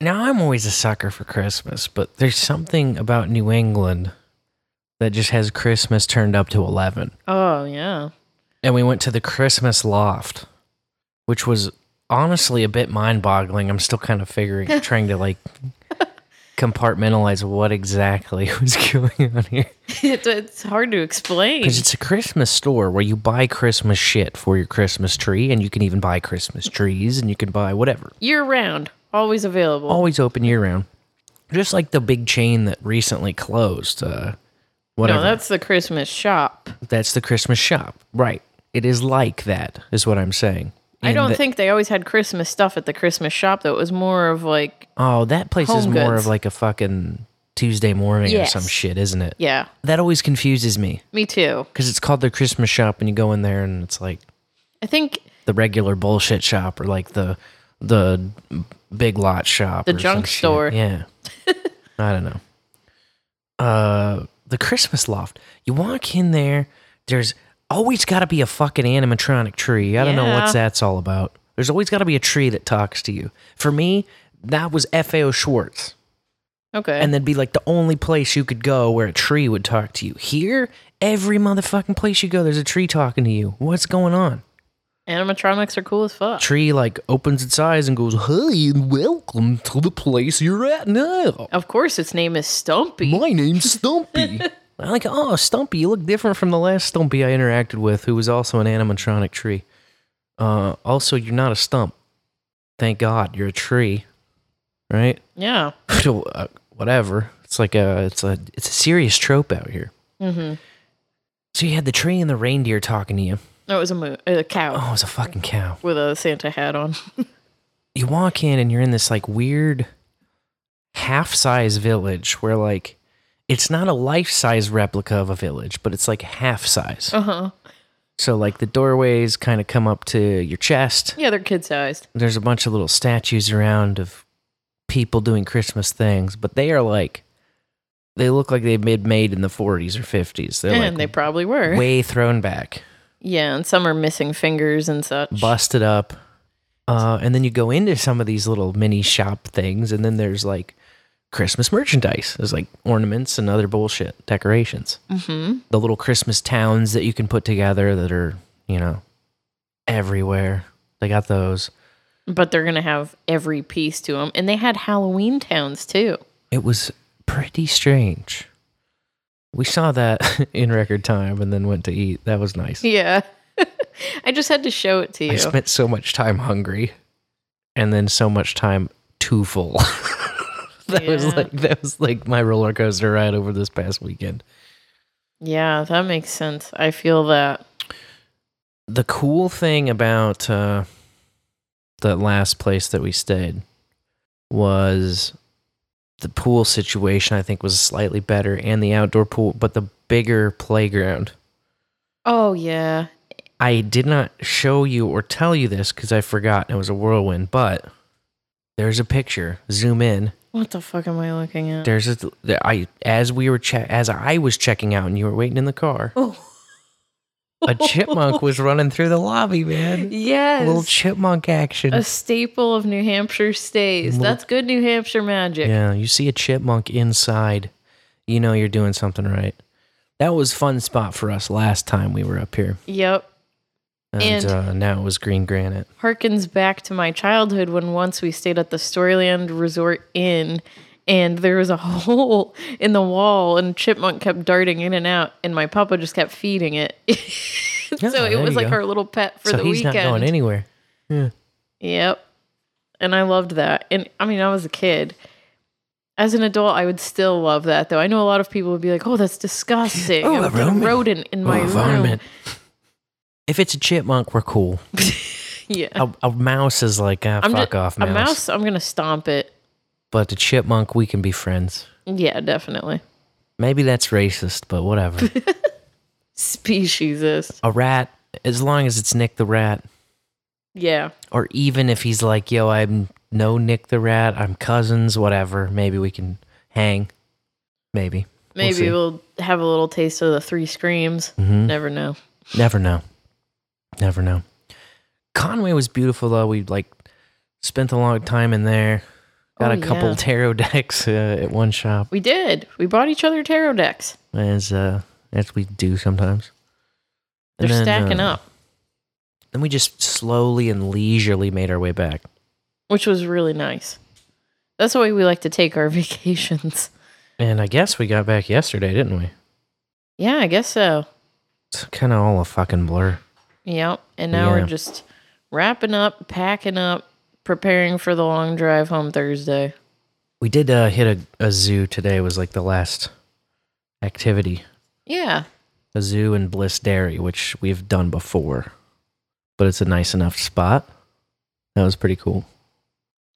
Now 0.02 0.24
I'm 0.24 0.42
always 0.42 0.66
a 0.66 0.72
sucker 0.72 1.12
for 1.12 1.26
Christmas, 1.26 1.88
but 1.88 2.18
there's 2.18 2.36
something 2.36 2.98
about 2.98 3.30
New 3.30 3.52
England 3.52 4.12
that 5.00 5.12
just 5.12 5.30
has 5.30 5.52
Christmas 5.52 6.08
turned 6.08 6.36
up 6.36 6.50
to 6.50 6.64
11. 6.64 7.12
Oh 7.28 7.66
yeah. 7.66 8.10
And 8.64 8.74
we 8.74 8.82
went 8.82 9.02
to 9.02 9.12
the 9.12 9.22
Christmas 9.22 9.86
loft, 9.86 10.46
which 11.28 11.46
was 11.46 11.72
honestly 12.10 12.64
a 12.64 12.70
bit 12.70 12.90
mind-boggling. 12.90 13.70
I'm 13.70 13.78
still 13.78 14.00
kind 14.00 14.24
of 14.24 14.30
figuring 14.30 14.68
trying 14.82 15.08
to 15.10 15.18
like 15.18 15.38
compartmentalize 16.58 17.44
what 17.44 17.72
exactly 17.72 18.50
was 18.62 18.76
going 18.92 19.36
on 19.36 19.44
here. 19.46 19.70
it's, 19.88 20.26
it's 20.28 20.64
hard 20.64 20.92
to 20.92 21.02
explain. 21.02 21.62
Because 21.62 21.80
it's 21.80 21.94
a 21.94 21.98
Christmas 21.98 22.50
store 22.50 22.90
where 22.90 23.02
you 23.04 23.16
buy 23.16 23.46
Christmas 23.46 24.00
shit 24.00 24.36
for 24.38 24.58
your 24.58 24.68
Christmas 24.68 25.18
tree, 25.18 25.52
and 25.52 25.62
you 25.62 25.70
can 25.70 25.82
even 25.82 26.00
buy 26.00 26.20
Christmas 26.20 26.68
trees, 26.68 27.20
and 27.20 27.30
you 27.30 27.36
can 27.36 27.52
buy 27.52 27.74
whatever. 27.74 28.12
Year 28.20 28.44
round, 28.44 28.92
always 29.14 29.46
available. 29.46 29.90
Always 29.90 30.20
open 30.20 30.44
year 30.44 30.62
round. 30.62 30.86
Just 31.52 31.74
like 31.74 31.92
the 31.92 32.00
big 32.02 32.28
chain 32.28 32.66
that 32.66 32.78
recently 32.82 33.34
closed. 33.34 34.02
Uh, 34.04 34.34
whatever. 34.96 35.20
No, 35.20 35.24
that's 35.24 35.48
the 35.48 35.60
Christmas 35.60 36.08
shop. 36.10 36.70
That's 36.88 37.14
the 37.14 37.22
Christmas 37.22 37.60
shop. 37.60 37.96
Right. 38.14 38.42
It 38.74 38.86
is 38.86 39.04
like 39.04 39.44
that, 39.44 39.80
is 39.92 40.08
what 40.08 40.18
I'm 40.18 40.32
saying. 40.32 40.72
I 41.04 41.10
And 41.10 41.16
don't 41.16 41.30
the- 41.32 41.36
think 41.36 41.56
they 41.58 41.70
always 41.70 41.90
had 41.90 42.06
Christmas 42.06 42.50
stuff 42.50 42.78
at 42.78 42.86
the 42.86 42.94
Christmas 42.94 43.34
shop 43.34 43.64
though. 43.64 43.74
It 43.74 43.78
was 43.78 43.92
more 43.92 44.30
of 44.30 44.44
like, 44.44 44.88
Oh, 44.98 45.26
that 45.26 45.50
place 45.52 45.68
is 45.70 45.86
Home 45.86 45.94
more 45.94 46.12
Goods. 46.12 46.22
of 46.24 46.28
like 46.28 46.46
a 46.46 46.52
fucking 46.52 47.26
Tuesday 47.56 47.94
morning 47.94 48.36
or 48.38 48.46
some 48.46 48.62
shit, 48.64 48.98
isn't 48.98 49.22
it? 49.22 49.34
yeah, 49.38 49.66
That 49.84 50.00
always 50.00 50.22
confuses 50.22 50.78
me 50.80 51.02
me 51.12 51.26
too. 51.26 51.66
because 51.74 51.90
it's 51.90 52.00
called 52.00 52.22
the 52.22 52.30
Christmas 52.32 52.70
shop, 52.70 53.02
and 53.02 53.10
you 53.10 53.16
go 53.16 53.34
in 53.34 53.42
there 53.42 53.64
and 53.64 53.84
it's 53.84 54.00
like 54.00 54.20
I 54.82 54.86
think 54.86 55.20
the 55.46 55.54
regular 55.54 55.96
bullshit 55.96 56.44
shop 56.44 56.80
or 56.80 56.86
like 56.86 57.10
the 57.10 57.36
the 57.82 58.30
big 58.96 59.18
lot 59.18 59.46
shop, 59.48 59.86
The 59.86 59.94
junk 59.94 60.18
some 60.18 60.24
shit. 60.26 60.38
store. 60.38 60.70
Yeah, 60.74 61.04
I 62.00 62.12
don't 62.12 62.24
know. 62.24 62.40
Uh, 63.60 64.26
the 64.48 64.58
Christmas 64.58 65.08
loft. 65.08 65.40
You 65.66 65.74
walk 65.74 66.16
in 66.16 66.32
there. 66.32 66.68
There's 67.08 67.34
always 67.70 68.06
got 68.06 68.20
to 68.20 68.28
be 68.28 68.42
a 68.42 68.46
fucking 68.46 68.86
animatronic 68.86 69.56
tree. 69.56 69.98
I 69.98 70.04
don't 70.04 70.16
know 70.16 70.34
what 70.34 70.52
that's 70.54 70.82
all 70.82 70.98
about. 70.98 71.36
There's 71.56 71.70
always 71.70 71.90
got 71.90 72.00
to 72.00 72.06
be 72.06 72.16
a 72.16 72.20
tree 72.20 72.50
that 72.50 72.66
talks 72.66 73.02
to 73.04 73.12
you. 73.12 73.32
For 73.56 73.72
me, 73.72 74.06
that 74.44 74.72
was 74.72 74.86
FAO 74.92 75.32
Schwarz. 75.32 75.94
okay. 76.74 77.00
And 77.00 77.14
that'd 77.14 77.26
be 77.26 77.34
like 77.34 77.54
the 77.54 77.62
only 77.68 77.96
place 77.96 78.36
you 78.36 78.44
could 78.44 78.64
go 78.64 78.90
where 78.92 79.08
a 79.08 79.14
tree 79.14 79.48
would 79.48 79.64
talk 79.64 79.94
to 79.94 80.06
you. 80.08 80.16
Here, 80.16 80.70
every 81.00 81.38
motherfucking 81.38 81.96
place 81.96 82.24
you 82.24 82.30
go, 82.30 82.44
there's 82.44 82.58
a 82.58 82.64
tree 82.64 82.88
talking 82.88 83.24
to 83.26 83.30
you. 83.30 83.56
What's 83.60 83.86
going 83.86 84.14
on? 84.14 84.42
Animatronics 85.08 85.78
are 85.78 85.84
cool 85.84 86.04
as 86.04 86.14
fuck. 86.14 86.40
Tree 86.42 86.74
like 86.74 87.00
opens 87.10 87.44
its 87.44 87.58
eyes 87.60 87.88
and 87.88 87.98
goes, 87.98 88.14
"Hey, 88.28 88.70
and 88.70 88.92
welcome 88.92 89.58
to 89.60 89.82
the 89.82 89.92
place 89.92 90.42
you're 90.42 90.66
at 90.66 90.88
now. 90.88 91.48
Of 91.52 91.68
course, 91.68 92.00
its 92.00 92.14
name 92.14 92.36
is 92.36 92.48
Stumpy. 92.48 93.12
My 93.18 93.30
name's 93.30 93.72
Stumpy." 93.72 94.42
I'm 94.80 94.90
like, 94.90 95.06
"Oh, 95.06 95.36
Stumpy, 95.36 95.80
you 95.80 95.90
look 95.90 96.06
different 96.06 96.38
from 96.38 96.50
the 96.50 96.58
last 96.58 96.88
Stumpy 96.88 97.24
I 97.24 97.30
interacted 97.30 97.76
with, 97.76 98.06
who 98.06 98.16
was 98.16 98.28
also 98.30 98.60
an 98.60 98.68
animatronic 98.68 99.32
tree. 99.32 99.64
Uh, 100.38 100.76
also, 100.84 101.16
you're 101.16 101.36
not 101.36 101.52
a 101.52 101.56
stump. 101.56 101.94
Thank 102.80 102.98
God, 102.98 103.36
you're 103.36 103.50
a 103.50 103.52
tree, 103.52 104.06
right? 104.92 105.20
yeah. 105.36 105.72
Uh, 106.04 106.48
whatever. 106.70 107.30
It's 107.44 107.60
like 107.60 107.76
a 107.76 108.06
it's 108.06 108.24
a 108.24 108.40
it's 108.54 108.68
a 108.68 108.72
serious 108.72 109.16
trope 109.18 109.52
out 109.52 109.70
here. 109.70 109.92
Mm-hmm. 110.20 110.56
So 111.54 111.66
you 111.68 111.76
had 111.76 111.86
the 111.86 111.92
tree 111.92 112.20
and 112.20 112.28
the 112.30 112.36
reindeer 112.36 112.80
talking 112.80 113.18
to 113.18 113.22
you. 113.22 113.38
No, 113.72 113.78
it 113.78 113.80
was 113.80 113.92
a 113.92 113.96
mo- 113.96 114.18
a 114.28 114.44
cow 114.44 114.74
Oh, 114.76 114.88
it 114.90 114.92
was 114.92 115.04
a 115.04 115.08
fucking 115.08 115.42
cow. 115.44 115.78
with 115.82 115.98
a 115.98 116.14
Santa 116.16 116.50
hat 116.50 116.76
on. 116.76 116.94
You 117.96 118.08
walk 118.08 118.42
in 118.44 118.58
and 118.60 118.72
you're 118.72 118.80
in 118.82 118.92
this 118.92 119.10
like 119.12 119.28
weird 119.28 119.86
half 120.96 121.34
size 121.34 121.78
village 121.78 122.42
where 122.42 122.56
like 122.56 122.98
it's 123.50 123.70
not 123.70 123.88
a 123.90 123.94
life 123.94 124.30
size 124.30 124.70
replica 124.70 125.16
of 125.16 125.30
a 125.30 125.36
village, 125.36 125.84
but 125.84 125.94
it's 125.94 126.08
like 126.08 126.22
half 126.22 126.66
size. 126.66 127.12
Uh 127.14 127.22
huh. 127.22 127.52
So 128.18 128.38
like 128.38 128.60
the 128.60 128.66
doorways 128.66 129.36
kind 129.36 129.60
of 129.60 129.68
come 129.68 129.88
up 129.88 130.06
to 130.06 130.20
your 130.20 130.58
chest. 130.58 131.16
Yeah, 131.18 131.30
they're 131.32 131.40
kid 131.40 131.66
sized. 131.66 132.08
There's 132.14 132.38
a 132.38 132.42
bunch 132.42 132.66
of 132.66 132.72
little 132.72 132.88
statues 132.88 133.52
around 133.52 134.00
of 134.00 134.26
people 134.88 135.20
doing 135.22 135.44
Christmas 135.44 135.92
things, 135.92 136.36
but 136.38 136.56
they 136.56 136.72
are 136.72 136.82
like 136.82 137.24
they 138.16 138.30
look 138.30 138.52
like 138.52 138.64
they've 138.64 138.80
been 138.80 139.04
made 139.04 139.34
in 139.34 139.42
the 139.42 139.48
40s 139.50 139.98
or 139.98 140.04
50s. 140.04 140.62
They're 140.62 140.72
And 140.74 140.82
like 140.82 140.98
they 140.98 141.08
probably 141.08 141.44
were. 141.46 141.76
way 141.76 142.02
thrown 142.02 142.40
back, 142.42 142.84
Yeah, 143.22 143.56
and 143.56 143.66
some 143.66 143.88
are 143.88 143.94
missing 143.94 144.34
fingers 144.34 144.90
and 144.90 145.06
such. 145.06 145.40
busted 145.40 145.84
up. 145.84 146.14
Uh, 146.88 147.20
and 147.22 147.34
then 147.34 147.44
you 147.44 147.52
go 147.52 147.70
into 147.70 147.96
some 147.96 148.20
of 148.20 148.28
these 148.28 148.48
little 148.48 148.74
mini 148.74 149.02
shop 149.02 149.48
things, 149.48 149.92
and 149.92 150.04
then 150.04 150.18
there's 150.18 150.44
like 150.44 150.76
Christmas 151.32 151.72
merchandise. 151.72 152.36
There's 152.38 152.52
like 152.52 152.68
ornaments 152.84 153.38
and 153.38 153.50
other 153.50 153.68
bullshit 153.68 154.26
decorations. 154.26 155.00
mm-hmm. 155.10 155.60
The 155.70 155.80
little 155.80 155.96
Christmas 155.96 156.42
towns 156.42 156.94
that 156.94 157.06
you 157.06 157.14
can 157.14 157.28
put 157.28 157.46
together 157.46 157.96
that 157.96 158.12
are, 158.12 158.36
you 158.68 158.80
know, 158.80 159.02
everywhere. 159.88 160.66
They 161.00 161.08
got 161.08 161.28
those. 161.28 161.72
But 162.26 162.52
they're 162.52 162.66
gonna 162.66 162.82
have 162.82 163.16
every 163.28 163.62
piece 163.62 164.02
to 164.02 164.14
them, 164.14 164.32
and 164.36 164.50
they 164.50 164.58
had 164.58 164.76
Halloween 164.78 165.40
towns 165.40 165.86
too. 165.86 166.18
It 166.50 166.64
was 166.64 166.92
pretty 167.26 167.66
strange. 167.66 168.48
We 169.54 169.66
saw 169.66 169.92
that 169.92 170.48
in 170.54 170.72
record 170.72 171.04
time 171.04 171.42
and 171.42 171.52
then 171.52 171.68
went 171.68 171.86
to 171.86 171.92
eat. 171.92 172.24
That 172.26 172.40
was 172.40 172.56
nice. 172.56 172.84
Yeah, 172.84 173.22
I 174.24 174.32
just 174.32 174.50
had 174.50 174.64
to 174.64 174.72
show 174.72 175.00
it 175.02 175.14
to 175.16 175.26
you. 175.26 175.34
I 175.34 175.36
spent 175.36 175.68
so 175.68 175.88
much 175.88 176.14
time 176.14 176.40
hungry 176.40 176.92
and 177.76 177.92
then 177.94 178.08
so 178.08 178.30
much 178.30 178.56
time 178.56 178.90
too 179.20 179.46
full. 179.46 179.74
that 180.88 181.06
was 181.06 181.26
like 181.36 181.52
that 181.52 181.82
was 181.82 182.00
like 182.00 182.28
my 182.28 182.42
roller 182.42 182.74
coaster 182.74 183.12
ride 183.12 183.34
over 183.34 183.52
this 183.52 183.70
past 183.70 184.02
weekend. 184.02 184.44
yeah, 185.40 185.84
that 185.84 186.04
makes 186.04 186.30
sense. 186.30 186.72
I 186.74 186.92
feel 186.92 187.26
that. 187.28 187.66
The 188.88 189.04
cool 189.06 189.48
thing 189.48 189.90
about 189.90 190.50
uh 190.50 190.86
the 192.02 192.16
last 192.16 192.58
place 192.58 192.88
that 192.90 193.02
we 193.02 193.12
stayed 193.12 193.62
was 194.50 195.34
the 196.22 196.30
pool 196.30 196.64
situation. 196.66 197.36
I 197.38 197.42
think 197.42 197.62
was 197.64 197.80
slightly 197.80 198.20
better, 198.20 198.58
and 198.58 198.82
the 198.82 198.94
outdoor 198.94 199.26
pool, 199.26 199.54
but 199.58 199.74
the 199.74 199.84
bigger 200.08 200.52
playground. 200.52 201.32
Oh 202.26 202.54
yeah. 202.54 203.08
I 203.60 203.82
did 203.82 204.06
not 204.08 204.32
show 204.42 204.84
you 204.86 205.06
or 205.08 205.22
tell 205.22 205.56
you 205.56 205.68
this 205.68 205.92
because 205.92 206.12
I 206.12 206.22
forgot. 206.22 206.70
It 206.70 206.76
was 206.76 206.90
a 206.90 206.94
whirlwind, 206.96 207.52
but 207.52 207.86
there's 208.78 209.00
a 209.00 209.06
picture. 209.06 209.60
Zoom 209.72 210.02
in. 210.02 210.32
What 210.52 210.72
the 210.72 210.82
fuck 210.82 211.08
am 211.08 211.20
I 211.20 211.34
looking 211.34 211.70
at? 211.70 211.86
There's 211.86 212.08
a 212.08 212.32
I 212.66 212.88
as 213.04 213.32
we 213.32 213.50
were 213.50 213.60
che- 213.60 213.86
as 213.88 214.10
I 214.10 214.38
was 214.40 214.58
checking 214.58 214.94
out 214.96 215.06
and 215.08 215.18
you 215.18 215.26
were 215.26 215.36
waiting 215.36 215.58
in 215.58 215.66
the 215.66 215.74
car. 215.74 216.12
Oh. 216.16 216.38
A 217.68 217.76
chipmunk 217.76 218.42
was 218.42 218.60
running 218.60 218.90
through 218.90 219.10
the 219.10 219.18
lobby, 219.20 219.64
man. 219.64 220.10
Yes. 220.12 220.64
A 220.64 220.66
little 220.66 220.84
chipmunk 220.84 221.48
action. 221.48 221.94
a 221.94 222.04
staple 222.04 222.76
of 222.76 222.86
New 222.86 223.04
Hampshire 223.04 223.54
stays. 223.54 224.18
Little- 224.18 224.24
That's 224.34 224.46
good 224.46 224.66
New 224.66 224.82
Hampshire 224.82 225.22
magic. 225.22 225.68
Yeah, 225.68 225.94
you 225.94 226.08
see 226.08 226.28
a 226.28 226.32
chipmunk 226.32 226.90
inside, 226.90 227.70
you 228.26 228.40
know 228.40 228.54
you're 228.54 228.68
doing 228.68 228.94
something 228.94 229.26
right. 229.26 229.54
That 230.20 230.34
was 230.34 230.54
fun 230.54 230.80
spot 230.80 231.14
for 231.14 231.30
us 231.32 231.50
last 231.50 231.88
time 231.88 232.14
we 232.14 232.24
were 232.24 232.40
up 232.40 232.56
here, 232.56 232.78
Yep. 232.88 233.30
and, 234.14 234.24
And- 234.24 234.46
uh, 234.46 234.74
now 234.74 235.00
it 235.00 235.04
was 235.04 235.18
green 235.18 235.46
granite. 235.46 235.88
Harkens 236.02 236.52
back 236.52 236.82
to 236.84 236.94
my 236.96 237.12
childhood 237.12 237.70
when 237.70 237.94
once 237.94 238.22
we 238.24 238.32
stayed 238.32 238.58
at 238.58 238.72
the 238.72 238.78
Storyland 238.78 239.50
Resort 239.60 240.08
Inn 240.16 240.62
and 241.08 241.38
there 241.40 241.58
was 241.58 241.70
a 241.70 241.78
hole 241.78 242.56
in 242.80 242.94
the 242.94 243.02
wall 243.02 243.58
and 243.58 243.76
chipmunk 243.76 244.22
kept 244.22 244.46
darting 244.46 244.82
in 244.82 244.94
and 244.94 245.08
out 245.08 245.34
and 245.44 245.54
my 245.56 245.66
papa 245.68 245.98
just 245.98 246.14
kept 246.16 246.32
feeding 246.32 246.74
it. 246.74 246.96
so 247.98 248.26
it 248.26 248.40
was 248.42 248.56
like 248.56 248.70
go. 248.70 248.76
our 248.76 248.86
little 248.86 249.06
pet 249.06 249.40
for 249.42 249.50
so 249.50 249.58
the 249.58 249.64
he's 249.64 249.78
weekend. 249.78 249.96
not 249.96 250.04
going 250.04 250.24
anywhere. 250.24 250.66
Yeah. 251.10 251.30
Yep. 251.80 252.26
And 253.00 253.16
I 253.16 253.24
loved 253.24 253.52
that. 253.52 253.86
And 253.90 254.08
I 254.20 254.26
mean, 254.26 254.40
I 254.40 254.50
was 254.52 254.64
a 254.66 254.70
kid. 254.70 255.16
As 256.18 256.36
an 256.36 256.44
adult, 256.44 256.76
I 256.76 256.86
would 256.86 257.00
still 257.00 257.42
love 257.42 257.64
that, 257.64 257.90
though. 257.90 257.98
I 257.98 258.06
know 258.06 258.22
a 258.22 258.28
lot 258.28 258.40
of 258.42 258.50
people 258.52 258.72
would 258.74 258.82
be 258.82 258.92
like, 258.92 259.08
"Oh, 259.08 259.18
that's 259.18 259.40
disgusting." 259.40 260.24
Oh, 260.24 260.44
a 260.44 260.48
a 260.48 260.50
rodent. 260.52 260.84
rodent 260.84 261.30
in 261.32 261.44
my 261.44 261.62
Oh, 261.62 261.80
a 261.80 262.02
room. 262.02 262.20
If 263.48 263.60
it's 263.60 263.74
a 263.74 263.80
chipmunk, 263.80 264.34
we're 264.34 264.42
cool. 264.42 264.80
Yeah, 265.68 265.88
A, 265.94 266.10
a 266.24 266.32
mouse 266.32 266.84
is 266.84 267.00
like, 267.00 267.26
ah, 267.26 267.40
I'm 267.42 267.54
fuck 267.54 267.72
ju- 267.72 267.78
off, 267.78 267.96
A 267.96 268.02
mouse. 268.02 268.14
mouse, 268.14 268.50
I'm 268.50 268.62
gonna 268.62 268.82
stomp 268.82 269.30
it. 269.30 269.54
But 270.12 270.28
the 270.28 270.36
chipmunk, 270.36 270.94
we 270.94 271.06
can 271.08 271.22
be 271.22 271.32
friends. 271.32 271.88
Yeah, 272.06 272.40
definitely. 272.42 273.02
Maybe 273.58 273.84
that's 273.84 274.08
racist, 274.08 274.64
but 274.68 274.84
whatever. 274.84 275.20
Speciesist. 276.36 277.60
a 277.64 277.72
rat, 277.72 278.14
as 278.44 278.62
long 278.62 278.88
as 278.88 278.98
it's 278.98 279.14
Nick 279.14 279.36
the 279.36 279.46
rat, 279.46 279.84
Yeah, 280.74 281.10
or 281.32 281.48
even 281.52 281.90
if 281.90 282.02
he's 282.04 282.24
like, 282.24 282.52
yo, 282.52 282.70
I'm 282.70 283.10
no 283.32 283.58
Nick 283.58 283.88
the 283.88 284.00
rat, 284.00 284.36
I'm 284.38 284.56
cousins, 284.56 285.18
whatever. 285.18 285.70
Maybe 285.70 285.98
we 285.98 286.12
can 286.12 286.38
hang. 286.70 287.10
Maybe. 287.94 288.26
Maybe 288.56 288.74
see. 288.74 288.90
we'll, 288.90 289.22
have 289.40 289.60
a 289.60 289.66
little 289.66 289.88
taste 289.88 290.22
of 290.22 290.34
the 290.34 290.42
three 290.42 290.66
screams. 290.66 291.34
Mhm. 291.38 291.66
Never 291.68 291.90
know. 291.90 292.16
Never 292.58 292.80
know. 292.80 293.02
Never 294.00 294.22
know. 294.22 294.44
Conway 295.34 295.74
was 295.74 295.88
beautiful 295.88 296.30
though. 296.30 296.48
We 296.48 296.64
like 296.64 296.92
spent 297.62 297.92
a 297.92 297.98
long 297.98 298.22
time 298.22 298.54
in 298.54 298.64
there. 298.64 299.04
Got 299.62 299.72
Oh, 299.72 299.80
a 299.80 299.82
couple 299.82 300.10
yeah. 300.10 300.16
tarot 300.16 300.54
decks 300.72 301.08
uh, 301.08 301.38
at 301.42 301.52
one 301.52 301.72
shop, 301.72 302.08
We 302.12 302.20
did. 302.20 302.68
We 302.78 302.86
bought 302.88 303.10
each 303.10 303.24
other 303.24 303.44
tarot 303.44 303.74
decks. 303.74 304.18
as 304.34 304.74
uh, 304.74 305.02
as 305.32 305.54
we 305.56 305.64
do 305.66 305.98
sometimes. 305.98 306.52
They're 307.60 307.70
then, 307.70 307.84
stacking 307.86 308.20
uh, 308.20 308.34
up, 308.34 308.50
Then 309.52 309.62
we 309.62 309.70
just 309.70 310.02
slowly 310.02 310.70
and 310.70 310.90
leisurely 310.90 311.52
made 311.52 311.70
our 311.70 311.80
way 311.80 311.92
back. 311.92 312.24
which 312.88 313.06
was 313.06 313.26
really 313.26 313.54
nice. 313.54 314.00
That's 314.80 314.94
the 314.94 315.00
way 315.00 315.12
we 315.12 315.24
like 315.24 315.42
to 315.42 315.50
take 315.50 315.78
our 315.78 315.90
vacations. 316.02 316.90
And 317.38 317.62
I 317.62 317.68
guess 317.68 318.00
we 318.00 318.08
got 318.08 318.26
back 318.26 318.50
yesterday, 318.50 318.94
didn't 318.94 319.18
we? 319.18 319.30
Yeah, 320.18 320.38
I 320.38 320.48
guess 320.48 320.68
so. 320.68 321.06
It's 321.72 321.86
kind 321.86 322.12
of 322.14 322.20
all 322.20 322.42
a 322.42 322.46
fucking 322.46 322.86
blur. 322.88 323.20
Yep. 323.64 324.02
And 324.18 324.32
now 324.32 324.56
Yeah. 324.56 324.62
we're 324.62 324.68
just 324.68 325.04
wrapping 325.52 325.94
up, 325.94 326.28
packing 326.28 326.78
up, 326.78 327.08
preparing 327.44 327.98
for 327.98 328.16
the 328.16 328.26
long 328.26 328.56
drive 328.56 328.90
home 328.90 329.12
Thursday. 329.12 329.74
We 330.40 330.50
did 330.50 330.70
uh, 330.70 330.90
hit 330.90 331.20
a, 331.40 331.46
a 331.48 331.52
zoo 331.52 331.88
today. 331.88 332.22
Was 332.22 332.38
like 332.38 332.52
the 332.52 332.62
last 332.64 333.10
activity. 334.02 334.64
Yeah. 335.06 335.44
A 335.94 336.02
zoo 336.02 336.34
in 336.34 336.48
Bliss 336.48 336.80
Dairy, 336.80 337.20
which 337.20 337.56
we've 337.62 337.88
done 337.88 338.10
before, 338.10 338.72
but 339.58 339.68
it's 339.68 339.82
a 339.82 339.86
nice 339.86 340.14
enough 340.14 340.38
spot. 340.38 340.88
That 341.76 341.84
was 341.84 341.96
pretty 341.98 342.16
cool. 342.16 342.46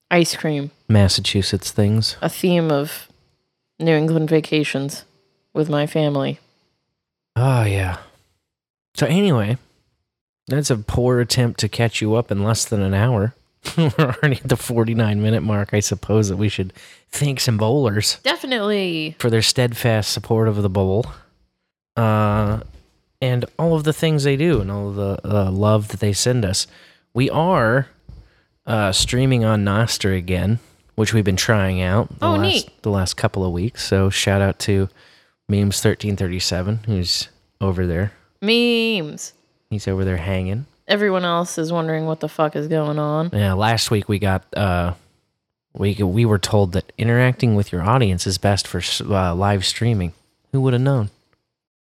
Ice 0.09 0.35
cream, 0.35 0.71
Massachusetts 0.87 1.71
things. 1.71 2.15
a 2.21 2.29
theme 2.29 2.71
of 2.71 3.09
New 3.79 3.93
England 3.93 4.29
vacations 4.29 5.03
with 5.53 5.69
my 5.69 5.85
family. 5.85 6.39
Oh 7.35 7.63
yeah. 7.63 7.97
So 8.93 9.05
anyway, 9.07 9.57
that's 10.47 10.69
a 10.69 10.77
poor 10.77 11.19
attempt 11.19 11.59
to 11.59 11.67
catch 11.67 12.01
you 12.01 12.15
up 12.15 12.31
in 12.31 12.43
less 12.43 12.63
than 12.63 12.81
an 12.81 12.93
hour. 12.93 13.33
We're 13.77 13.91
already 13.99 14.37
at 14.37 14.47
the 14.49 14.57
49 14.57 15.21
minute 15.21 15.41
mark. 15.41 15.73
I 15.73 15.79
suppose 15.79 16.29
that 16.29 16.37
we 16.37 16.49
should 16.49 16.73
thank 17.09 17.39
some 17.39 17.57
bowlers. 17.57 18.19
Definitely. 18.23 19.15
for 19.19 19.29
their 19.29 19.41
steadfast 19.41 20.11
support 20.11 20.47
of 20.47 20.61
the 20.61 20.69
bowl, 20.69 21.05
uh, 21.95 22.59
and 23.21 23.45
all 23.57 23.75
of 23.75 23.83
the 23.83 23.93
things 23.93 24.23
they 24.23 24.35
do, 24.35 24.61
and 24.61 24.69
all 24.71 24.89
of 24.89 24.95
the 24.95 25.19
uh, 25.23 25.51
love 25.51 25.87
that 25.89 25.99
they 25.99 26.13
send 26.13 26.43
us. 26.45 26.67
We 27.13 27.29
are 27.29 27.87
uh, 28.65 28.91
streaming 28.91 29.45
on 29.45 29.63
Nostr 29.63 30.15
again, 30.17 30.59
which 30.95 31.13
we've 31.13 31.23
been 31.23 31.35
trying 31.37 31.81
out 31.81 32.09
the 32.19 32.25
Oh, 32.25 32.31
last 32.33 32.41
neat. 32.41 32.81
the 32.83 32.91
last 32.91 33.15
couple 33.15 33.45
of 33.45 33.51
weeks. 33.53 33.83
So 33.85 34.09
shout 34.09 34.41
out 34.41 34.59
to 34.59 34.89
memes 35.47 35.79
thirteen 35.81 36.15
thirty 36.17 36.39
seven, 36.39 36.77
who's 36.85 37.29
over 37.61 37.85
there. 37.87 38.11
Memes. 38.41 39.33
He's 39.69 39.87
over 39.87 40.03
there 40.05 40.17
hanging. 40.17 40.65
Everyone 40.87 41.25
else 41.25 41.57
is 41.57 41.71
wondering 41.71 42.05
what 42.05 42.19
the 42.19 42.29
fuck 42.29 42.55
is 42.55 42.67
going 42.67 42.99
on. 42.99 43.31
Yeah, 43.33 43.53
last 43.53 43.89
week 43.89 44.07
we 44.07 44.19
got 44.19 44.45
uh, 44.55 44.93
we 45.73 45.95
we 45.95 46.25
were 46.25 46.39
told 46.39 46.73
that 46.73 46.91
interacting 46.97 47.55
with 47.55 47.71
your 47.71 47.81
audience 47.81 48.27
is 48.27 48.37
best 48.37 48.67
for 48.67 48.81
uh, 49.03 49.33
live 49.33 49.65
streaming. 49.65 50.13
Who 50.51 50.61
would 50.61 50.73
have 50.73 50.81
known? 50.81 51.09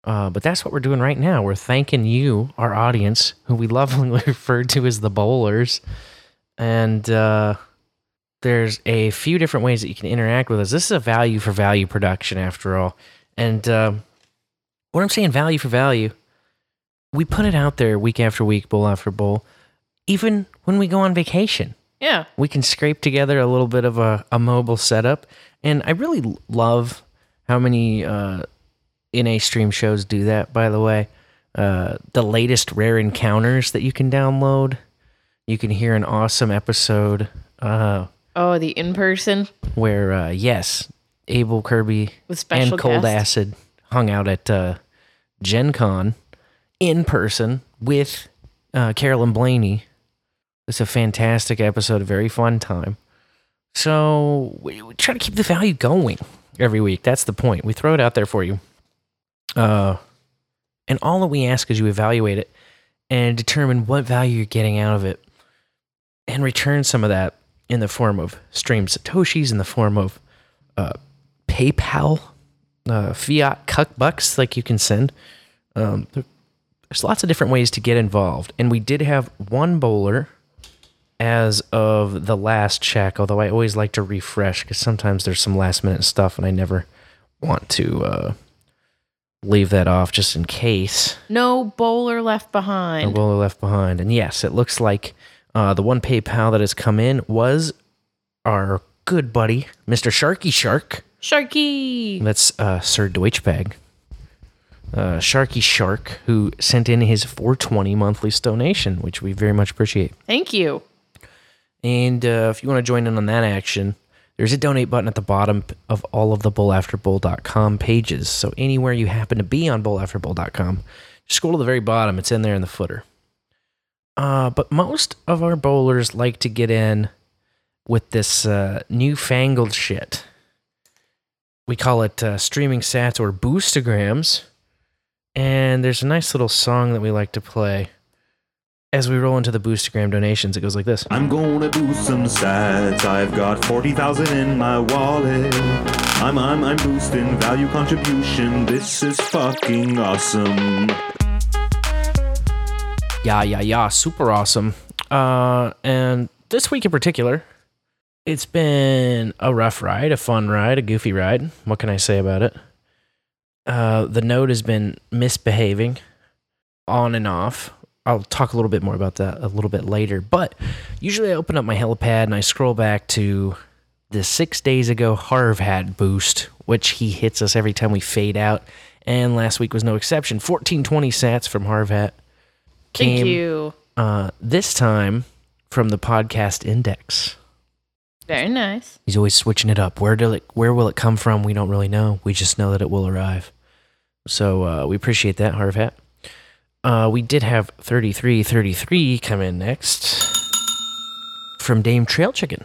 Uh, 0.06 0.30
but 0.30 0.42
that's 0.42 0.64
what 0.64 0.72
we're 0.72 0.80
doing 0.80 1.00
right 1.00 1.18
now. 1.18 1.42
We're 1.42 1.56
thanking 1.56 2.04
you, 2.04 2.50
our 2.56 2.74
audience, 2.74 3.34
who 3.44 3.56
we 3.56 3.66
lovingly 3.66 4.22
refer 4.26 4.62
to 4.62 4.86
as 4.86 5.00
the 5.00 5.10
bowlers. 5.10 5.80
And 6.56 7.08
uh, 7.10 7.56
there's 8.42 8.80
a 8.86 9.10
few 9.10 9.38
different 9.38 9.64
ways 9.64 9.82
that 9.82 9.88
you 9.88 9.94
can 9.96 10.06
interact 10.06 10.48
with 10.48 10.60
us. 10.60 10.70
This 10.70 10.84
is 10.86 10.90
a 10.92 11.00
value 11.00 11.40
for 11.40 11.50
value 11.50 11.88
production, 11.88 12.38
after 12.38 12.76
all. 12.76 12.96
And 13.36 13.68
um, 13.68 14.04
what 14.92 15.02
I'm 15.02 15.08
saying, 15.08 15.32
value 15.32 15.58
for 15.58 15.68
value, 15.68 16.10
we 17.12 17.24
put 17.24 17.46
it 17.46 17.54
out 17.54 17.76
there 17.76 17.98
week 17.98 18.20
after 18.20 18.44
week, 18.44 18.68
bowl 18.68 18.86
after 18.86 19.10
bowl, 19.10 19.44
even 20.06 20.46
when 20.64 20.78
we 20.78 20.86
go 20.86 21.00
on 21.00 21.14
vacation 21.14 21.74
Yeah. 22.00 22.24
we 22.36 22.48
can 22.48 22.62
scrape 22.62 23.00
together 23.00 23.38
a 23.40 23.46
little 23.46 23.68
bit 23.68 23.84
of 23.84 23.98
a, 23.98 24.24
a 24.30 24.38
mobile 24.38 24.76
setup. 24.76 25.26
And 25.62 25.82
I 25.86 25.90
really 25.92 26.36
love 26.48 27.02
how 27.48 27.58
many 27.58 28.04
uh, 28.04 28.42
NA 29.14 29.38
stream 29.38 29.70
shows 29.70 30.04
do 30.04 30.24
that, 30.24 30.52
by 30.52 30.68
the 30.68 30.80
way. 30.80 31.08
Uh, 31.54 31.96
the 32.12 32.22
latest 32.22 32.70
rare 32.72 32.98
encounters 32.98 33.70
that 33.70 33.82
you 33.82 33.92
can 33.92 34.10
download. 34.10 34.76
You 35.46 35.56
can 35.58 35.70
hear 35.70 35.94
an 35.94 36.04
awesome 36.04 36.50
episode 36.50 37.28
uh, 37.60 38.06
Oh, 38.34 38.58
the 38.58 38.70
in 38.72 38.92
person 38.92 39.48
where, 39.74 40.12
uh, 40.12 40.28
yes, 40.30 40.92
Abel 41.28 41.62
Kirby 41.62 42.10
and 42.50 42.78
Cold 42.78 43.02
guest. 43.02 43.06
Acid 43.38 43.54
hung 43.90 44.10
out 44.10 44.28
at 44.28 44.50
uh, 44.50 44.74
Gen 45.42 45.72
Con 45.72 46.14
in 46.80 47.04
person 47.04 47.62
with 47.80 48.28
uh, 48.74 48.92
Carolyn 48.94 49.32
Blaney. 49.32 49.84
It's 50.68 50.80
a 50.80 50.86
fantastic 50.86 51.60
episode, 51.60 52.02
a 52.02 52.04
very 52.04 52.28
fun 52.28 52.58
time. 52.58 52.96
So 53.74 54.56
we, 54.60 54.82
we 54.82 54.94
try 54.94 55.14
to 55.14 55.20
keep 55.20 55.34
the 55.34 55.42
value 55.42 55.74
going 55.74 56.18
every 56.58 56.80
week. 56.80 57.02
That's 57.02 57.24
the 57.24 57.32
point. 57.32 57.64
We 57.64 57.72
throw 57.72 57.94
it 57.94 58.00
out 58.00 58.14
there 58.14 58.26
for 58.26 58.42
you. 58.42 58.58
Uh, 59.54 59.96
and 60.88 60.98
all 61.02 61.20
that 61.20 61.26
we 61.26 61.46
ask 61.46 61.70
is 61.70 61.78
you 61.78 61.86
evaluate 61.86 62.38
it 62.38 62.50
and 63.10 63.36
determine 63.36 63.86
what 63.86 64.04
value 64.04 64.38
you're 64.38 64.46
getting 64.46 64.78
out 64.78 64.96
of 64.96 65.04
it 65.04 65.22
and 66.26 66.42
return 66.42 66.84
some 66.84 67.04
of 67.04 67.10
that 67.10 67.34
in 67.68 67.80
the 67.80 67.88
form 67.88 68.18
of 68.18 68.36
streamed 68.50 68.88
satoshis 68.88 69.50
in 69.50 69.58
the 69.58 69.64
form 69.64 69.96
of 69.98 70.18
uh, 70.76 70.92
paypal 71.48 72.20
uh, 72.88 73.12
fiat 73.12 73.66
cuck 73.66 73.88
bucks 73.96 74.38
like 74.38 74.56
you 74.56 74.62
can 74.62 74.78
send 74.78 75.12
um, 75.74 76.06
there's 76.96 77.04
lots 77.04 77.22
of 77.22 77.28
different 77.28 77.52
ways 77.52 77.70
to 77.72 77.80
get 77.80 77.96
involved 77.96 78.52
and 78.58 78.70
we 78.70 78.80
did 78.80 79.02
have 79.02 79.30
one 79.50 79.78
bowler 79.78 80.28
as 81.20 81.60
of 81.72 82.26
the 82.26 82.36
last 82.36 82.80
check 82.80 83.20
although 83.20 83.40
i 83.40 83.48
always 83.50 83.76
like 83.76 83.92
to 83.92 84.02
refresh 84.02 84.62
because 84.62 84.78
sometimes 84.78 85.24
there's 85.24 85.40
some 85.40 85.56
last 85.56 85.84
minute 85.84 86.04
stuff 86.04 86.38
and 86.38 86.46
i 86.46 86.50
never 86.50 86.86
want 87.42 87.68
to 87.68 88.02
uh, 88.04 88.32
leave 89.42 89.68
that 89.70 89.86
off 89.86 90.10
just 90.10 90.34
in 90.34 90.44
case 90.46 91.16
No 91.28 91.72
bowler 91.76 92.22
left 92.22 92.50
behind. 92.50 93.14
bowler 93.14 93.36
left 93.36 93.60
behind. 93.60 94.00
And 94.00 94.10
yes, 94.12 94.42
it 94.42 94.52
looks 94.52 94.80
like 94.80 95.14
uh, 95.54 95.74
the 95.74 95.82
one 95.82 96.00
PayPal 96.00 96.50
that 96.52 96.60
has 96.62 96.72
come 96.74 96.98
in 96.98 97.20
was 97.28 97.72
our 98.46 98.80
good 99.04 99.32
buddy, 99.34 99.66
Mr. 99.86 100.10
Sharky 100.10 100.50
Shark. 100.52 101.04
Sharky. 101.20 102.22
That's 102.22 102.58
uh, 102.58 102.80
Sir 102.80 103.08
Deutschbag. 103.10 103.72
Uh, 104.96 105.18
Sharky 105.18 105.62
Shark, 105.62 106.20
who 106.24 106.52
sent 106.58 106.88
in 106.88 107.02
his 107.02 107.22
420 107.22 107.94
monthly 107.94 108.30
donation, 108.30 108.96
which 109.02 109.20
we 109.20 109.34
very 109.34 109.52
much 109.52 109.70
appreciate. 109.70 110.14
Thank 110.26 110.54
you. 110.54 110.82
And 111.84 112.24
uh, 112.24 112.48
if 112.50 112.62
you 112.62 112.68
want 112.68 112.78
to 112.78 112.82
join 112.82 113.06
in 113.06 113.18
on 113.18 113.26
that 113.26 113.44
action, 113.44 113.94
there's 114.36 114.52
a 114.52 114.58
donate 114.58 114.88
button 114.90 115.06
at 115.08 115.14
the 115.14 115.20
bottom 115.20 115.64
of 115.88 116.04
all 116.12 116.32
of 116.32 116.42
the 116.42 116.50
bowlafterbowl.com 116.50 117.78
pages. 117.78 118.28
So 118.28 118.52
anywhere 118.56 118.92
you 118.92 119.06
happen 119.06 119.38
to 119.38 119.44
be 119.44 119.68
on 119.68 119.82
bowlafterbowl.com, 119.82 120.82
just 121.26 121.36
scroll 121.36 121.52
to 121.52 121.58
the 121.58 121.64
very 121.64 121.80
bottom. 121.80 122.18
It's 122.18 122.32
in 122.32 122.42
there 122.42 122.54
in 122.54 122.60
the 122.60 122.66
footer. 122.66 123.04
Uh, 124.16 124.50
but 124.50 124.72
most 124.72 125.16
of 125.26 125.42
our 125.42 125.56
bowlers 125.56 126.14
like 126.14 126.38
to 126.38 126.48
get 126.48 126.70
in 126.70 127.10
with 127.86 128.10
this 128.10 128.46
uh, 128.46 128.82
newfangled 128.88 129.74
shit. 129.74 130.24
We 131.68 131.76
call 131.76 132.02
it 132.02 132.22
uh, 132.22 132.38
streaming 132.38 132.80
sats 132.80 133.20
or 133.20 133.32
boostagrams. 133.32 134.44
And 135.36 135.84
there's 135.84 136.02
a 136.02 136.06
nice 136.06 136.32
little 136.32 136.48
song 136.48 136.94
that 136.94 137.00
we 137.02 137.10
like 137.10 137.32
to 137.32 137.42
play 137.42 137.90
as 138.90 139.10
we 139.10 139.18
roll 139.18 139.36
into 139.36 139.50
the 139.50 139.60
boostagram 139.60 140.10
donations. 140.10 140.56
It 140.56 140.62
goes 140.62 140.74
like 140.74 140.86
this. 140.86 141.06
I'm 141.10 141.28
gonna 141.28 141.68
do 141.68 141.92
some 141.92 142.24
stats. 142.24 143.04
I've 143.04 143.34
got 143.36 143.62
40,000 143.66 144.28
in 144.28 144.56
my 144.56 144.78
wallet. 144.78 145.54
I'm, 146.22 146.38
I'm, 146.38 146.64
I'm 146.64 146.78
boosting 146.78 147.38
value 147.38 147.68
contribution. 147.68 148.64
This 148.64 149.02
is 149.02 149.20
fucking 149.20 149.98
awesome. 149.98 150.88
Yeah, 153.22 153.42
yeah, 153.42 153.60
yeah. 153.60 153.88
Super 153.88 154.30
awesome. 154.30 154.74
Uh, 155.10 155.72
and 155.84 156.30
this 156.48 156.70
week 156.70 156.86
in 156.86 156.90
particular, 156.90 157.44
it's 158.24 158.46
been 158.46 159.34
a 159.38 159.54
rough 159.54 159.82
ride, 159.82 160.12
a 160.12 160.16
fun 160.16 160.48
ride, 160.48 160.78
a 160.78 160.82
goofy 160.82 161.12
ride. 161.12 161.50
What 161.66 161.78
can 161.78 161.90
I 161.90 161.98
say 161.98 162.16
about 162.16 162.40
it? 162.40 162.56
Uh, 163.66 164.06
the 164.06 164.22
node 164.22 164.48
has 164.48 164.62
been 164.62 164.96
misbehaving 165.10 165.98
on 166.86 167.14
and 167.14 167.26
off. 167.26 167.72
I'll 168.04 168.22
talk 168.22 168.52
a 168.52 168.56
little 168.56 168.68
bit 168.68 168.82
more 168.82 168.94
about 168.94 169.16
that 169.16 169.38
a 169.38 169.48
little 169.48 169.70
bit 169.70 169.84
later. 169.84 170.20
But 170.20 170.54
usually 171.00 171.32
I 171.32 171.34
open 171.34 171.56
up 171.56 171.64
my 171.64 171.74
helipad 171.74 172.24
and 172.24 172.34
I 172.34 172.40
scroll 172.40 172.74
back 172.74 173.08
to 173.08 173.56
the 174.10 174.22
six 174.22 174.60
days 174.60 174.88
ago 174.88 175.16
Harv 175.16 175.58
Hat 175.58 175.96
boost, 175.96 176.48
which 176.66 176.90
he 176.90 177.10
hits 177.10 177.42
us 177.42 177.56
every 177.56 177.72
time 177.72 177.90
we 177.90 177.98
fade 177.98 178.36
out. 178.36 178.62
And 179.04 179.34
last 179.34 179.58
week 179.58 179.74
was 179.74 179.84
no 179.84 179.96
exception. 179.96 180.36
1420 180.36 181.10
sats 181.10 181.48
from 181.48 181.64
Harv 181.64 181.88
Hat. 181.90 182.14
Thank 182.94 183.26
you. 183.26 183.74
Uh, 183.96 184.30
this 184.40 184.72
time 184.74 185.24
from 185.70 185.88
the 185.88 185.98
podcast 185.98 186.64
index. 186.64 187.36
Very 188.26 188.48
nice. 188.48 188.98
He's 189.06 189.16
always 189.16 189.34
switching 189.34 189.70
it 189.70 189.78
up. 189.78 190.00
Where 190.00 190.16
do 190.16 190.32
it, 190.32 190.44
where 190.54 190.74
will 190.74 190.88
it 190.88 190.96
come 190.96 191.16
from? 191.16 191.42
We 191.42 191.52
don't 191.52 191.68
really 191.68 191.88
know. 191.88 192.20
We 192.24 192.32
just 192.32 192.58
know 192.58 192.72
that 192.72 192.82
it 192.82 192.90
will 192.90 193.06
arrive. 193.06 193.52
So 194.26 194.64
uh, 194.64 194.86
we 194.86 194.96
appreciate 194.96 195.36
that, 195.36 195.54
Harv 195.54 195.74
Hat. 195.74 195.94
Uh, 196.84 197.08
we 197.10 197.22
did 197.22 197.42
have 197.42 197.70
3333 197.80 199.18
come 199.18 199.40
in 199.40 199.58
next 199.58 200.22
from 201.60 201.82
Dame 201.82 202.06
Trail 202.06 202.32
Chicken. 202.32 202.64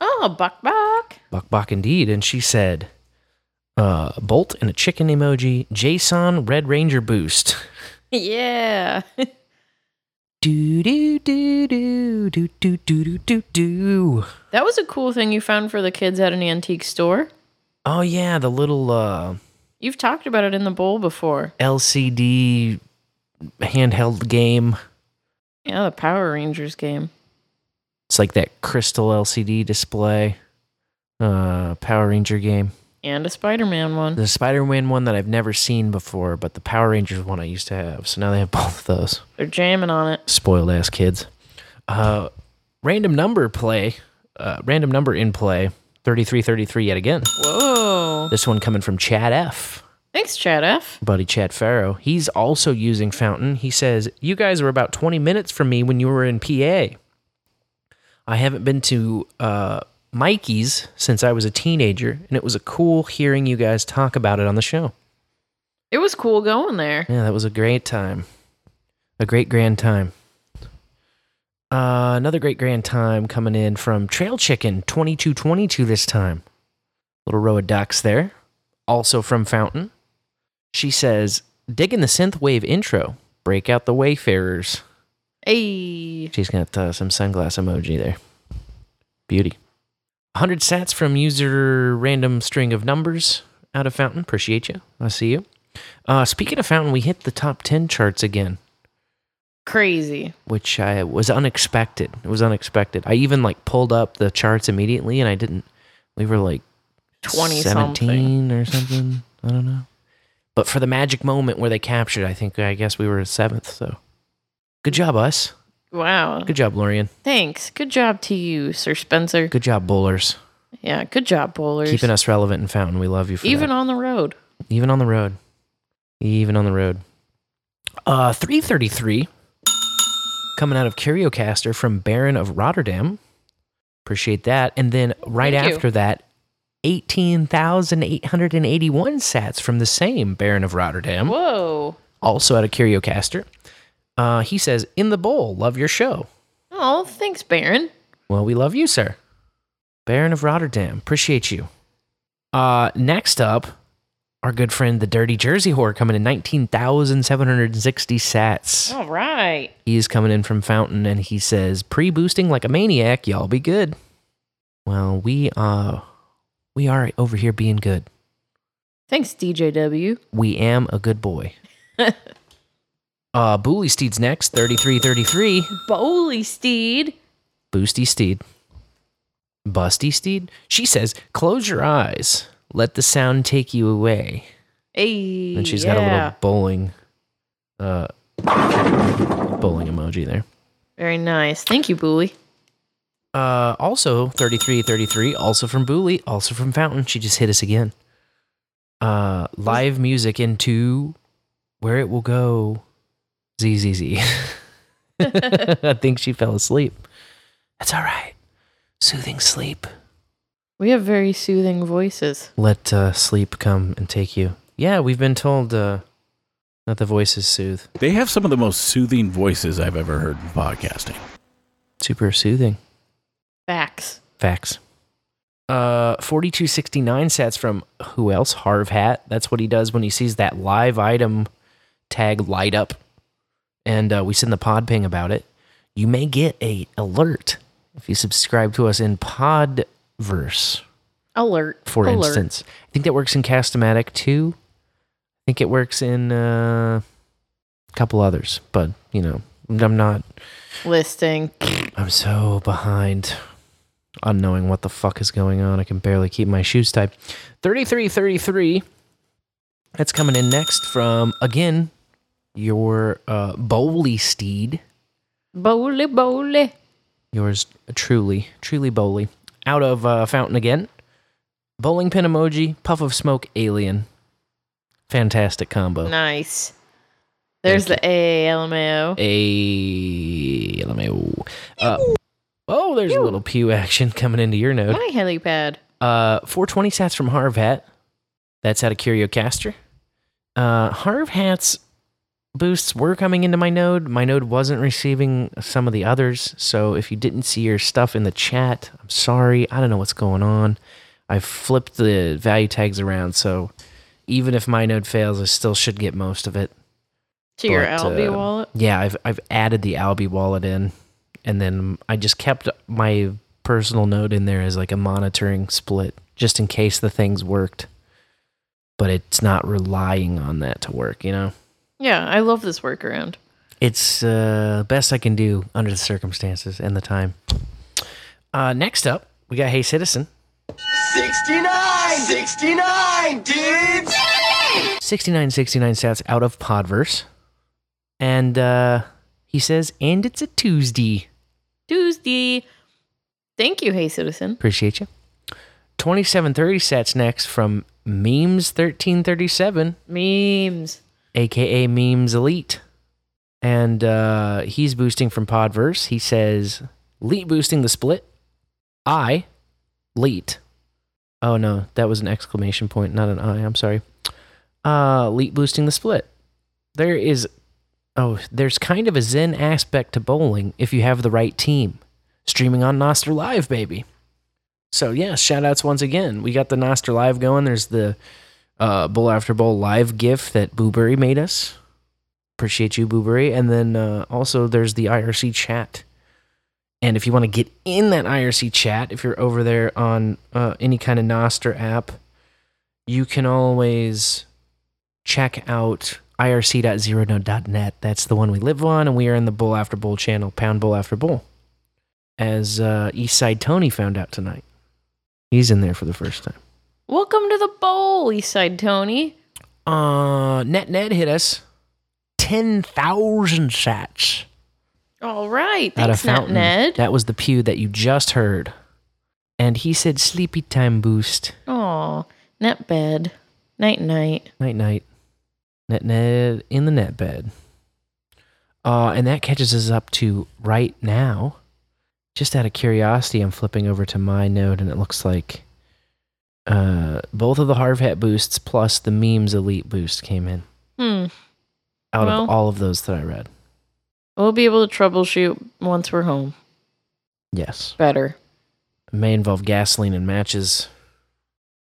Oh, 0.00 0.34
Buck 0.38 0.60
Buck. 0.62 1.16
Buck 1.30 1.48
Buck 1.48 1.72
indeed. 1.72 2.08
And 2.10 2.22
she 2.22 2.40
said, 2.40 2.88
uh, 3.76 4.12
Bolt 4.20 4.54
and 4.60 4.68
a 4.68 4.72
chicken 4.74 5.08
emoji, 5.08 5.66
Jason 5.72 6.44
Red 6.44 6.68
Ranger 6.68 7.00
boost. 7.00 7.56
Yeah. 8.10 9.02
Do 10.42 10.82
do 10.82 11.20
do 11.20 11.68
do 11.68 12.28
do 12.28 12.48
do 12.48 12.76
do 12.76 12.76
do 13.04 13.18
do 13.18 13.42
do. 13.52 14.24
that 14.50 14.64
was 14.64 14.76
a 14.76 14.84
cool 14.84 15.12
thing 15.12 15.30
you 15.30 15.40
found 15.40 15.70
for 15.70 15.80
the 15.80 15.92
kids 15.92 16.18
at 16.18 16.32
an 16.32 16.42
antique 16.42 16.82
store. 16.82 17.28
Oh 17.86 18.00
yeah, 18.00 18.40
the 18.40 18.50
little 18.50 18.90
uh, 18.90 19.36
You've 19.82 19.98
talked 19.98 20.28
about 20.28 20.44
it 20.44 20.54
in 20.54 20.62
the 20.62 20.70
bowl 20.70 21.00
before. 21.00 21.52
LCD 21.58 22.78
handheld 23.60 24.28
game. 24.28 24.76
Yeah, 25.64 25.82
the 25.84 25.90
Power 25.90 26.32
Rangers 26.32 26.76
game. 26.76 27.10
It's 28.08 28.18
like 28.18 28.34
that 28.34 28.60
crystal 28.60 29.08
LCD 29.08 29.66
display. 29.66 30.36
Uh, 31.18 31.74
Power 31.76 32.08
Ranger 32.08 32.38
game. 32.38 32.70
And 33.02 33.26
a 33.26 33.30
Spider 33.30 33.66
Man 33.66 33.96
one. 33.96 34.14
The 34.14 34.28
Spider 34.28 34.64
Man 34.64 34.88
one 34.88 35.04
that 35.04 35.16
I've 35.16 35.26
never 35.26 35.52
seen 35.52 35.90
before, 35.90 36.36
but 36.36 36.54
the 36.54 36.60
Power 36.60 36.90
Rangers 36.90 37.24
one 37.24 37.40
I 37.40 37.44
used 37.44 37.66
to 37.68 37.74
have. 37.74 38.06
So 38.06 38.20
now 38.20 38.30
they 38.30 38.38
have 38.38 38.50
both 38.52 38.88
of 38.88 38.96
those. 38.96 39.20
They're 39.36 39.46
jamming 39.46 39.90
on 39.90 40.12
it. 40.12 40.20
Spoiled 40.30 40.70
ass 40.70 40.90
kids. 40.90 41.26
Uh, 41.88 42.28
random 42.84 43.16
number 43.16 43.48
play. 43.48 43.96
Uh, 44.36 44.58
random 44.64 44.92
number 44.92 45.12
in 45.12 45.32
play. 45.32 45.70
3333 46.04 46.84
yet 46.84 46.96
again. 46.96 47.22
Whoa. 47.42 47.61
This 48.28 48.46
one 48.46 48.60
coming 48.60 48.82
from 48.82 48.98
Chad 48.98 49.32
F. 49.32 49.82
Thanks, 50.12 50.36
Chad 50.36 50.62
F. 50.62 50.98
buddy 51.02 51.24
Chad 51.24 51.52
Farrow. 51.52 51.94
He's 51.94 52.28
also 52.28 52.70
using 52.70 53.10
Fountain. 53.10 53.56
He 53.56 53.70
says, 53.70 54.10
You 54.20 54.36
guys 54.36 54.60
were 54.60 54.68
about 54.68 54.92
20 54.92 55.18
minutes 55.18 55.50
from 55.50 55.68
me 55.68 55.82
when 55.82 56.00
you 56.00 56.08
were 56.08 56.24
in 56.24 56.38
PA. 56.38 56.96
I 58.26 58.36
haven't 58.36 58.64
been 58.64 58.80
to 58.82 59.26
uh, 59.40 59.80
Mikey's 60.12 60.88
since 60.96 61.24
I 61.24 61.32
was 61.32 61.44
a 61.44 61.50
teenager, 61.50 62.18
and 62.28 62.36
it 62.36 62.44
was 62.44 62.54
a 62.54 62.60
cool 62.60 63.04
hearing 63.04 63.46
you 63.46 63.56
guys 63.56 63.84
talk 63.84 64.14
about 64.14 64.38
it 64.38 64.46
on 64.46 64.54
the 64.54 64.62
show. 64.62 64.92
It 65.90 65.98
was 65.98 66.14
cool 66.14 66.42
going 66.42 66.76
there. 66.76 67.06
Yeah, 67.08 67.24
that 67.24 67.32
was 67.32 67.44
a 67.44 67.50
great 67.50 67.84
time. 67.84 68.24
A 69.18 69.26
great 69.26 69.48
grand 69.48 69.78
time. 69.78 70.12
Uh, 71.70 72.14
another 72.16 72.38
great 72.38 72.58
grand 72.58 72.84
time 72.84 73.26
coming 73.26 73.54
in 73.54 73.76
from 73.76 74.06
Trail 74.06 74.36
Chicken 74.36 74.82
2222 74.82 75.86
this 75.86 76.04
time. 76.04 76.42
Little 77.26 77.40
row 77.40 77.58
of 77.58 77.66
ducks 77.66 78.00
there. 78.00 78.32
Also 78.88 79.22
from 79.22 79.44
Fountain. 79.44 79.90
She 80.74 80.90
says, 80.90 81.42
digging 81.72 82.00
the 82.00 82.06
synthwave 82.06 82.64
intro. 82.64 83.16
Break 83.44 83.68
out 83.68 83.86
the 83.86 83.94
Wayfarers. 83.94 84.82
Hey. 85.44 86.28
She's 86.28 86.50
got 86.50 86.76
uh, 86.76 86.92
some 86.92 87.08
sunglass 87.08 87.58
emoji 87.58 87.98
there. 87.98 88.16
Beauty. 89.28 89.52
100 90.34 90.60
sats 90.60 90.94
from 90.94 91.16
user 91.16 91.96
random 91.96 92.40
string 92.40 92.72
of 92.72 92.84
numbers 92.84 93.42
out 93.74 93.86
of 93.86 93.94
Fountain. 93.94 94.20
Appreciate 94.20 94.68
you. 94.68 94.80
I 95.00 95.08
see 95.08 95.32
you. 95.32 95.44
Uh, 96.06 96.24
speaking 96.24 96.58
of 96.58 96.66
Fountain, 96.66 96.92
we 96.92 97.00
hit 97.00 97.20
the 97.20 97.30
top 97.30 97.62
10 97.62 97.88
charts 97.88 98.22
again, 98.22 98.58
Crazy. 99.64 100.32
which 100.44 100.78
I 100.80 101.02
was 101.02 101.30
unexpected. 101.30 102.10
It 102.24 102.28
was 102.28 102.42
unexpected. 102.42 103.04
I 103.06 103.14
even 103.14 103.42
like 103.42 103.64
pulled 103.64 103.92
up 103.92 104.16
the 104.16 104.30
charts 104.30 104.68
immediately 104.68 105.20
and 105.20 105.28
I 105.28 105.34
didn't. 105.34 105.64
We 106.16 106.26
were 106.26 106.38
like 106.38 106.62
20 107.22 107.62
17 107.62 107.94
something. 108.08 108.52
or 108.52 108.64
something. 108.64 109.22
I 109.42 109.48
don't 109.48 109.66
know. 109.66 109.80
But 110.54 110.66
for 110.66 110.80
the 110.80 110.86
magic 110.86 111.24
moment 111.24 111.58
where 111.58 111.70
they 111.70 111.78
captured, 111.78 112.26
I 112.26 112.34
think, 112.34 112.58
I 112.58 112.74
guess 112.74 112.98
we 112.98 113.08
were 113.08 113.24
seventh. 113.24 113.68
So 113.70 113.96
good 114.84 114.94
job, 114.94 115.16
us. 115.16 115.52
Wow. 115.92 116.40
Good 116.40 116.56
job, 116.56 116.74
Lorian. 116.76 117.08
Thanks. 117.22 117.70
Good 117.70 117.90
job 117.90 118.20
to 118.22 118.34
you, 118.34 118.72
Sir 118.72 118.94
Spencer. 118.94 119.46
Good 119.48 119.62
job, 119.62 119.86
bowlers. 119.86 120.36
Yeah, 120.80 121.04
good 121.04 121.26
job, 121.26 121.54
bowlers. 121.54 121.90
Keeping 121.90 122.10
us 122.10 122.26
relevant 122.26 122.62
in 122.62 122.66
Fountain. 122.68 122.98
We 122.98 123.08
love 123.08 123.30
you 123.30 123.36
for 123.36 123.46
Even 123.46 123.68
that. 123.68 123.74
on 123.74 123.86
the 123.86 123.94
road. 123.94 124.34
Even 124.68 124.90
on 124.90 124.98
the 124.98 125.06
road. 125.06 125.36
Even 126.20 126.56
on 126.56 126.64
the 126.64 126.72
road. 126.72 126.98
Uh 128.06 128.32
333 128.32 129.28
coming 130.58 130.78
out 130.78 130.86
of 130.86 130.96
Curiocaster 130.96 131.74
from 131.74 131.98
Baron 131.98 132.36
of 132.36 132.56
Rotterdam. 132.56 133.18
Appreciate 134.04 134.44
that. 134.44 134.72
And 134.76 134.92
then 134.92 135.14
right 135.26 135.52
Thank 135.52 135.68
you. 135.68 135.74
after 135.74 135.90
that, 135.92 136.22
18,881 136.84 139.16
sats 139.16 139.60
from 139.60 139.78
the 139.78 139.86
same 139.86 140.34
Baron 140.34 140.64
of 140.64 140.74
Rotterdam, 140.74 141.28
Whoa. 141.28 141.96
also 142.20 142.56
out 142.56 142.64
of 142.64 142.70
Curiocaster. 142.70 143.44
Uh, 144.16 144.40
he 144.40 144.58
says, 144.58 144.86
In 144.96 145.10
the 145.10 145.18
bowl, 145.18 145.54
love 145.56 145.76
your 145.78 145.88
show. 145.88 146.26
Oh, 146.70 147.04
thanks, 147.04 147.42
Baron. 147.42 147.90
Well, 148.28 148.44
we 148.44 148.54
love 148.54 148.74
you, 148.74 148.86
sir. 148.86 149.16
Baron 150.06 150.32
of 150.32 150.42
Rotterdam. 150.42 150.98
Appreciate 150.98 151.50
you. 151.50 151.68
Uh, 152.52 152.90
next 152.94 153.40
up, 153.40 153.66
our 154.42 154.52
good 154.52 154.72
friend, 154.72 154.98
the 155.00 155.06
Dirty 155.06 155.36
Jersey 155.36 155.72
Whore, 155.72 155.94
coming 155.94 156.16
in 156.16 156.22
19,760 156.24 158.18
sats. 158.18 158.92
All 158.92 159.06
right. 159.06 159.70
He 159.86 159.96
is 159.96 160.08
coming 160.08 160.32
in 160.32 160.42
from 160.42 160.60
Fountain 160.62 161.06
and 161.06 161.20
he 161.20 161.38
says, 161.38 161.82
pre 161.84 162.10
boosting 162.10 162.50
like 162.50 162.64
a 162.64 162.68
maniac, 162.68 163.26
y'all 163.28 163.46
be 163.48 163.60
good. 163.60 163.94
Well, 164.84 165.20
we, 165.20 165.50
uh, 165.56 166.00
we 166.74 166.88
are 166.88 167.10
over 167.18 167.36
here 167.36 167.52
being 167.52 167.76
good. 167.76 168.04
Thanks, 169.08 169.34
DJW. 169.34 170.18
We 170.32 170.56
am 170.56 170.88
a 170.92 170.98
good 170.98 171.20
boy. 171.20 171.54
uh, 171.98 173.58
Booley 173.58 173.90
Steed's 173.90 174.18
next, 174.18 174.50
3333. 174.50 175.64
Bowley 175.88 176.42
Steed. 176.42 177.14
Boosty 177.72 178.06
Steed. 178.06 178.40
Busty 179.66 180.12
Steed? 180.12 180.50
She 180.68 180.86
says, 180.86 181.14
close 181.32 181.68
your 181.68 181.84
eyes. 181.84 182.48
Let 182.74 182.94
the 182.94 183.02
sound 183.02 183.44
take 183.44 183.74
you 183.74 183.88
away. 183.88 184.44
Hey. 184.94 185.54
And 185.56 185.66
she's 185.66 185.84
got 185.84 185.96
a 185.96 186.00
little 186.00 186.36
bowling 186.40 186.92
uh 187.78 188.08
bowling 188.38 189.88
emoji 189.88 190.26
there. 190.26 190.44
Very 190.98 191.18
nice. 191.18 191.64
Thank 191.64 191.88
you, 191.88 191.96
Booley. 191.96 192.32
Uh, 193.34 193.74
also 193.78 194.28
3333, 194.28 195.34
also 195.34 195.66
from 195.66 195.86
Booley, 195.86 196.20
also 196.26 196.54
from 196.54 196.72
Fountain. 196.72 197.04
She 197.06 197.18
just 197.18 197.38
hit 197.38 197.48
us 197.48 197.62
again. 197.62 197.92
Uh, 199.00 199.48
live 199.56 199.98
music 199.98 200.38
into 200.38 201.14
where 201.80 201.98
it 201.98 202.08
will 202.08 202.20
go. 202.20 202.82
ZZZ. 203.60 204.18
I 205.20 205.94
think 205.94 206.18
she 206.18 206.32
fell 206.32 206.54
asleep. 206.54 206.92
That's 207.78 207.94
all 207.94 208.02
right. 208.02 208.34
Soothing 209.00 209.40
sleep. 209.40 209.86
We 210.78 210.90
have 210.90 211.02
very 211.02 211.32
soothing 211.32 211.84
voices. 211.84 212.50
Let 212.56 212.92
uh, 212.92 213.12
sleep 213.12 213.58
come 213.58 213.94
and 213.96 214.08
take 214.08 214.36
you. 214.36 214.56
Yeah, 214.76 215.00
we've 215.00 215.18
been 215.18 215.34
told 215.34 215.72
uh, 215.72 215.98
that 216.86 216.98
the 216.98 217.06
voices 217.06 217.46
soothe. 217.46 217.82
They 217.98 218.10
have 218.10 218.28
some 218.28 218.44
of 218.44 218.50
the 218.50 218.56
most 218.56 218.80
soothing 218.80 219.30
voices 219.30 219.78
I've 219.78 219.96
ever 219.96 220.18
heard 220.18 220.38
in 220.38 220.48
podcasting. 220.48 221.16
Super 222.00 222.32
soothing. 222.32 222.78
Facts. 223.66 224.20
Facts. 224.38 224.78
Uh, 225.68 226.16
4269 226.20 227.28
sats 227.28 227.56
from 227.56 227.84
who 228.02 228.30
else? 228.30 228.52
Harv 228.52 228.88
Hat. 228.90 229.22
That's 229.28 229.50
what 229.50 229.60
he 229.60 229.66
does 229.66 229.92
when 229.92 230.02
he 230.02 230.10
sees 230.10 230.36
that 230.36 230.58
live 230.58 230.98
item 230.98 231.46
tag 232.10 232.48
light 232.48 232.74
up. 232.74 232.94
And 233.86 234.12
uh, 234.12 234.22
we 234.24 234.34
send 234.34 234.52
the 234.52 234.58
Podping 234.58 235.04
about 235.04 235.30
it. 235.30 235.44
You 235.94 236.06
may 236.06 236.26
get 236.26 236.56
a 236.62 236.86
alert 236.96 237.56
if 237.96 238.08
you 238.08 238.14
subscribe 238.14 238.74
to 238.74 238.86
us 238.86 239.00
in 239.00 239.16
Podverse, 239.18 240.82
Alert. 241.34 241.82
for 241.88 242.06
Alert. 242.06 242.26
instance. 242.26 242.64
I 242.66 242.90
think 242.92 243.04
that 243.04 243.12
works 243.12 243.34
in 243.34 243.42
Castamatic 243.42 244.12
too. 244.12 244.54
I 244.56 245.40
think 245.46 245.60
it 245.60 245.68
works 245.68 246.00
in 246.02 246.32
uh, 246.32 247.00
a 247.00 247.92
couple 247.96 248.20
others, 248.20 248.60
but 248.72 248.90
you 249.10 249.20
know, 249.22 249.42
I'm 249.68 249.96
not. 249.96 250.22
Listing. 250.84 251.50
I'm 251.96 252.10
so 252.10 252.60
behind 252.64 253.34
on 254.22 254.38
knowing 254.38 254.68
what 254.68 254.82
the 254.82 254.88
fuck 254.88 255.20
is 255.20 255.30
going 255.30 255.60
on. 255.60 255.80
I 255.80 255.84
can 255.84 255.98
barely 255.98 256.28
keep 256.28 256.48
my 256.48 256.62
shoes 256.62 256.92
tied. 256.92 257.12
3333. 257.62 258.82
That's 259.94 260.12
coming 260.12 260.36
in 260.36 260.48
next 260.48 260.84
from, 260.86 261.32
again, 261.40 261.90
your 262.54 263.20
uh, 263.28 263.56
Bowley 263.56 264.16
steed. 264.16 264.80
Bowley, 265.54 266.06
bowley. 266.06 266.72
Yours 267.32 267.66
truly, 267.94 268.48
truly 268.60 268.90
Bowley. 268.90 269.28
Out 269.66 269.82
of 269.82 270.04
uh, 270.04 270.26
Fountain 270.26 270.56
again. 270.56 270.88
Bowling 271.78 272.10
pin 272.10 272.24
emoji, 272.24 272.76
puff 272.82 273.00
of 273.00 273.14
smoke, 273.14 273.46
alien. 273.56 274.06
Fantastic 275.08 275.68
combo. 275.68 276.08
Nice. 276.08 276.72
There's 277.62 277.84
the 277.84 277.96
AALMAO. 277.96 279.14
A 279.18 280.82
LMAO. 280.84 281.46
Uh, 281.78 281.98
oh, 282.68 282.94
there's 282.94 283.14
a 283.14 283.20
little 283.20 283.40
pew 283.40 283.70
action 283.70 284.10
coming 284.12 284.40
into 284.40 284.56
your 284.56 284.74
node. 284.74 284.92
My 284.92 285.10
helipad. 285.12 285.76
Uh, 286.00 286.40
420 286.46 286.90
sats 286.90 287.14
from 287.14 287.28
Harv 287.28 287.56
Hat. 287.56 287.86
That's 288.62 288.82
out 288.82 288.92
of 288.92 288.98
CurioCaster. 288.98 289.74
Uh, 290.56 290.90
Harv 290.90 291.30
Hat's 291.30 291.78
boosts 292.54 292.94
were 292.94 293.16
coming 293.16 293.44
into 293.44 293.56
my 293.56 293.70
node. 293.70 294.08
My 294.08 294.24
node 294.24 294.44
wasn't 294.44 294.80
receiving 294.80 295.50
some 295.60 295.86
of 295.86 295.92
the 295.92 296.04
others. 296.04 296.54
So 296.58 296.94
if 296.94 297.10
you 297.10 297.16
didn't 297.16 297.42
see 297.42 297.62
your 297.62 297.78
stuff 297.78 298.14
in 298.14 298.24
the 298.24 298.30
chat, 298.30 298.90
I'm 299.00 299.08
sorry. 299.08 299.70
I 299.70 299.80
don't 299.80 299.90
know 299.90 299.96
what's 299.96 300.12
going 300.12 300.42
on. 300.42 300.78
I 301.28 301.38
flipped 301.38 301.96
the 301.96 302.36
value 302.38 302.68
tags 302.68 303.00
around. 303.00 303.34
So 303.34 303.70
even 304.26 304.54
if 304.54 304.68
my 304.68 304.86
node 304.86 305.06
fails, 305.06 305.40
I 305.40 305.44
still 305.44 305.74
should 305.74 305.98
get 305.98 306.14
most 306.14 306.46
of 306.46 306.56
it. 306.56 306.70
To 307.58 307.68
your 307.68 307.82
But, 307.82 307.90
Alby 308.00 308.26
uh, 308.26 308.32
wallet. 308.32 308.68
Yeah, 308.74 308.98
I've 309.00 309.16
I've 309.24 309.40
added 309.50 309.82
the 309.82 309.96
Alby 309.96 310.26
wallet 310.26 310.64
in, 310.64 310.92
and 311.44 311.60
then 311.60 311.98
I 312.08 312.16
just 312.16 312.38
kept 312.38 312.68
my 312.86 313.32
personal 313.62 314.06
node 314.06 314.32
in 314.32 314.44
there 314.44 314.62
as 314.62 314.76
like 314.76 314.92
a 314.92 314.96
monitoring 314.96 315.68
split, 315.68 316.14
just 316.36 316.58
in 316.58 316.66
case 316.66 316.98
the 316.98 317.10
things 317.10 317.44
worked. 317.44 317.86
But 318.98 319.10
it's 319.10 319.42
not 319.42 319.66
relying 319.66 320.38
on 320.38 320.60
that 320.60 320.80
to 320.82 320.92
work, 320.92 321.24
you 321.24 321.32
know. 321.32 321.52
Yeah, 321.98 322.26
I 322.26 322.40
love 322.40 322.62
this 322.62 322.80
workaround. 322.80 323.34
It's 323.80 324.22
uh, 324.22 324.84
best 324.86 325.12
I 325.12 325.18
can 325.18 325.34
do 325.34 325.64
under 325.74 325.90
the 325.90 325.96
circumstances 325.96 326.78
and 326.78 326.96
the 326.96 327.00
time. 327.00 327.34
Uh, 328.52 328.72
next 328.72 329.06
up, 329.06 329.26
we 329.48 329.56
got 329.56 329.70
Hey 329.70 329.82
Citizen. 329.82 330.28
69! 331.14 332.18
69, 332.18 333.42
dudes! 333.42 334.14
6969 335.00 335.94
stats 335.94 336.22
out 336.26 336.42
of 336.42 336.58
Podverse. 336.58 337.24
And 338.20 338.56
uh, 338.56 339.02
he 339.46 339.58
says, 339.58 339.92
and 340.00 340.24
it's 340.24 340.42
a 340.42 340.46
Tuesday. 340.46 341.28
Tuesday. 341.88 342.64
Thank 343.56 343.82
you, 343.82 343.92
Hey 343.92 344.08
Citizen. 344.08 344.52
Appreciate 344.52 345.00
you. 345.00 345.06
2730 345.98 346.78
sets 346.78 347.14
next 347.14 347.46
from 347.46 347.84
Memes1337, 348.06 349.94
Memes. 350.08 351.00
aka 351.34 351.86
Memes 351.86 352.34
Elite. 352.34 352.80
And 353.60 354.02
uh, 354.02 354.62
he's 354.62 354.96
boosting 354.96 355.30
from 355.30 355.46
Podverse. 355.46 356.06
He 356.06 356.18
says, 356.18 356.82
Leet 357.20 357.46
boosting 357.46 357.82
the 357.82 357.88
split. 357.88 358.24
I, 359.06 359.46
Leet. 360.16 360.58
Oh 361.40 361.56
no, 361.56 361.86
that 361.94 362.08
was 362.08 362.20
an 362.20 362.28
exclamation 362.28 362.88
point, 362.88 363.14
not 363.14 363.28
an 363.28 363.38
I. 363.38 363.58
I'm 363.64 363.76
sorry. 363.76 364.02
Uh, 364.84 365.30
Leet 365.30 365.54
boosting 365.54 365.86
the 365.86 365.92
split. 365.92 366.28
There 366.94 367.16
is, 367.16 367.48
oh, 368.16 368.38
there's 368.50 368.78
kind 368.78 369.08
of 369.08 369.16
a 369.16 369.22
zen 369.22 369.54
aspect 369.54 370.12
to 370.14 370.20
bowling 370.20 370.74
if 370.78 370.92
you 370.92 371.02
have 371.02 371.22
the 371.22 371.30
right 371.30 371.56
team. 371.56 371.98
Streaming 372.46 372.82
on 372.82 372.98
Nostr 372.98 373.34
Live, 373.34 373.68
baby. 373.68 374.04
So 374.90 375.10
yeah, 375.10 375.36
shout 375.36 375.64
outs 375.64 375.84
once 375.84 376.02
again. 376.02 376.42
We 376.42 376.52
got 376.52 376.68
the 376.68 376.76
Nostr 376.76 377.14
Live 377.14 377.38
going. 377.38 377.64
There's 377.64 377.86
the 377.86 378.16
uh, 378.78 379.08
Bowl 379.08 379.30
After 379.30 379.54
Bowl 379.54 379.78
live 379.78 380.18
GIF 380.18 380.52
that 380.52 380.74
Boo-Bury 380.74 381.16
made 381.16 381.38
us. 381.38 381.78
Appreciate 382.58 382.98
you, 382.98 383.06
Boo-Bury. 383.06 383.52
And 383.52 383.70
then 383.70 383.96
uh, 383.96 384.26
also 384.28 384.66
there's 384.66 384.94
the 384.94 385.06
IRC 385.06 385.54
chat. 385.54 386.04
And 387.00 387.16
if 387.16 387.26
you 387.26 387.32
want 387.32 387.44
to 387.44 387.48
get 387.48 387.72
in 387.84 388.10
that 388.10 388.24
IRC 388.24 388.72
chat, 388.72 389.10
if 389.10 389.24
you're 389.24 389.38
over 389.38 389.64
there 389.64 389.96
on 389.98 390.38
uh, 390.52 390.74
any 390.78 390.98
kind 390.98 391.18
of 391.18 391.24
Nostr 391.24 391.78
app, 391.78 392.12
you 393.06 393.24
can 393.24 393.46
always 393.46 394.46
check 395.24 395.68
out 395.68 396.20
irc.zeronode.net. 396.38 397.94
That's 398.00 398.26
the 398.26 398.36
one 398.36 398.50
we 398.50 398.58
live 398.58 398.84
on, 398.84 399.06
and 399.06 399.16
we 399.16 399.28
are 399.28 399.34
in 399.34 399.44
the 399.44 399.52
Bowl 399.52 399.76
After 399.76 399.96
Bowl 399.96 400.16
channel, 400.16 400.50
Pound 400.50 400.80
Bowl 400.80 400.94
After 400.94 401.16
Bowl. 401.16 401.44
As 402.38 402.80
uh, 402.80 403.10
Eastside 403.14 403.60
Tony 403.60 403.90
found 403.90 404.16
out 404.16 404.32
tonight. 404.32 404.64
He's 405.50 405.70
in 405.70 405.80
there 405.82 405.94
for 405.94 406.06
the 406.06 406.14
first 406.14 406.44
time. 406.44 406.54
Welcome 407.06 407.42
to 407.50 407.58
the 407.58 407.70
bowl, 407.80 408.28
Eastside 408.32 408.78
Tony. 408.78 409.36
Uh, 409.86 410.62
Net 410.64 410.88
Ned 410.88 411.12
hit 411.12 411.28
us 411.28 411.60
10,000 412.38 413.70
sats 413.70 414.44
All 415.20 415.48
right. 415.48 415.94
Thanks, 415.94 416.22
Fountain. 416.22 416.54
Ned. 416.54 416.94
That 416.96 417.12
was 417.12 417.26
the 417.26 417.34
pew 417.34 417.62
that 417.62 417.78
you 417.78 417.88
just 417.88 418.30
heard. 418.30 418.72
And 419.58 419.76
he 419.76 419.92
said 419.92 420.18
sleepy 420.18 420.62
time 420.62 421.00
boost. 421.00 421.52
Aw, 421.68 422.24
net 422.60 422.86
bed. 422.86 423.30
Night 423.78 424.00
night. 424.00 424.50
Night 424.58 424.74
night. 424.74 425.04
Net 425.88 426.04
Ned 426.04 426.64
in 426.70 426.84
the 426.84 426.90
net 426.90 427.16
bed. 427.16 427.50
Uh, 428.84 429.12
and 429.14 429.26
that 429.26 429.42
catches 429.42 429.74
us 429.74 429.90
up 429.90 430.10
to 430.10 430.46
right 430.60 430.94
now. 431.02 431.56
Just 432.34 432.56
out 432.56 432.66
of 432.66 432.72
curiosity, 432.72 433.40
I'm 433.40 433.50
flipping 433.50 433.86
over 433.86 434.04
to 434.06 434.18
my 434.18 434.48
node 434.48 434.80
and 434.80 434.90
it 434.90 434.96
looks 434.96 435.24
like 435.24 435.62
uh, 436.66 437.20
both 437.32 437.58
of 437.58 437.66
the 437.68 437.74
Harv 437.74 438.00
Hat 438.00 438.18
boosts 438.18 438.58
plus 438.58 438.98
the 438.98 439.10
memes 439.10 439.52
elite 439.54 439.88
boost 439.88 440.22
came 440.22 440.48
in 440.48 440.62
Hmm. 440.98 441.26
out 442.12 442.26
Well. 442.26 442.44
of 442.44 442.48
all 442.50 442.68
of 442.68 442.78
those 442.78 443.02
that 443.02 443.16
I 443.16 443.22
read. 443.22 443.48
We'll 444.36 444.52
be 444.52 444.64
able 444.64 444.86
to 444.86 444.94
troubleshoot 444.94 445.62
once 445.80 446.10
we're 446.10 446.22
home. 446.22 446.54
Yes. 447.52 447.94
Better. 447.98 448.36
It 449.12 449.16
may 449.16 449.34
involve 449.34 449.64
gasoline 449.64 450.14
and 450.14 450.26
matches. 450.26 450.88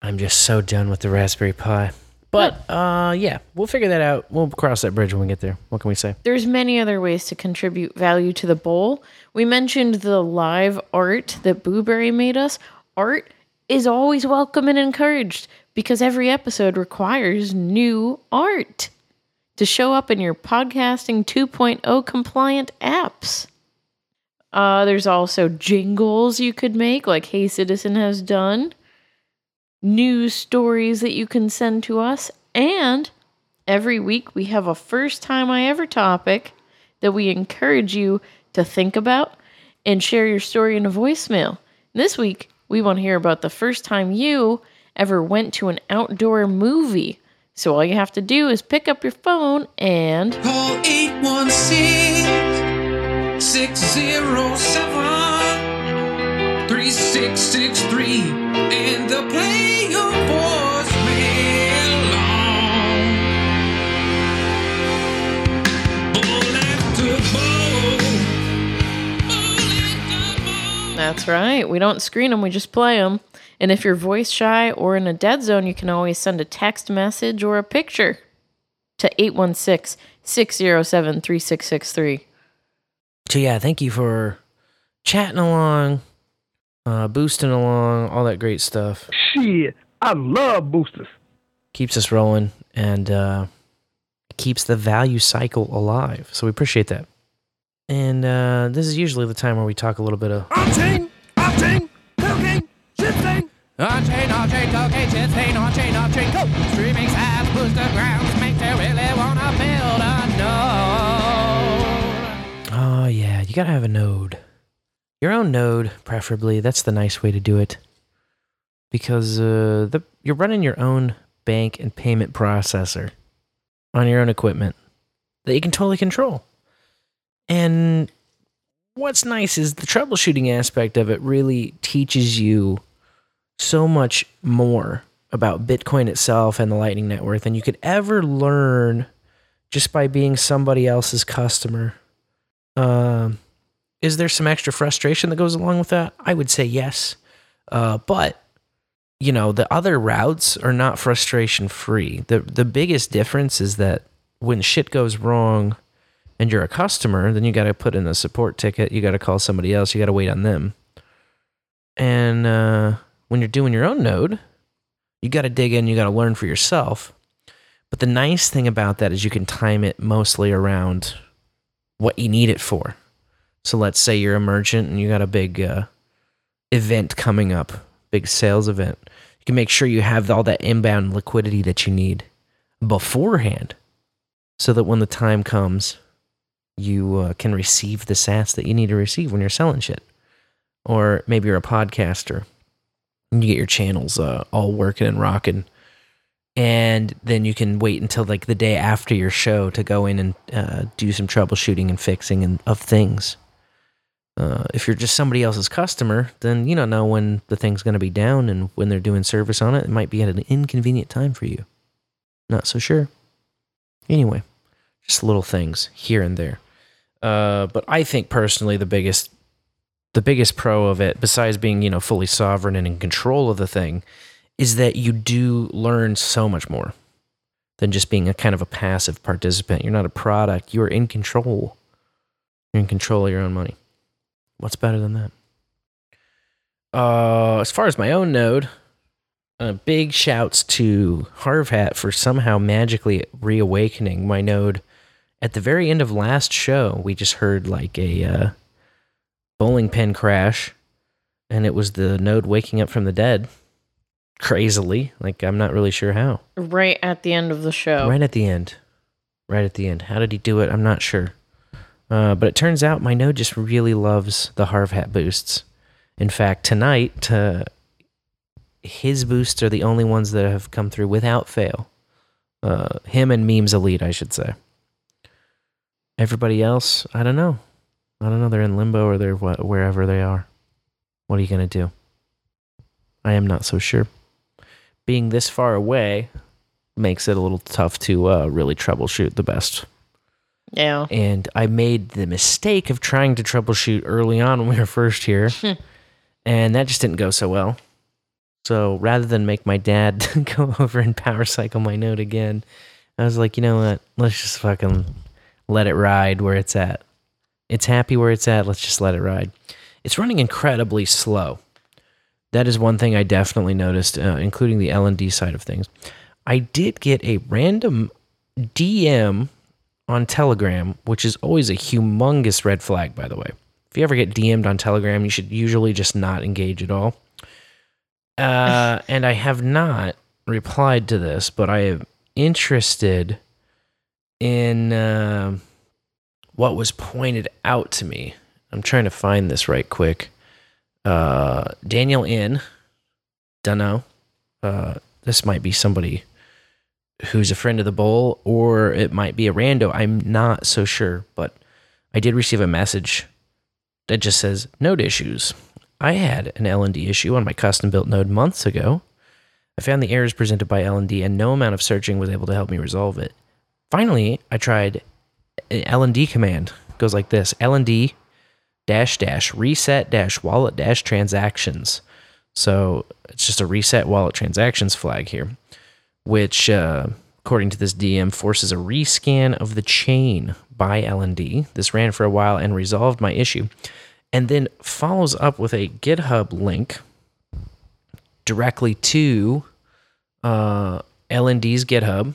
I'm 0.02 0.18
just 0.18 0.42
so 0.42 0.60
done 0.60 0.90
with 0.90 1.00
the 1.00 1.10
Raspberry 1.10 1.54
Pi. 1.54 1.92
But 2.32 2.70
uh 2.70 3.14
yeah, 3.18 3.40
we'll 3.56 3.68
figure 3.68 3.90
that 3.90 4.02
out. 4.02 4.32
We'll 4.32 4.50
cross 4.50 4.82
that 4.82 4.96
bridge 4.96 5.14
when 5.14 5.22
we 5.22 5.28
get 5.28 5.42
there. 5.42 5.58
What 5.70 5.82
can 5.82 5.90
we 5.90 5.96
say? 5.96 6.16
There's 6.24 6.46
many 6.46 6.80
other 6.80 7.00
ways 7.02 7.26
to 7.26 7.36
contribute 7.36 7.94
value 7.96 8.34
to 8.34 8.48
the 8.48 8.56
bowl. 8.56 9.04
We 9.34 9.46
mentioned 9.46 9.96
the 9.96 10.22
live 10.22 10.80
art 10.94 11.38
that 11.44 11.64
Boo-Bury 11.64 12.12
made 12.12 12.38
us. 12.38 12.58
Art 12.96 13.32
is 13.68 13.86
always 13.86 14.26
welcome 14.26 14.68
and 14.68 14.78
encouraged 14.80 15.48
because 15.74 16.02
every 16.02 16.30
episode 16.30 16.78
requires 16.78 17.54
new 17.54 18.20
art 18.32 18.90
to 19.58 19.66
show 19.66 19.94
up 19.94 20.10
in 20.10 20.20
your 20.20 20.36
podcasting 20.36 21.26
2.0 21.26 22.06
compliant 22.06 22.72
apps. 22.82 23.48
Uh, 24.52 24.84
there's 24.86 25.08
also 25.08 25.48
jingles 25.48 26.40
you 26.40 26.54
could 26.54 26.76
make, 26.76 27.08
like 27.08 27.26
Hey 27.28 27.48
Citizen 27.48 27.96
has 27.96 28.22
done, 28.22 28.74
news 29.82 30.34
stories 30.34 31.02
that 31.02 31.14
you 31.14 31.28
can 31.28 31.50
send 31.50 31.84
to 31.84 32.00
us, 32.00 32.32
and 32.54 33.10
every 33.68 34.00
week 34.00 34.36
we 34.36 34.46
have 34.46 34.68
a 34.68 34.76
first 34.76 35.24
time 35.24 35.50
I 35.50 35.68
ever 35.68 35.86
topic 35.86 36.54
that 37.02 37.14
we 37.14 37.30
encourage 37.30 37.96
you 37.96 38.22
to 38.54 38.64
think 38.64 38.96
about 38.96 39.34
and 39.86 40.04
share 40.04 40.28
your 40.28 40.40
story 40.40 40.78
in 40.78 40.86
a 40.86 40.92
voicemail. 40.92 41.58
This 41.94 42.18
week, 42.18 42.50
we 42.70 42.82
want 42.82 42.98
to 42.98 43.02
hear 43.02 43.16
about 43.16 43.42
the 43.42 43.50
first 43.50 43.84
time 43.84 44.12
you 44.12 44.62
ever 44.96 45.22
went 45.22 45.54
to 45.56 45.68
an 45.70 45.80
outdoor 45.90 46.48
movie. 46.48 47.20
So 47.54 47.76
all 47.76 47.84
you 47.84 47.96
have 47.96 48.14
to 48.14 48.22
do 48.22 48.48
is 48.48 48.62
pick 48.62 48.88
up 48.88 49.04
your 49.04 49.12
phone 49.12 49.68
and 49.78 50.34
Call 50.42 50.78
816 50.86 53.42
607 53.42 55.21
3663 56.82 58.22
and 58.22 59.08
they'll 59.08 59.30
play 59.30 59.86
your 59.88 60.12
voicemail 60.12 62.16
on. 62.18 63.06
Bowl 66.12 66.58
After 66.58 67.14
Bowl. 67.38 68.00
That's 70.96 71.28
right. 71.28 71.70
We 71.70 71.78
don't 71.78 72.02
screen 72.02 72.32
them, 72.32 72.42
we 72.42 72.50
just 72.50 72.72
play 72.72 72.98
them. 72.98 73.20
And 73.60 73.72
if 73.72 73.86
you're 73.86 73.94
voice 73.94 74.32
shy 74.32 74.72
or 74.72 74.96
in 74.96 75.06
a 75.06 75.14
dead 75.14 75.44
zone, 75.44 75.68
you 75.68 75.76
can 75.76 75.88
always 75.88 76.18
send 76.18 76.42
a 76.42 76.46
text 76.46 76.90
message 76.90 77.44
or 77.44 77.60
a 77.60 77.64
picture 77.64 78.18
to 78.98 79.08
816 79.22 80.02
607 80.24 81.22
3663. 81.22 82.26
So 83.30 83.38
yeah, 83.38 83.60
thank 83.60 83.82
you 83.82 83.92
for 83.92 84.40
chatting 85.04 85.38
along, 85.38 86.02
uh, 86.86 87.08
boosting 87.08 87.50
along, 87.52 88.10
all 88.10 88.24
that 88.26 88.38
great 88.40 88.62
stuff. 88.62 89.10
Shit, 89.34 89.76
I 90.02 90.14
love 90.14 90.72
boosters. 90.72 91.08
Keeps 91.74 91.96
us 91.98 92.12
rolling 92.12 92.52
and 92.74 93.10
uh, 93.10 93.46
keeps 94.38 94.64
the 94.64 94.76
value 94.76 95.20
cycle 95.20 95.68
alive. 95.76 96.30
So 96.32 96.46
we 96.48 96.52
appreciate 96.52 96.88
that. 96.88 97.08
And 97.88 98.26
uh, 98.26 98.70
this 98.72 98.88
is 98.88 98.98
usually 98.98 99.26
the 99.26 99.34
time 99.34 99.56
where 99.58 99.66
we 99.66 99.74
talk 99.74 99.98
a 100.00 100.04
little 100.04 100.18
bit 100.18 100.32
of 100.32 100.48
Octane, 100.50 101.10
octane, 101.38 101.90
cocaine, 102.20 102.68
shifting. 103.00 103.50
On-chain, 103.80 104.32
on-chain, 104.32 104.70
cocaine, 104.72 105.10
shit 105.10 105.30
stain, 105.32 105.58
on-chain, 105.58 105.96
on-chain, 105.96 106.32
go! 106.32 106.46
Streaming 106.74 107.08
apps, 107.08 107.48
boostagrams, 107.48 108.40
make 108.40 108.56
you 108.62 108.76
really 108.78 109.14
wanna 109.18 109.52
build 109.58 110.02
a 110.02 110.28
node. 110.38 110.52
Oh 112.74 113.08
yeah, 113.08 113.42
you 113.42 113.56
gotta 113.56 113.72
have 113.72 113.84
a 113.84 113.88
node. 113.88 114.38
Your 115.22 115.32
own 115.32 115.52
node, 115.52 115.92
preferably. 116.04 116.60
That's 116.60 116.82
the 116.82 116.92
nice 116.92 117.22
way 117.22 117.32
to 117.32 117.40
do 117.40 117.58
it. 117.58 117.78
Because 118.90 119.40
uh, 119.40 119.88
the 119.90 120.02
you're 120.24 120.36
running 120.36 120.64
your 120.64 120.80
own 120.80 121.16
bank 121.46 121.80
and 121.80 121.96
payment 121.96 122.34
processor 122.34 123.12
on 123.94 124.08
your 124.08 124.20
own 124.20 124.30
equipment 124.30 124.76
that 125.46 125.54
you 125.54 125.62
can 125.62 125.72
totally 125.72 125.98
control. 125.98 126.44
And 127.48 128.12
what's 128.96 129.26
nice 129.26 129.58
is 129.58 129.76
the 129.76 129.88
troubleshooting 129.88 130.50
aspect 130.52 130.98
of 130.98 131.10
it 131.10 131.22
really 131.22 131.74
teaches 131.82 132.40
you 132.40 132.80
so 133.58 133.88
much 133.88 134.26
more 134.42 135.04
about 135.32 135.66
Bitcoin 135.66 136.10
itself 136.10 136.60
and 136.60 136.72
the 136.72 136.76
Lightning 136.76 137.08
Network 137.08 137.42
than 137.42 137.56
you 137.56 137.62
could 137.62 137.78
ever 137.82 138.22
learn 138.22 139.06
just 139.70 139.94
by 139.94 140.08
being 140.08 140.36
somebody 140.36 140.88
else's 140.88 141.24
customer. 141.24 141.96
Um, 142.76 143.40
is 144.02 144.18
there 144.18 144.30
some 144.30 144.48
extra 144.48 144.74
frustration 144.74 145.30
that 145.30 145.36
goes 145.36 145.56
along 145.56 145.80
with 145.80 145.90
that? 145.90 146.14
I 146.20 146.34
would 146.34 146.50
say 146.50 146.66
yes. 146.66 147.16
Uh, 147.72 148.00
but 148.00 148.38
you 149.20 149.32
know, 149.32 149.52
the 149.52 149.72
other 149.72 150.00
routes 150.00 150.58
are 150.58 150.74
not 150.74 150.98
frustration 150.98 151.68
free. 151.68 152.24
The 152.28 152.40
the 152.40 152.66
biggest 152.66 153.12
difference 153.12 153.62
is 153.62 153.78
that 153.78 154.04
when 154.40 154.62
shit 154.62 154.90
goes 154.90 155.18
wrong 155.18 155.76
and 156.40 156.52
you're 156.52 156.64
a 156.64 156.68
customer, 156.68 157.32
then 157.32 157.44
you 157.44 157.52
got 157.52 157.66
to 157.66 157.74
put 157.74 157.94
in 157.94 158.08
a 158.08 158.16
support 158.16 158.58
ticket, 158.58 158.92
you 158.92 159.00
got 159.00 159.12
to 159.12 159.20
call 159.20 159.38
somebody 159.38 159.74
else, 159.76 159.94
you 159.94 160.00
got 160.00 160.08
to 160.08 160.14
wait 160.14 160.28
on 160.28 160.42
them. 160.42 160.74
And 161.96 162.48
uh, 162.48 162.96
when 163.28 163.42
you're 163.42 163.48
doing 163.48 163.74
your 163.74 163.86
own 163.86 164.02
node, 164.02 164.40
you 165.22 165.30
got 165.30 165.44
to 165.44 165.50
dig 165.50 165.72
in, 165.72 165.86
you 165.86 165.96
got 165.96 166.06
to 166.06 166.10
learn 166.10 166.34
for 166.34 166.48
yourself. 166.48 167.14
But 167.92 168.00
the 168.00 168.08
nice 168.08 168.50
thing 168.50 168.68
about 168.68 168.98
that 168.98 169.12
is 169.12 169.24
you 169.24 169.30
can 169.30 169.46
time 169.46 169.84
it 169.84 170.00
mostly 170.00 170.52
around 170.52 171.14
what 172.00 172.18
you 172.18 172.28
need 172.28 172.50
it 172.50 172.60
for. 172.60 172.96
So 173.64 173.78
let's 173.78 174.00
say 174.00 174.18
you're 174.18 174.36
a 174.36 174.40
merchant 174.40 174.90
and 174.90 175.00
you 175.00 175.08
got 175.08 175.22
a 175.22 175.28
big 175.28 175.62
uh, 175.62 175.84
event 176.72 177.16
coming 177.16 177.54
up, 177.54 177.72
big 178.10 178.28
sales 178.28 178.68
event. 178.68 178.98
You 179.40 179.46
can 179.46 179.56
make 179.56 179.70
sure 179.70 179.88
you 179.88 180.02
have 180.02 180.30
all 180.30 180.44
that 180.44 180.62
inbound 180.62 181.14
liquidity 181.14 181.62
that 181.64 181.86
you 181.86 181.94
need 181.94 182.26
beforehand 182.86 183.76
so 184.60 184.74
that 184.74 184.84
when 184.84 185.00
the 185.00 185.06
time 185.06 185.44
comes, 185.44 185.98
you 186.78 187.18
uh, 187.18 187.34
can 187.34 187.54
receive 187.54 188.06
the 188.06 188.14
sats 188.14 188.56
that 188.56 188.66
you 188.66 188.74
need 188.74 188.90
to 188.90 188.96
receive 188.96 189.32
when 189.32 189.42
you're 189.42 189.50
selling 189.50 189.80
shit. 189.80 190.04
Or 190.86 191.24
maybe 191.28 191.48
you're 191.48 191.58
a 191.58 191.62
podcaster 191.62 192.46
and 193.32 193.44
you 193.44 193.50
get 193.50 193.58
your 193.58 193.66
channels 193.66 194.20
uh, 194.20 194.44
all 194.52 194.72
working 194.74 195.08
and 195.08 195.20
rocking. 195.20 195.66
And 196.56 197.14
then 197.24 197.46
you 197.46 197.54
can 197.54 197.80
wait 197.80 198.02
until 198.02 198.26
like 198.26 198.46
the 198.46 198.56
day 198.56 198.76
after 198.76 199.16
your 199.16 199.30
show 199.30 199.70
to 199.70 199.84
go 199.84 200.06
in 200.06 200.20
and 200.20 200.36
uh, 200.52 200.84
do 200.98 201.12
some 201.12 201.28
troubleshooting 201.28 201.90
and 201.90 202.00
fixing 202.00 202.44
and, 202.44 202.60
of 202.66 202.80
things. 202.80 203.38
Uh, 204.38 204.64
if 204.74 204.88
you're 204.88 204.96
just 204.96 205.16
somebody 205.16 205.44
else's 205.44 205.68
customer, 205.68 206.32
then 206.40 206.68
you 206.68 206.76
don't 206.76 206.90
know 206.90 207.06
when 207.06 207.42
the 207.48 207.56
thing's 207.56 207.84
going 207.84 207.94
to 207.94 208.00
be 208.00 208.10
down 208.10 208.50
and 208.50 208.70
when 208.76 208.90
they're 208.90 209.00
doing 209.00 209.24
service 209.24 209.62
on 209.62 209.76
it. 209.76 209.84
It 209.84 209.90
might 209.90 210.10
be 210.10 210.24
at 210.24 210.30
an 210.30 210.44
inconvenient 210.48 211.10
time 211.10 211.34
for 211.34 211.46
you. 211.46 211.66
Not 212.50 212.66
so 212.66 212.80
sure. 212.80 213.10
Anyway, 214.10 214.44
just 215.06 215.24
little 215.24 215.42
things 215.42 215.90
here 215.94 216.22
and 216.22 216.38
there. 216.38 216.60
Uh, 217.22 217.68
but 217.68 217.84
I 217.88 218.04
think 218.04 218.30
personally, 218.30 218.78
the 218.78 218.86
biggest, 218.86 219.32
the 220.14 220.22
biggest 220.22 220.56
pro 220.56 220.88
of 220.88 221.00
it, 221.00 221.22
besides 221.22 221.58
being 221.58 221.82
you 221.82 221.90
know 221.90 222.00
fully 222.00 222.26
sovereign 222.26 222.76
and 222.76 222.88
in 222.88 223.00
control 223.00 223.50
of 223.50 223.58
the 223.58 223.68
thing, 223.68 224.02
is 224.58 224.76
that 224.78 224.96
you 224.96 225.12
do 225.12 225.70
learn 225.74 226.16
so 226.16 226.50
much 226.50 226.70
more 226.70 226.94
than 227.78 227.92
just 227.92 228.10
being 228.10 228.30
a 228.30 228.34
kind 228.34 228.56
of 228.56 228.62
a 228.62 228.66
passive 228.66 229.22
participant. 229.24 229.84
You're 229.84 229.94
not 229.94 230.06
a 230.06 230.10
product. 230.10 230.74
You're 230.74 230.88
in 230.88 231.08
control. 231.08 231.78
You're 232.74 232.82
in 232.82 232.88
control 232.88 233.26
of 233.26 233.32
your 233.32 233.42
own 233.42 233.54
money. 233.54 233.76
What's 234.62 234.76
better 234.76 235.00
than 235.00 235.14
that? 235.14 235.32
Uh, 236.94 237.60
as 237.60 237.72
far 237.72 237.88
as 237.88 237.98
my 237.98 238.12
own 238.12 238.32
node, 238.32 238.70
uh, 239.60 239.74
big 239.74 240.14
shouts 240.14 240.64
to 240.64 241.26
Harv 241.34 241.70
Hat 241.70 241.98
for 241.98 242.12
somehow 242.12 242.60
magically 242.60 243.26
reawakening 243.40 244.28
my 244.28 244.40
node. 244.42 244.84
At 245.42 245.54
the 245.54 245.62
very 245.62 245.90
end 245.90 246.00
of 246.00 246.12
last 246.12 246.54
show, 246.54 247.02
we 247.04 247.16
just 247.16 247.34
heard 247.34 247.68
like 247.68 247.98
a 247.98 248.24
uh, 248.24 248.50
bowling 249.58 249.90
pin 249.90 250.14
crash, 250.14 250.76
and 251.50 251.66
it 251.66 251.74
was 251.74 251.94
the 251.94 252.20
node 252.20 252.46
waking 252.46 252.82
up 252.82 252.90
from 252.90 253.06
the 253.06 253.12
dead. 253.12 253.48
Crazily, 254.40 255.12
like 255.20 255.44
I'm 255.44 255.58
not 255.58 255.74
really 255.74 255.92
sure 255.92 256.14
how. 256.14 256.42
Right 256.56 257.00
at 257.02 257.24
the 257.24 257.34
end 257.34 257.52
of 257.52 257.64
the 257.64 257.72
show. 257.72 258.08
Right 258.08 258.22
at 258.22 258.34
the 258.34 258.46
end. 258.46 258.76
Right 259.50 259.66
at 259.66 259.74
the 259.74 259.88
end. 259.88 260.04
How 260.04 260.20
did 260.20 260.32
he 260.32 260.38
do 260.38 260.60
it? 260.60 260.70
I'm 260.70 260.84
not 260.84 261.02
sure. 261.02 261.34
Uh, 262.12 262.36
but 262.36 262.50
it 262.50 262.56
turns 262.56 262.84
out 262.84 263.02
my 263.02 263.14
node 263.14 263.38
just 263.38 263.56
really 263.56 263.94
loves 263.94 264.52
the 264.56 264.66
Harv 264.66 264.92
Hat 264.92 265.14
boosts. 265.14 265.64
In 266.18 266.30
fact, 266.30 266.66
tonight, 266.66 267.32
uh, 267.32 267.64
his 268.84 269.24
boosts 269.24 269.64
are 269.64 269.70
the 269.70 269.84
only 269.84 270.04
ones 270.04 270.32
that 270.34 270.44
have 270.44 270.72
come 270.72 270.90
through 270.90 271.08
without 271.08 271.48
fail. 271.48 271.90
Uh, 272.62 273.00
him 273.06 273.32
and 273.32 273.48
Memes 273.48 273.74
Elite, 273.74 274.04
I 274.04 274.12
should 274.12 274.34
say. 274.34 274.54
Everybody 276.18 276.62
else, 276.62 277.08
I 277.14 277.24
don't 277.24 277.38
know. 277.38 277.60
I 278.20 278.26
don't 278.26 278.42
know. 278.42 278.50
They're 278.50 278.62
in 278.62 278.78
limbo 278.78 279.06
or 279.06 279.18
they're 279.18 279.38
wh- 279.38 279.66
wherever 279.66 280.06
they 280.06 280.22
are. 280.22 280.46
What 281.28 281.38
are 281.38 281.42
you 281.42 281.48
going 281.48 281.68
to 281.68 281.80
do? 281.80 281.92
I 283.24 283.34
am 283.34 283.48
not 283.48 283.64
so 283.64 283.80
sure. 283.80 284.08
Being 285.06 285.30
this 285.30 285.50
far 285.50 285.76
away 285.76 286.30
makes 286.98 287.30
it 287.30 287.38
a 287.38 287.42
little 287.42 287.60
tough 287.60 287.98
to 288.00 288.30
uh, 288.30 288.46
really 288.48 288.76
troubleshoot 288.76 289.36
the 289.36 289.44
best. 289.44 289.86
Yeah. 290.72 291.06
And 291.12 291.48
I 291.54 291.68
made 291.68 292.10
the 292.10 292.26
mistake 292.26 292.90
of 292.90 293.00
trying 293.00 293.36
to 293.36 293.44
troubleshoot 293.44 294.04
early 294.06 294.40
on 294.40 294.60
when 294.60 294.70
we 294.70 294.80
were 294.80 294.86
first 294.86 295.24
here, 295.24 295.50
and 296.46 296.76
that 296.76 296.88
just 296.88 297.02
didn't 297.02 297.18
go 297.18 297.30
so 297.30 297.50
well. 297.50 297.78
So 298.66 298.98
rather 298.98 299.26
than 299.26 299.46
make 299.46 299.66
my 299.66 299.78
dad 299.78 300.26
go 300.56 300.76
over 300.80 301.00
and 301.00 301.16
power 301.18 301.46
cycle 301.46 301.82
my 301.82 301.96
node 301.96 302.20
again, 302.20 302.64
I 303.18 303.26
was 303.26 303.38
like, 303.38 303.58
you 303.58 303.62
know 303.62 303.78
what? 303.78 304.02
Let's 304.18 304.42
just 304.42 304.60
fucking 304.60 305.06
let 305.68 305.88
it 305.88 305.96
ride 305.96 306.42
where 306.42 306.56
it's 306.56 306.76
at. 306.76 307.02
It's 307.70 307.86
happy 307.86 308.18
where 308.18 308.32
it's 308.32 308.48
at. 308.48 308.68
Let's 308.68 308.82
just 308.82 309.02
let 309.02 309.16
it 309.16 309.22
ride. 309.22 309.52
It's 310.04 310.18
running 310.18 310.40
incredibly 310.40 311.06
slow. 311.06 311.60
That 312.52 312.68
is 312.68 312.78
one 312.78 312.98
thing 312.98 313.16
I 313.16 313.24
definitely 313.24 313.74
noticed, 313.74 314.18
uh, 314.18 314.38
including 314.38 314.78
the 314.78 314.90
LND 314.90 315.32
side 315.32 315.56
of 315.56 315.62
things. 315.62 315.88
I 316.46 316.60
did 316.60 317.00
get 317.00 317.24
a 317.24 317.38
random 317.38 318.12
DM 318.60 319.48
on 320.12 320.26
Telegram, 320.26 320.96
which 321.06 321.26
is 321.26 321.36
always 321.38 321.70
a 321.70 321.76
humongous 321.76 322.66
red 322.66 322.84
flag, 322.84 323.16
by 323.16 323.28
the 323.28 323.36
way. 323.36 323.52
If 323.90 323.98
you 323.98 324.04
ever 324.04 324.16
get 324.16 324.34
DM'd 324.34 324.66
on 324.66 324.78
Telegram, 324.78 325.24
you 325.24 325.30
should 325.30 325.52
usually 325.52 325.94
just 325.94 326.16
not 326.16 326.44
engage 326.44 326.82
at 326.82 326.92
all. 326.92 327.16
Uh, 328.38 329.00
and 329.08 329.26
I 329.26 329.34
have 329.34 329.62
not 329.62 330.16
replied 330.48 331.08
to 331.10 331.18
this, 331.18 331.50
but 331.50 331.70
I 331.70 331.80
am 331.80 332.06
interested 332.36 333.38
in 334.40 334.94
uh, 334.94 335.58
what 336.56 336.76
was 336.76 336.92
pointed 336.92 337.48
out 337.66 337.92
to 337.92 338.06
me. 338.06 338.36
I'm 338.72 338.82
trying 338.82 339.04
to 339.04 339.10
find 339.10 339.52
this 339.52 339.68
right 339.68 339.90
quick. 339.90 340.30
Uh, 341.04 341.72
Daniel 341.86 342.24
in, 342.24 342.62
dunno. 343.64 344.04
Uh, 344.64 344.96
this 345.24 345.46
might 345.46 345.62
be 345.62 345.72
somebody 345.72 346.24
who's 347.26 347.52
a 347.52 347.56
friend 347.56 347.80
of 347.80 347.86
the 347.86 347.92
bowl, 347.92 348.40
or 348.44 348.92
it 348.92 349.14
might 349.14 349.36
be 349.36 349.48
a 349.48 349.54
rando. 349.54 349.92
I'm 349.94 350.20
not 350.20 350.66
so 350.66 350.86
sure, 350.86 351.26
but 351.36 351.56
I 352.14 352.20
did 352.20 352.36
receive 352.36 352.62
a 352.62 352.68
message 352.68 353.26
that 354.08 354.18
just 354.18 354.40
says 354.40 354.68
node 354.80 355.02
issues. 355.02 355.54
I 356.00 356.14
had 356.14 356.48
an 356.56 356.66
LND 356.66 357.08
issue 357.08 357.36
on 357.36 357.44
my 357.44 357.54
custom 357.54 357.90
built 357.90 358.08
node 358.08 358.30
months 358.30 358.66
ago. 358.66 359.02
I 359.78 359.82
found 359.82 360.02
the 360.02 360.12
errors 360.12 360.34
presented 360.34 360.66
by 360.68 360.82
LND, 360.82 361.24
and 361.24 361.38
no 361.38 361.54
amount 361.54 361.74
of 361.74 361.82
searching 361.82 362.20
was 362.20 362.30
able 362.30 362.48
to 362.48 362.54
help 362.54 362.70
me 362.70 362.78
resolve 362.78 363.18
it. 363.18 363.34
Finally, 363.90 364.40
I 364.52 364.58
tried 364.58 365.02
an 365.70 365.84
LND 365.84 366.30
command. 366.30 366.74
It 366.90 366.98
goes 366.98 367.14
like 367.14 367.30
this: 367.30 367.54
LND 367.56 368.14
dash 368.88 369.18
dash 369.18 369.54
reset 369.54 370.10
dash 370.10 370.44
wallet 370.44 370.76
dash 370.76 371.04
transactions. 371.04 372.02
So 372.56 373.06
it's 373.30 373.46
just 373.46 373.62
a 373.62 373.66
reset 373.66 374.08
wallet 374.08 374.34
transactions 374.34 374.96
flag 374.96 375.30
here, 375.30 375.56
which, 376.24 376.70
uh, 376.70 377.08
according 377.40 377.70
to 377.72 377.78
this 377.78 377.94
DM, 377.94 378.34
forces 378.34 378.72
a 378.72 378.76
rescan 378.76 379.56
of 379.56 379.76
the 379.76 379.82
chain 379.82 380.56
by 380.76 381.02
LND. 381.02 381.68
This 381.74 381.94
ran 381.94 382.12
for 382.12 382.24
a 382.24 382.30
while 382.30 382.58
and 382.58 382.76
resolved 382.76 383.22
my 383.22 383.34
issue, 383.34 383.68
and 384.32 384.48
then 384.48 384.68
follows 384.82 385.36
up 385.36 385.60
with 385.60 385.74
a 385.74 385.90
GitHub 385.90 386.54
link 386.54 387.00
directly 388.46 388.96
to 388.96 389.64
uh, 390.44 391.02
LND's 391.30 391.86
GitHub. 391.86 392.34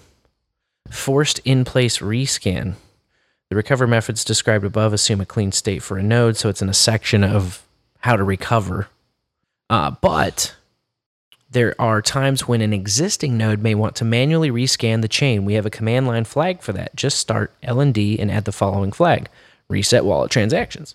Forced 0.91 1.41
in 1.41 1.65
place 1.65 1.99
rescan. 1.99 2.75
The 3.49 3.57
recover 3.57 3.87
methods 3.89 4.25
described 4.25 4.65
above 4.65 4.93
assume 4.93 5.21
a 5.21 5.27
clean 5.27 5.51
state 5.51 5.83
for 5.83 5.99
a 5.99 6.03
node, 6.03 6.37
so 6.37 6.49
it's 6.49 6.63
in 6.63 6.69
a 6.69 6.75
section 6.75 7.25
of 7.25 7.65
how 8.01 8.17
to 8.17 8.23
recover. 8.23 8.89
Uh, 9.69 9.91
but 10.01 10.55
there 11.51 11.75
are 11.81 12.03
times 12.03 12.49
when 12.49 12.61
an 12.61 12.73
existing 12.73 13.37
node 13.37 13.63
may 13.63 13.75
want 13.75 13.97
to 13.97 14.05
manually 14.05 14.51
rescan 14.51 15.01
the 15.01 15.09
chain. 15.09 15.45
We 15.45 15.55
have 15.55 15.67
a 15.67 15.71
command 15.71 16.07
line 16.07 16.25
flag 16.25 16.61
for 16.61 16.73
that. 16.73 16.97
Just 16.97 17.19
start 17.19 17.55
LND 17.63 18.19
and 18.19 18.31
add 18.31 18.45
the 18.45 18.53
following 18.53 18.93
flag 18.93 19.29
reset 19.69 20.05
wallet 20.05 20.31
transactions. 20.31 20.95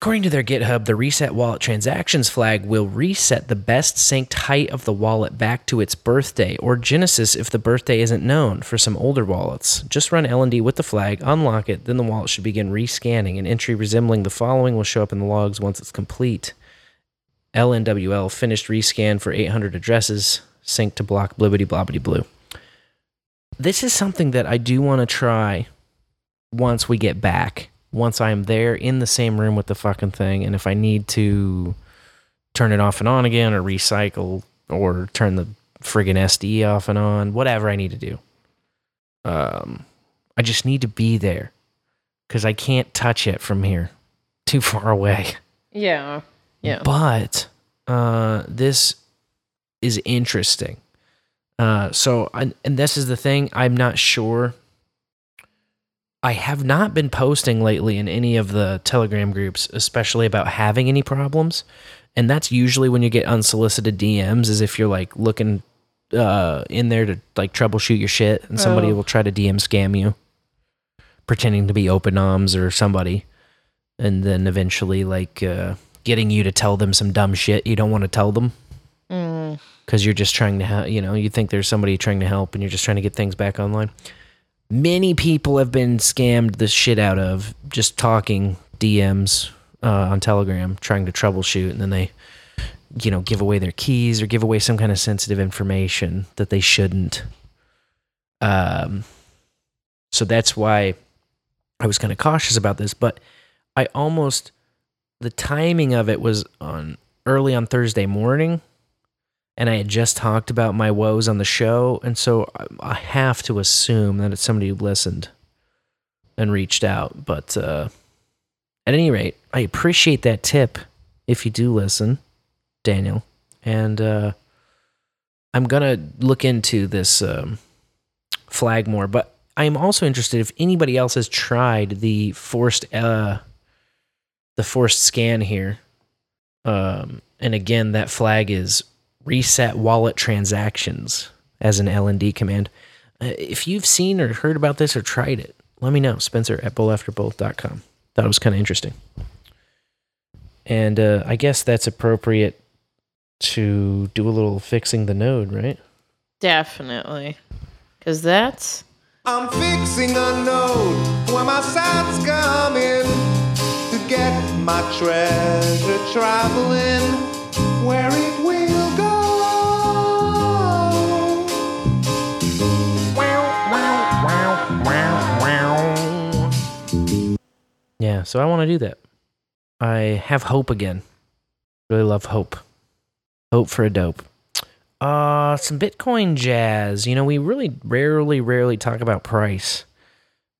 According 0.00 0.22
to 0.22 0.30
their 0.30 0.42
GitHub, 0.42 0.86
the 0.86 0.96
reset 0.96 1.34
wallet 1.34 1.60
transactions 1.60 2.30
flag 2.30 2.64
will 2.64 2.86
reset 2.86 3.48
the 3.48 3.54
best 3.54 3.96
synced 3.96 4.32
height 4.32 4.70
of 4.70 4.86
the 4.86 4.94
wallet 4.94 5.36
back 5.36 5.66
to 5.66 5.82
its 5.82 5.94
birthday 5.94 6.56
or 6.56 6.76
Genesis 6.76 7.36
if 7.36 7.50
the 7.50 7.58
birthday 7.58 8.00
isn't 8.00 8.24
known 8.24 8.62
for 8.62 8.78
some 8.78 8.96
older 8.96 9.26
wallets. 9.26 9.82
Just 9.82 10.10
run 10.10 10.24
LND 10.24 10.62
with 10.62 10.76
the 10.76 10.82
flag, 10.82 11.20
unlock 11.22 11.68
it, 11.68 11.84
then 11.84 11.98
the 11.98 12.02
wallet 12.02 12.30
should 12.30 12.44
begin 12.44 12.70
rescanning. 12.70 13.38
An 13.38 13.46
entry 13.46 13.74
resembling 13.74 14.22
the 14.22 14.30
following 14.30 14.74
will 14.74 14.84
show 14.84 15.02
up 15.02 15.12
in 15.12 15.18
the 15.18 15.26
logs 15.26 15.60
once 15.60 15.78
it's 15.80 15.92
complete. 15.92 16.54
LNWL 17.54 18.30
finished 18.30 18.68
rescan 18.68 19.20
for 19.20 19.32
800 19.32 19.74
addresses, 19.74 20.42
sync 20.62 20.94
to 20.96 21.02
block 21.02 21.36
blibbity 21.36 21.66
blobbity 21.66 22.02
blue. 22.02 22.24
This 23.58 23.82
is 23.82 23.92
something 23.92 24.30
that 24.30 24.46
I 24.46 24.56
do 24.56 24.80
want 24.80 25.00
to 25.00 25.06
try 25.06 25.66
once 26.52 26.88
we 26.88 26.96
get 26.96 27.20
back. 27.20 27.70
Once 27.92 28.20
I'm 28.20 28.44
there 28.44 28.74
in 28.74 29.00
the 29.00 29.06
same 29.06 29.40
room 29.40 29.56
with 29.56 29.66
the 29.66 29.74
fucking 29.74 30.12
thing, 30.12 30.44
and 30.44 30.54
if 30.54 30.66
I 30.66 30.74
need 30.74 31.08
to 31.08 31.74
turn 32.54 32.72
it 32.72 32.80
off 32.80 33.00
and 33.00 33.08
on 33.08 33.24
again, 33.24 33.52
or 33.52 33.62
recycle, 33.62 34.44
or 34.68 35.08
turn 35.12 35.36
the 35.36 35.48
friggin' 35.82 36.16
SD 36.16 36.66
off 36.66 36.88
and 36.88 36.98
on, 36.98 37.32
whatever 37.32 37.68
I 37.68 37.76
need 37.76 37.90
to 37.90 37.96
do. 37.96 38.18
Um, 39.24 39.84
I 40.36 40.42
just 40.42 40.64
need 40.64 40.82
to 40.82 40.88
be 40.88 41.18
there 41.18 41.52
because 42.28 42.44
I 42.44 42.52
can't 42.52 42.92
touch 42.94 43.26
it 43.26 43.40
from 43.40 43.64
here, 43.64 43.90
too 44.46 44.60
far 44.60 44.90
away. 44.90 45.34
Yeah. 45.72 46.22
Yeah. 46.62 46.82
But 46.84 47.48
uh, 47.86 48.44
this 48.48 48.94
is 49.82 50.00
interesting. 50.04 50.76
Uh, 51.58 51.90
so, 51.92 52.30
and, 52.34 52.54
and 52.64 52.76
this 52.76 52.96
is 52.96 53.06
the 53.06 53.16
thing. 53.16 53.50
I'm 53.52 53.76
not 53.76 53.98
sure. 53.98 54.54
I 56.22 56.32
have 56.32 56.64
not 56.64 56.92
been 56.92 57.08
posting 57.08 57.62
lately 57.62 57.96
in 57.96 58.08
any 58.08 58.36
of 58.36 58.52
the 58.52 58.80
Telegram 58.84 59.30
groups, 59.32 59.68
especially 59.72 60.26
about 60.26 60.48
having 60.48 60.88
any 60.88 61.02
problems. 61.02 61.64
And 62.14 62.28
that's 62.28 62.52
usually 62.52 62.88
when 62.88 63.02
you 63.02 63.08
get 63.08 63.24
unsolicited 63.24 63.96
DMs, 63.98 64.48
is 64.48 64.60
if 64.60 64.78
you're 64.78 64.88
like 64.88 65.16
looking 65.16 65.62
uh, 66.12 66.64
in 66.68 66.88
there 66.90 67.06
to 67.06 67.20
like 67.36 67.52
troubleshoot 67.54 67.98
your 67.98 68.08
shit, 68.08 68.44
and 68.50 68.60
somebody 68.60 68.88
Oh. 68.90 68.94
will 68.96 69.04
try 69.04 69.22
to 69.22 69.32
DM 69.32 69.56
scam 69.56 69.98
you, 69.98 70.14
pretending 71.26 71.68
to 71.68 71.72
be 71.74 71.88
open 71.88 72.14
noms 72.14 72.54
or 72.56 72.70
somebody, 72.70 73.24
and 73.98 74.24
then 74.24 74.46
eventually 74.46 75.04
like 75.04 75.42
uh, 75.42 75.74
getting 76.04 76.30
you 76.30 76.42
to 76.42 76.52
tell 76.52 76.76
them 76.76 76.92
some 76.92 77.12
dumb 77.12 77.34
shit 77.34 77.66
you 77.66 77.76
don't 77.76 77.90
want 77.90 78.02
to 78.02 78.08
tell 78.08 78.32
them 78.32 78.52
Mm. 79.10 79.58
because 79.84 80.04
you're 80.04 80.14
just 80.14 80.34
trying 80.34 80.58
to 80.60 80.64
help. 80.64 80.88
You 80.88 81.02
know, 81.02 81.14
you 81.14 81.28
think 81.28 81.50
there's 81.50 81.66
somebody 81.66 81.98
trying 81.98 82.20
to 82.20 82.26
help, 82.28 82.54
and 82.54 82.62
you're 82.62 82.70
just 82.70 82.84
trying 82.84 82.94
to 82.96 83.00
get 83.02 83.14
things 83.14 83.34
back 83.34 83.58
online. 83.58 83.90
Many 84.70 85.14
people 85.14 85.58
have 85.58 85.72
been 85.72 85.98
scammed 85.98 86.56
the 86.56 86.68
shit 86.68 86.98
out 87.00 87.18
of 87.18 87.54
just 87.68 87.98
talking 87.98 88.56
DMs 88.78 89.50
uh, 89.82 89.88
on 89.88 90.20
Telegram, 90.20 90.76
trying 90.80 91.06
to 91.06 91.12
troubleshoot, 91.12 91.70
and 91.70 91.80
then 91.80 91.90
they, 91.90 92.12
you 93.02 93.10
know, 93.10 93.20
give 93.20 93.40
away 93.40 93.58
their 93.58 93.72
keys 93.72 94.22
or 94.22 94.26
give 94.26 94.44
away 94.44 94.60
some 94.60 94.78
kind 94.78 94.92
of 94.92 94.98
sensitive 95.00 95.40
information 95.40 96.26
that 96.36 96.50
they 96.50 96.60
shouldn't. 96.60 97.24
Um, 98.40 99.02
so 100.12 100.24
that's 100.24 100.56
why 100.56 100.94
I 101.80 101.86
was 101.88 101.98
kind 101.98 102.12
of 102.12 102.18
cautious 102.18 102.56
about 102.56 102.76
this, 102.78 102.94
but 102.94 103.18
I 103.76 103.86
almost 103.94 104.52
the 105.20 105.30
timing 105.30 105.94
of 105.94 106.08
it 106.08 106.20
was 106.20 106.44
on 106.60 106.96
early 107.26 107.54
on 107.54 107.66
Thursday 107.66 108.06
morning, 108.06 108.60
and 109.56 109.68
I 109.68 109.76
had 109.76 109.88
just 109.88 110.16
talked 110.16 110.50
about 110.50 110.74
my 110.74 110.90
woes 110.90 111.28
on 111.28 111.38
the 111.38 111.44
show, 111.44 112.00
and 112.02 112.16
so 112.16 112.50
I- 112.58 112.90
I 112.90 112.94
have 112.94 113.42
to 113.44 113.58
assume 113.58 114.18
that 114.18 114.32
it's 114.32 114.40
somebody 114.42 114.68
who 114.68 114.74
listened 114.74 115.28
and 116.36 116.50
reached 116.50 116.82
out. 116.82 117.24
But 117.26 117.56
uh, 117.56 117.90
at 118.86 118.94
any 118.94 119.10
rate, 119.10 119.36
I 119.52 119.60
appreciate 119.60 120.22
that 120.22 120.42
tip 120.42 120.78
if 121.26 121.44
you 121.44 121.50
do 121.52 121.72
listen, 121.74 122.18
Daniel, 122.82 123.22
and 123.62 124.00
uh, 124.00 124.32
I'm 125.52 125.64
gonna 125.64 125.98
look 126.18 126.44
into 126.44 126.86
this 126.86 127.20
um, 127.20 127.58
flag 128.48 128.88
more. 128.88 129.06
But 129.06 129.34
I'm 129.56 129.76
also 129.76 130.06
interested 130.06 130.40
if 130.40 130.50
anybody 130.58 130.96
else 130.96 131.14
has 131.14 131.28
tried 131.28 132.00
the 132.00 132.32
forced 132.32 132.92
uh, 132.94 133.38
the 134.60 134.64
forced 134.64 135.02
scan 135.02 135.40
here. 135.40 135.78
Um, 136.66 137.22
and 137.40 137.54
again, 137.54 137.92
that 137.92 138.10
flag 138.10 138.50
is 138.50 138.84
reset 139.24 139.78
wallet 139.78 140.16
transactions 140.16 141.30
as 141.62 141.80
an 141.80 141.86
LND 141.86 142.34
command. 142.34 142.68
Uh, 143.22 143.32
if 143.38 143.66
you've 143.66 143.86
seen 143.86 144.20
or 144.20 144.34
heard 144.34 144.56
about 144.56 144.76
this 144.76 144.94
or 144.94 145.00
tried 145.00 145.40
it, 145.40 145.56
let 145.80 145.94
me 145.94 146.00
know. 146.00 146.18
Spencer 146.18 146.60
at 146.62 146.74
bowlafterbowl.com. 146.74 147.82
Thought 148.14 148.24
it 148.24 148.28
was 148.28 148.38
kind 148.38 148.54
of 148.54 148.58
interesting. 148.58 148.92
And 150.66 151.00
uh, 151.00 151.22
I 151.24 151.36
guess 151.36 151.62
that's 151.62 151.86
appropriate 151.86 152.60
to 153.38 154.08
do 154.08 154.28
a 154.28 154.30
little 154.30 154.60
fixing 154.60 155.06
the 155.06 155.14
node, 155.14 155.54
right? 155.54 155.78
Definitely. 156.40 157.38
Because 157.98 158.20
that's. 158.20 158.84
I'm 159.24 159.48
fixing 159.48 160.10
a 160.10 160.44
node 160.44 161.30
where 161.30 161.44
my 161.46 161.62
sights 161.62 162.26
come 162.26 162.76
in 162.76 163.06
to 163.06 163.29
get 164.10 164.42
my 164.58 164.82
treasure 164.98 165.98
traveling 166.12 167.00
where 167.86 168.08
it 168.10 168.44
will 168.44 168.96
go. 168.96 169.06
Yeah, 178.00 178.24
so 178.24 178.40
I 178.40 178.46
want 178.46 178.62
to 178.62 178.66
do 178.66 178.78
that. 178.78 178.98
I 179.80 180.20
have 180.24 180.42
hope 180.42 180.70
again. 180.70 181.02
Really 181.88 182.02
love 182.02 182.24
hope. 182.24 182.56
Hope 183.52 183.68
for 183.68 183.84
a 183.84 183.90
dope. 183.90 184.24
Uh, 185.00 185.56
some 185.56 185.78
Bitcoin 185.78 186.34
jazz. 186.34 187.06
You 187.06 187.14
know, 187.14 187.24
we 187.24 187.38
really 187.38 187.76
rarely, 187.84 188.40
rarely 188.40 188.76
talk 188.76 189.02
about 189.02 189.22
price, 189.22 189.84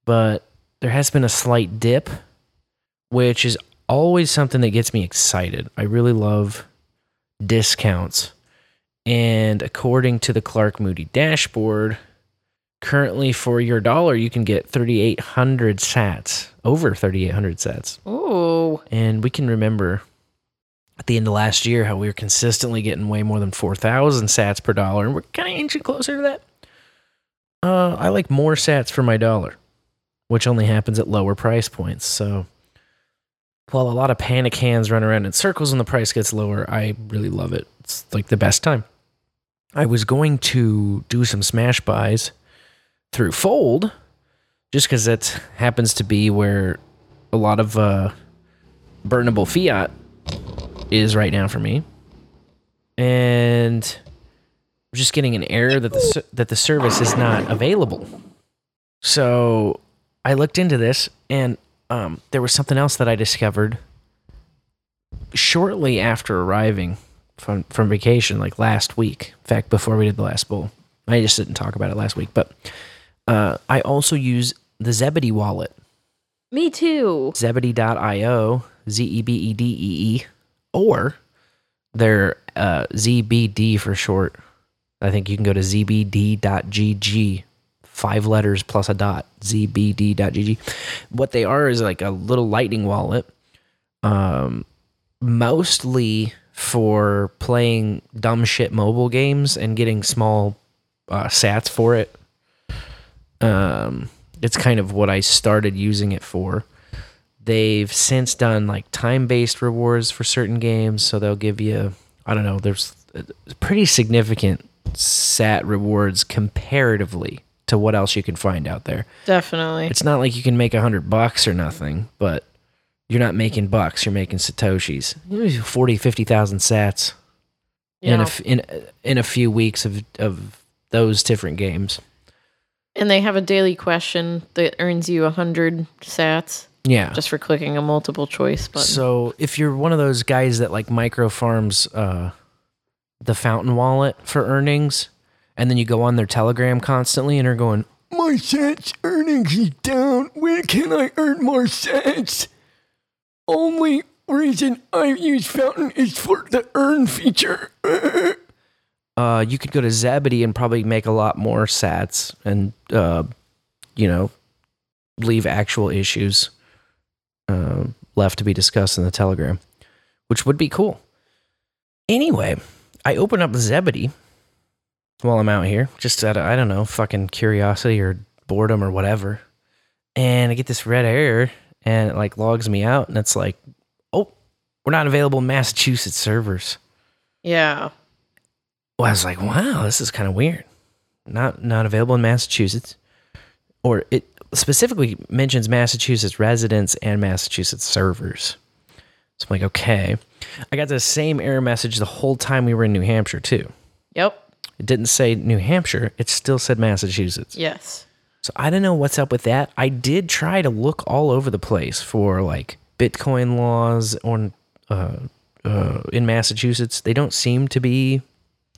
but 0.05 0.47
there 0.81 0.91
has 0.91 1.11
been 1.11 1.25
a 1.25 1.29
slight 1.29 1.81
dip, 1.81 2.09
which 3.11 3.45
is 3.45 3.59
always 3.89 4.31
something 4.31 4.61
that 4.63 4.71
gets 4.71 4.95
me 4.95 5.05
excited. 5.05 5.69
I 5.77 5.83
really 5.83 6.13
love 6.13 6.67
discounts. 7.45 8.33
And 9.05 9.63
according 9.63 10.21
to 10.21 10.33
the 10.33 10.41
Clark 10.41 10.81
Moody 10.81 11.07
dashboard, 11.07 11.99
currently 12.81 13.33
for 13.33 13.61
your 13.61 13.81
dollar, 13.81 14.15
you 14.15 14.31
can 14.31 14.45
get 14.45 14.69
3,800 14.69 15.79
sats, 15.79 16.49
over 16.65 16.95
3,800 16.95 17.57
sats. 17.57 17.99
Ooh. 18.07 18.81
And 18.91 19.23
we 19.23 19.31
can 19.31 19.49
remember 19.49 20.03
at 20.99 21.07
the 21.07 21.17
end 21.17 21.27
of 21.27 21.33
last 21.33 21.67
year 21.67 21.85
how 21.85 21.97
we 21.97 22.07
were 22.07 22.13
consistently 22.13 22.83
getting 22.83 23.09
way 23.09 23.23
more 23.23 23.41
than 23.41 23.51
4,000 23.51 24.27
sats 24.27 24.63
per 24.63 24.73
dollar. 24.73 25.07
And 25.07 25.15
we're 25.15 25.23
kind 25.33 25.53
of 25.53 25.59
inching 25.59 25.83
closer 25.83 26.17
to 26.17 26.23
that. 26.23 26.43
Uh, 27.63 27.95
I 27.99 28.09
like 28.09 28.31
more 28.31 28.55
sats 28.55 28.91
for 28.91 29.03
my 29.03 29.17
dollar, 29.17 29.57
which 30.29 30.47
only 30.47 30.67
happens 30.67 30.99
at 30.99 31.09
lower 31.09 31.35
price 31.35 31.69
points. 31.69 32.07
So 32.07 32.47
while 33.73 33.89
a 33.89 33.93
lot 33.93 34.11
of 34.11 34.19
panic 34.19 34.55
hands 34.57 34.91
run 34.91 35.05
around 35.05 35.27
in 35.27 35.33
circles 35.33 35.73
and 35.73 35.81
the 35.81 35.85
price 35.85 36.13
gets 36.13 36.33
lower, 36.33 36.69
I 36.69 36.95
really 37.09 37.31
love 37.31 37.53
it. 37.53 37.67
It's 37.81 38.05
like 38.13 38.29
the 38.29 38.37
best 38.37 38.63
time. 38.63 38.85
I 39.75 39.87
was 39.87 40.05
going 40.05 40.39
to 40.39 41.05
do 41.09 41.25
some 41.25 41.43
smash 41.43 41.81
buys 41.81 42.33
through 43.13 43.33
Fold, 43.33 43.93
just 44.73 44.87
because 44.87 45.05
that 45.05 45.41
happens 45.57 45.95
to 45.95 46.05
be 46.05 46.31
where 46.31 46.79
a 47.33 47.37
lot 47.37 47.61
of 47.61 47.77
uh, 47.77 48.11
burnable 49.07 49.47
fiat 49.47 49.91
is 50.91 51.15
right 51.15 51.33
now 51.33 51.47
for 51.47 51.61
me, 51.61 51.85
and 52.99 53.99
I'm 54.93 54.97
just 54.97 55.13
getting 55.13 55.37
an 55.37 55.45
error 55.45 55.79
that 55.79 55.93
the 55.93 56.25
that 56.33 56.49
the 56.49 56.57
service 56.57 57.01
is 57.01 57.17
not 57.17 57.49
available. 57.51 58.09
So 59.01 59.81
I 60.25 60.35
looked 60.35 60.59
into 60.59 60.77
this, 60.77 61.09
and 61.29 61.57
um, 61.91 62.21
there 62.31 62.41
was 62.43 62.53
something 62.53 62.79
else 62.79 62.97
that 62.97 63.09
I 63.09 63.17
discovered 63.17 63.79
shortly 65.35 66.01
after 66.01 66.41
arriving 66.41 66.97
from 67.37 67.65
from 67.65 67.89
vacation, 67.89 68.39
like 68.39 68.59
last 68.59 68.97
week. 68.97 69.35
In 69.45 69.47
fact, 69.47 69.71
before 69.71 69.97
we 69.97 70.07
did 70.07 70.17
the 70.17 70.23
last 70.23 70.49
bowl, 70.49 70.71
I 71.09 71.21
just 71.21 71.37
didn't 71.37 71.55
talk 71.55 71.77
about 71.77 71.91
it 71.91 71.97
last 71.97 72.17
week. 72.17 72.29
But 72.35 72.53
uh, 73.27 73.59
I 73.69 73.81
also 73.83 74.17
use 74.17 74.55
the 74.79 74.93
Zebedee 74.93 75.33
wallet, 75.33 75.73
Me 76.53 76.71
too. 76.71 77.33
zebedee.io, 77.37 78.65
Z 78.89 79.05
E 79.05 79.23
B 79.23 79.35
E 79.35 79.53
D 79.53 79.65
E 79.65 80.17
E, 80.17 80.25
or 80.73 81.17
their 81.93 82.37
uh, 82.57 82.87
ZBD 82.95 83.79
for 83.81 83.95
short. 83.95 84.37
I 85.03 85.11
think 85.11 85.29
you 85.31 85.37
can 85.37 85.45
go 85.45 85.55
to 85.55 85.61
zbd.gg, 85.61 87.43
five 88.01 88.25
letters 88.25 88.63
plus 88.63 88.89
a 88.89 88.95
dot, 88.95 89.27
zbd.gg. 89.41 90.57
What 91.11 91.33
they 91.33 91.45
are 91.45 91.69
is 91.69 91.83
like 91.83 92.01
a 92.01 92.09
little 92.09 92.49
lightning 92.49 92.87
wallet, 92.87 93.27
um, 94.03 94.65
mostly 95.21 96.33
for 96.53 97.31
playing 97.39 98.01
dumb 98.19 98.47
shit 98.47 98.73
mobile 98.73 99.11
games 99.11 99.57
and 99.57 99.77
getting 99.77 100.03
small 100.03 100.57
uh, 101.09 101.25
sats 101.25 101.69
for 101.69 101.95
it. 101.95 102.15
Um, 103.43 104.09
it's 104.41 104.57
kind 104.57 104.81
of 104.81 104.93
what 104.93 105.11
I 105.11 105.21
started 105.21 105.77
using 105.77 106.13
it 106.13 106.23
for. 106.23 106.65
They've 107.45 107.93
since 107.93 108.35
done 108.35 108.67
like 108.67 108.91
time 108.93 109.27
based 109.27 109.61
rewards 109.61 110.11
for 110.11 110.25
certain 110.25 110.59
games, 110.59 111.03
so 111.03 111.19
they'll 111.19 111.37
give 111.37 111.61
you, 111.61 111.93
I 112.25 112.33
don't 112.33 112.45
know, 112.45 112.59
there's 112.59 112.95
uh, 113.15 113.23
pretty 113.61 113.85
significant 113.85 114.67
sat 114.95 115.67
rewards 115.67 116.25
comparatively 116.25 117.41
to 117.71 117.79
what 117.79 117.95
else 117.95 118.15
you 118.15 118.23
can 118.23 118.37
find 118.37 118.69
out 118.69 118.85
there. 118.85 119.07
Definitely. 119.25 119.87
It's 119.87 120.05
not 120.05 120.19
like 120.19 120.37
you 120.37 120.43
can 120.43 120.57
make 120.57 120.75
a 120.75 120.81
hundred 120.81 121.09
bucks 121.09 121.49
or 121.49 121.55
nothing, 121.55 122.09
but 122.19 122.45
you're 123.09 123.21
not 123.21 123.35
making 123.35 123.69
bucks, 123.69 124.05
you're 124.05 124.13
making 124.13 124.39
satoshis. 124.39 125.63
40, 125.63 125.97
50,000 125.97 126.59
sats 126.59 127.15
in, 128.01 128.21
a, 128.21 128.29
in, 128.45 128.63
in 129.03 129.19
a 129.19 129.23
few 129.23 129.51
weeks 129.51 129.85
of, 129.85 130.05
of 130.19 130.63
those 130.91 131.23
different 131.23 131.57
games. 131.57 132.01
And 132.97 133.11
they 133.11 133.21
have 133.21 133.37
a 133.37 133.41
daily 133.41 133.77
question 133.77 134.43
that 134.55 134.75
earns 134.79 135.09
you 135.09 135.25
a 135.25 135.31
hundred 135.31 135.87
sats. 136.01 136.67
Yeah. 136.85 137.13
Just 137.13 137.29
for 137.29 137.39
clicking 137.39 137.77
a 137.77 137.83
multiple 137.83 138.27
choice 138.27 138.69
button. 138.69 138.87
So 138.87 139.35
if 139.39 139.59
you're 139.59 139.75
one 139.75 139.93
of 139.93 139.99
those 139.99 140.23
guys 140.23 140.59
that 140.59 140.73
like 140.73 140.91
micro 140.91 141.29
farms 141.29 141.87
uh, 141.95 142.33
the 143.23 143.35
fountain 143.35 143.77
wallet 143.77 144.17
for 144.25 144.45
earnings, 144.47 145.09
and 145.61 145.71
then 145.71 145.77
you 145.77 145.85
go 145.85 146.01
on 146.01 146.17
their 146.17 146.25
Telegram 146.25 146.81
constantly 146.81 147.39
and 147.39 147.47
are 147.47 147.55
going, 147.55 147.85
My 148.11 148.33
sats 148.33 148.95
earnings 149.05 149.55
is 149.59 149.69
down. 149.83 150.31
Where 150.33 150.63
can 150.63 150.91
I 150.91 151.11
earn 151.19 151.45
more 151.45 151.65
sats? 151.65 152.49
Only 153.47 154.03
reason 154.27 154.81
I 154.91 155.13
use 155.13 155.47
Fountain 155.47 155.91
is 155.91 156.19
for 156.19 156.47
the 156.51 156.67
earn 156.75 157.07
feature. 157.07 157.73
uh, 159.19 159.45
you 159.47 159.59
could 159.59 159.71
go 159.71 159.83
to 159.83 159.91
Zebedee 159.91 160.43
and 160.43 160.55
probably 160.55 160.83
make 160.83 161.05
a 161.05 161.11
lot 161.11 161.37
more 161.37 161.67
sats 161.67 162.35
and, 162.43 162.73
uh, 162.91 163.25
you 163.97 164.09
know, 164.09 164.31
leave 165.19 165.45
actual 165.45 165.91
issues 165.91 166.49
uh, 167.49 167.85
left 168.17 168.39
to 168.39 168.45
be 168.45 168.55
discussed 168.55 168.97
in 168.97 169.05
the 169.05 169.11
Telegram, 169.11 169.61
which 170.29 170.47
would 170.47 170.57
be 170.57 170.71
cool. 170.71 171.03
Anyway, 172.09 172.57
I 173.05 173.17
open 173.17 173.43
up 173.43 173.55
Zebedee 173.55 174.11
while 175.25 175.39
I'm 175.39 175.49
out 175.49 175.67
here, 175.67 175.89
just 175.99 176.23
out 176.25 176.37
of, 176.37 176.45
I 176.45 176.57
don't 176.57 176.69
know, 176.69 176.85
fucking 176.85 177.29
curiosity 177.29 178.01
or 178.01 178.19
boredom 178.47 178.83
or 178.83 178.91
whatever. 178.91 179.41
And 180.17 180.51
I 180.51 180.55
get 180.55 180.67
this 180.67 180.87
red 180.87 181.05
error 181.05 181.51
and 181.83 182.11
it 182.11 182.17
like 182.17 182.37
logs 182.37 182.69
me 182.69 182.83
out 182.83 183.09
and 183.09 183.17
it's 183.17 183.37
like, 183.37 183.57
oh, 184.13 184.33
we're 184.85 184.93
not 184.93 185.07
available 185.07 185.39
in 185.39 185.47
Massachusetts 185.47 186.17
servers. 186.17 186.79
yeah. 187.43 187.91
Well, 188.99 189.07
I 189.09 189.13
was 189.13 189.25
like, 189.25 189.41
wow, 189.41 189.85
this 189.85 190.03
is 190.03 190.11
kind 190.11 190.29
of 190.29 190.35
weird. 190.35 190.65
Not 191.27 191.65
not 191.65 191.87
available 191.87 192.15
in 192.15 192.21
Massachusetts, 192.21 192.97
or 193.83 194.05
it 194.11 194.29
specifically 194.53 195.17
mentions 195.31 195.71
Massachusetts 195.71 196.39
residents 196.39 196.97
and 196.97 197.19
Massachusetts 197.19 197.85
servers. 197.85 198.59
So 199.39 199.47
I'm 199.49 199.55
like, 199.55 199.63
okay. 199.63 200.19
I 200.71 200.77
got 200.77 200.89
the 200.89 201.01
same 201.01 201.41
error 201.41 201.63
message 201.63 201.97
the 201.97 202.05
whole 202.05 202.37
time 202.37 202.67
we 202.67 202.75
were 202.75 202.85
in 202.85 202.93
New 202.93 203.01
Hampshire 203.01 203.41
too. 203.41 203.73
Yep. 204.17 204.50
It 204.81 204.87
didn't 204.87 205.07
say 205.07 205.35
New 205.35 205.59
Hampshire; 205.59 206.15
it 206.17 206.31
still 206.31 206.59
said 206.59 206.79
Massachusetts. 206.79 207.55
Yes. 207.55 208.07
So 208.41 208.51
I 208.57 208.71
don't 208.71 208.81
know 208.81 208.95
what's 208.95 209.19
up 209.19 209.31
with 209.31 209.43
that. 209.43 209.71
I 209.77 209.91
did 209.91 210.27
try 210.27 210.63
to 210.63 210.71
look 210.71 211.05
all 211.07 211.31
over 211.31 211.51
the 211.51 211.59
place 211.59 212.01
for 212.01 212.41
like 212.41 212.79
Bitcoin 212.99 213.59
laws 213.59 214.17
on 214.25 214.55
uh, 214.89 215.19
uh, 215.67 216.03
in 216.15 216.25
Massachusetts. 216.25 217.03
They 217.03 217.13
don't 217.13 217.35
seem 217.35 217.69
to 217.69 217.79
be 217.79 218.23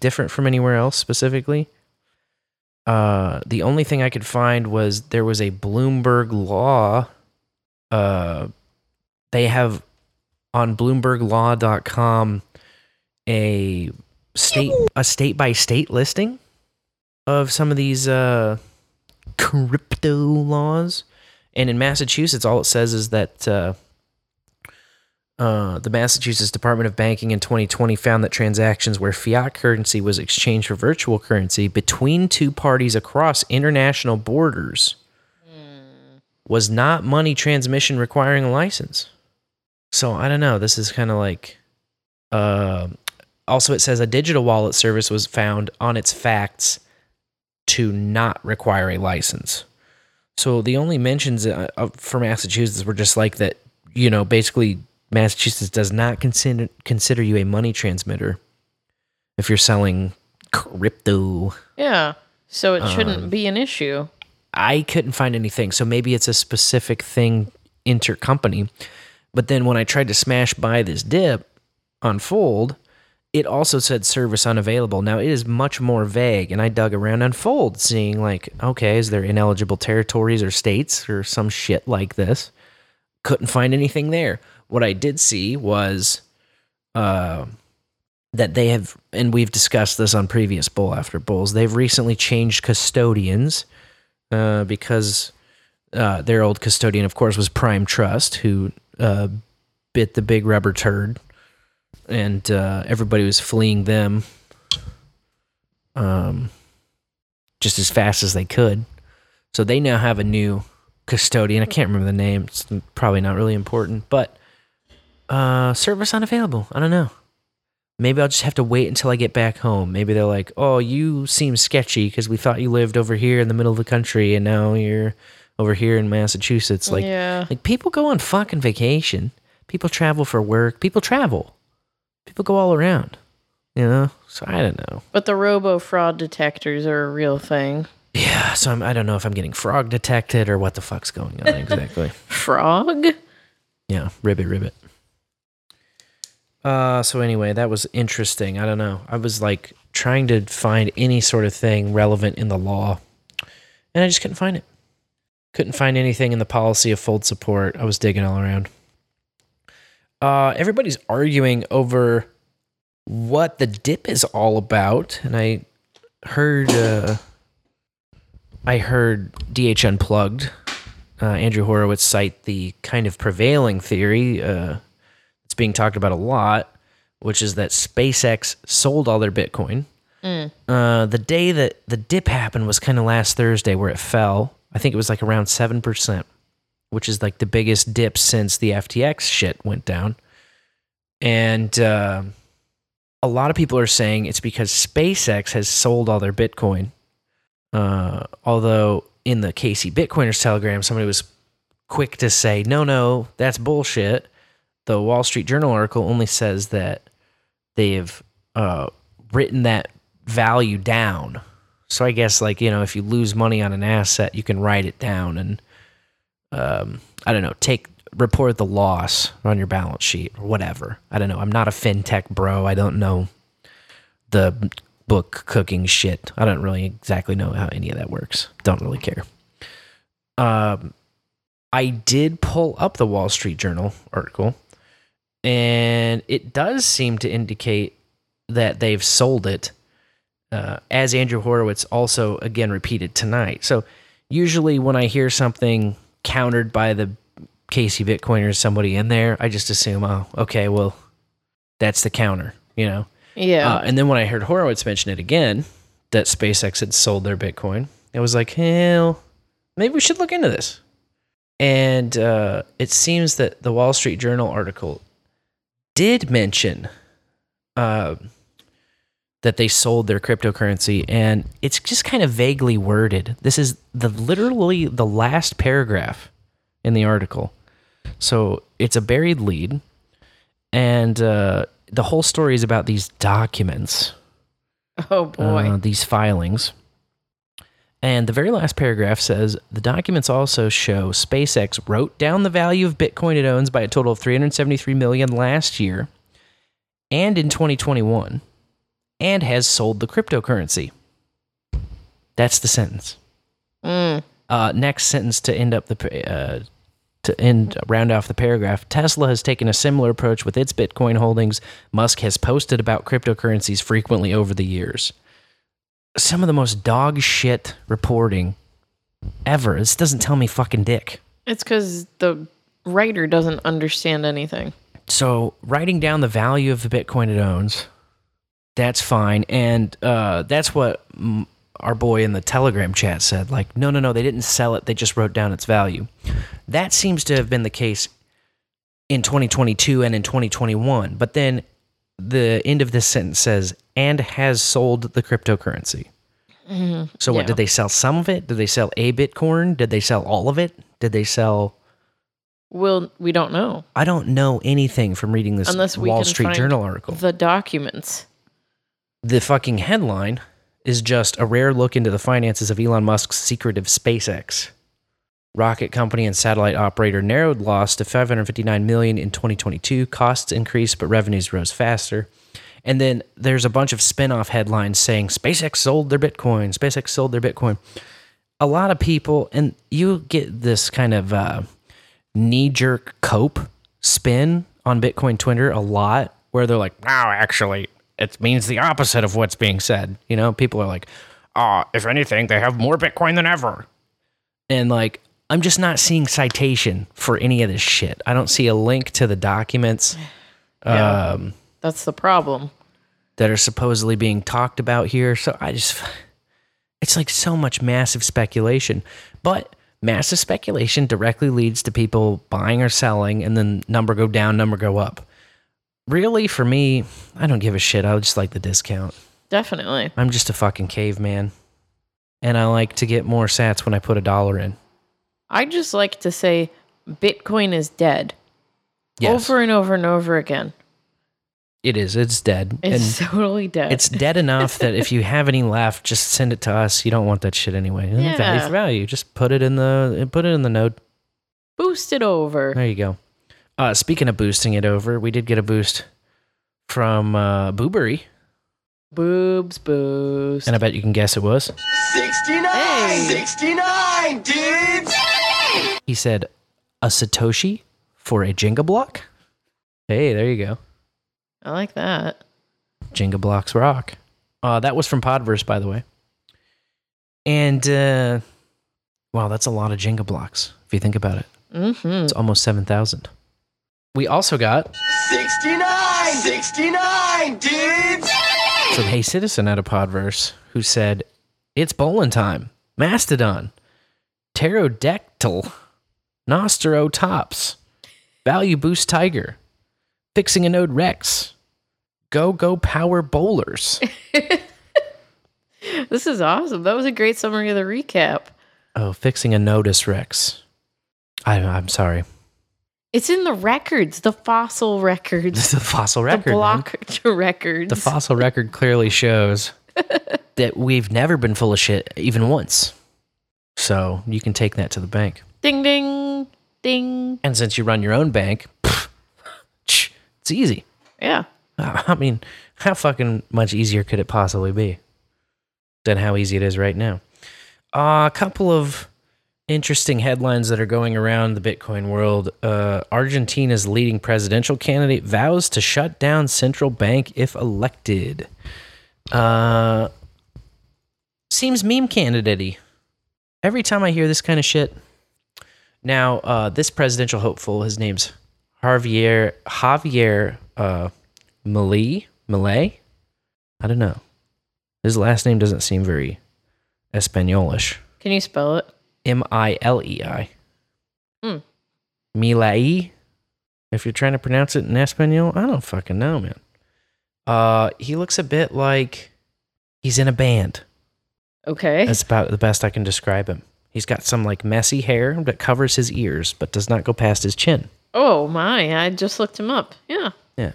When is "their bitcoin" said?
179.19-179.87, 196.21-196.89, 257.25-257.89, 376.11-376.77, 377.33-377.77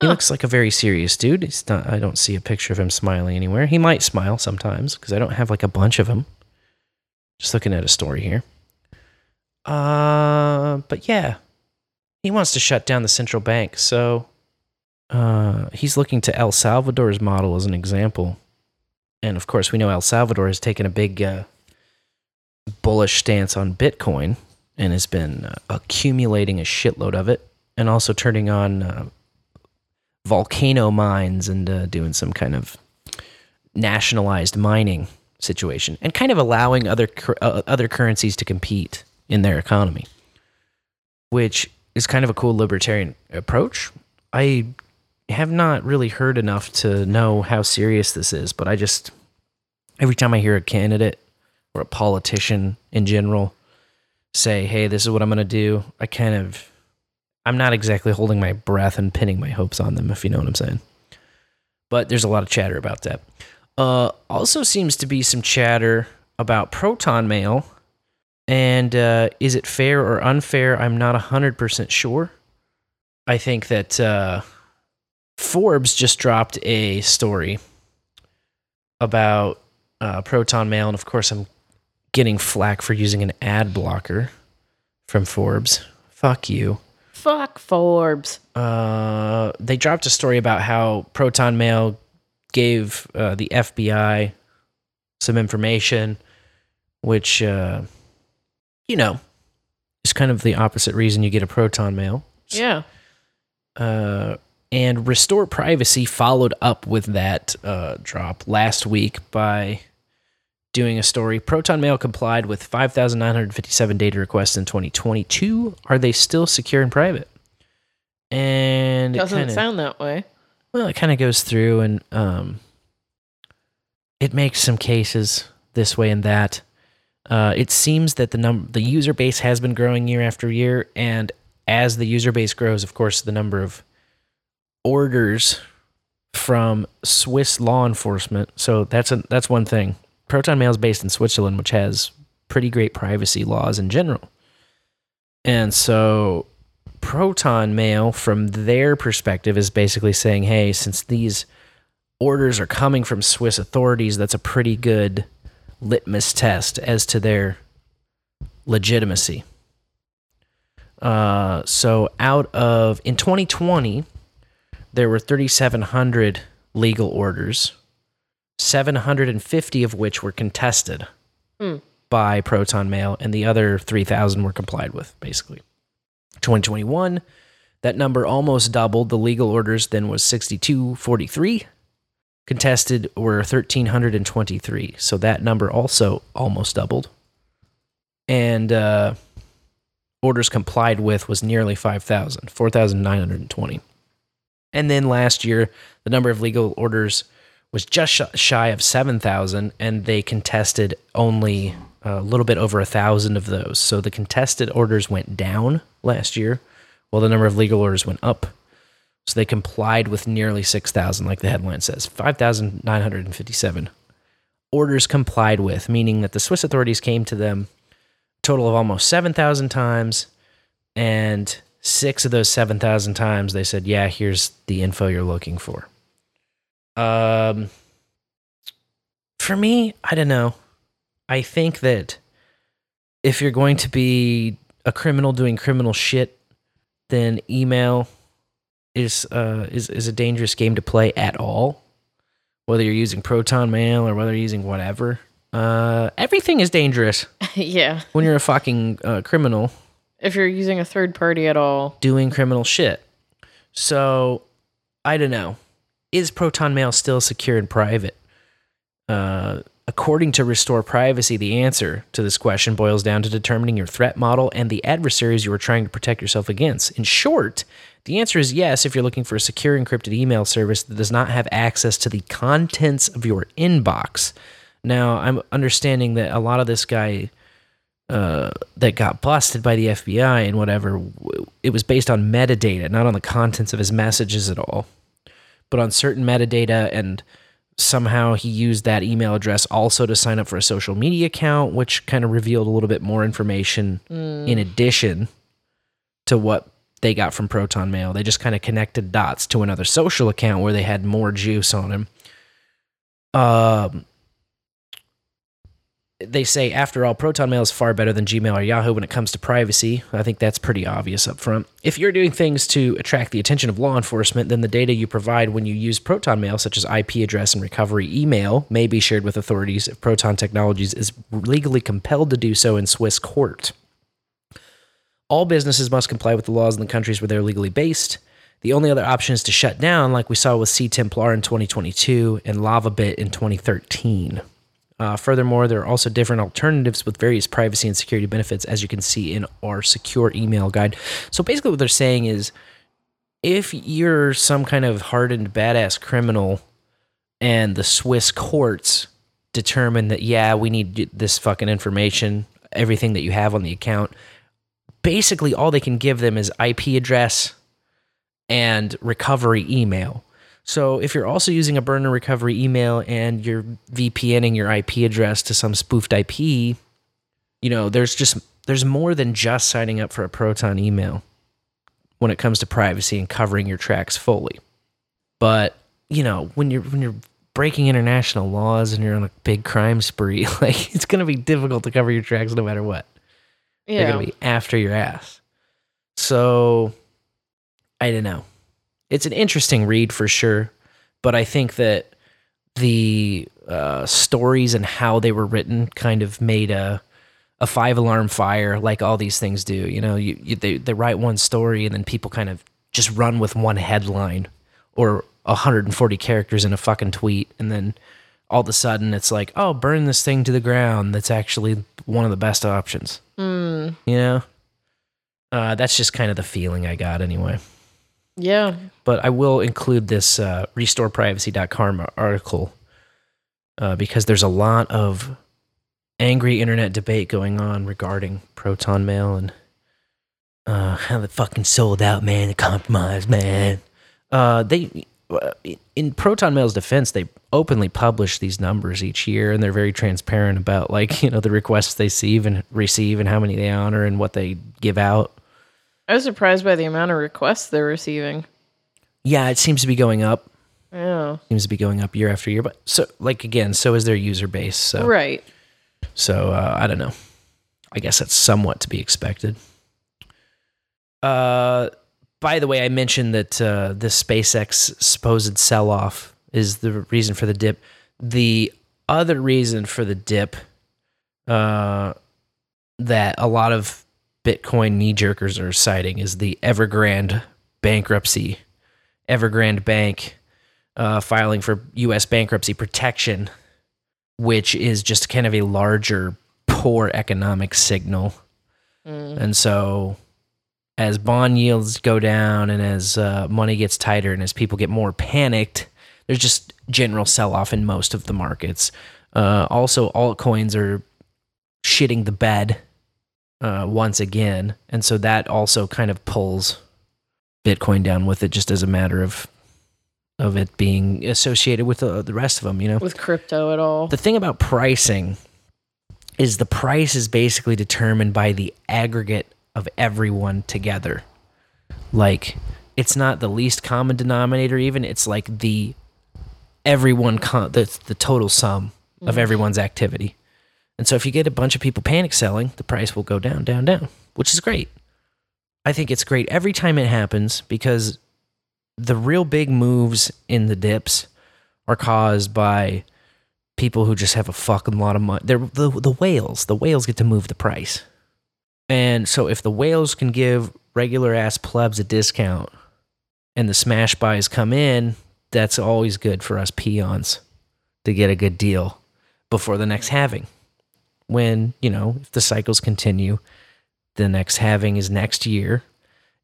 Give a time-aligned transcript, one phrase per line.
[0.00, 1.42] He looks like a very serious dude.
[1.42, 3.66] He's not, I don't see a picture of him smiling anywhere.
[3.66, 6.24] He might smile sometimes because I don't have like a bunch of them.
[7.40, 8.44] Just looking at a story here.
[9.64, 11.36] Uh, but yeah,
[12.22, 13.78] he wants to shut down the central bank.
[13.78, 14.26] So
[15.08, 18.38] uh, he's looking to El Salvador's model as an example.
[19.22, 21.44] And of course, we know El Salvador has taken a big uh,
[22.82, 24.36] bullish stance on Bitcoin
[24.76, 29.06] and has been uh, accumulating a shitload of it and also turning on uh,
[30.26, 32.76] volcano mines and uh, doing some kind of
[33.74, 35.08] nationalized mining
[35.40, 37.08] situation and kind of allowing other
[37.40, 40.06] uh, other currencies to compete in their economy,
[41.30, 43.90] which is kind of a cool libertarian approach.
[44.32, 44.66] I
[45.28, 49.10] have not really heard enough to know how serious this is, but I just
[49.98, 51.18] every time I hear a candidate
[51.74, 53.54] or a politician in general
[54.34, 56.70] say, "Hey, this is what I'm going to do," I kind of
[57.46, 60.38] I'm not exactly holding my breath and pinning my hopes on them, if you know
[60.38, 60.80] what I'm saying.
[61.88, 63.22] But there's a lot of chatter about that.
[63.78, 66.06] Uh, also seems to be some chatter
[66.38, 67.66] about proton mail.
[68.48, 70.80] And uh, is it fair or unfair?
[70.80, 72.30] I'm not 100% sure.
[73.26, 74.42] I think that uh,
[75.36, 77.58] Forbes just dropped a story
[79.00, 79.60] about
[80.00, 80.88] uh, proton mail.
[80.88, 81.46] And of course, I'm
[82.12, 84.30] getting flack for using an ad blocker
[85.08, 85.84] from Forbes.
[86.10, 86.78] Fuck you.
[87.12, 88.40] Fuck Forbes.
[88.54, 91.98] Uh, they dropped a story about how Proton Mail
[92.52, 94.32] gave uh, the FBI
[95.20, 96.16] some information,
[97.02, 97.82] which, uh,
[98.88, 99.20] you know,
[100.04, 102.24] is kind of the opposite reason you get a Proton Mail.
[102.48, 102.82] Yeah.
[103.76, 104.36] Uh,
[104.72, 109.80] and Restore Privacy followed up with that uh, drop last week by
[110.72, 111.40] doing a story.
[111.40, 115.74] Proton Mail complied with 5,957 data requests in 2022.
[115.86, 117.28] Are they still secure and private?
[118.30, 120.24] And it Doesn't kinda- sound that way.
[120.72, 122.60] Well, it kind of goes through and um,
[124.20, 126.60] it makes some cases this way and that.
[127.28, 130.88] Uh, it seems that the num- the user base has been growing year after year,
[130.96, 131.30] and
[131.68, 133.84] as the user base grows, of course, the number of
[134.82, 135.60] orders
[136.32, 138.50] from Swiss law enforcement.
[138.56, 139.96] So that's a that's one thing.
[140.28, 142.10] Proton Mail is based in Switzerland, which has
[142.48, 144.30] pretty great privacy laws in general.
[145.44, 146.46] And so
[147.00, 151.46] Proton Mail, from their perspective, is basically saying, hey, since these
[152.18, 155.24] orders are coming from Swiss authorities, that's a pretty good
[155.80, 157.56] litmus test as to their
[158.66, 159.44] legitimacy.
[161.00, 164.04] Uh, so out of in 2020,
[164.92, 166.40] there were 3,700
[166.74, 167.72] legal orders,
[168.58, 171.06] 750 of which were contested
[171.58, 171.76] Hmm.
[172.10, 175.60] by Proton Mail, and the other 3,000 were complied with, basically.
[176.40, 177.20] 2021,
[177.82, 179.08] that number almost doubled.
[179.08, 181.66] The legal orders then was 6243.
[182.46, 184.94] Contested were 1,323.
[184.98, 187.08] So that number also almost doubled.
[188.28, 189.14] And uh,
[190.22, 193.80] orders complied with was nearly 5,000, 4,920.
[194.72, 195.70] And then last year,
[196.04, 197.24] the number of legal orders
[197.72, 203.36] was just shy of 7,000, and they contested only a little bit over a thousand
[203.36, 203.78] of those.
[203.78, 206.60] So the contested orders went down last year,
[207.10, 208.46] while the number of legal orders went up.
[209.26, 213.90] So they complied with nearly 6,000, like the headline says 5,957
[214.72, 219.08] orders complied with, meaning that the Swiss authorities came to them a total of almost
[219.08, 220.26] 7,000 times,
[220.96, 225.88] and six of those 7,000 times they said, Yeah, here's the info you're looking for.
[226.96, 227.70] Um,
[229.38, 230.54] for me, I don't know.
[231.28, 232.18] I think that
[233.22, 236.38] if you're going to be a criminal doing criminal shit,
[237.08, 238.08] then email
[238.94, 241.82] is uh is is a dangerous game to play at all.
[242.66, 245.18] Whether you're using Proton Mail or whether you're using whatever,
[245.52, 248.02] uh, everything is dangerous yeah.
[248.12, 249.72] when you're a fucking uh, criminal
[250.20, 251.96] If you're using a third party at all.
[252.00, 253.02] doing criminal shit.
[253.72, 254.42] So,
[255.04, 255.56] I don't know.
[256.12, 258.16] Is Proton Mail still secure and private?
[259.08, 263.86] Uh, according to Restore Privacy, the answer to this question boils down to determining your
[263.86, 266.92] threat model and the adversaries you are trying to protect yourself against.
[266.92, 267.64] In short,
[268.04, 271.12] the answer is yes if you're looking for a secure encrypted email service that does
[271.12, 274.32] not have access to the contents of your inbox.
[274.82, 277.30] Now, I'm understanding that a lot of this guy
[278.08, 281.00] uh, that got busted by the FBI and whatever,
[281.62, 284.86] it was based on metadata, not on the contents of his messages at all,
[285.68, 286.88] but on certain metadata.
[286.92, 287.22] And
[287.78, 291.72] somehow he used that email address also to sign up for a social media account,
[291.72, 294.48] which kind of revealed a little bit more information Mm.
[294.48, 295.28] in addition
[296.26, 296.68] to what
[297.00, 298.12] they got from Proton Mail.
[298.12, 301.72] They just kind of connected dots to another social account where they had more juice
[301.72, 302.06] on him.
[303.32, 304.04] Um,
[306.20, 309.10] they say, after all, Proton Mail is far better than Gmail or Yahoo when it
[309.10, 310.04] comes to privacy.
[310.12, 311.66] I think that's pretty obvious up front.
[311.82, 315.06] If you're doing things to attract the attention of law enforcement, then the data you
[315.06, 319.00] provide when you use Proton Mail, such as IP address and recovery email, may be
[319.00, 323.72] shared with authorities if Proton Technologies is legally compelled to do so in Swiss court.
[325.28, 328.18] All businesses must comply with the laws in the countries where they're legally based.
[328.60, 332.42] The only other option is to shut down, like we saw with CTemplar in 2022
[332.44, 334.42] and LavaBit in 2013.
[335.00, 338.88] Uh, furthermore, there are also different alternatives with various privacy and security benefits, as you
[338.88, 340.94] can see in our secure email guide.
[341.30, 342.52] So basically, what they're saying is
[343.42, 346.60] if you're some kind of hardened badass criminal
[347.40, 349.06] and the Swiss courts
[349.54, 354.12] determine that, yeah, we need this fucking information, everything that you have on the account,
[355.00, 357.54] basically all they can give them is IP address
[358.50, 360.24] and recovery email.
[360.64, 365.42] So if you're also using a burner recovery email and you're VPNing your IP address
[365.42, 366.76] to some spoofed IP, you
[367.64, 371.22] know, there's just there's more than just signing up for a Proton email
[372.18, 374.60] when it comes to privacy and covering your tracks fully.
[375.38, 375.76] But,
[376.08, 377.14] you know, when you're when you're
[377.54, 381.34] breaking international laws and you're on a big crime spree, like it's going to be
[381.34, 383.06] difficult to cover your tracks no matter what.
[383.86, 384.04] Yeah.
[384.04, 385.40] They're going to be after your ass.
[386.16, 386.92] So
[388.00, 388.44] I don't know.
[389.10, 390.70] It's an interesting read for sure,
[391.20, 392.14] but I think that
[392.76, 397.02] the uh, stories and how they were written kind of made a
[397.62, 399.74] a five alarm fire, like all these things do.
[399.74, 403.10] You know, you, you they they write one story and then people kind of just
[403.10, 404.48] run with one headline
[404.94, 407.94] or 140 characters in a fucking tweet, and then
[408.48, 411.14] all of a sudden it's like, oh, burn this thing to the ground.
[411.14, 413.20] That's actually one of the best options.
[413.38, 414.42] Mm, You know,
[415.52, 417.58] uh, that's just kind of the feeling I got anyway
[418.36, 418.76] yeah.
[419.04, 422.72] but I will include this uh, restoreprivacy.com article
[423.78, 425.36] uh, because there's a lot of
[426.18, 429.52] angry internet debate going on regarding Proton Mail and
[430.66, 432.48] uh, how they fucking sold out, man.
[432.48, 433.80] The compromise, man.
[434.30, 435.52] Uh, they uh,
[435.96, 440.58] in Proton Mail's defense, they openly publish these numbers each year, and they're very transparent
[440.58, 444.04] about like you know the requests they receive and receive and how many they honor
[444.04, 445.32] and what they give out.
[446.10, 448.44] I was surprised by the amount of requests they're receiving.
[449.22, 450.50] Yeah, it seems to be going up.
[450.92, 451.36] Yeah.
[451.48, 454.16] Seems to be going up year after year, but so like again, so is their
[454.16, 454.76] user base.
[454.76, 455.44] So Right.
[456.14, 457.12] So uh, I don't know.
[457.92, 459.54] I guess that's somewhat to be expected.
[461.22, 461.90] Uh,
[462.40, 467.36] by the way, I mentioned that uh, the SpaceX supposed sell off is the reason
[467.36, 467.80] for the dip.
[468.18, 468.72] The
[469.08, 470.56] other reason for the dip
[471.46, 472.14] uh,
[472.98, 474.04] that a lot of
[474.44, 477.42] Bitcoin knee jerkers are citing is the Evergrande
[477.82, 478.58] bankruptcy.
[479.28, 480.36] Evergrande Bank
[480.96, 482.26] uh, filing for U.S.
[482.26, 483.50] bankruptcy protection,
[484.38, 486.36] which is just kind of a larger
[486.66, 488.34] poor economic signal.
[489.38, 490.16] And so,
[490.98, 494.90] as bond yields go down and as uh, money gets tighter and as people get
[494.90, 495.88] more panicked,
[496.26, 498.92] there's just general sell off in most of the markets.
[499.34, 501.02] Uh, also, altcoins are
[501.84, 502.78] shitting the bed
[503.60, 504.74] uh, once again.
[504.88, 506.80] And so that also kind of pulls
[507.64, 509.46] Bitcoin down with it just as a matter of
[510.38, 512.96] of it being associated with the, the rest of them, you know?
[512.96, 514.06] With crypto at all.
[514.08, 515.36] The thing about pricing
[516.38, 521.22] is the price is basically determined by the aggregate of everyone together.
[522.12, 522.56] Like
[522.96, 525.94] it's not the least common denominator even, it's like the
[526.86, 529.38] everyone con- the the total sum of Mhm.
[529.38, 530.34] everyone's activity.
[531.00, 533.38] And so if you get a bunch of people panic selling, the price will go
[533.38, 534.90] down, down, down, which is great.
[535.86, 538.18] I think it's great every time it happens because
[538.98, 541.26] the real big moves in the dips
[541.88, 543.04] are caused by
[543.78, 545.40] people who just have a fucking lot of money.
[545.42, 546.66] They're the the whales.
[546.66, 548.02] The whales get to move the price.
[548.90, 552.68] And so if the whales can give regular ass plebs a discount
[553.56, 555.16] and the smash buys come in,
[555.50, 557.40] that's always good for us peons
[558.04, 559.00] to get a good deal
[559.48, 560.46] before the next halving.
[561.30, 563.38] When, you know, if the cycles continue,
[564.16, 565.84] the next halving is next year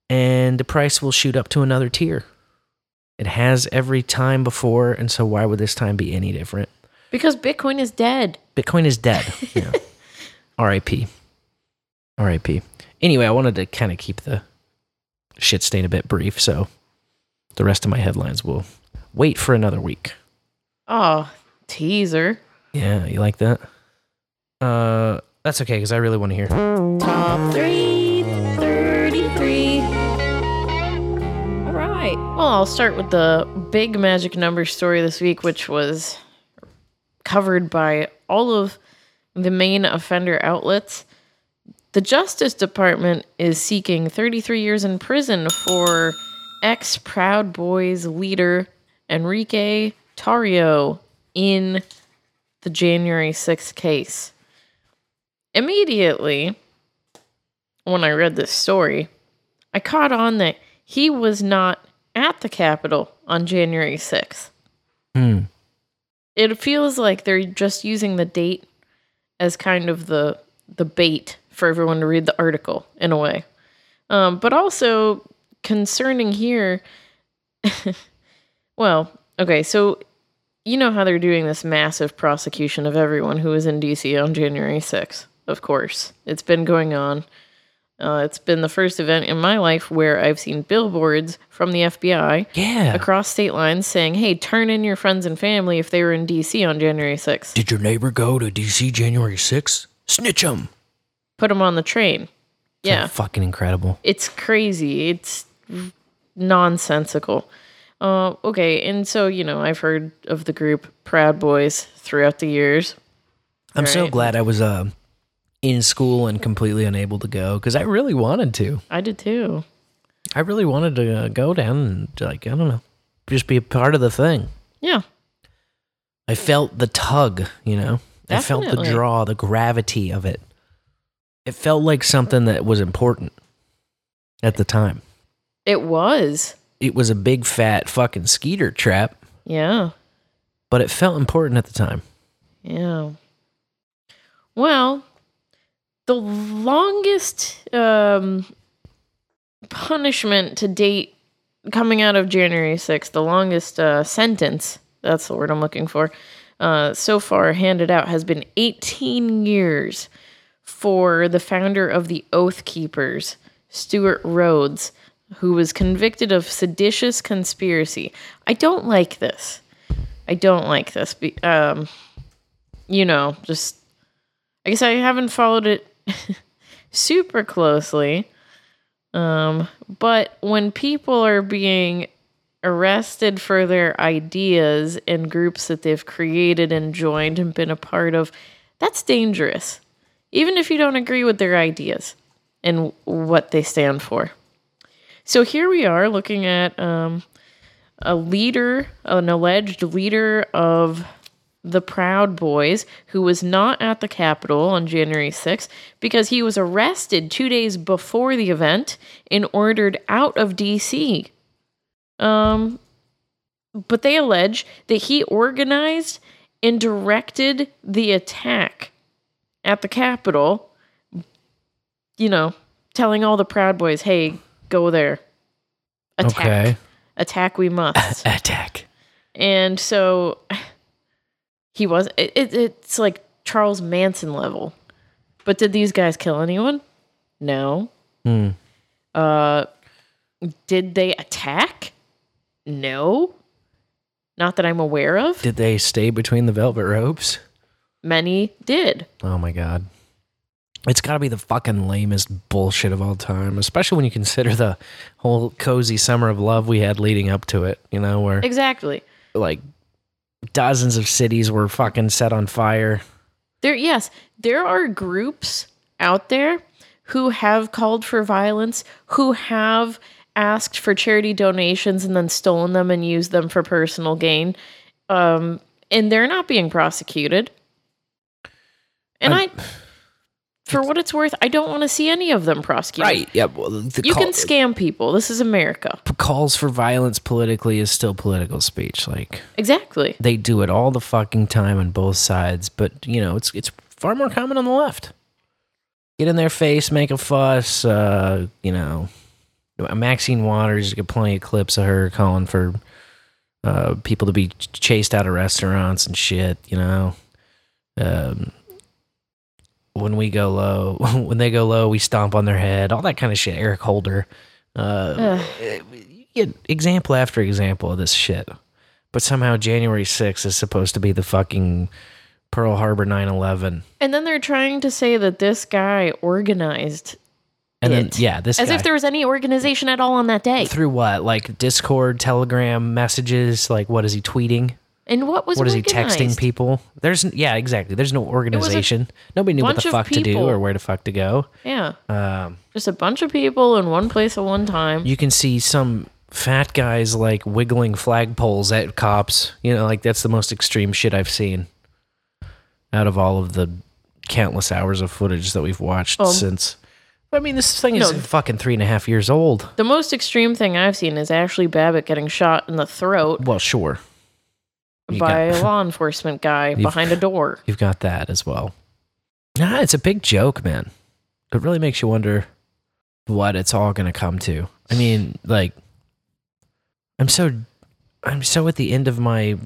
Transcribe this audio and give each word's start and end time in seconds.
and 0.09 0.59
the 0.61 0.65
price 0.65 1.03
will 1.03 1.11
shoot 1.11 1.35
up 1.35 1.49
to 1.49 1.63
another 1.63 1.89
tier. 1.89 2.25
It 3.19 3.27
has 3.27 3.67
every 3.73 4.03
time 4.03 4.45
before, 4.45 4.93
and 4.93 5.11
so 5.11 5.25
why 5.27 5.45
would 5.45 5.59
this 5.59 5.75
time 5.75 5.97
be 5.97 6.15
any 6.15 6.31
different? 6.31 6.69
Because 7.11 7.35
Bitcoin 7.35 7.81
is 7.81 7.91
dead. 7.91 8.39
Bitcoin 8.55 8.85
is 8.85 8.97
dead. 8.97 9.27
Yeah. 9.55 9.73
R.I.P. 10.59 11.09
R.I.P. 12.17 12.63
Anyway, 13.03 13.27
I 13.27 13.31
wanted 13.31 13.57
to 13.57 13.67
kind 13.67 13.91
of 13.91 13.99
keep 13.99 14.21
the 14.21 14.43
shit 15.39 15.63
stain 15.63 15.85
a 15.85 15.89
bit 15.89 16.07
brief, 16.09 16.41
so 16.41 16.69
the 17.57 17.65
rest 17.65 17.85
of 17.85 17.91
my 17.91 17.99
headlines 17.99 18.45
will 18.45 18.65
wait 19.13 19.37
for 19.37 19.55
another 19.55 19.81
week. 19.81 20.13
Oh, 20.87 21.31
teaser. 21.67 22.39
Yeah, 22.73 23.05
you 23.07 23.19
like 23.19 23.39
that? 23.39 23.61
Uh, 24.61 25.21
that's 25.43 25.61
okay 25.61 25.77
because 25.77 25.93
I 25.93 25.99
really 25.99 26.17
want 26.17 26.31
to 26.31 26.37
hear. 26.37 26.49
Top 26.99 27.53
three, 27.53 28.23
33. 28.57 29.81
All 31.67 31.73
right. 31.73 32.17
Well, 32.17 32.49
I'll 32.49 32.67
start 32.67 32.97
with 32.97 33.11
the 33.11 33.47
big 33.71 33.99
magic 33.99 34.37
number 34.37 34.65
story 34.65 35.03
this 35.03 35.21
week, 35.21 35.43
which 35.43 35.69
was 35.69 36.19
covered 37.25 37.69
by 37.69 38.09
all 38.29 38.53
of 38.53 38.79
the 39.35 39.51
main 39.51 39.85
offender 39.85 40.41
outlets. 40.43 41.05
The 41.93 42.01
Justice 42.01 42.55
Department 42.55 43.27
is 43.39 43.61
seeking 43.61 44.09
33 44.09 44.63
years 44.63 44.85
in 44.85 44.99
prison 44.99 45.49
for 45.51 46.13
ex 46.63 46.97
Proud 46.99 47.53
Boys 47.53 48.07
leader 48.07 48.67
Enrique 49.11 49.93
Tarrio 50.17 50.99
in 51.35 51.83
the 52.63 52.71
January 52.71 53.33
6th 53.33 53.75
case. 53.75 54.33
Immediately, 55.57 56.55
when 57.85 58.05
I 58.05 58.11
read 58.11 58.37
this 58.37 58.51
story, 58.51 59.09
I 59.73 59.81
caught 59.81 60.13
on 60.13 60.37
that 60.37 60.57
he 60.85 61.09
was 61.09 61.43
not 61.43 61.83
at 62.15 62.41
the 62.43 62.49
Capitol 62.51 63.11
on 63.27 63.47
January 63.47 63.97
6th. 63.97 64.51
Hmm. 65.15 65.39
It 66.37 66.59
feels 66.59 66.99
like 66.99 67.25
they're 67.25 67.43
just 67.43 67.85
using 67.85 68.17
the 68.17 68.27
date 68.27 68.65
as 69.41 69.57
kind 69.57 69.89
of 69.89 70.07
the 70.07 70.39
the 70.69 70.85
bait 70.85 71.39
for 71.49 71.69
everyone 71.69 72.01
to 72.01 72.07
read 72.07 72.27
the 72.27 72.39
article 72.39 72.87
in 72.97 73.13
a 73.13 73.17
way. 73.17 73.45
Um, 74.11 74.39
but 74.39 74.53
also 74.53 75.27
concerning 75.63 76.33
here, 76.33 76.83
well, 78.77 79.11
okay, 79.39 79.63
so 79.63 80.01
you 80.67 80.77
know 80.77 80.91
how 80.93 81.05
they're 81.05 81.19
doing 81.19 81.47
this 81.47 81.65
massive 81.65 82.15
prosecution 82.15 82.85
of 82.87 82.95
everyone 82.95 83.39
who 83.39 83.51
was 83.51 83.65
in 83.65 83.81
DC 83.81 84.23
on 84.23 84.35
January 84.35 84.81
6th, 84.81 85.27
of 85.47 85.63
course. 85.63 86.13
It's 86.25 86.43
been 86.43 86.65
going 86.65 86.95
on. 86.95 87.25
Uh, 87.99 88.23
it's 88.27 88.39
been 88.39 88.61
the 88.61 88.69
first 88.69 89.01
event 89.01 89.25
in 89.25 89.39
my 89.41 89.57
life 89.59 89.91
where 89.91 90.23
I've 90.23 90.39
seen 90.39 90.61
billboards 90.63 91.39
from 91.49 91.73
the 91.73 91.81
FBI 91.81 92.45
Yeah. 92.53 92.93
across 92.95 93.29
state 93.29 93.55
lines 93.55 93.87
saying, 93.87 94.17
hey, 94.17 94.35
turn 94.35 94.69
in 94.69 94.85
your 94.85 94.97
friends 94.97 95.25
and 95.25 95.39
family 95.39 95.79
if 95.79 95.89
they 95.89 96.03
were 96.03 96.13
in 96.13 96.27
DC 96.27 96.69
on 96.69 96.79
January 96.79 97.17
6th. 97.17 97.55
Did 97.55 97.71
your 97.71 97.81
neighbor 97.81 98.11
go 98.11 98.39
to 98.39 98.51
DC 98.51 98.93
January 98.93 99.37
6th? 99.37 99.87
Snitch 100.07 100.43
him. 100.43 100.69
Put 101.39 101.49
them 101.49 101.63
on 101.63 101.75
the 101.75 101.83
train. 101.83 102.29
Yeah. 102.83 103.07
Fucking 103.07 103.43
incredible. 103.43 103.99
It's 104.03 104.29
crazy. 104.29 105.09
It's 105.09 105.47
nonsensical. 106.35 107.49
Uh, 108.01 108.35
okay, 108.45 108.83
and 108.83 109.09
so 109.09 109.27
you 109.27 109.43
know, 109.43 109.61
I've 109.63 109.79
heard 109.79 110.13
of 110.27 110.45
the 110.45 110.53
group 110.53 110.87
Proud 111.05 111.39
Boys 111.39 111.85
throughout 111.97 112.39
the 112.41 112.47
years. 112.47 112.95
I'm 113.75 113.87
so 113.87 114.09
glad 114.09 114.37
I 114.37 114.43
was 114.43 114.61
uh, 114.61 114.87
in 115.71 115.83
school 115.83 116.27
and 116.27 116.41
completely 116.43 116.85
unable 116.85 117.19
to 117.19 117.29
go 117.29 117.59
because 117.59 117.77
I 117.77 117.83
really 117.83 118.15
wanted 118.15 118.55
to. 118.55 118.81
I 118.91 119.01
did 119.01 119.19
too. 119.19 119.65
I 120.35 120.41
really 120.41 120.65
wanted 120.65 120.97
to 120.97 121.15
uh, 121.25 121.29
go 121.29 121.55
down 121.55 121.77
and 121.77 122.09
like 122.21 122.47
I 122.47 122.51
don't 122.51 122.69
know, 122.69 122.81
just 123.27 123.47
be 123.47 123.57
a 123.57 123.63
part 123.63 123.95
of 123.95 124.01
the 124.01 124.11
thing. 124.11 124.49
Yeah. 124.81 125.03
I 126.29 126.35
felt 126.35 126.77
the 126.79 126.89
tug, 126.89 127.47
you 127.65 127.77
know. 127.77 128.01
I 128.29 128.41
felt 128.41 128.65
the 128.65 128.83
draw, 128.83 129.25
the 129.25 129.37
gravity 129.37 130.11
of 130.11 130.25
it. 130.25 130.41
It 131.45 131.53
felt 131.55 131.85
like 131.85 132.03
something 132.03 132.47
that 132.47 132.65
was 132.65 132.81
important 132.81 133.33
at 134.43 134.57
the 134.57 134.65
time. 134.65 135.03
It 135.65 135.83
was. 135.83 136.57
It 136.81 136.95
was 136.95 137.09
a 137.09 137.15
big 137.15 137.45
fat 137.47 137.89
fucking 137.89 138.27
skeeter 138.27 138.73
trap, 138.73 139.15
Yeah. 139.45 139.91
but 140.71 140.81
it 140.81 140.91
felt 140.91 141.17
important 141.17 141.57
at 141.59 141.67
the 141.67 141.73
time. 141.73 142.03
Yeah. 142.63 143.11
Well, 144.57 145.05
the 146.07 146.15
longest 146.15 147.73
um, 147.75 148.47
punishment 149.69 150.59
to 150.59 150.69
date 150.69 151.15
coming 151.73 152.01
out 152.01 152.17
of 152.17 152.29
January 152.29 152.77
6th, 152.77 153.11
the 153.11 153.23
longest 153.23 153.81
uh, 153.81 154.05
sentence, 154.05 154.79
that's 155.03 155.29
the 155.29 155.35
word 155.35 155.51
I'm 155.51 155.61
looking 155.61 155.87
for, 155.87 156.13
uh, 156.61 156.95
so 156.95 157.21
far 157.21 157.53
handed 157.53 157.91
out 157.91 158.09
has 158.09 158.25
been 158.25 158.45
18 158.57 159.45
years 159.45 160.09
for 160.63 161.29
the 161.29 161.41
founder 161.41 161.89
of 161.89 162.09
the 162.09 162.25
Oath 162.33 162.65
Keepers, 162.65 163.37
Stewart 163.69 164.21
Rhodes, 164.25 164.93
who 165.37 165.53
was 165.53 165.73
convicted 165.73 166.33
of 166.33 166.49
seditious 166.49 167.21
conspiracy. 167.21 168.13
I 168.47 168.53
don't 168.53 168.87
like 168.87 169.19
this. 169.19 169.61
I 170.29 170.35
don't 170.35 170.67
like 170.67 170.93
this. 170.93 171.15
Be- 171.15 171.37
um, 171.43 171.89
you 172.89 173.05
know, 173.05 173.37
just 173.43 173.77
I 174.65 174.71
guess 174.71 174.83
I 174.83 174.91
haven't 174.93 175.29
followed 175.29 175.67
it 175.67 175.87
super 176.91 177.45
closely. 177.45 178.29
Um, 179.15 179.69
but 179.99 180.37
when 180.41 180.73
people 180.73 181.25
are 181.25 181.43
being 181.43 182.09
arrested 182.63 183.41
for 183.41 183.67
their 183.67 183.99
ideas 184.01 184.97
in 185.07 185.29
groups 185.29 185.69
that 185.69 185.83
they've 185.83 186.05
created 186.05 186.73
and 186.73 186.95
joined 186.95 187.39
and 187.39 187.55
been 187.55 187.71
a 187.71 187.77
part 187.77 188.15
of, 188.15 188.33
that's 188.79 189.03
dangerous. 189.03 189.81
Even 190.33 190.57
if 190.57 190.71
you 190.71 190.77
don't 190.77 190.97
agree 190.97 191.25
with 191.25 191.39
their 191.39 191.57
ideas 191.57 192.15
and 192.63 192.93
what 193.05 193.53
they 193.53 193.63
stand 193.63 194.03
for. 194.03 194.33
So 195.25 195.43
here 195.43 195.69
we 195.69 195.87
are 195.87 196.09
looking 196.09 196.45
at 196.45 196.79
um, 196.79 197.23
a 198.03 198.15
leader, 198.15 198.89
an 199.05 199.29
alleged 199.29 199.83
leader 199.83 200.47
of 200.53 201.07
the 201.67 201.81
Proud 201.81 202.37
Boys, 202.37 202.87
who 203.09 203.21
was 203.21 203.43
not 203.43 203.83
at 203.83 204.01
the 204.01 204.09
Capitol 204.09 204.69
on 204.69 204.87
January 204.87 205.31
6th 205.31 205.69
because 205.99 206.29
he 206.29 206.43
was 206.43 206.57
arrested 206.57 207.31
two 207.31 207.49
days 207.49 207.77
before 207.77 208.37
the 208.37 208.51
event 208.51 208.97
and 209.31 209.47
ordered 209.53 209.99
out 210.09 210.37
of 210.39 210.55
D.C. 210.55 211.27
Um, 212.21 212.79
but 213.89 214.03
they 214.03 214.17
allege 214.17 214.65
that 214.87 215.03
he 215.03 215.25
organized 215.25 216.21
and 216.63 216.81
directed 216.81 217.71
the 217.83 218.13
attack 218.13 218.93
at 219.65 219.83
the 219.83 219.89
Capitol, 219.89 220.71
you 222.17 222.29
know, 222.29 222.55
telling 222.95 223.25
all 223.25 223.37
the 223.37 223.45
Proud 223.45 223.77
Boys, 223.77 224.03
hey, 224.03 224.39
go 224.69 224.91
there. 224.91 225.19
Attack. 226.17 226.39
Okay. 226.39 226.77
Attack 227.17 227.59
we 227.59 227.69
must. 227.69 228.23
Attack. 228.27 228.87
And 229.35 229.79
so 229.79 230.39
he 231.77 231.87
was 231.87 232.09
it, 232.17 232.33
it, 232.35 232.55
it's 232.55 232.99
like 232.99 233.23
Charles 233.45 233.81
Manson 233.83 234.33
level. 234.33 234.73
But 235.45 235.59
did 235.59 235.73
these 235.73 235.93
guys 235.93 236.17
kill 236.17 236.41
anyone? 236.41 236.81
No. 237.39 237.91
Hmm. 238.25 238.51
Uh 239.15 239.67
did 240.67 240.95
they 240.95 241.13
attack? 241.13 241.93
No. 242.65 243.35
Not 244.39 244.57
that 244.57 244.67
I'm 244.67 244.81
aware 244.81 245.19
of. 245.19 245.41
Did 245.43 245.57
they 245.57 245.79
stay 245.79 246.11
between 246.11 246.47
the 246.47 246.53
velvet 246.53 246.85
ropes? 246.85 247.39
Many 248.03 248.53
did. 248.65 249.07
Oh 249.23 249.39
my 249.39 249.53
god. 249.53 249.85
It's 250.89 251.01
got 251.01 251.15
to 251.15 251.19
be 251.19 251.27
the 251.29 251.37
fucking 251.39 251.89
lamest 251.89 252.49
bullshit 252.49 252.93
of 252.93 253.03
all 253.03 253.17
time, 253.17 253.59
especially 253.59 253.97
when 253.97 254.05
you 254.05 254.11
consider 254.11 254.55
the 254.55 254.79
whole 255.17 255.51
cozy 255.59 255.97
summer 255.97 256.29
of 256.29 256.39
love 256.39 256.69
we 256.69 256.79
had 256.79 257.01
leading 257.01 257.29
up 257.29 257.45
to 257.47 257.65
it, 257.65 257.81
you 257.91 257.99
know, 257.99 258.21
where 258.21 258.39
Exactly. 258.39 259.03
like 259.35 259.59
dozens 260.53 260.97
of 260.97 261.09
cities 261.09 261.51
were 261.51 261.69
fucking 261.69 262.11
set 262.11 262.33
on 262.33 262.47
fire. 262.47 263.01
There 263.63 263.75
yes, 263.75 264.11
there 264.39 264.65
are 264.65 264.89
groups 264.89 265.67
out 266.01 266.29
there 266.29 266.61
who 267.05 267.31
have 267.31 267.73
called 267.73 268.05
for 268.05 268.23
violence, 268.23 268.85
who 269.07 269.33
have 269.33 269.99
asked 270.35 270.79
for 270.79 270.95
charity 270.95 271.33
donations 271.33 272.05
and 272.05 272.15
then 272.15 272.29
stolen 272.29 272.73
them 272.73 272.91
and 272.91 273.07
used 273.07 273.31
them 273.31 273.49
for 273.49 273.63
personal 273.63 274.17
gain. 274.17 274.55
Um 275.09 275.61
and 275.91 276.11
they're 276.11 276.27
not 276.27 276.49
being 276.49 276.69
prosecuted. 276.69 277.51
And 279.21 279.35
i 279.35 279.49
for 280.67 280.83
what 280.83 280.99
it's 280.99 281.15
worth, 281.15 281.33
I 281.41 281.49
don't 281.49 281.69
want 281.71 281.83
to 281.83 281.89
see 281.89 282.09
any 282.11 282.33
of 282.33 282.45
them 282.45 282.61
prosecuted. 282.61 283.07
Right. 283.07 283.29
Yeah. 283.33 283.45
Well, 283.47 283.71
the 283.71 284.03
You 284.05 284.13
call- 284.13 284.25
can 284.25 284.33
scam 284.33 284.75
people. 284.77 285.13
This 285.13 285.31
is 285.31 285.41
America. 285.41 285.99
calls 286.19 286.57
for 286.57 286.69
violence 286.69 287.19
politically 287.21 287.79
is 287.79 287.91
still 287.91 288.15
political 288.15 288.61
speech. 288.61 289.07
Like 289.07 289.41
Exactly. 289.57 290.17
they 290.21 290.37
do 290.37 290.63
it 290.63 290.69
all 290.71 290.91
the 290.91 291.01
fucking 291.01 291.47
time 291.47 291.79
on 291.79 291.91
both 291.93 292.17
sides, 292.17 292.69
but 292.69 292.93
you 293.07 293.21
know, 293.21 293.37
it's 293.37 293.53
it's 293.55 293.71
far 293.91 294.15
more 294.17 294.29
common 294.29 294.59
on 294.59 294.65
the 294.65 294.71
left. 294.73 295.13
Get 296.19 296.29
in 296.29 296.37
their 296.37 296.51
face, 296.51 296.91
make 296.91 297.11
a 297.11 297.19
fuss, 297.19 297.85
uh, 297.85 298.47
you 298.63 298.73
know. 298.73 299.09
Maxine 299.95 300.43
Waters, 300.45 300.89
you 300.91 300.97
get 300.97 301.07
plenty 301.07 301.37
of 301.37 301.43
clips 301.43 301.77
of 301.77 301.85
her 301.85 302.09
calling 302.09 302.47
for 302.47 302.75
uh, 303.63 303.95
people 304.05 304.25
to 304.27 304.33
be 304.33 304.49
chased 304.73 305.15
out 305.15 305.27
of 305.27 305.35
restaurants 305.35 306.07
and 306.07 306.17
shit, 306.17 306.57
you 306.69 306.79
know. 306.79 307.15
Um, 308.01 308.53
when 309.97 310.17
we 310.17 310.31
go 310.31 310.51
low, 310.51 310.97
when 311.15 311.39
they 311.39 311.51
go 311.51 311.67
low, 311.67 311.89
we 311.89 311.99
stomp 311.99 312.35
on 312.35 312.45
their 312.45 312.59
head, 312.59 312.93
all 312.93 313.03
that 313.03 313.17
kind 313.17 313.33
of 313.33 313.39
shit. 313.39 313.57
Eric 313.57 313.81
Holder. 313.81 314.27
Uh, 314.75 315.43
you 315.61 316.25
get 316.35 316.55
example 316.69 317.15
after 317.15 317.41
example 317.41 317.93
of 317.93 317.99
this 317.99 318.13
shit. 318.13 318.49
But 319.13 319.23
somehow 319.23 319.57
January 319.57 320.05
6th 320.05 320.45
is 320.45 320.57
supposed 320.57 320.93
to 320.95 321.01
be 321.01 321.13
the 321.13 321.23
fucking 321.23 321.89
Pearl 322.51 322.77
Harbor 322.77 323.07
9 323.07 323.29
11. 323.29 323.83
And 324.01 324.13
then 324.13 324.25
they're 324.25 324.39
trying 324.39 324.83
to 324.83 324.91
say 324.91 325.17
that 325.17 325.39
this 325.39 325.65
guy 325.65 326.13
organized 326.21 327.17
And 327.81 327.93
then, 327.93 328.11
yeah, 328.17 328.41
this 328.43 328.59
as 328.59 328.69
guy. 328.69 328.75
if 328.75 328.83
there 328.83 328.93
was 328.93 329.05
any 329.05 329.25
organization 329.25 329.89
at 329.89 330.01
all 330.01 330.15
on 330.15 330.27
that 330.27 330.43
day. 330.43 330.67
Through 330.67 330.91
what? 330.91 331.23
Like 331.23 331.57
Discord, 331.57 332.21
Telegram 332.21 332.93
messages? 332.93 333.71
Like, 333.71 333.89
what 333.89 334.05
is 334.05 334.13
he 334.13 334.21
tweeting? 334.21 334.75
And 335.09 335.29
what 335.29 335.47
was 335.47 335.57
what 335.59 335.69
is 335.69 335.73
he 335.75 335.83
texting 335.83 336.37
people? 336.37 336.81
There's, 337.01 337.23
yeah, 337.25 337.55
exactly. 337.55 337.95
There's 337.95 338.13
no 338.13 338.25
organization. 338.25 339.09
Nobody 339.37 339.55
knew 339.55 339.63
what 339.63 339.77
the 339.77 339.83
fuck 339.91 340.09
to 340.09 340.21
do 340.21 340.39
or 340.39 340.59
where 340.59 340.73
the 340.73 340.81
fuck 340.81 341.05
to 341.05 341.13
go. 341.13 341.47
Yeah, 341.65 341.93
Um, 342.09 342.59
just 342.73 342.89
a 342.89 342.93
bunch 342.93 343.23
of 343.23 343.31
people 343.31 343.77
in 343.77 343.89
one 343.89 344.09
place 344.09 344.37
at 344.37 344.43
one 344.45 344.67
time. 344.67 345.07
you 345.07 345.17
can 345.17 345.31
see 345.31 345.61
some 345.61 346.09
fat 346.31 346.73
guys 346.75 347.15
like 347.15 347.47
wiggling 347.47 347.93
flagpoles 347.95 348.77
at 348.77 348.97
cops. 348.97 349.53
You 349.63 349.75
know, 349.75 349.85
like 349.87 350.03
that's 350.03 350.23
the 350.25 350.29
most 350.29 350.51
extreme 350.51 350.93
shit 350.93 351.15
I've 351.15 351.31
seen 351.31 351.69
out 352.93 353.07
of 353.07 353.17
all 353.17 353.39
of 353.39 353.53
the 353.53 353.71
countless 354.29 354.73
hours 354.73 355.01
of 355.01 355.11
footage 355.13 355.53
that 355.53 355.63
we've 355.63 355.79
watched 355.81 356.21
Um, 356.21 356.27
since. 356.27 356.77
I 357.33 357.39
mean, 357.39 357.55
this 357.55 357.81
thing 357.81 357.97
is 357.97 358.11
no. 358.13 358.19
fucking 358.19 358.59
three 358.59 358.73
and 358.75 358.83
a 358.83 358.87
half 358.87 359.07
years 359.09 359.29
old. 359.31 359.69
The 359.77 359.85
most 359.85 360.13
extreme 360.13 360.55
thing 360.55 360.77
I've 360.77 360.97
seen 360.97 361.17
is 361.17 361.29
Ashli 361.31 361.71
Babbitt 361.71 362.07
getting 362.07 362.27
shot 362.29 362.69
in 362.69 362.77
the 362.77 362.87
throat 362.87 363.43
Well, 363.45 363.59
sure. 363.59 363.99
You 365.11 365.19
by 365.19 365.49
got- 365.51 365.61
a 365.61 365.63
law 365.65 365.81
enforcement 365.83 366.43
guy 366.43 366.75
behind 366.75 367.13
a 367.13 367.17
door. 367.17 367.59
You've 367.67 367.79
got 367.79 368.01
that 368.01 368.29
as 368.31 368.45
well. 368.45 368.75
Nah, 369.59 369.81
it's 369.81 369.95
a 369.95 369.99
big 369.99 370.23
joke, 370.23 370.65
man. 370.65 370.91
It 371.53 371.63
really 371.63 371.79
makes 371.79 372.03
you 372.03 372.09
wonder 372.09 372.47
what 373.27 373.57
it's 373.57 373.73
all 373.73 373.93
going 373.93 374.13
to 374.13 374.19
come 374.19 374.39
to. 374.41 374.69
I 374.91 374.95
mean, 374.97 375.39
like, 375.45 375.73
I'm 377.19 377.29
so, 377.29 377.53
I'm 378.23 378.43
so 378.43 378.69
at 378.69 378.77
the 378.77 378.93
end 378.93 379.09
of 379.09 379.19
my 379.19 379.59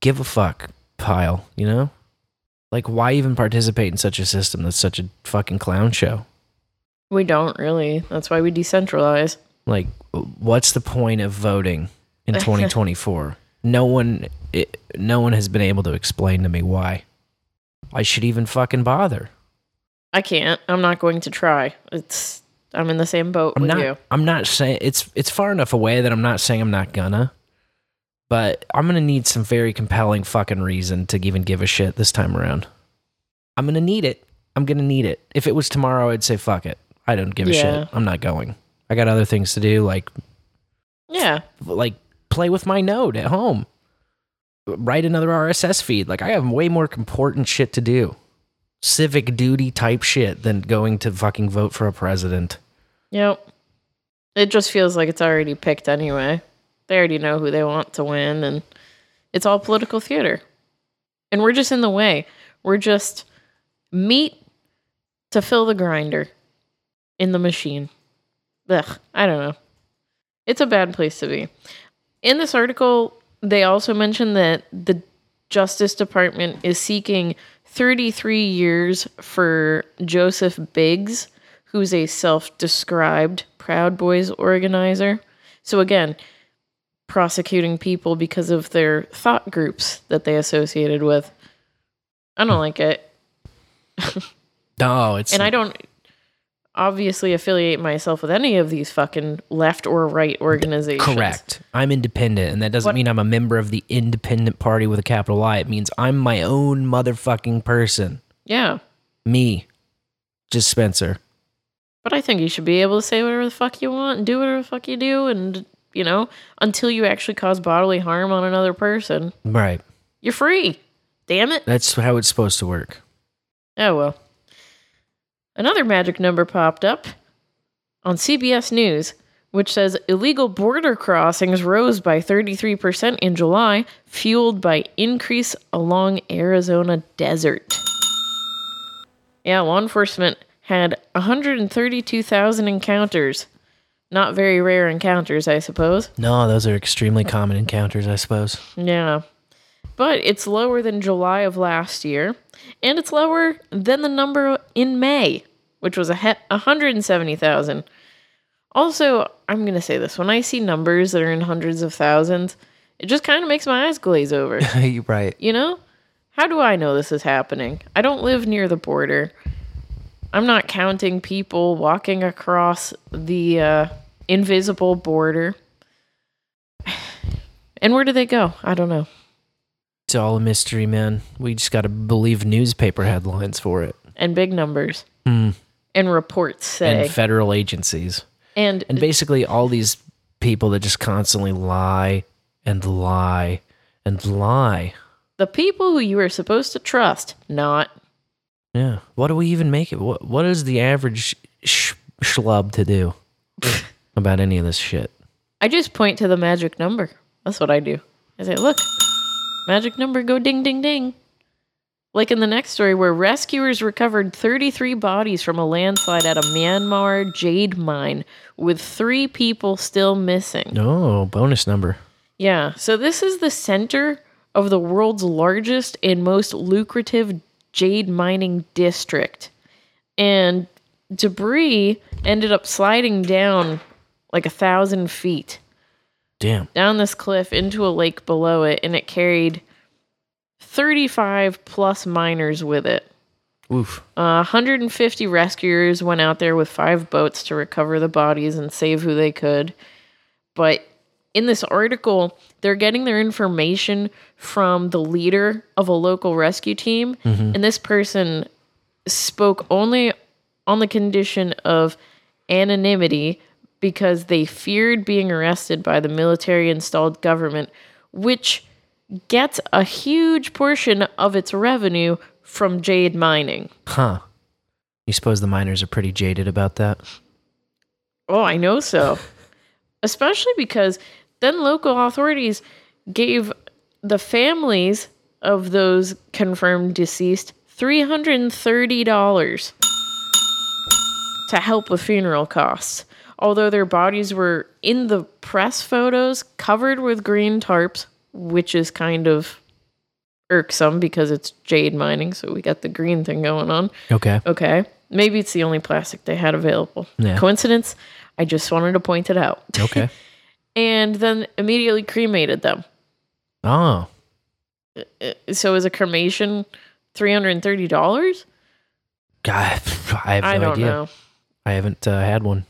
give 0.00 0.20
a 0.20 0.24
fuck 0.24 0.70
pile, 0.98 1.46
you 1.56 1.66
know? 1.66 1.90
Like, 2.70 2.88
why 2.88 3.12
even 3.12 3.34
participate 3.36 3.90
in 3.92 3.96
such 3.96 4.18
a 4.18 4.26
system 4.26 4.62
that's 4.62 4.76
such 4.76 4.98
a 4.98 5.08
fucking 5.24 5.58
clown 5.58 5.92
show? 5.92 6.26
We 7.10 7.24
don't 7.24 7.58
really. 7.58 8.00
That's 8.08 8.28
why 8.30 8.40
we 8.40 8.50
decentralize. 8.52 9.36
Like, 9.66 9.86
what's 10.12 10.72
the 10.72 10.80
point 10.80 11.20
of 11.20 11.32
voting 11.32 11.88
in 12.26 12.34
2024? 12.38 13.36
no 13.62 13.84
one, 13.84 14.26
it, 14.56 14.78
no 14.96 15.20
one 15.20 15.32
has 15.34 15.48
been 15.48 15.62
able 15.62 15.82
to 15.84 15.92
explain 15.92 16.42
to 16.42 16.48
me 16.48 16.62
why 16.62 17.04
I 17.92 18.02
should 18.02 18.24
even 18.24 18.46
fucking 18.46 18.82
bother. 18.82 19.30
I 20.12 20.22
can't. 20.22 20.60
I'm 20.68 20.80
not 20.80 20.98
going 20.98 21.20
to 21.20 21.30
try. 21.30 21.74
It's. 21.92 22.42
I'm 22.74 22.90
in 22.90 22.96
the 22.96 23.06
same 23.06 23.32
boat 23.32 23.54
I'm 23.56 23.62
with 23.62 23.70
not. 23.70 23.78
you. 23.78 23.96
I'm 24.10 24.24
not 24.24 24.46
saying 24.46 24.78
it's 24.80 25.08
it's 25.14 25.30
far 25.30 25.52
enough 25.52 25.72
away 25.72 26.00
that 26.00 26.12
I'm 26.12 26.22
not 26.22 26.40
saying 26.40 26.60
I'm 26.60 26.70
not 26.70 26.92
gonna. 26.92 27.32
But 28.28 28.64
I'm 28.74 28.86
gonna 28.86 29.00
need 29.00 29.26
some 29.26 29.44
very 29.44 29.72
compelling 29.72 30.24
fucking 30.24 30.60
reason 30.60 31.06
to 31.06 31.24
even 31.26 31.42
give 31.42 31.62
a 31.62 31.66
shit 31.66 31.96
this 31.96 32.10
time 32.12 32.36
around. 32.36 32.66
I'm 33.56 33.66
gonna 33.66 33.80
need 33.80 34.04
it. 34.04 34.24
I'm 34.56 34.64
gonna 34.64 34.82
need 34.82 35.04
it. 35.04 35.20
If 35.34 35.46
it 35.46 35.54
was 35.54 35.68
tomorrow, 35.68 36.10
I'd 36.10 36.24
say 36.24 36.36
fuck 36.36 36.66
it. 36.66 36.76
I 37.06 37.14
don't 37.14 37.34
give 37.34 37.48
a 37.48 37.52
Yeah. 37.54 37.62
shit. 37.84 37.88
I'm 37.92 38.04
not 38.04 38.20
going. 38.20 38.56
I 38.90 38.94
got 38.94 39.08
other 39.08 39.24
things 39.24 39.54
to 39.54 39.60
do, 39.60 39.82
like 39.84 40.10
Yeah. 41.08 41.40
like 41.64 41.94
play 42.30 42.50
with 42.50 42.66
my 42.66 42.80
node 42.80 43.16
at 43.16 43.26
home. 43.26 43.64
Write 44.66 45.04
another 45.04 45.28
RSS 45.28 45.82
feed. 45.82 46.08
Like 46.08 46.22
I 46.22 46.30
have 46.30 46.48
way 46.48 46.68
more 46.68 46.88
important 46.96 47.48
shit 47.48 47.72
to 47.74 47.80
do. 47.80 48.16
Civic 48.82 49.36
duty 49.36 49.70
type 49.70 50.02
shit 50.02 50.42
than 50.42 50.60
going 50.60 50.98
to 50.98 51.10
fucking 51.10 51.50
vote 51.50 51.72
for 51.72 51.86
a 51.86 51.92
president. 51.92 52.58
Yep. 53.10 53.46
It 54.34 54.50
just 54.50 54.70
feels 54.70 54.96
like 54.96 55.08
it's 55.08 55.22
already 55.22 55.54
picked 55.54 55.88
anyway. 55.88 56.42
They 56.88 56.98
already 56.98 57.18
know 57.18 57.38
who 57.38 57.50
they 57.50 57.64
want 57.64 57.94
to 57.94 58.04
win, 58.04 58.44
and 58.44 58.62
it's 59.32 59.46
all 59.46 59.58
political 59.58 59.98
theater. 59.98 60.40
And 61.32 61.42
we're 61.42 61.52
just 61.52 61.72
in 61.72 61.80
the 61.80 61.90
way. 61.90 62.26
We're 62.62 62.76
just 62.76 63.24
meat 63.90 64.36
to 65.30 65.42
fill 65.42 65.66
the 65.66 65.74
grinder 65.74 66.28
in 67.18 67.32
the 67.32 67.38
machine. 67.38 67.88
Ugh, 68.68 68.98
I 69.14 69.26
don't 69.26 69.40
know. 69.40 69.56
It's 70.46 70.60
a 70.60 70.66
bad 70.66 70.92
place 70.94 71.18
to 71.20 71.26
be. 71.26 71.48
In 72.22 72.38
this 72.38 72.54
article, 72.54 73.16
they 73.40 73.62
also 73.62 73.94
mentioned 73.94 74.36
that 74.36 74.64
the 74.72 75.02
Justice 75.48 75.94
Department 75.94 76.58
is 76.62 76.78
seeking 76.78 77.34
33 77.64 78.44
years 78.44 79.06
for 79.20 79.84
Joseph 80.04 80.58
Biggs, 80.72 81.28
who's 81.66 81.94
a 81.94 82.06
self 82.06 82.56
described 82.58 83.44
Proud 83.58 83.96
Boys 83.96 84.30
organizer. 84.30 85.20
So, 85.62 85.80
again, 85.80 86.16
prosecuting 87.06 87.78
people 87.78 88.16
because 88.16 88.50
of 88.50 88.70
their 88.70 89.04
thought 89.12 89.50
groups 89.50 90.00
that 90.08 90.24
they 90.24 90.36
associated 90.36 91.02
with. 91.02 91.30
I 92.36 92.44
don't 92.44 92.58
like 92.58 92.80
it. 92.80 93.10
No, 94.78 95.16
it's 95.16 95.32
and 95.32 95.42
I 95.42 95.50
don't 95.50 95.74
obviously 96.76 97.32
affiliate 97.32 97.80
myself 97.80 98.22
with 98.22 98.30
any 98.30 98.56
of 98.56 98.70
these 98.70 98.90
fucking 98.90 99.40
left 99.50 99.86
or 99.86 100.06
right 100.06 100.36
organizations. 100.40 101.02
correct. 101.02 101.60
I'm 101.74 101.90
independent, 101.90 102.52
and 102.52 102.62
that 102.62 102.72
doesn't 102.72 102.88
What- 102.88 102.94
mean 102.94 103.08
I'm 103.08 103.18
a 103.18 103.24
member 103.24 103.58
of 103.58 103.70
the 103.70 103.82
independent 103.88 104.58
party 104.58 104.86
with 104.86 104.98
a 104.98 105.02
capital 105.02 105.42
I. 105.42 105.58
It 105.58 105.68
means 105.68 105.90
I'm 105.98 106.16
my 106.18 106.42
own 106.42 106.86
motherfucking 106.86 107.64
person. 107.64 108.20
Yeah. 108.44 108.78
Me, 109.24 109.66
just 110.50 110.68
Spencer. 110.68 111.18
But 112.04 112.12
I 112.12 112.20
think 112.20 112.40
you 112.40 112.48
should 112.48 112.64
be 112.64 112.82
able 112.82 113.00
to 113.00 113.06
say 113.06 113.22
whatever 113.22 113.44
the 113.44 113.50
fuck 113.50 113.82
you 113.82 113.90
want 113.90 114.18
and 114.18 114.26
do 114.26 114.38
whatever 114.38 114.58
the 114.62 114.68
fuck 114.68 114.86
you 114.86 114.96
do 114.96 115.26
and 115.26 115.64
you 115.92 116.04
know, 116.04 116.28
until 116.60 116.90
you 116.90 117.06
actually 117.06 117.34
cause 117.34 117.58
bodily 117.58 117.98
harm 117.98 118.30
on 118.30 118.44
another 118.44 118.74
person. 118.74 119.32
Right. 119.46 119.80
You're 120.20 120.34
free. 120.34 120.78
Damn 121.26 121.50
it. 121.52 121.64
That's 121.64 121.94
how 121.94 122.18
it's 122.18 122.28
supposed 122.28 122.58
to 122.58 122.66
work. 122.66 123.00
Oh 123.78 123.96
well. 123.96 124.16
Another 125.56 125.84
magic 125.84 126.20
number 126.20 126.44
popped 126.44 126.84
up 126.84 127.06
on 128.04 128.16
CBS 128.16 128.70
News, 128.70 129.14
which 129.50 129.72
says 129.72 129.96
illegal 130.08 130.48
border 130.48 130.94
crossings 130.94 131.62
rose 131.62 132.00
by 132.00 132.20
33% 132.20 133.18
in 133.20 133.34
July, 133.34 133.86
fueled 134.04 134.60
by 134.60 134.84
increase 134.96 135.56
along 135.72 136.20
Arizona 136.30 137.02
desert. 137.16 137.74
Yeah, 139.44 139.60
law 139.60 139.78
enforcement 139.78 140.38
had 140.60 141.00
132,000 141.12 142.68
encounters. 142.68 143.46
Not 144.10 144.34
very 144.34 144.60
rare 144.60 144.88
encounters, 144.88 145.48
I 145.48 145.58
suppose. 145.58 146.10
No, 146.18 146.46
those 146.46 146.66
are 146.66 146.76
extremely 146.76 147.24
common 147.24 147.56
encounters, 147.56 148.06
I 148.06 148.16
suppose. 148.16 148.60
Yeah. 148.76 149.22
But 149.96 150.18
it's 150.18 150.46
lower 150.46 150.82
than 150.82 151.00
July 151.00 151.40
of 151.40 151.56
last 151.56 152.04
year, 152.04 152.36
and 152.82 152.98
it's 152.98 153.12
lower 153.12 153.56
than 153.70 154.02
the 154.02 154.08
number 154.08 154.58
in 154.74 155.00
May, 155.00 155.44
which 155.86 155.96
was 155.96 156.10
a 156.10 156.16
he- 156.16 156.34
170,000. 156.50 157.84
Also, 158.72 159.30
I'm 159.48 159.62
going 159.62 159.74
to 159.74 159.80
say 159.80 159.98
this 159.98 160.18
when 160.18 160.28
I 160.28 160.40
see 160.40 160.58
numbers 160.58 161.12
that 161.12 161.22
are 161.22 161.30
in 161.30 161.42
hundreds 161.42 161.80
of 161.80 161.94
thousands, 161.94 162.56
it 162.98 163.06
just 163.06 163.22
kind 163.22 163.44
of 163.44 163.48
makes 163.48 163.68
my 163.68 163.86
eyes 163.86 163.98
glaze 163.98 164.32
over. 164.32 164.58
You're 164.80 165.04
right. 165.06 165.36
You 165.38 165.52
know? 165.52 165.78
How 166.30 166.48
do 166.48 166.58
I 166.58 166.74
know 166.74 166.96
this 166.96 167.12
is 167.12 167.22
happening? 167.22 167.82
I 167.94 168.02
don't 168.02 168.24
live 168.24 168.48
near 168.48 168.66
the 168.66 168.76
border. 168.76 169.30
I'm 170.32 170.44
not 170.44 170.66
counting 170.66 171.20
people 171.20 171.76
walking 171.76 172.24
across 172.24 172.92
the 173.12 173.60
uh, 173.60 173.86
invisible 174.26 174.96
border. 174.96 175.54
And 177.82 177.92
where 177.92 178.04
do 178.04 178.12
they 178.12 178.24
go? 178.24 178.54
I 178.64 178.72
don't 178.72 178.88
know. 178.88 179.06
It's 180.06 180.14
all 180.14 180.36
a 180.36 180.40
mystery, 180.40 180.86
man. 180.86 181.20
We 181.38 181.54
just 181.54 181.70
got 181.70 181.82
to 181.82 181.90
believe 181.90 182.42
newspaper 182.42 183.04
headlines 183.04 183.60
for 183.60 183.82
it. 183.82 183.94
And 184.16 184.34
big 184.34 184.50
numbers. 184.50 185.04
Hmm. 185.26 185.50
And 185.96 186.12
reports 186.12 186.66
say. 186.66 187.02
And 187.02 187.10
federal 187.10 187.52
agencies. 187.52 188.22
And, 188.54 188.84
And 188.88 189.00
basically, 189.00 189.44
all 189.44 189.66
these 189.68 189.96
people 190.40 190.70
that 190.70 190.80
just 190.80 191.00
constantly 191.00 191.52
lie 191.52 192.22
and 192.64 192.84
lie 192.84 193.60
and 194.04 194.24
lie. 194.24 194.94
the 195.38 195.46
people 195.46 195.92
who 195.92 195.98
you 195.98 196.18
are 196.20 196.28
supposed 196.28 196.72
to 196.72 196.78
trust, 196.78 197.34
not. 197.48 197.90
Yeah. 198.74 198.98
What 199.14 199.28
do 199.28 199.36
we 199.36 199.46
even 199.48 199.70
make 199.70 199.92
it? 199.92 199.98
What 200.00 200.24
What 200.24 200.44
is 200.44 200.64
the 200.64 200.80
average 200.80 201.34
sh- 201.64 201.94
schlub 202.22 202.72
to 202.72 202.84
do 202.84 203.14
about 204.16 204.38
any 204.40 204.58
of 204.58 204.64
this 204.64 204.76
shit? 204.76 205.10
I 205.60 205.68
just 205.68 205.92
point 205.94 206.18
to 206.18 206.28
the 206.28 206.36
magic 206.36 206.78
number. 206.78 207.10
That's 207.44 207.58
what 207.58 207.70
I 207.70 207.80
do. 207.80 207.98
I 208.38 208.42
say, 208.44 208.54
look, 208.56 208.76
magic 209.68 209.98
number, 209.98 210.22
go 210.22 210.38
ding, 210.38 210.62
ding, 210.62 210.82
ding. 210.82 211.14
Like 212.16 212.30
in 212.30 212.40
the 212.40 212.46
next 212.46 212.70
story, 212.70 212.94
where 212.94 213.12
rescuers 213.12 213.82
recovered 213.82 214.32
33 214.32 214.94
bodies 214.94 215.42
from 215.42 215.58
a 215.58 215.66
landslide 215.66 216.24
at 216.24 216.38
a 216.38 216.40
Myanmar 216.40 217.30
jade 217.34 217.76
mine, 217.76 218.24
with 218.56 218.80
three 218.80 219.28
people 219.28 219.76
still 219.76 220.14
missing. 220.14 220.78
Oh, 220.78 221.26
bonus 221.26 221.66
number. 221.66 221.98
Yeah, 222.38 222.72
so 222.72 222.96
this 222.96 223.22
is 223.22 223.36
the 223.36 223.50
center 223.50 224.18
of 224.54 224.70
the 224.70 224.78
world's 224.78 225.22
largest 225.22 225.98
and 226.02 226.24
most 226.24 226.54
lucrative 226.54 227.38
jade 227.72 228.08
mining 228.08 228.64
district. 228.72 229.50
And 230.16 230.68
debris 231.14 232.00
ended 232.24 232.50
up 232.50 232.66
sliding 232.66 233.20
down 233.20 233.78
like 234.32 234.46
a 234.46 234.50
thousand 234.50 235.10
feet 235.10 235.58
Damn. 236.38 236.68
down 236.74 236.96
this 236.96 237.14
cliff 237.14 237.52
into 237.52 237.86
a 237.86 237.92
lake 237.92 238.24
below 238.24 238.62
it, 238.62 238.80
and 238.82 238.96
it 238.96 239.06
carried 239.06 239.60
35 240.76 241.64
plus 241.64 242.04
miners 242.04 242.62
with 242.62 242.86
it. 242.86 243.10
Oof. 243.72 244.02
Uh, 244.16 244.44
150 244.44 245.26
rescuers 245.26 246.02
went 246.02 246.20
out 246.20 246.38
there 246.38 246.54
with 246.54 246.68
five 246.68 247.08
boats 247.10 247.42
to 247.44 247.54
recover 247.54 247.98
the 247.98 248.08
bodies 248.08 248.56
and 248.56 248.70
save 248.70 249.00
who 249.02 249.14
they 249.14 249.32
could. 249.32 249.72
But 250.54 250.86
in 251.34 251.46
this 251.46 251.64
article, 251.64 252.38
they're 252.60 252.74
getting 252.74 253.04
their 253.04 253.20
information 253.20 254.10
from 254.36 254.90
the 254.90 255.00
leader 255.00 255.64
of 255.76 255.88
a 255.88 255.92
local 255.92 256.36
rescue 256.36 256.74
team. 256.74 257.16
Mhm. 257.24 257.54
And 257.54 257.64
this 257.64 257.78
person 257.78 258.46
spoke 259.08 259.66
only 259.70 260.12
on 260.66 260.78
the 260.78 260.86
condition 260.86 261.52
of 261.64 261.96
anonymity 262.50 263.40
because 263.80 264.24
they 264.26 264.44
feared 264.44 265.04
being 265.04 265.32
arrested 265.32 265.82
by 265.82 266.00
the 266.00 266.08
military 266.08 266.70
installed 266.70 267.20
government, 267.22 267.70
which 268.12 268.64
gets 269.28 269.60
a 269.72 269.82
huge 269.82 270.52
portion 270.52 271.02
of 271.18 271.36
its 271.36 271.54
revenue 271.54 272.16
from 272.42 272.80
jade 272.80 273.14
mining. 273.14 273.68
Huh. 273.86 274.20
You 275.06 275.12
suppose 275.12 275.40
the 275.40 275.46
miners 275.46 275.82
are 275.82 275.86
pretty 275.86 276.12
jaded 276.12 276.48
about 276.48 276.76
that? 276.76 277.00
Oh, 278.28 278.42
I 278.42 278.56
know 278.56 278.80
so. 278.80 279.18
Especially 280.02 280.52
because 280.56 280.98
then 281.40 281.60
local 281.60 282.06
authorities 282.06 282.62
gave 283.12 283.52
the 284.02 284.18
families 284.18 285.08
of 285.42 285.70
those 285.70 286.16
confirmed 286.32 286.94
deceased 286.94 287.52
$330 287.76 289.72
to 291.50 291.56
help 291.56 291.90
with 291.90 292.02
funeral 292.02 292.46
costs. 292.46 293.04
Although 293.38 293.70
their 293.70 293.84
bodies 293.84 294.32
were 294.32 294.68
in 294.82 295.08
the 295.08 295.24
press 295.24 295.82
photos 295.82 296.42
covered 296.42 297.00
with 297.00 297.22
green 297.22 297.60
tarps, 297.60 298.06
which 298.36 298.74
is 298.74 298.90
kind 298.90 299.26
of 299.26 299.60
irksome 300.50 301.00
because 301.00 301.30
it's 301.30 301.50
jade 301.64 301.94
mining, 301.94 302.32
so 302.32 302.52
we 302.52 302.62
got 302.62 302.82
the 302.82 302.88
green 302.88 303.24
thing 303.24 303.42
going 303.42 303.70
on. 303.70 303.90
Okay. 304.10 304.40
Okay. 304.46 304.84
Maybe 305.10 305.38
it's 305.38 305.52
the 305.52 305.62
only 305.64 305.78
plastic 305.78 306.24
they 306.24 306.36
had 306.36 306.54
available. 306.54 307.06
Yeah. 307.18 307.38
Coincidence? 307.38 307.96
I 308.38 308.44
just 308.44 308.70
wanted 308.70 308.92
to 308.92 309.00
point 309.00 309.30
it 309.30 309.36
out. 309.36 309.62
Okay. 309.78 310.08
and 310.76 311.14
then 311.16 311.46
immediately 311.58 312.02
cremated 312.02 312.62
them. 312.62 312.84
oh. 313.64 314.08
Uh, 315.20 315.32
So 315.52 315.74
is 315.74 315.84
a 315.84 315.90
cremation 315.90 316.64
$330? 317.14 318.44
God, 319.42 319.54
I 320.24 320.34
have 320.34 320.44
no 320.44 320.48
I 320.48 320.58
don't 320.58 320.72
idea. 320.72 320.86
know. 320.86 321.08
I 321.64 321.72
haven't 321.72 322.06
uh, 322.06 322.18
had 322.20 322.42
one. 322.42 322.64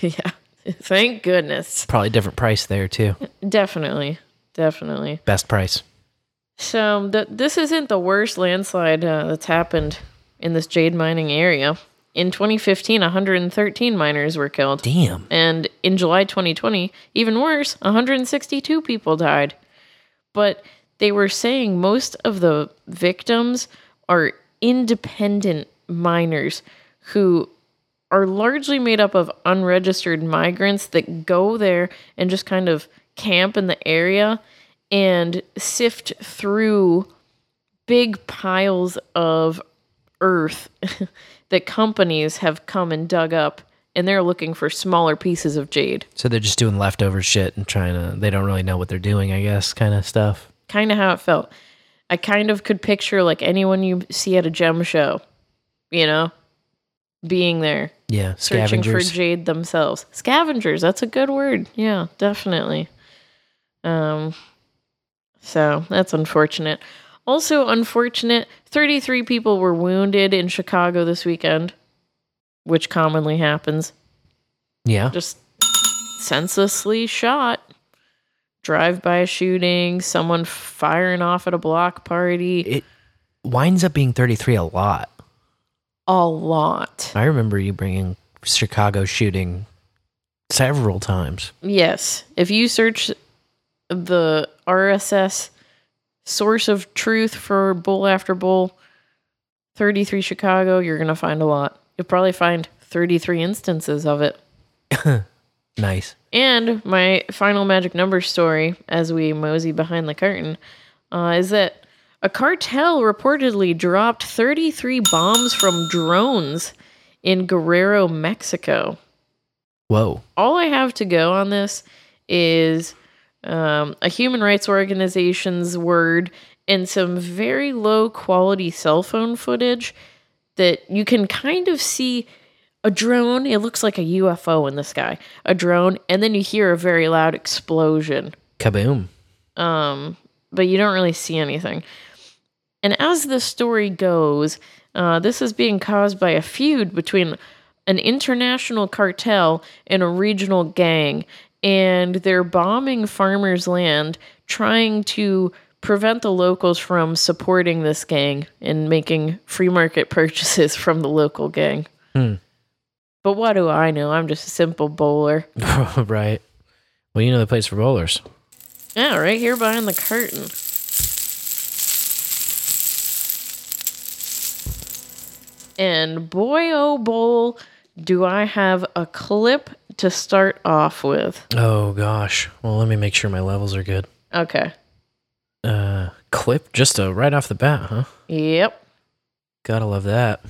yeah. 0.00 0.30
Thank 0.66 1.22
goodness. 1.22 1.86
Probably 1.86 2.10
different 2.10 2.36
price 2.36 2.66
there 2.66 2.88
too. 2.88 3.14
Definitely. 3.48 4.18
Definitely. 4.56 5.20
Best 5.26 5.48
price. 5.48 5.82
So 6.56 7.10
th- 7.10 7.28
this 7.30 7.58
isn't 7.58 7.90
the 7.90 7.98
worst 7.98 8.38
landslide 8.38 9.04
uh, 9.04 9.26
that's 9.26 9.44
happened 9.44 9.98
in 10.40 10.54
this 10.54 10.66
jade 10.66 10.94
mining 10.94 11.30
area. 11.30 11.76
In 12.14 12.30
2015, 12.30 13.02
113 13.02 13.96
miners 13.96 14.38
were 14.38 14.48
killed. 14.48 14.80
Damn. 14.80 15.26
And 15.30 15.68
in 15.82 15.98
July 15.98 16.24
2020, 16.24 16.90
even 17.12 17.38
worse, 17.38 17.78
162 17.82 18.80
people 18.80 19.18
died. 19.18 19.54
But 20.32 20.64
they 20.96 21.12
were 21.12 21.28
saying 21.28 21.78
most 21.78 22.16
of 22.24 22.40
the 22.40 22.70
victims 22.86 23.68
are 24.08 24.32
independent 24.62 25.68
miners 25.86 26.62
who 27.00 27.50
are 28.10 28.26
largely 28.26 28.78
made 28.78 29.00
up 29.00 29.14
of 29.14 29.30
unregistered 29.44 30.22
migrants 30.22 30.86
that 30.86 31.26
go 31.26 31.58
there 31.58 31.90
and 32.16 32.30
just 32.30 32.46
kind 32.46 32.70
of 32.70 32.88
camp 33.16 33.56
in 33.56 33.66
the 33.66 33.88
area 33.88 34.40
and 34.90 35.42
sift 35.56 36.12
through 36.22 37.06
big 37.86 38.24
piles 38.26 38.98
of 39.14 39.60
earth 40.20 40.68
that 41.48 41.66
companies 41.66 42.38
have 42.38 42.66
come 42.66 42.92
and 42.92 43.08
dug 43.08 43.32
up 43.32 43.60
and 43.94 44.06
they're 44.06 44.22
looking 44.22 44.52
for 44.52 44.68
smaller 44.68 45.16
pieces 45.16 45.56
of 45.56 45.70
jade. 45.70 46.04
So 46.14 46.28
they're 46.28 46.38
just 46.38 46.58
doing 46.58 46.78
leftover 46.78 47.22
shit 47.22 47.56
and 47.56 47.66
trying 47.66 47.94
to. 47.94 48.16
They 48.16 48.28
don't 48.28 48.44
really 48.44 48.62
know 48.62 48.76
what 48.76 48.88
they're 48.88 48.98
doing. 48.98 49.32
I 49.32 49.40
guess 49.42 49.72
kind 49.72 49.94
of 49.94 50.06
stuff. 50.06 50.52
Kind 50.68 50.92
of 50.92 50.98
how 50.98 51.14
it 51.14 51.20
felt. 51.20 51.50
I 52.10 52.18
kind 52.18 52.50
of 52.50 52.62
could 52.62 52.82
picture 52.82 53.22
like 53.22 53.42
anyone 53.42 53.82
you 53.82 54.02
see 54.10 54.36
at 54.36 54.46
a 54.46 54.50
gem 54.50 54.82
show, 54.82 55.22
you 55.90 56.06
know, 56.06 56.30
being 57.26 57.60
there. 57.60 57.90
Yeah, 58.08 58.34
Searching 58.36 58.82
for 58.82 59.00
jade 59.00 59.46
themselves. 59.46 60.06
Scavengers, 60.12 60.82
that's 60.82 61.02
a 61.02 61.06
good 61.06 61.30
word. 61.30 61.66
Yeah, 61.74 62.06
definitely. 62.18 62.88
Um 63.86 64.34
so 65.40 65.84
that's 65.88 66.12
unfortunate. 66.12 66.80
Also 67.26 67.68
unfortunate, 67.68 68.48
33 68.66 69.22
people 69.22 69.58
were 69.58 69.74
wounded 69.74 70.32
in 70.34 70.48
Chicago 70.48 71.04
this 71.04 71.24
weekend, 71.24 71.72
which 72.64 72.88
commonly 72.88 73.36
happens. 73.38 73.92
Yeah. 74.84 75.10
Just 75.10 75.38
senselessly 76.20 77.06
shot. 77.06 77.60
Drive 78.62 79.02
by 79.02 79.24
shooting, 79.24 80.00
someone 80.00 80.44
firing 80.44 81.22
off 81.22 81.46
at 81.46 81.54
a 81.54 81.58
block 81.58 82.04
party. 82.04 82.60
It 82.60 82.84
winds 83.44 83.84
up 83.84 83.92
being 83.92 84.12
33 84.12 84.56
a 84.56 84.64
lot. 84.64 85.08
a 86.08 86.26
lot. 86.26 87.12
I 87.14 87.24
remember 87.24 87.58
you 87.58 87.72
bringing 87.72 88.16
Chicago 88.42 89.04
shooting 89.04 89.66
several 90.50 90.98
times. 91.00 91.52
Yes. 91.62 92.24
If 92.36 92.50
you 92.50 92.66
search 92.68 93.12
the 93.88 94.48
RSS 94.66 95.50
source 96.24 96.68
of 96.68 96.92
truth 96.94 97.34
for 97.34 97.74
Bowl 97.74 98.06
After 98.06 98.34
Bowl 98.34 98.76
33 99.76 100.20
Chicago, 100.20 100.78
you're 100.78 100.98
going 100.98 101.08
to 101.08 101.14
find 101.14 101.42
a 101.42 101.46
lot. 101.46 101.80
You'll 101.96 102.06
probably 102.06 102.32
find 102.32 102.68
33 102.80 103.42
instances 103.42 104.06
of 104.06 104.22
it. 104.22 104.40
Nice. 105.78 106.16
And 106.32 106.84
my 106.84 107.24
final 107.30 107.64
magic 107.64 107.94
number 107.94 108.20
story, 108.20 108.76
as 108.88 109.12
we 109.12 109.32
mosey 109.32 109.72
behind 109.72 110.08
the 110.08 110.14
curtain, 110.14 110.56
uh, 111.12 111.36
is 111.38 111.50
that 111.50 111.84
a 112.22 112.28
cartel 112.30 113.02
reportedly 113.02 113.76
dropped 113.76 114.22
33 114.24 115.00
bombs 115.10 115.54
from 115.54 115.88
drones 115.90 116.72
in 117.22 117.46
Guerrero, 117.46 118.08
Mexico. 118.08 118.96
Whoa. 119.88 120.22
All 120.36 120.56
I 120.56 120.64
have 120.64 120.94
to 120.94 121.04
go 121.04 121.32
on 121.32 121.50
this 121.50 121.84
is 122.28 122.94
um, 123.46 123.94
a 124.02 124.08
human 124.08 124.42
rights 124.42 124.68
organization's 124.68 125.76
word 125.78 126.30
and 126.68 126.88
some 126.88 127.18
very 127.18 127.72
low 127.72 128.10
quality 128.10 128.70
cell 128.70 129.02
phone 129.02 129.36
footage 129.36 129.94
that 130.56 130.90
you 130.90 131.04
can 131.04 131.26
kind 131.26 131.68
of 131.68 131.80
see 131.80 132.26
a 132.82 132.90
drone. 132.90 133.46
It 133.46 133.58
looks 133.58 133.82
like 133.82 133.98
a 133.98 134.02
UFO 134.02 134.68
in 134.68 134.76
the 134.76 134.84
sky, 134.84 135.18
a 135.44 135.54
drone, 135.54 135.98
and 136.08 136.22
then 136.22 136.34
you 136.34 136.42
hear 136.42 136.72
a 136.72 136.78
very 136.78 137.08
loud 137.08 137.34
explosion. 137.34 138.34
Kaboom. 138.58 139.08
Um, 139.56 140.16
but 140.52 140.66
you 140.68 140.76
don't 140.76 140.94
really 140.94 141.12
see 141.12 141.38
anything. 141.38 141.82
And 142.82 143.00
as 143.00 143.24
the 143.24 143.40
story 143.40 143.90
goes, 143.90 144.58
uh, 144.94 145.18
this 145.18 145.42
is 145.42 145.52
being 145.52 145.78
caused 145.78 146.18
by 146.18 146.30
a 146.30 146.42
feud 146.42 146.94
between 146.94 147.36
an 147.86 147.98
international 147.98 148.88
cartel 148.88 149.62
and 149.86 150.02
a 150.02 150.08
regional 150.08 150.64
gang, 150.64 151.24
and 151.66 152.14
they're 152.14 152.44
bombing 152.44 153.06
farmers' 153.06 153.66
land, 153.66 154.18
trying 154.46 155.02
to 155.02 155.50
prevent 155.80 156.22
the 156.22 156.30
locals 156.30 156.78
from 156.78 157.16
supporting 157.16 157.82
this 157.82 158.04
gang 158.04 158.46
and 158.60 158.88
making 158.88 159.36
free 159.46 159.68
market 159.68 160.08
purchases 160.10 160.76
from 160.76 161.00
the 161.00 161.08
local 161.08 161.48
gang. 161.48 161.84
Hmm. 162.14 162.34
But 163.24 163.32
what 163.32 163.54
do 163.54 163.68
I 163.68 163.90
know? 163.90 164.12
I'm 164.12 164.28
just 164.28 164.46
a 164.46 164.50
simple 164.50 164.88
bowler. 164.88 165.44
right. 165.96 166.40
Well, 167.12 167.24
you 167.24 167.32
know 167.32 167.40
the 167.40 167.48
place 167.48 167.66
for 167.66 167.74
bowlers. 167.74 168.22
Yeah, 168.94 169.16
right 169.16 169.40
here 169.40 169.56
behind 169.56 169.88
the 169.88 169.92
curtain. 169.92 170.48
And 175.78 176.30
boy, 176.30 176.70
oh, 176.70 176.96
bowl, 176.96 177.58
do 178.00 178.24
I 178.24 178.44
have 178.44 178.86
a 178.94 179.04
clip 179.04 179.70
to 179.98 180.10
start 180.10 180.60
off 180.64 181.02
with. 181.04 181.46
Oh 181.54 181.92
gosh. 181.92 182.48
Well, 182.62 182.78
let 182.78 182.88
me 182.88 182.96
make 182.96 183.14
sure 183.14 183.30
my 183.30 183.40
levels 183.40 183.74
are 183.74 183.82
good. 183.82 184.06
Okay. 184.32 184.72
Uh, 185.64 186.10
clip 186.30 186.72
just 186.72 187.00
uh, 187.00 187.12
right 187.12 187.32
off 187.34 187.48
the 187.48 187.54
bat, 187.54 187.80
huh? 187.88 188.04
Yep. 188.28 188.86
Gotta 189.64 189.84
love 189.86 190.04
that. 190.04 190.40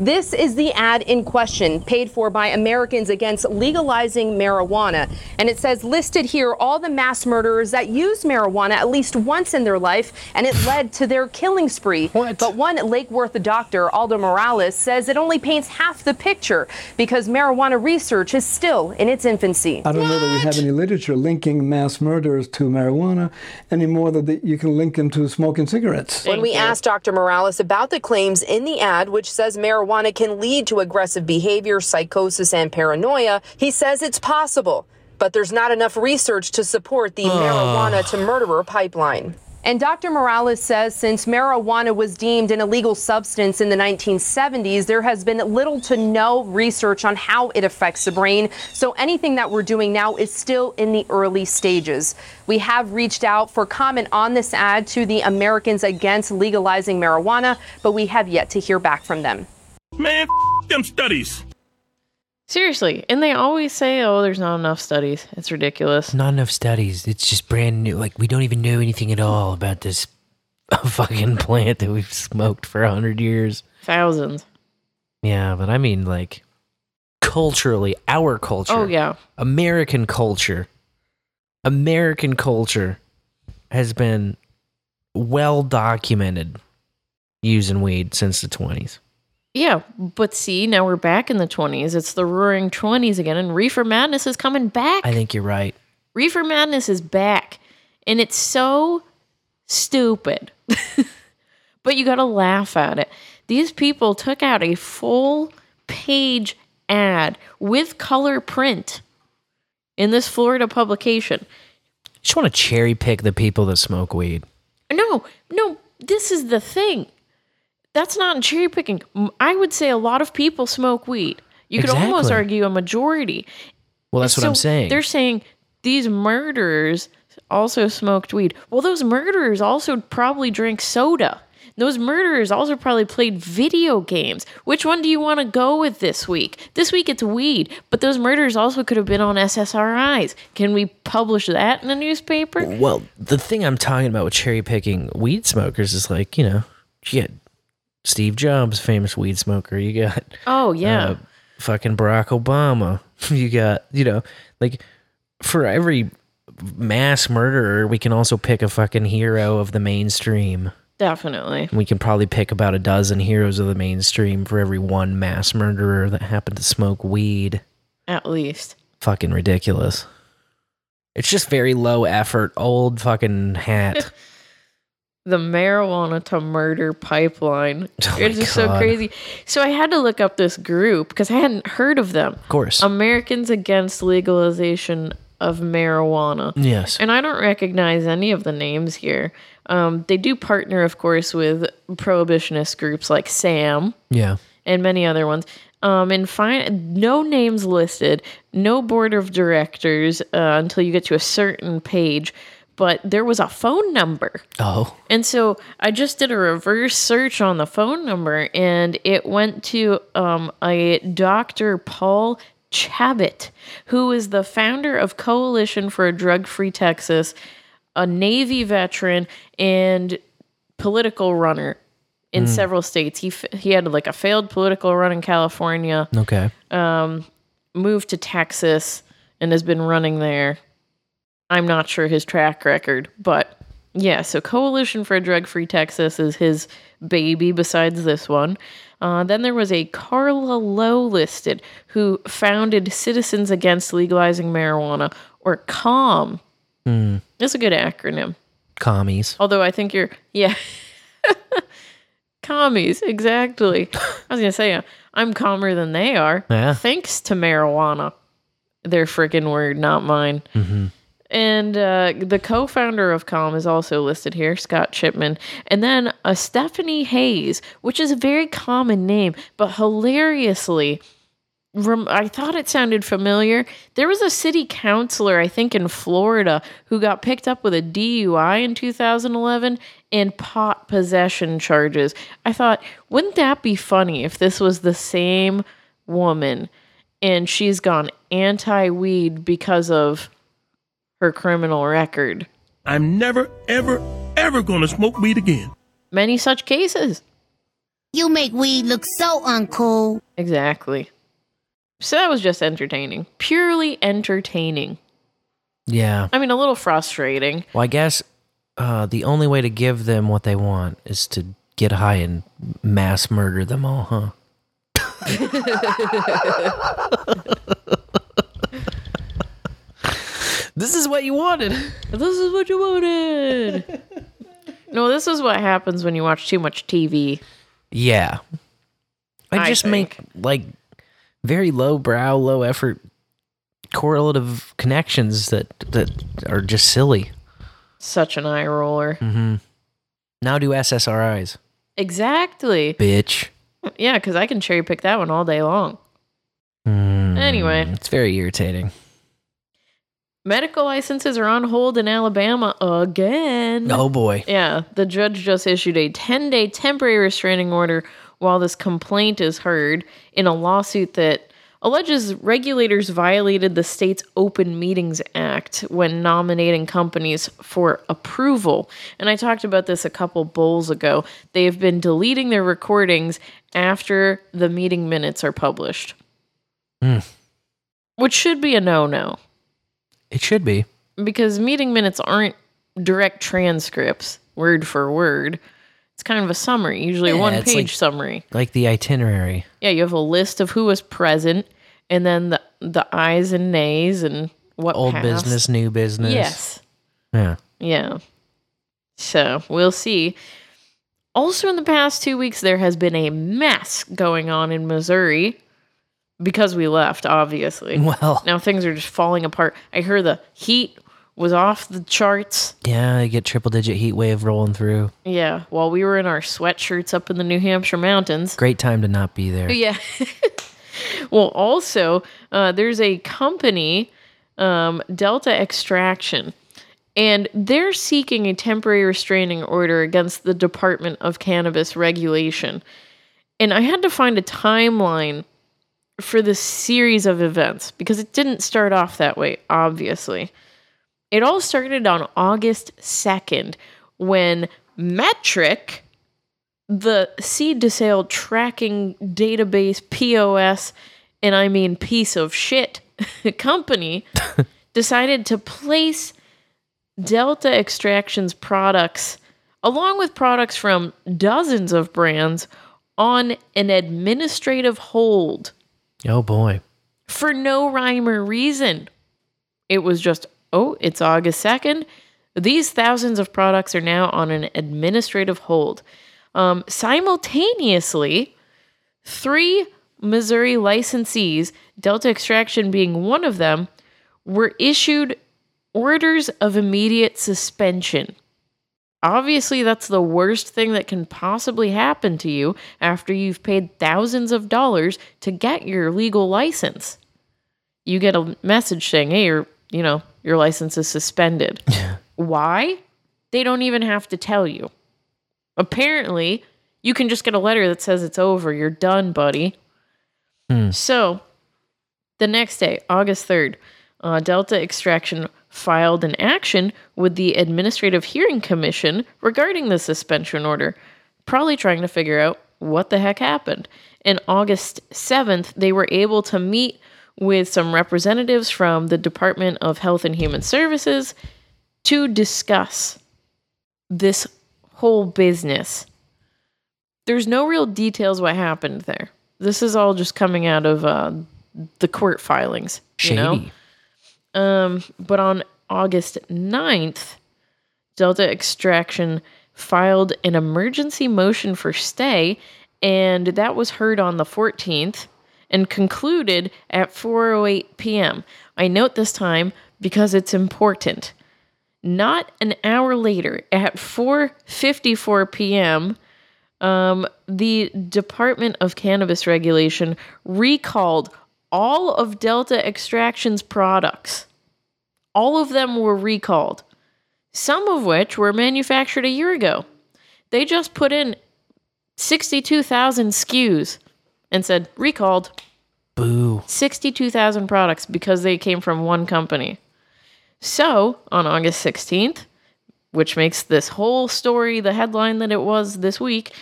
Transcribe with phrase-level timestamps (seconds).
[0.00, 5.08] This is the ad in question, paid for by Americans Against Legalizing Marijuana.
[5.38, 9.54] And it says listed here all the mass murderers that used marijuana at least once
[9.54, 12.10] in their life, and it led to their killing spree.
[12.12, 16.66] But one Lake Worth doctor, Aldo Morales, says it only paints half the picture
[16.96, 19.80] because marijuana research is still in its infancy.
[19.84, 23.30] I don't know that we have any literature linking mass murderers to marijuana
[23.70, 26.26] any more than you can link them to smoking cigarettes.
[26.26, 27.12] When we asked Dr.
[27.12, 29.83] Morales about the claims in the ad, which says marijuana
[30.14, 34.86] can lead to aggressive behavior, psychosis, and paranoia, he says it's possible,
[35.18, 39.34] but there's not enough research to support the marijuana to murderer pipeline.
[39.66, 40.10] And Dr.
[40.10, 45.38] Morales says since marijuana was deemed an illegal substance in the 1970s, there has been
[45.38, 48.50] little to no research on how it affects the brain.
[48.74, 52.14] So anything that we're doing now is still in the early stages.
[52.46, 57.56] We have reached out for comment on this ad to the Americans Against Legalizing Marijuana,
[57.82, 59.46] but we have yet to hear back from them.
[59.98, 60.26] Man,
[60.62, 61.44] f- them studies.
[62.46, 63.04] Seriously.
[63.08, 65.26] And they always say, oh, there's not enough studies.
[65.32, 66.12] It's ridiculous.
[66.12, 67.06] Not enough studies.
[67.06, 67.96] It's just brand new.
[67.96, 70.06] Like we don't even know anything at all about this
[70.84, 73.62] fucking plant that we've smoked for a hundred years.
[73.82, 74.44] Thousands.
[75.22, 76.42] Yeah, but I mean, like
[77.20, 78.74] culturally, our culture.
[78.74, 79.14] Oh, yeah.
[79.38, 80.68] American culture.
[81.64, 82.98] American culture
[83.70, 84.36] has been
[85.14, 86.58] well documented
[87.40, 88.98] using weed since the twenties.
[89.54, 91.94] Yeah, but see, now we're back in the 20s.
[91.94, 95.06] It's the roaring 20s again, and Reefer Madness is coming back.
[95.06, 95.76] I think you're right.
[96.12, 97.60] Reefer Madness is back,
[98.04, 99.04] and it's so
[99.66, 100.50] stupid.
[101.84, 103.08] but you gotta laugh at it.
[103.46, 105.52] These people took out a full
[105.86, 106.56] page
[106.88, 109.02] ad with color print
[109.96, 111.46] in this Florida publication.
[112.22, 114.42] Just want to cherry pick the people that smoke weed.
[114.92, 117.06] No, no, this is the thing.
[117.94, 119.02] That's not cherry picking.
[119.40, 121.40] I would say a lot of people smoke weed.
[121.68, 123.46] You could almost argue a majority.
[124.12, 124.90] Well, that's what I'm saying.
[124.90, 125.42] They're saying
[125.82, 127.08] these murderers
[127.50, 128.54] also smoked weed.
[128.70, 131.40] Well, those murderers also probably drank soda.
[131.76, 134.46] Those murderers also probably played video games.
[134.64, 136.70] Which one do you want to go with this week?
[136.74, 140.36] This week it's weed, but those murderers also could have been on SSRIs.
[140.54, 142.64] Can we publish that in a newspaper?
[142.64, 146.62] Well, the thing I'm talking about with cherry picking weed smokers is like, you know,
[147.06, 147.32] you get
[148.04, 149.78] Steve Jobs, famous weed smoker.
[149.78, 151.04] You got Oh, yeah.
[151.10, 151.16] uh,
[151.58, 153.00] fucking Barack Obama.
[153.30, 154.22] You got, you know,
[154.60, 154.82] like
[155.42, 156.10] for every
[156.76, 160.72] mass murderer, we can also pick a fucking hero of the mainstream.
[160.98, 161.70] Definitely.
[161.72, 165.54] We can probably pick about a dozen heroes of the mainstream for every one mass
[165.54, 167.62] murderer that happened to smoke weed.
[168.06, 168.76] At least.
[169.00, 170.06] Fucking ridiculous.
[171.14, 174.12] It's just very low effort, old fucking hat.
[175.24, 177.88] the marijuana to murder pipeline.
[178.06, 179.10] Oh it's just so crazy.
[179.44, 182.34] So I had to look up this group because I hadn't heard of them.
[182.34, 182.82] Of course.
[182.82, 186.52] Americans Against Legalization of Marijuana.
[186.56, 186.98] Yes.
[186.98, 189.32] And I don't recognize any of the names here.
[189.66, 194.36] Um, they do partner, of course, with prohibitionist groups like SAM yeah.
[194.64, 195.46] and many other ones.
[195.82, 198.22] Um, and find no names listed,
[198.52, 202.32] no board of directors uh, until you get to a certain page.
[202.76, 204.40] But there was a phone number.
[204.58, 204.96] Oh.
[205.08, 209.62] And so I just did a reverse search on the phone number and it went
[209.64, 211.78] to um, a Dr.
[211.78, 212.40] Paul
[212.72, 213.50] Chabot,
[213.86, 217.32] who is the founder of Coalition for a Drug Free Texas,
[217.94, 220.18] a Navy veteran, and
[220.76, 221.76] political runner
[222.32, 222.48] in Mm.
[222.48, 223.20] several states.
[223.20, 226.50] He, f- he had like a failed political run in California, Okay.
[226.72, 227.24] um,
[227.74, 229.04] moved to Texas,
[229.40, 230.58] and has been running there.
[231.54, 233.60] I'm not sure his track record, but
[233.92, 236.66] yeah, so Coalition for a Drug Free Texas is his
[237.06, 238.58] baby besides this one.
[239.00, 245.58] Uh, then there was a Carla Lowe listed who founded Citizens Against Legalizing Marijuana, or
[245.58, 246.40] CALM.
[246.84, 247.18] Hmm.
[247.38, 248.34] That's a good acronym.
[248.74, 249.36] Commies.
[249.38, 250.54] Although I think you're, yeah.
[252.42, 253.88] Commies, exactly.
[253.94, 253.98] I
[254.34, 254.82] was going to say, uh,
[255.12, 256.44] I'm calmer than they are.
[256.50, 256.74] Yeah.
[256.74, 258.12] Thanks to marijuana.
[258.82, 260.42] Their freaking word, not mine.
[260.52, 260.86] Mm-hmm.
[261.30, 265.38] And uh, the co founder of Calm is also listed here, Scott Chipman.
[265.66, 271.00] And then a Stephanie Hayes, which is a very common name, but hilariously,
[271.72, 273.64] rem- I thought it sounded familiar.
[273.94, 277.82] There was a city councilor, I think in Florida, who got picked up with a
[277.82, 279.78] DUI in 2011
[280.12, 282.14] and pot possession charges.
[282.44, 285.64] I thought, wouldn't that be funny if this was the same
[286.06, 286.68] woman
[287.24, 290.28] and she's gone anti weed because of
[291.24, 292.46] her criminal record?
[292.84, 294.02] I'm never, ever,
[294.36, 295.70] ever gonna smoke weed again.
[296.12, 297.22] Many such cases.
[298.12, 300.20] You make weed look so uncool.
[300.36, 301.10] Exactly.
[302.00, 303.26] So that was just entertaining.
[303.38, 304.98] Purely entertaining.
[305.86, 306.28] Yeah.
[306.30, 307.64] I mean, a little frustrating.
[307.72, 308.22] Well, I guess
[308.76, 311.46] uh, the only way to give them what they want is to
[311.76, 312.42] get high and
[312.82, 314.30] mass murder them all, huh?
[320.76, 321.72] this is what you wanted.
[322.10, 324.02] This is what you wanted.
[324.92, 327.40] no, this is what happens when you watch too much TV.
[327.90, 328.38] Yeah.
[329.50, 330.62] I I just make like
[331.42, 333.00] very low brow, low effort
[333.92, 336.10] correlative connections that that
[336.46, 337.30] are just silly.
[337.98, 339.16] Such an eye roller.
[339.20, 339.56] Mm-hmm.
[340.42, 341.56] Now do SSRIs,
[341.96, 342.94] Exactly.
[342.94, 343.48] bitch.
[343.98, 345.98] Yeah, because I can cherry pick that one all day long.
[346.86, 348.90] Anyway, It's very irritating.
[350.44, 353.90] Medical licenses are on hold in Alabama again.
[353.90, 354.44] Oh boy.
[354.46, 358.04] Yeah, the judge just issued a 10 day temporary restraining order
[358.38, 361.50] while this complaint is heard in a lawsuit that
[361.80, 368.90] alleges regulators violated the state's Open Meetings Act when nominating companies for approval.
[369.18, 371.24] And I talked about this a couple bowls ago.
[371.52, 373.38] They have been deleting their recordings
[373.74, 376.14] after the meeting minutes are published,
[377.02, 377.18] Hmm.
[378.16, 379.36] which should be a no no
[380.34, 380.84] It should be.
[381.22, 382.56] because meeting minutes aren't
[383.02, 385.58] direct transcripts, word for word.
[386.14, 388.44] It's kind of a summary, usually a Yeah, one it's page like- summary.
[388.52, 389.64] Like the itinerary.
[389.80, 391.66] Yeah, you have a list of who was present
[392.10, 395.22] and then the the ayes and nays and what Old passed.
[395.44, 396.32] business, new business.
[396.34, 396.80] Yes.
[397.32, 397.56] Yeah.
[397.80, 398.18] Yeah.
[399.16, 400.36] So we'll see.
[401.34, 405.58] Also, in the past two weeks, there has been a mess going on in Missouri
[406.42, 407.98] because we left, obviously.
[408.04, 408.42] Well.
[408.44, 409.74] now things are just falling apart.
[409.92, 410.98] I heard the heat
[411.36, 412.74] was off the charts.
[412.86, 415.10] Yeah, you get triple digit heat wave rolling through.
[415.24, 418.54] Yeah, while we were in our sweatshirts up in the New Hampshire mountains.
[418.56, 419.70] Great time to not be there.
[419.70, 419.96] Yeah.
[421.30, 424.12] well, also, uh, there's a company,
[424.58, 426.52] um, Delta Extraction,
[427.16, 432.82] and they're seeking a temporary restraining order against the Department of Cannabis Regulation.
[433.58, 435.44] And I had to find a timeline
[436.20, 440.52] for this series of events because it didn't start off that way, obviously.
[441.30, 443.74] It all started on August 2nd
[444.18, 444.68] when
[444.98, 446.00] Metrc,
[446.88, 450.92] the seed to sale tracking database POS,
[451.42, 453.00] and I mean piece of shit
[453.58, 454.24] company,
[454.92, 456.32] decided to place
[457.20, 459.38] Delta Extraction's products,
[459.82, 462.68] along with products from dozens of brands,
[463.16, 465.72] on an administrative hold
[466.26, 466.80] Oh boy.
[467.28, 469.08] for no rhyme or reason.
[469.88, 472.06] It was just, oh, it's August 2nd.
[472.54, 476.02] These thousands of products are now on an administrative hold.
[476.54, 478.54] Um, simultaneously,
[479.24, 479.86] three
[480.20, 483.88] Missouri licensees, Delta Extraction being one of them,
[484.44, 485.38] were issued
[485.92, 488.34] orders of immediate suspension.
[489.24, 494.52] Obviously, that's the worst thing that can possibly happen to you after you've paid thousands
[494.52, 497.16] of dollars to get your legal license.
[498.04, 501.82] You get a message saying, "Hey, your you know your license is suspended."
[502.36, 502.98] Why?
[503.50, 504.90] They don't even have to tell you.
[505.78, 506.62] Apparently,
[507.02, 508.74] you can just get a letter that says it's over.
[508.74, 509.74] You're done, buddy.
[510.90, 511.40] So,
[512.38, 513.76] the next day, August 3rd,
[514.20, 520.94] uh, Delta Extraction filed an action with the Administrative Hearing Commission regarding the suspension order,
[521.46, 523.88] probably trying to figure out what the heck happened.
[524.24, 527.00] And August 7th, they were able to meet
[527.40, 531.34] with some representatives from the Department of Health and Human Services
[532.04, 533.18] to discuss
[534.08, 534.46] this
[534.92, 536.06] whole business.
[537.26, 539.30] There's no real details what happened there.
[539.58, 541.32] This is all just coming out of uh,
[541.98, 543.64] the court filings, you know.
[544.54, 547.36] Um, but on August 9th,
[548.16, 552.58] Delta Extraction filed an emergency motion for stay,
[553.02, 555.26] and that was heard on the 14th
[555.70, 558.44] and concluded at 4:08 p.m.
[558.76, 561.32] I note this time because it's important.
[562.02, 566.16] Not an hour later, at 4:54 p.m.,
[566.80, 571.30] um, the Department of Cannabis Regulation recalled
[571.74, 574.46] all of Delta Extraction's products.
[575.34, 576.84] All of them were recalled,
[577.52, 579.84] some of which were manufactured a year ago.
[580.50, 581.34] They just put in
[582.16, 583.98] 62,000 SKUs
[584.52, 585.50] and said recalled.
[586.14, 586.62] Boo.
[586.68, 589.78] 62,000 products because they came from one company.
[590.60, 592.46] So, on August 16th,
[593.10, 596.52] which makes this whole story the headline that it was this week,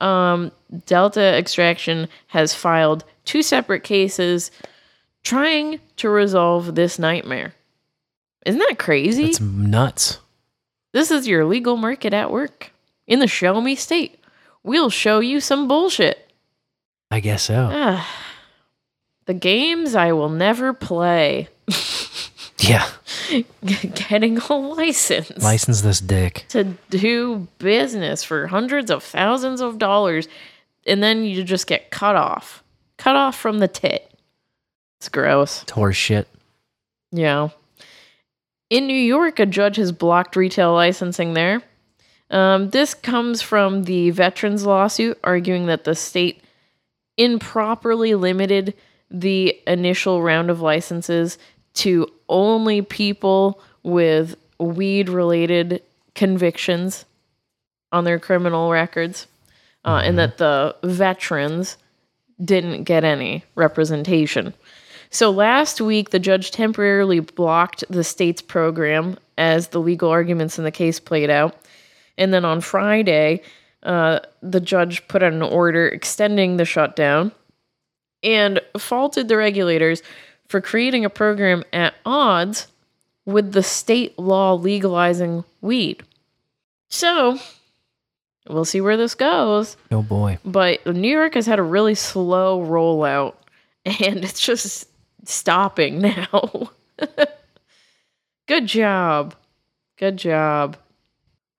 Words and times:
um, 0.00 0.50
Delta 0.86 1.36
Extraction 1.36 2.08
has 2.28 2.54
filed 2.54 3.04
two 3.24 3.42
separate 3.42 3.84
cases 3.84 4.50
trying 5.22 5.80
to 5.96 6.08
resolve 6.08 6.74
this 6.74 6.98
nightmare. 6.98 7.54
Isn't 8.44 8.58
that 8.58 8.78
crazy? 8.78 9.26
It's 9.26 9.40
nuts. 9.40 10.18
This 10.92 11.10
is 11.10 11.28
your 11.28 11.44
legal 11.44 11.76
market 11.76 12.12
at 12.12 12.30
work 12.30 12.72
in 13.06 13.20
the 13.20 13.26
show 13.28 13.60
me 13.60 13.74
state. 13.74 14.18
We'll 14.62 14.90
show 14.90 15.20
you 15.20 15.40
some 15.40 15.68
bullshit. 15.68 16.30
I 17.10 17.20
guess 17.20 17.42
so. 17.44 18.00
The 19.24 19.34
games 19.34 19.94
I 19.94 20.10
will 20.10 20.28
never 20.28 20.72
play. 20.72 21.48
Yeah. 22.62 22.88
Getting 23.64 24.38
a 24.38 24.54
license 24.54 25.42
License 25.42 25.80
this 25.82 26.00
dick. 26.00 26.44
to 26.50 26.64
do 26.90 27.48
business 27.58 28.22
for 28.22 28.46
hundreds 28.46 28.90
of 28.90 29.02
thousands 29.02 29.60
of 29.60 29.78
dollars, 29.78 30.28
and 30.86 31.02
then 31.02 31.24
you 31.24 31.42
just 31.42 31.66
get 31.66 31.90
cut 31.90 32.14
off. 32.14 32.62
Cut 33.02 33.16
off 33.16 33.36
from 33.36 33.58
the 33.58 33.66
tit. 33.66 34.16
It's 35.00 35.08
gross. 35.08 35.62
It's 35.62 35.72
horse 35.72 35.96
shit. 35.96 36.28
Yeah. 37.10 37.48
In 38.70 38.86
New 38.86 38.94
York, 38.94 39.40
a 39.40 39.46
judge 39.46 39.74
has 39.74 39.90
blocked 39.90 40.36
retail 40.36 40.72
licensing 40.72 41.34
there. 41.34 41.62
Um, 42.30 42.70
this 42.70 42.94
comes 42.94 43.42
from 43.42 43.82
the 43.82 44.10
veterans 44.10 44.64
lawsuit 44.64 45.18
arguing 45.24 45.66
that 45.66 45.82
the 45.82 45.96
state 45.96 46.44
improperly 47.16 48.14
limited 48.14 48.72
the 49.10 49.58
initial 49.66 50.22
round 50.22 50.48
of 50.48 50.60
licenses 50.60 51.38
to 51.74 52.06
only 52.28 52.82
people 52.82 53.60
with 53.82 54.36
weed 54.60 55.08
related 55.08 55.82
convictions 56.14 57.04
on 57.90 58.04
their 58.04 58.20
criminal 58.20 58.70
records, 58.70 59.26
uh, 59.84 60.02
and 60.04 60.16
that 60.20 60.38
the 60.38 60.76
veterans 60.84 61.78
didn't 62.44 62.84
get 62.84 63.04
any 63.04 63.44
representation. 63.54 64.54
So 65.10 65.30
last 65.30 65.80
week, 65.80 66.10
the 66.10 66.18
judge 66.18 66.50
temporarily 66.50 67.20
blocked 67.20 67.84
the 67.90 68.04
state's 68.04 68.40
program 68.40 69.18
as 69.36 69.68
the 69.68 69.80
legal 69.80 70.08
arguments 70.08 70.58
in 70.58 70.64
the 70.64 70.70
case 70.70 70.98
played 70.98 71.28
out. 71.28 71.56
And 72.16 72.32
then 72.32 72.44
on 72.44 72.60
Friday, 72.60 73.42
uh, 73.82 74.20
the 74.42 74.60
judge 74.60 75.06
put 75.08 75.22
out 75.22 75.32
an 75.32 75.42
order 75.42 75.86
extending 75.86 76.56
the 76.56 76.64
shutdown 76.64 77.32
and 78.22 78.60
faulted 78.78 79.28
the 79.28 79.36
regulators 79.36 80.02
for 80.48 80.60
creating 80.60 81.04
a 81.04 81.10
program 81.10 81.64
at 81.72 81.94
odds 82.06 82.68
with 83.24 83.52
the 83.52 83.62
state 83.62 84.18
law 84.18 84.54
legalizing 84.54 85.44
weed. 85.60 86.02
So, 86.88 87.38
we'll 88.48 88.64
see 88.64 88.80
where 88.80 88.96
this 88.96 89.14
goes. 89.14 89.76
Oh 89.90 90.02
boy. 90.02 90.38
But 90.44 90.86
New 90.86 91.10
York 91.10 91.34
has 91.34 91.46
had 91.46 91.58
a 91.58 91.62
really 91.62 91.94
slow 91.94 92.64
rollout, 92.64 93.34
and 93.84 94.24
it's 94.24 94.40
just 94.40 94.88
stopping 95.24 96.00
now. 96.00 96.70
Good 98.48 98.66
job. 98.66 99.34
Good 99.98 100.16
job. 100.16 100.76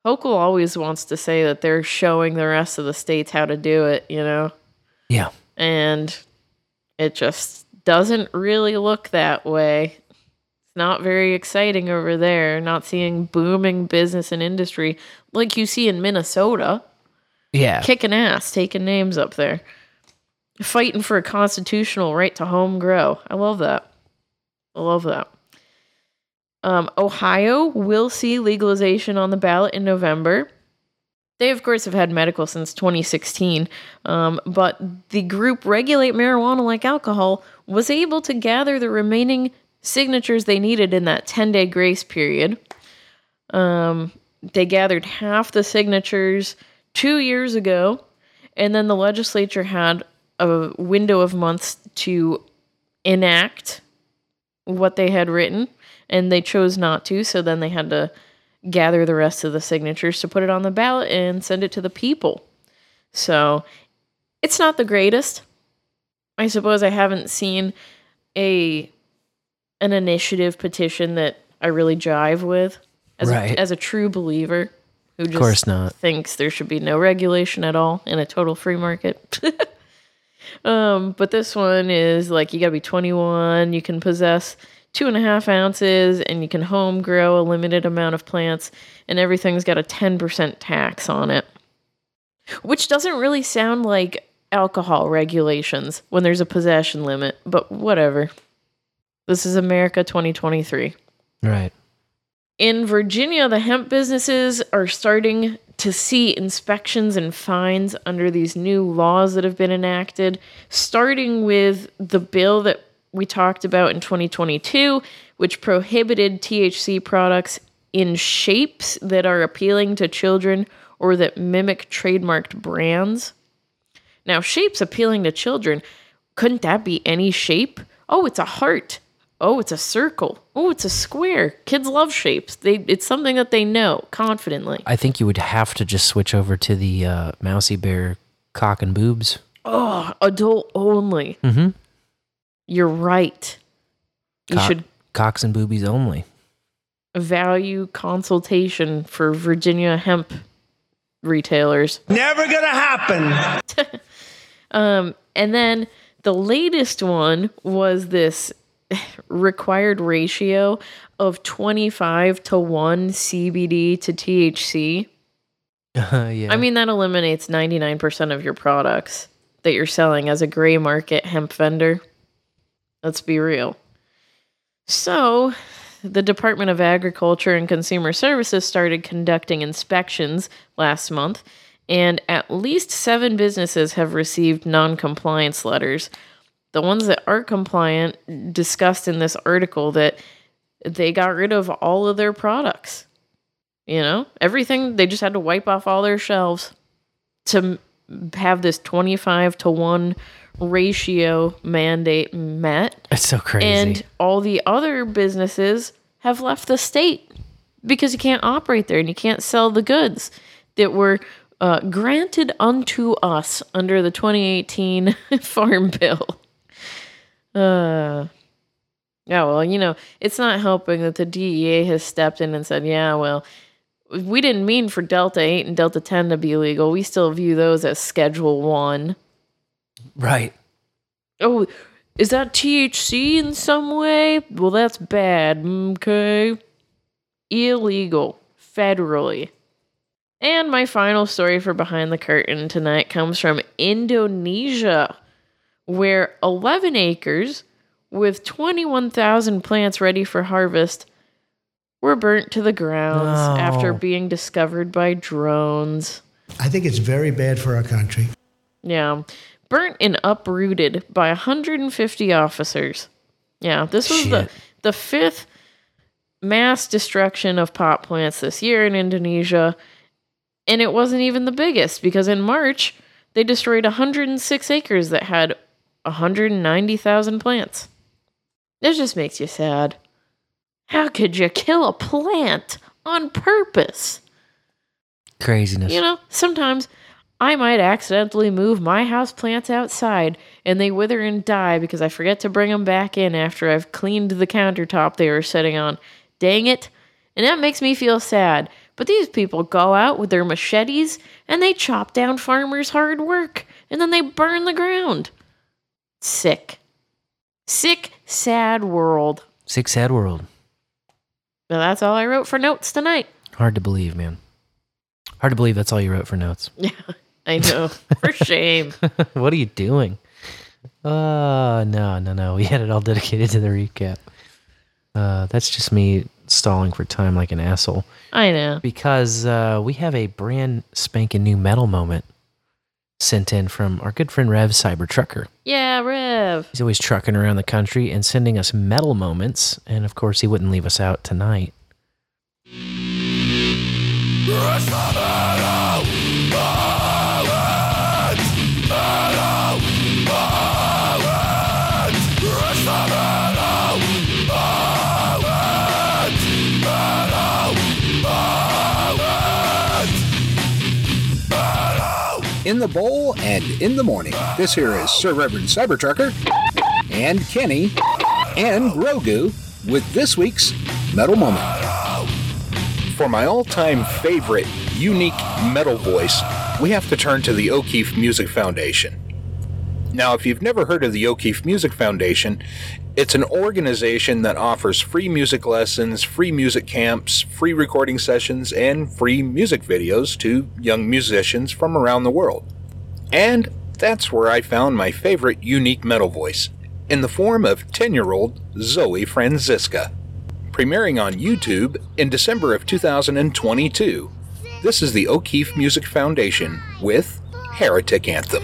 Hochul 0.05 0.25
always 0.25 0.77
wants 0.77 1.05
to 1.05 1.17
say 1.17 1.43
that 1.45 1.61
they're 1.61 1.83
showing 1.83 2.33
the 2.33 2.45
rest 2.45 2.77
of 2.77 2.85
the 2.85 2.93
states 2.93 3.31
how 3.31 3.45
to 3.45 3.55
do 3.55 3.85
it, 3.85 4.05
you 4.09 4.17
know? 4.17 4.51
Yeah. 5.09 5.29
And 5.55 6.15
it 6.97 7.15
just 7.15 7.65
doesn't 7.85 8.33
really 8.33 8.75
look 8.75 9.09
that 9.09 9.45
way. 9.45 9.97
Not 10.75 11.01
very 11.03 11.33
exciting 11.33 11.89
over 11.89 12.17
there, 12.17 12.59
not 12.59 12.83
seeing 12.85 13.25
booming 13.25 13.85
business 13.85 14.31
and 14.31 14.41
industry 14.41 14.97
like 15.31 15.55
you 15.55 15.65
see 15.65 15.87
in 15.87 16.01
Minnesota 16.01 16.83
Yeah. 17.51 17.81
kicking 17.81 18.13
ass, 18.13 18.51
taking 18.51 18.83
names 18.83 19.17
up 19.17 19.35
there, 19.35 19.61
fighting 20.61 21.01
for 21.03 21.17
a 21.17 21.21
constitutional 21.23 22.15
right 22.15 22.35
to 22.35 22.45
home 22.45 22.79
grow. 22.79 23.19
I 23.29 23.35
love 23.35 23.59
that. 23.59 23.91
I 24.75 24.81
love 24.81 25.03
that. 25.03 25.29
Um, 26.63 26.89
Ohio 26.97 27.65
will 27.65 28.09
see 28.09 28.39
legalization 28.39 29.17
on 29.17 29.29
the 29.29 29.37
ballot 29.37 29.73
in 29.73 29.83
November. 29.83 30.49
They, 31.39 31.49
of 31.51 31.61
course, 31.61 31.85
have 31.85 31.93
had 31.93 32.09
medical 32.09 32.47
since 32.47 32.73
2016, 32.73 33.67
um, 34.05 34.39
but 34.45 34.79
the 35.09 35.23
group 35.23 35.65
Regulate 35.65 36.13
Marijuana 36.13 36.61
Like 36.61 36.85
Alcohol 36.85 37.43
was 37.67 37.89
able 37.89 38.21
to 38.21 38.33
gather 38.33 38.79
the 38.79 38.89
remaining 38.89 39.51
signatures 39.83 40.45
they 40.45 40.59
needed 40.59 40.93
in 40.93 41.05
that 41.05 41.27
10 41.27 41.51
day 41.51 41.67
grace 41.67 42.03
period. 42.03 42.57
Um, 43.53 44.11
they 44.41 44.65
gathered 44.65 45.05
half 45.05 45.51
the 45.51 45.63
signatures 45.63 46.55
two 46.93 47.19
years 47.19 47.53
ago, 47.53 48.03
and 48.57 48.73
then 48.73 48.87
the 48.87 48.95
legislature 48.95 49.63
had 49.63 50.03
a 50.39 50.71
window 50.77 51.19
of 51.19 51.33
months 51.33 51.77
to 51.95 52.43
enact 53.05 53.81
what 54.65 54.95
they 54.95 55.11
had 55.11 55.29
written, 55.29 55.67
and 56.09 56.31
they 56.31 56.41
chose 56.41 56.77
not 56.77 57.05
to. 57.05 57.23
So 57.23 57.41
then 57.41 57.59
they 57.59 57.69
had 57.69 57.89
to 57.91 58.11
gather 58.69 59.05
the 59.05 59.15
rest 59.15 59.43
of 59.43 59.53
the 59.53 59.61
signatures 59.61 60.19
to 60.21 60.27
put 60.27 60.43
it 60.43 60.49
on 60.49 60.61
the 60.61 60.71
ballot 60.71 61.11
and 61.11 61.43
send 61.43 61.63
it 61.63 61.71
to 61.73 61.81
the 61.81 61.89
people. 61.89 62.43
So 63.11 63.63
it's 64.41 64.59
not 64.59 64.77
the 64.77 64.85
greatest. 64.85 65.41
I 66.37 66.47
suppose 66.47 66.81
I 66.81 66.89
haven't 66.89 67.29
seen 67.29 67.73
a 68.37 68.89
an 69.81 69.93
initiative 69.93 70.57
petition 70.57 71.15
that 71.15 71.37
I 71.61 71.67
really 71.67 71.95
jive 71.95 72.41
with 72.43 72.77
as 73.19 73.29
Right. 73.29 73.51
a, 73.51 73.59
as 73.59 73.71
a 73.71 73.75
true 73.75 74.09
believer 74.09 74.69
who 75.17 75.25
just 75.25 75.35
of 75.35 75.41
course 75.41 75.67
not. 75.67 75.93
thinks 75.95 76.35
there 76.35 76.49
should 76.49 76.67
be 76.67 76.79
no 76.79 76.97
regulation 76.97 77.63
at 77.63 77.75
all 77.75 78.01
in 78.05 78.19
a 78.19 78.25
total 78.25 78.55
free 78.55 78.75
market. 78.77 79.39
um, 80.65 81.13
but 81.17 81.31
this 81.31 81.55
one 81.55 81.89
is 81.89 82.29
like 82.31 82.53
you 82.53 82.59
got 82.59 82.67
to 82.67 82.71
be 82.71 82.79
21. 82.79 83.73
You 83.73 83.81
can 83.81 83.99
possess 83.99 84.55
two 84.93 85.07
and 85.07 85.17
a 85.17 85.21
half 85.21 85.47
ounces, 85.49 86.21
and 86.21 86.41
you 86.43 86.47
can 86.49 86.61
home 86.61 87.01
grow 87.01 87.39
a 87.39 87.41
limited 87.41 87.85
amount 87.85 88.13
of 88.15 88.25
plants, 88.25 88.71
and 89.07 89.17
everything's 89.17 89.63
got 89.63 89.77
a 89.77 89.83
10% 89.83 90.55
tax 90.59 91.09
on 91.09 91.31
it, 91.31 91.45
which 92.61 92.87
doesn't 92.87 93.17
really 93.19 93.41
sound 93.41 93.83
like 93.85 94.29
alcohol 94.51 95.09
regulations 95.09 96.03
when 96.09 96.21
there's 96.21 96.41
a 96.41 96.45
possession 96.45 97.03
limit, 97.03 97.37
but 97.45 97.71
whatever. 97.71 98.29
This 99.25 99.45
is 99.45 99.55
America 99.55 100.03
2023. 100.03 100.95
Right. 101.41 101.71
In 102.57 102.85
Virginia, 102.85 103.47
the 103.47 103.59
hemp 103.59 103.87
businesses 103.89 104.61
are 104.73 104.87
starting 104.87 105.57
to 105.77 105.93
see 105.93 106.35
inspections 106.35 107.15
and 107.15 107.33
fines 107.33 107.95
under 108.05 108.29
these 108.29 108.55
new 108.55 108.83
laws 108.83 109.33
that 109.33 109.43
have 109.43 109.57
been 109.57 109.71
enacted, 109.71 110.39
starting 110.69 111.45
with 111.45 111.89
the 111.97 112.19
bill 112.19 112.61
that 112.63 112.83
we 113.11 113.25
talked 113.25 113.63
about 113.63 113.91
in 113.91 113.99
2022, 113.99 115.01
which 115.37 115.61
prohibited 115.61 116.41
THC 116.41 117.03
products 117.03 117.59
in 117.93 118.15
shapes 118.15 118.97
that 119.01 119.25
are 119.25 119.41
appealing 119.41 119.95
to 119.95 120.07
children 120.07 120.67
or 120.99 121.15
that 121.15 121.37
mimic 121.37 121.89
trademarked 121.89 122.55
brands. 122.55 123.33
Now, 124.25 124.41
shapes 124.41 124.81
appealing 124.81 125.23
to 125.23 125.31
children, 125.31 125.81
couldn't 126.35 126.61
that 126.63 126.83
be 126.83 127.05
any 127.05 127.31
shape? 127.31 127.79
Oh, 128.09 128.25
it's 128.25 128.39
a 128.39 128.45
heart. 128.45 128.99
Oh, 129.43 129.59
it's 129.59 129.71
a 129.73 129.77
circle. 129.77 130.39
Oh, 130.55 130.69
it's 130.71 130.85
a 130.85 130.89
square. 130.89 131.51
Kids 131.65 131.87
love 131.87 132.11
shapes. 132.13 132.55
They 132.55 132.77
it's 132.87 133.05
something 133.05 133.35
that 133.35 133.51
they 133.51 133.65
know 133.65 134.05
confidently. 134.11 134.81
I 134.87 134.95
think 134.95 135.19
you 135.19 135.25
would 135.25 135.37
have 135.37 135.73
to 135.75 135.85
just 135.85 136.07
switch 136.07 136.33
over 136.33 136.55
to 136.57 136.75
the 136.75 137.05
uh, 137.05 137.31
Mousy 137.41 137.75
Bear 137.75 138.17
cock 138.53 138.81
and 138.81 138.93
boobs. 138.95 139.39
Oh, 139.65 140.13
adult 140.21 140.71
only. 140.73 141.37
Mm-hmm. 141.43 141.69
You're 142.67 142.87
right. 142.87 143.57
You 144.49 144.55
Cock- 144.57 144.67
should 144.67 144.83
cocks 145.13 145.43
and 145.43 145.53
boobies 145.53 145.83
only. 145.83 146.23
value 147.15 147.87
consultation 147.87 149.03
for 149.03 149.33
Virginia 149.33 149.97
hemp 149.97 150.33
retailers. 151.21 151.99
Never 152.09 152.45
gonna 152.45 152.67
happen. 152.67 153.99
Um, 154.71 155.13
and 155.35 155.53
then 155.53 155.85
the 156.23 156.33
latest 156.33 157.03
one 157.03 157.51
was 157.61 158.07
this 158.07 158.51
required 159.27 160.01
ratio 160.01 160.79
of 161.19 161.43
25 161.43 162.43
to 162.43 162.59
1 162.59 163.09
CBD 163.09 163.99
to 164.01 164.13
THC. 164.13 165.07
yeah. 165.95 166.47
I 166.51 166.57
mean, 166.57 166.73
that 166.73 166.89
eliminates 166.89 167.47
99% 167.47 168.33
of 168.33 168.43
your 168.43 168.53
products 168.53 169.27
that 169.63 169.73
you're 169.73 169.85
selling 169.85 170.29
as 170.29 170.41
a 170.41 170.47
gray 170.47 170.77
market 170.77 171.25
hemp 171.25 171.53
vendor. 171.53 172.01
Let's 173.01 173.21
be 173.21 173.39
real. 173.39 173.77
So, 174.85 175.53
the 176.03 176.21
Department 176.21 176.69
of 176.69 176.81
Agriculture 176.81 177.55
and 177.55 177.67
Consumer 177.67 178.11
Services 178.11 178.65
started 178.65 179.03
conducting 179.03 179.61
inspections 179.61 180.49
last 180.77 181.09
month, 181.09 181.43
and 181.87 182.21
at 182.27 182.51
least 182.51 182.91
seven 182.91 183.37
businesses 183.37 183.93
have 183.93 184.13
received 184.13 184.65
non 184.65 184.97
compliance 184.97 185.63
letters. 185.63 186.09
The 186.73 186.81
ones 186.81 187.07
that 187.07 187.23
are 187.27 187.43
compliant 187.43 188.17
discussed 188.53 189.07
in 189.07 189.19
this 189.19 189.35
article 189.45 189.91
that 189.93 190.19
they 190.85 191.11
got 191.11 191.35
rid 191.35 191.53
of 191.53 191.69
all 191.69 192.07
of 192.07 192.17
their 192.17 192.33
products. 192.33 193.05
You 193.85 194.01
know, 194.01 194.27
everything, 194.39 194.95
they 194.95 195.07
just 195.07 195.21
had 195.21 195.33
to 195.33 195.39
wipe 195.39 195.67
off 195.67 195.87
all 195.87 196.01
their 196.01 196.17
shelves 196.17 196.73
to 197.45 197.79
have 198.33 198.61
this 198.61 198.79
25 198.79 199.57
to 199.59 199.69
1 199.69 200.15
ratio 200.59 201.55
mandate 201.63 202.33
met. 202.33 203.07
It's 203.11 203.27
so 203.27 203.39
crazy. 203.39 203.67
And 203.67 204.03
all 204.19 204.41
the 204.41 204.61
other 204.65 205.05
businesses 205.05 205.93
have 206.19 206.41
left 206.41 206.67
the 206.67 206.77
state 206.77 207.31
because 207.85 208.13
you 208.13 208.19
can't 208.19 208.43
operate 208.43 208.87
there 208.87 208.99
and 208.99 209.09
you 209.09 209.15
can't 209.15 209.43
sell 209.43 209.69
the 209.69 209.81
goods 209.81 210.31
that 210.75 210.93
were 210.93 211.19
uh, 211.59 211.79
granted 211.81 212.51
unto 212.59 213.13
us 213.13 213.63
under 213.73 214.01
the 214.01 214.11
2018 214.11 215.15
Farm 215.41 215.89
Bill. 215.89 216.25
Uh, 217.55 218.27
yeah, 219.25 219.43
well, 219.43 219.63
you 219.63 219.77
know, 219.79 219.95
it's 220.19 220.37
not 220.37 220.59
helping 220.59 221.01
that 221.01 221.15
the 221.15 221.25
DEA 221.25 221.85
has 221.85 222.03
stepped 222.03 222.41
in 222.41 222.53
and 222.53 222.65
said, 222.65 222.85
yeah, 222.85 223.15
well, 223.15 223.45
we 224.09 224.41
didn't 224.41 224.65
mean 224.65 224.89
for 224.89 225.01
Delta 225.01 225.39
8 225.39 225.65
and 225.65 225.77
Delta 225.77 226.01
10 226.01 226.29
to 226.29 226.37
be 226.37 226.51
illegal. 226.51 226.91
We 226.91 227.03
still 227.03 227.31
view 227.31 227.55
those 227.55 227.85
as 227.85 227.99
Schedule 227.99 228.61
1. 228.61 229.15
right. 230.15 230.53
Oh, 231.39 231.65
is 232.17 232.29
that 232.29 232.53
THC 232.53 233.37
in 233.37 233.53
some 233.53 233.97
way? 233.97 234.41
Well, 234.51 234.71
that's 234.71 234.97
bad. 234.97 235.65
Okay. 235.65 236.57
Illegal. 237.49 238.39
Federally. 238.75 239.49
And 240.39 240.69
my 240.69 240.85
final 240.85 241.25
story 241.25 241.59
for 241.59 241.73
Behind 241.73 242.11
the 242.11 242.17
Curtain 242.17 242.67
tonight 242.67 243.09
comes 243.09 243.39
from 243.39 243.61
Indonesia, 243.77 245.17
where 245.85 246.35
11 246.41 246.95
acres 246.95 247.63
with 248.11 248.43
21,000 248.43 249.61
plants 249.61 249.99
ready 249.99 250.23
for 250.23 250.43
harvest 250.43 251.05
were 252.01 252.15
burnt 252.15 252.51
to 252.51 252.61
the 252.61 252.73
ground 252.73 253.25
No. 253.25 253.61
after 253.61 253.93
being 253.93 254.27
discovered 254.27 254.91
by 254.91 255.13
drones. 255.13 256.21
I 256.59 256.69
think 256.69 256.85
it's 256.85 256.97
very 256.99 257.31
bad 257.31 257.59
for 257.59 257.75
our 257.75 257.83
country. 257.83 258.27
Yeah. 258.83 259.23
Burnt 259.69 259.97
and 260.01 260.19
uprooted 260.23 261.03
by 261.09 261.29
150 261.29 262.33
officers. 262.33 263.07
Yeah, 263.61 263.85
this 263.85 264.09
was 264.09 264.29
the, 264.29 264.49
the 264.81 264.93
fifth 264.93 265.47
mass 266.41 266.87
destruction 266.87 267.57
of 267.57 267.73
pot 267.73 268.03
plants 268.03 268.41
this 268.41 268.61
year 268.61 268.85
in 268.85 268.93
Indonesia. 268.93 269.75
And 270.67 270.81
it 270.81 270.93
wasn't 270.93 271.21
even 271.21 271.45
the 271.45 271.51
biggest 271.51 272.01
because 272.03 272.27
in 272.27 272.41
March, 272.41 272.93
they 273.33 273.43
destroyed 273.43 273.85
106 273.85 274.69
acres 274.69 275.09
that 275.09 275.23
had 275.23 275.55
190,000 276.03 277.39
plants. 277.39 277.87
This 278.81 278.97
just 278.97 279.15
makes 279.15 279.39
you 279.39 279.47
sad. 279.47 279.95
How 280.87 281.07
could 281.09 281.37
you 281.37 281.49
kill 281.49 281.87
a 281.87 281.93
plant 281.93 282.77
on 283.05 283.29
purpose? 283.29 284.21
Craziness. 285.39 285.91
You 285.91 286.01
know, 286.01 286.19
sometimes 286.29 286.87
I 287.39 287.55
might 287.55 287.79
accidentally 287.79 288.49
move 288.49 288.79
my 288.79 289.05
house 289.05 289.31
plants 289.31 289.69
outside 289.69 290.37
and 290.65 290.79
they 290.79 290.91
wither 290.91 291.21
and 291.21 291.43
die 291.43 291.79
because 291.79 292.01
I 292.01 292.09
forget 292.09 292.39
to 292.41 292.49
bring 292.49 292.71
them 292.71 292.83
back 292.83 293.17
in 293.17 293.35
after 293.35 293.69
I've 293.69 293.91
cleaned 293.91 294.31
the 294.31 294.47
countertop 294.47 295.15
they 295.15 295.29
were 295.29 295.41
sitting 295.41 295.77
on. 295.77 295.97
Dang 296.39 296.67
it. 296.67 296.89
And 297.35 297.45
that 297.45 297.59
makes 297.59 297.81
me 297.81 297.95
feel 297.95 298.19
sad. 298.19 298.69
But 298.95 299.07
these 299.07 299.27
people 299.27 299.63
go 299.63 299.93
out 299.93 300.19
with 300.19 300.29
their 300.29 300.45
machetes 300.45 301.19
and 301.47 301.61
they 301.61 301.73
chop 301.73 302.13
down 302.13 302.37
farmers' 302.37 302.91
hard 302.91 303.19
work 303.19 303.65
and 303.89 303.99
then 303.99 304.11
they 304.11 304.21
burn 304.21 304.65
the 304.65 304.73
ground. 304.73 305.31
Sick. 306.23 306.79
Sick, 307.67 308.11
sad 308.25 308.85
world. 308.85 309.43
Sick 309.65 309.89
sad 309.89 310.09
world. 310.09 310.45
Well, 311.69 311.79
that's 311.79 312.01
all 312.01 312.15
I 312.15 312.25
wrote 312.25 312.47
for 312.47 312.57
notes 312.57 312.93
tonight. 312.93 313.27
Hard 313.55 313.75
to 313.75 313.81
believe, 313.81 314.15
man. 314.15 314.37
Hard 315.39 315.51
to 315.51 315.55
believe 315.57 315.75
that's 315.75 315.91
all 315.91 315.99
you 315.99 316.13
wrote 316.13 316.27
for 316.27 316.37
notes. 316.37 316.69
Yeah, 316.77 316.91
I 317.45 317.57
know. 317.57 317.89
For 317.89 318.31
shame. 318.45 318.93
what 319.33 319.51
are 319.51 319.57
you 319.57 319.65
doing? 319.65 320.17
Uh 321.03 321.83
no, 321.85 322.19
no, 322.19 322.31
no. 322.31 322.55
We 322.55 322.63
had 322.63 322.79
it 322.79 322.89
all 322.89 323.01
dedicated 323.01 323.49
to 323.49 323.59
the 323.59 323.67
recap. 323.67 324.15
Uh 325.13 325.47
that's 325.47 325.69
just 325.69 325.91
me 325.91 326.25
stalling 326.47 326.93
for 326.93 327.03
time 327.03 327.35
like 327.35 327.51
an 327.51 327.59
asshole. 327.59 328.05
I 328.31 328.51
know. 328.51 328.79
Because 328.81 329.45
uh 329.45 329.81
we 329.83 329.91
have 329.95 330.15
a 330.15 330.27
brand 330.27 330.83
spanking 330.93 331.43
new 331.43 331.57
metal 331.57 331.85
moment 331.87 332.23
sent 333.23 333.53
in 333.53 333.67
from 333.67 333.99
our 334.01 334.11
good 334.11 334.31
friend 334.31 334.49
Rev 334.49 334.71
Cyber 334.71 335.07
Trucker. 335.07 335.47
Yeah, 335.65 336.01
Rev. 336.01 336.67
He's 336.71 336.81
always 336.81 336.99
trucking 336.99 337.35
around 337.35 337.55
the 337.55 337.63
country 337.63 338.11
and 338.11 338.25
sending 338.25 338.57
us 338.57 338.73
metal 338.73 339.13
moments, 339.13 339.79
and 339.85 340.05
of 340.05 340.15
course 340.15 340.41
he 340.41 340.47
wouldn't 340.47 340.71
leave 340.71 340.85
us 340.85 340.99
out 340.99 341.23
tonight. 341.23 341.73
The 362.83 362.93
bowl 362.93 363.33
and 363.39 363.63
in 363.81 363.95
the 363.95 364.03
morning. 364.03 364.33
This 364.57 364.75
here 364.75 364.91
is 364.91 365.09
Sir 365.09 365.33
Reverend 365.33 365.67
Cybertrucker 365.67 366.33
and 367.11 367.39
Kenny 367.47 367.85
and 368.57 368.91
Grogu 368.91 369.53
with 369.89 370.03
this 370.13 370.37
week's 370.37 370.73
Metal 371.15 371.37
Moment. 371.37 371.63
For 373.15 373.29
my 373.29 373.45
all 373.45 373.63
time 373.63 374.03
favorite 374.21 374.67
unique 374.95 375.37
metal 375.71 375.95
voice, 375.95 376.41
we 376.81 376.89
have 376.89 377.07
to 377.07 377.15
turn 377.15 377.41
to 377.43 377.53
the 377.53 377.71
O'Keefe 377.71 378.17
Music 378.17 378.49
Foundation. 378.49 379.17
Now, 380.11 380.33
if 380.33 380.45
you've 380.45 380.61
never 380.61 380.85
heard 380.85 381.05
of 381.05 381.13
the 381.13 381.25
O'Keefe 381.25 381.63
Music 381.63 381.93
Foundation, 381.93 382.61
it's 383.15 383.35
an 383.35 383.43
organization 383.43 384.41
that 384.41 384.57
offers 384.57 384.99
free 384.99 385.29
music 385.29 385.67
lessons, 385.67 386.23
free 386.23 386.51
music 386.51 386.87
camps, 386.87 387.41
free 387.41 387.73
recording 387.73 388.17
sessions, 388.17 388.73
and 388.73 389.11
free 389.11 389.43
music 389.43 389.83
videos 389.83 390.35
to 390.39 390.67
young 390.81 391.07
musicians 391.07 391.71
from 391.71 391.95
around 391.95 392.23
the 392.23 392.31
world. 392.31 392.65
And 393.31 393.69
that's 393.99 394.31
where 394.31 394.49
I 394.49 394.61
found 394.61 394.97
my 394.97 395.11
favorite 395.11 395.61
unique 395.61 396.03
metal 396.03 396.29
voice, 396.29 396.69
in 397.07 397.21
the 397.21 397.27
form 397.27 397.65
of 397.65 397.91
10 397.91 398.15
year 398.15 398.31
old 398.31 398.59
Zoe 398.81 399.25
Franziska. 399.25 400.11
Premiering 400.71 401.23
on 401.23 401.33
YouTube 401.33 401.97
in 402.17 402.29
December 402.29 402.73
of 402.73 402.87
2022. 402.87 404.31
This 404.81 405.03
is 405.03 405.13
the 405.13 405.27
O'Keefe 405.27 405.77
Music 405.77 406.05
Foundation 406.05 406.81
with 406.99 407.39
Heretic 407.73 408.27
Anthem. 408.27 408.63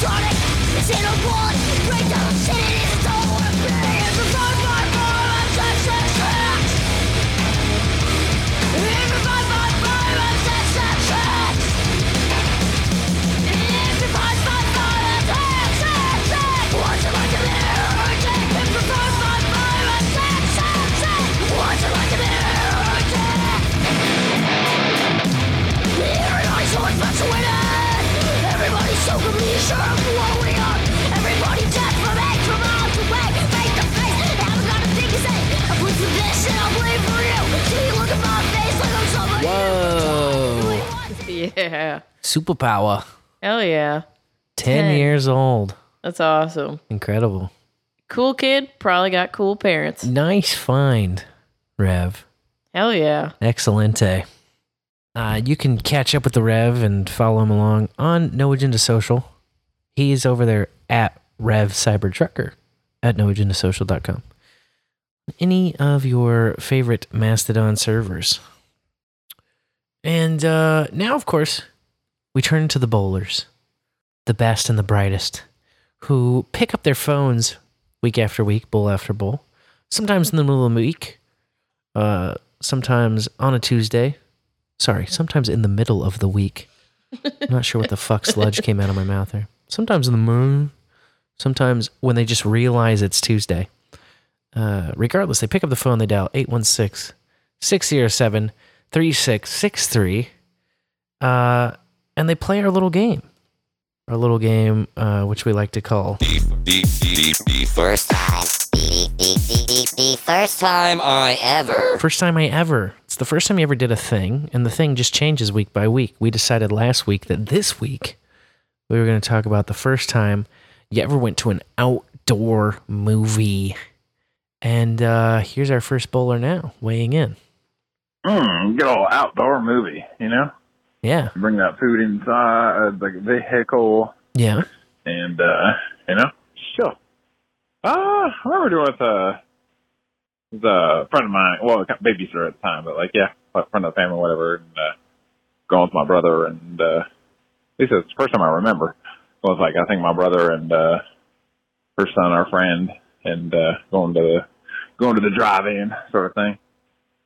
Supersonic, 0.00 0.32
it's 0.78 0.88
in 0.88 1.04
a. 1.04 1.20
Break 1.86 2.59
Whoa. 39.42 40.82
Yeah. 41.26 42.00
Superpower. 42.22 43.04
Hell 43.42 43.64
yeah. 43.64 44.02
10, 44.56 44.84
10. 44.84 44.98
years 44.98 45.26
old. 45.28 45.74
That's 46.02 46.20
awesome. 46.20 46.80
Incredible. 46.90 47.50
Cool 48.08 48.34
kid. 48.34 48.70
Probably 48.78 49.10
got 49.10 49.32
cool 49.32 49.56
parents. 49.56 50.04
Nice 50.04 50.54
find, 50.54 51.24
Rev. 51.78 52.26
Hell 52.74 52.94
yeah. 52.94 53.32
Excelente. 53.40 54.24
Uh, 55.14 55.40
you 55.44 55.56
can 55.56 55.78
catch 55.78 56.14
up 56.14 56.24
with 56.24 56.34
the 56.34 56.42
Rev 56.42 56.82
and 56.82 57.08
follow 57.08 57.42
him 57.42 57.50
along 57.50 57.88
on 57.98 58.36
No 58.36 58.52
Agenda 58.52 58.78
Social. 58.78 59.24
He's 59.96 60.24
over 60.24 60.46
there 60.46 60.68
at 60.88 61.20
Rev 61.38 61.72
Cybertrucker 61.72 62.52
at 63.02 63.16
noagendasocial.com. 63.16 64.22
Any 65.38 65.76
of 65.76 66.04
your 66.04 66.54
favorite 66.58 67.06
Mastodon 67.12 67.76
servers. 67.76 68.40
And 70.02 70.44
uh, 70.44 70.86
now, 70.92 71.14
of 71.14 71.26
course, 71.26 71.62
we 72.34 72.42
turn 72.42 72.68
to 72.68 72.78
the 72.78 72.86
bowlers, 72.86 73.46
the 74.26 74.34
best 74.34 74.68
and 74.68 74.78
the 74.78 74.82
brightest, 74.82 75.44
who 76.04 76.46
pick 76.52 76.72
up 76.74 76.82
their 76.82 76.94
phones 76.94 77.56
week 78.02 78.18
after 78.18 78.44
week, 78.44 78.70
bowl 78.70 78.88
after 78.88 79.12
bowl, 79.12 79.44
sometimes 79.90 80.30
in 80.30 80.36
the 80.36 80.44
middle 80.44 80.64
of 80.64 80.72
the 80.72 80.80
week, 80.80 81.20
uh, 81.94 82.34
sometimes 82.62 83.28
on 83.38 83.54
a 83.54 83.58
Tuesday. 83.58 84.16
Sorry, 84.78 85.06
sometimes 85.06 85.48
in 85.48 85.62
the 85.62 85.68
middle 85.68 86.02
of 86.02 86.18
the 86.18 86.28
week. 86.28 86.68
I'm 87.24 87.50
not 87.50 87.64
sure 87.64 87.80
what 87.80 87.90
the 87.90 87.96
fuck 87.96 88.24
sludge 88.24 88.62
came 88.62 88.80
out 88.80 88.88
of 88.88 88.96
my 88.96 89.04
mouth 89.04 89.32
there. 89.32 89.48
Sometimes 89.70 90.08
in 90.08 90.12
the 90.12 90.18
moon, 90.18 90.72
sometimes 91.38 91.90
when 92.00 92.16
they 92.16 92.24
just 92.24 92.44
realize 92.44 93.02
it's 93.02 93.20
Tuesday. 93.20 93.68
Uh, 94.54 94.90
regardless, 94.96 95.38
they 95.38 95.46
pick 95.46 95.62
up 95.62 95.70
the 95.70 95.76
phone, 95.76 95.98
they 95.98 96.06
dial 96.06 96.28
816 96.34 97.14
607 97.60 98.50
3663, 98.90 100.28
uh, 101.20 101.70
and 102.16 102.28
they 102.28 102.34
play 102.34 102.60
our 102.60 102.70
little 102.70 102.90
game. 102.90 103.22
Our 104.08 104.16
little 104.16 104.40
game, 104.40 104.88
uh, 104.96 105.24
which 105.24 105.44
we 105.44 105.52
like 105.52 105.70
to 105.72 105.80
call 105.80 106.16
The 106.18 107.70
first 107.72 108.10
time. 108.10 108.46
The 108.74 110.18
first 110.20 110.58
time 110.58 111.00
I 111.00 111.38
ever. 111.40 111.96
First 111.98 112.18
time 112.18 112.36
I 112.36 112.46
ever. 112.46 112.94
It's 113.04 113.14
the 113.14 113.24
first 113.24 113.46
time 113.46 113.60
you 113.60 113.62
ever 113.62 113.76
did 113.76 113.92
a 113.92 113.96
thing, 113.96 114.50
and 114.52 114.66
the 114.66 114.70
thing 114.70 114.96
just 114.96 115.14
changes 115.14 115.52
week 115.52 115.72
by 115.72 115.86
week. 115.86 116.16
We 116.18 116.32
decided 116.32 116.72
last 116.72 117.06
week 117.06 117.26
that 117.26 117.46
this 117.46 117.80
week 117.80 118.16
we 118.90 118.98
were 118.98 119.06
going 119.06 119.20
to 119.20 119.26
talk 119.28 119.46
about 119.46 119.68
the 119.68 119.74
first 119.74 120.08
time 120.10 120.46
you 120.90 121.02
ever 121.02 121.16
went 121.16 121.38
to 121.38 121.50
an 121.50 121.62
outdoor 121.78 122.78
movie. 122.88 123.76
And 124.60 125.00
uh, 125.00 125.38
here's 125.38 125.70
our 125.70 125.80
first 125.80 126.10
bowler 126.10 126.38
now, 126.38 126.74
weighing 126.80 127.12
in. 127.12 127.36
Mm, 128.26 128.76
good 128.76 128.86
old 128.86 129.06
outdoor 129.10 129.62
movie, 129.62 130.04
you 130.18 130.28
know? 130.28 130.50
Yeah. 131.02 131.30
Bring 131.36 131.56
that 131.56 131.78
food 131.78 132.00
inside 132.00 132.98
the 133.00 133.40
vehicle 133.50 134.12
Yeah. 134.34 134.62
and, 135.06 135.40
uh, 135.40 135.72
you 136.08 136.16
know, 136.16 136.30
chill. 136.76 136.92
Uh, 137.82 137.88
I 137.88 138.30
remember 138.44 138.68
doing 138.70 138.86
it 138.88 138.90
with, 138.92 139.00
uh, 139.00 139.32
with 140.52 140.64
a 140.64 141.08
friend 141.10 141.24
of 141.26 141.30
mine, 141.30 141.58
well, 141.62 141.78
babysitter 141.86 142.48
at 142.48 142.54
the 142.56 142.60
time, 142.62 142.84
but 142.84 142.96
like, 142.96 143.12
yeah, 143.14 143.28
a 143.54 143.64
friend 143.70 143.86
of 143.86 143.94
the 143.94 144.00
family, 144.00 144.18
whatever, 144.18 144.56
and, 144.56 144.64
uh, 144.76 144.96
going 145.70 145.82
with 145.84 145.94
my 145.94 146.04
brother 146.04 146.46
and, 146.46 146.80
uh, 146.80 147.04
least 147.80 147.92
it's 147.92 148.08
the 148.08 148.22
first 148.22 148.32
time 148.32 148.42
I 148.42 148.60
remember 148.62 148.94
It 149.42 149.48
was 149.48 149.58
like, 149.60 149.74
I 149.74 149.86
think 149.88 150.02
my 150.02 150.12
brother 150.12 150.52
and, 150.52 150.72
uh, 150.72 150.98
her 151.98 152.06
son, 152.14 152.32
our 152.32 152.48
friend, 152.50 152.90
and, 153.24 153.54
uh, 153.54 153.72
going 153.90 154.14
to 154.14 154.20
the, 154.20 154.38
going 154.98 155.14
to 155.16 155.20
the 155.20 155.36
drive-in 155.36 155.90
sort 156.10 156.26
of 156.26 156.34
thing. 156.34 156.58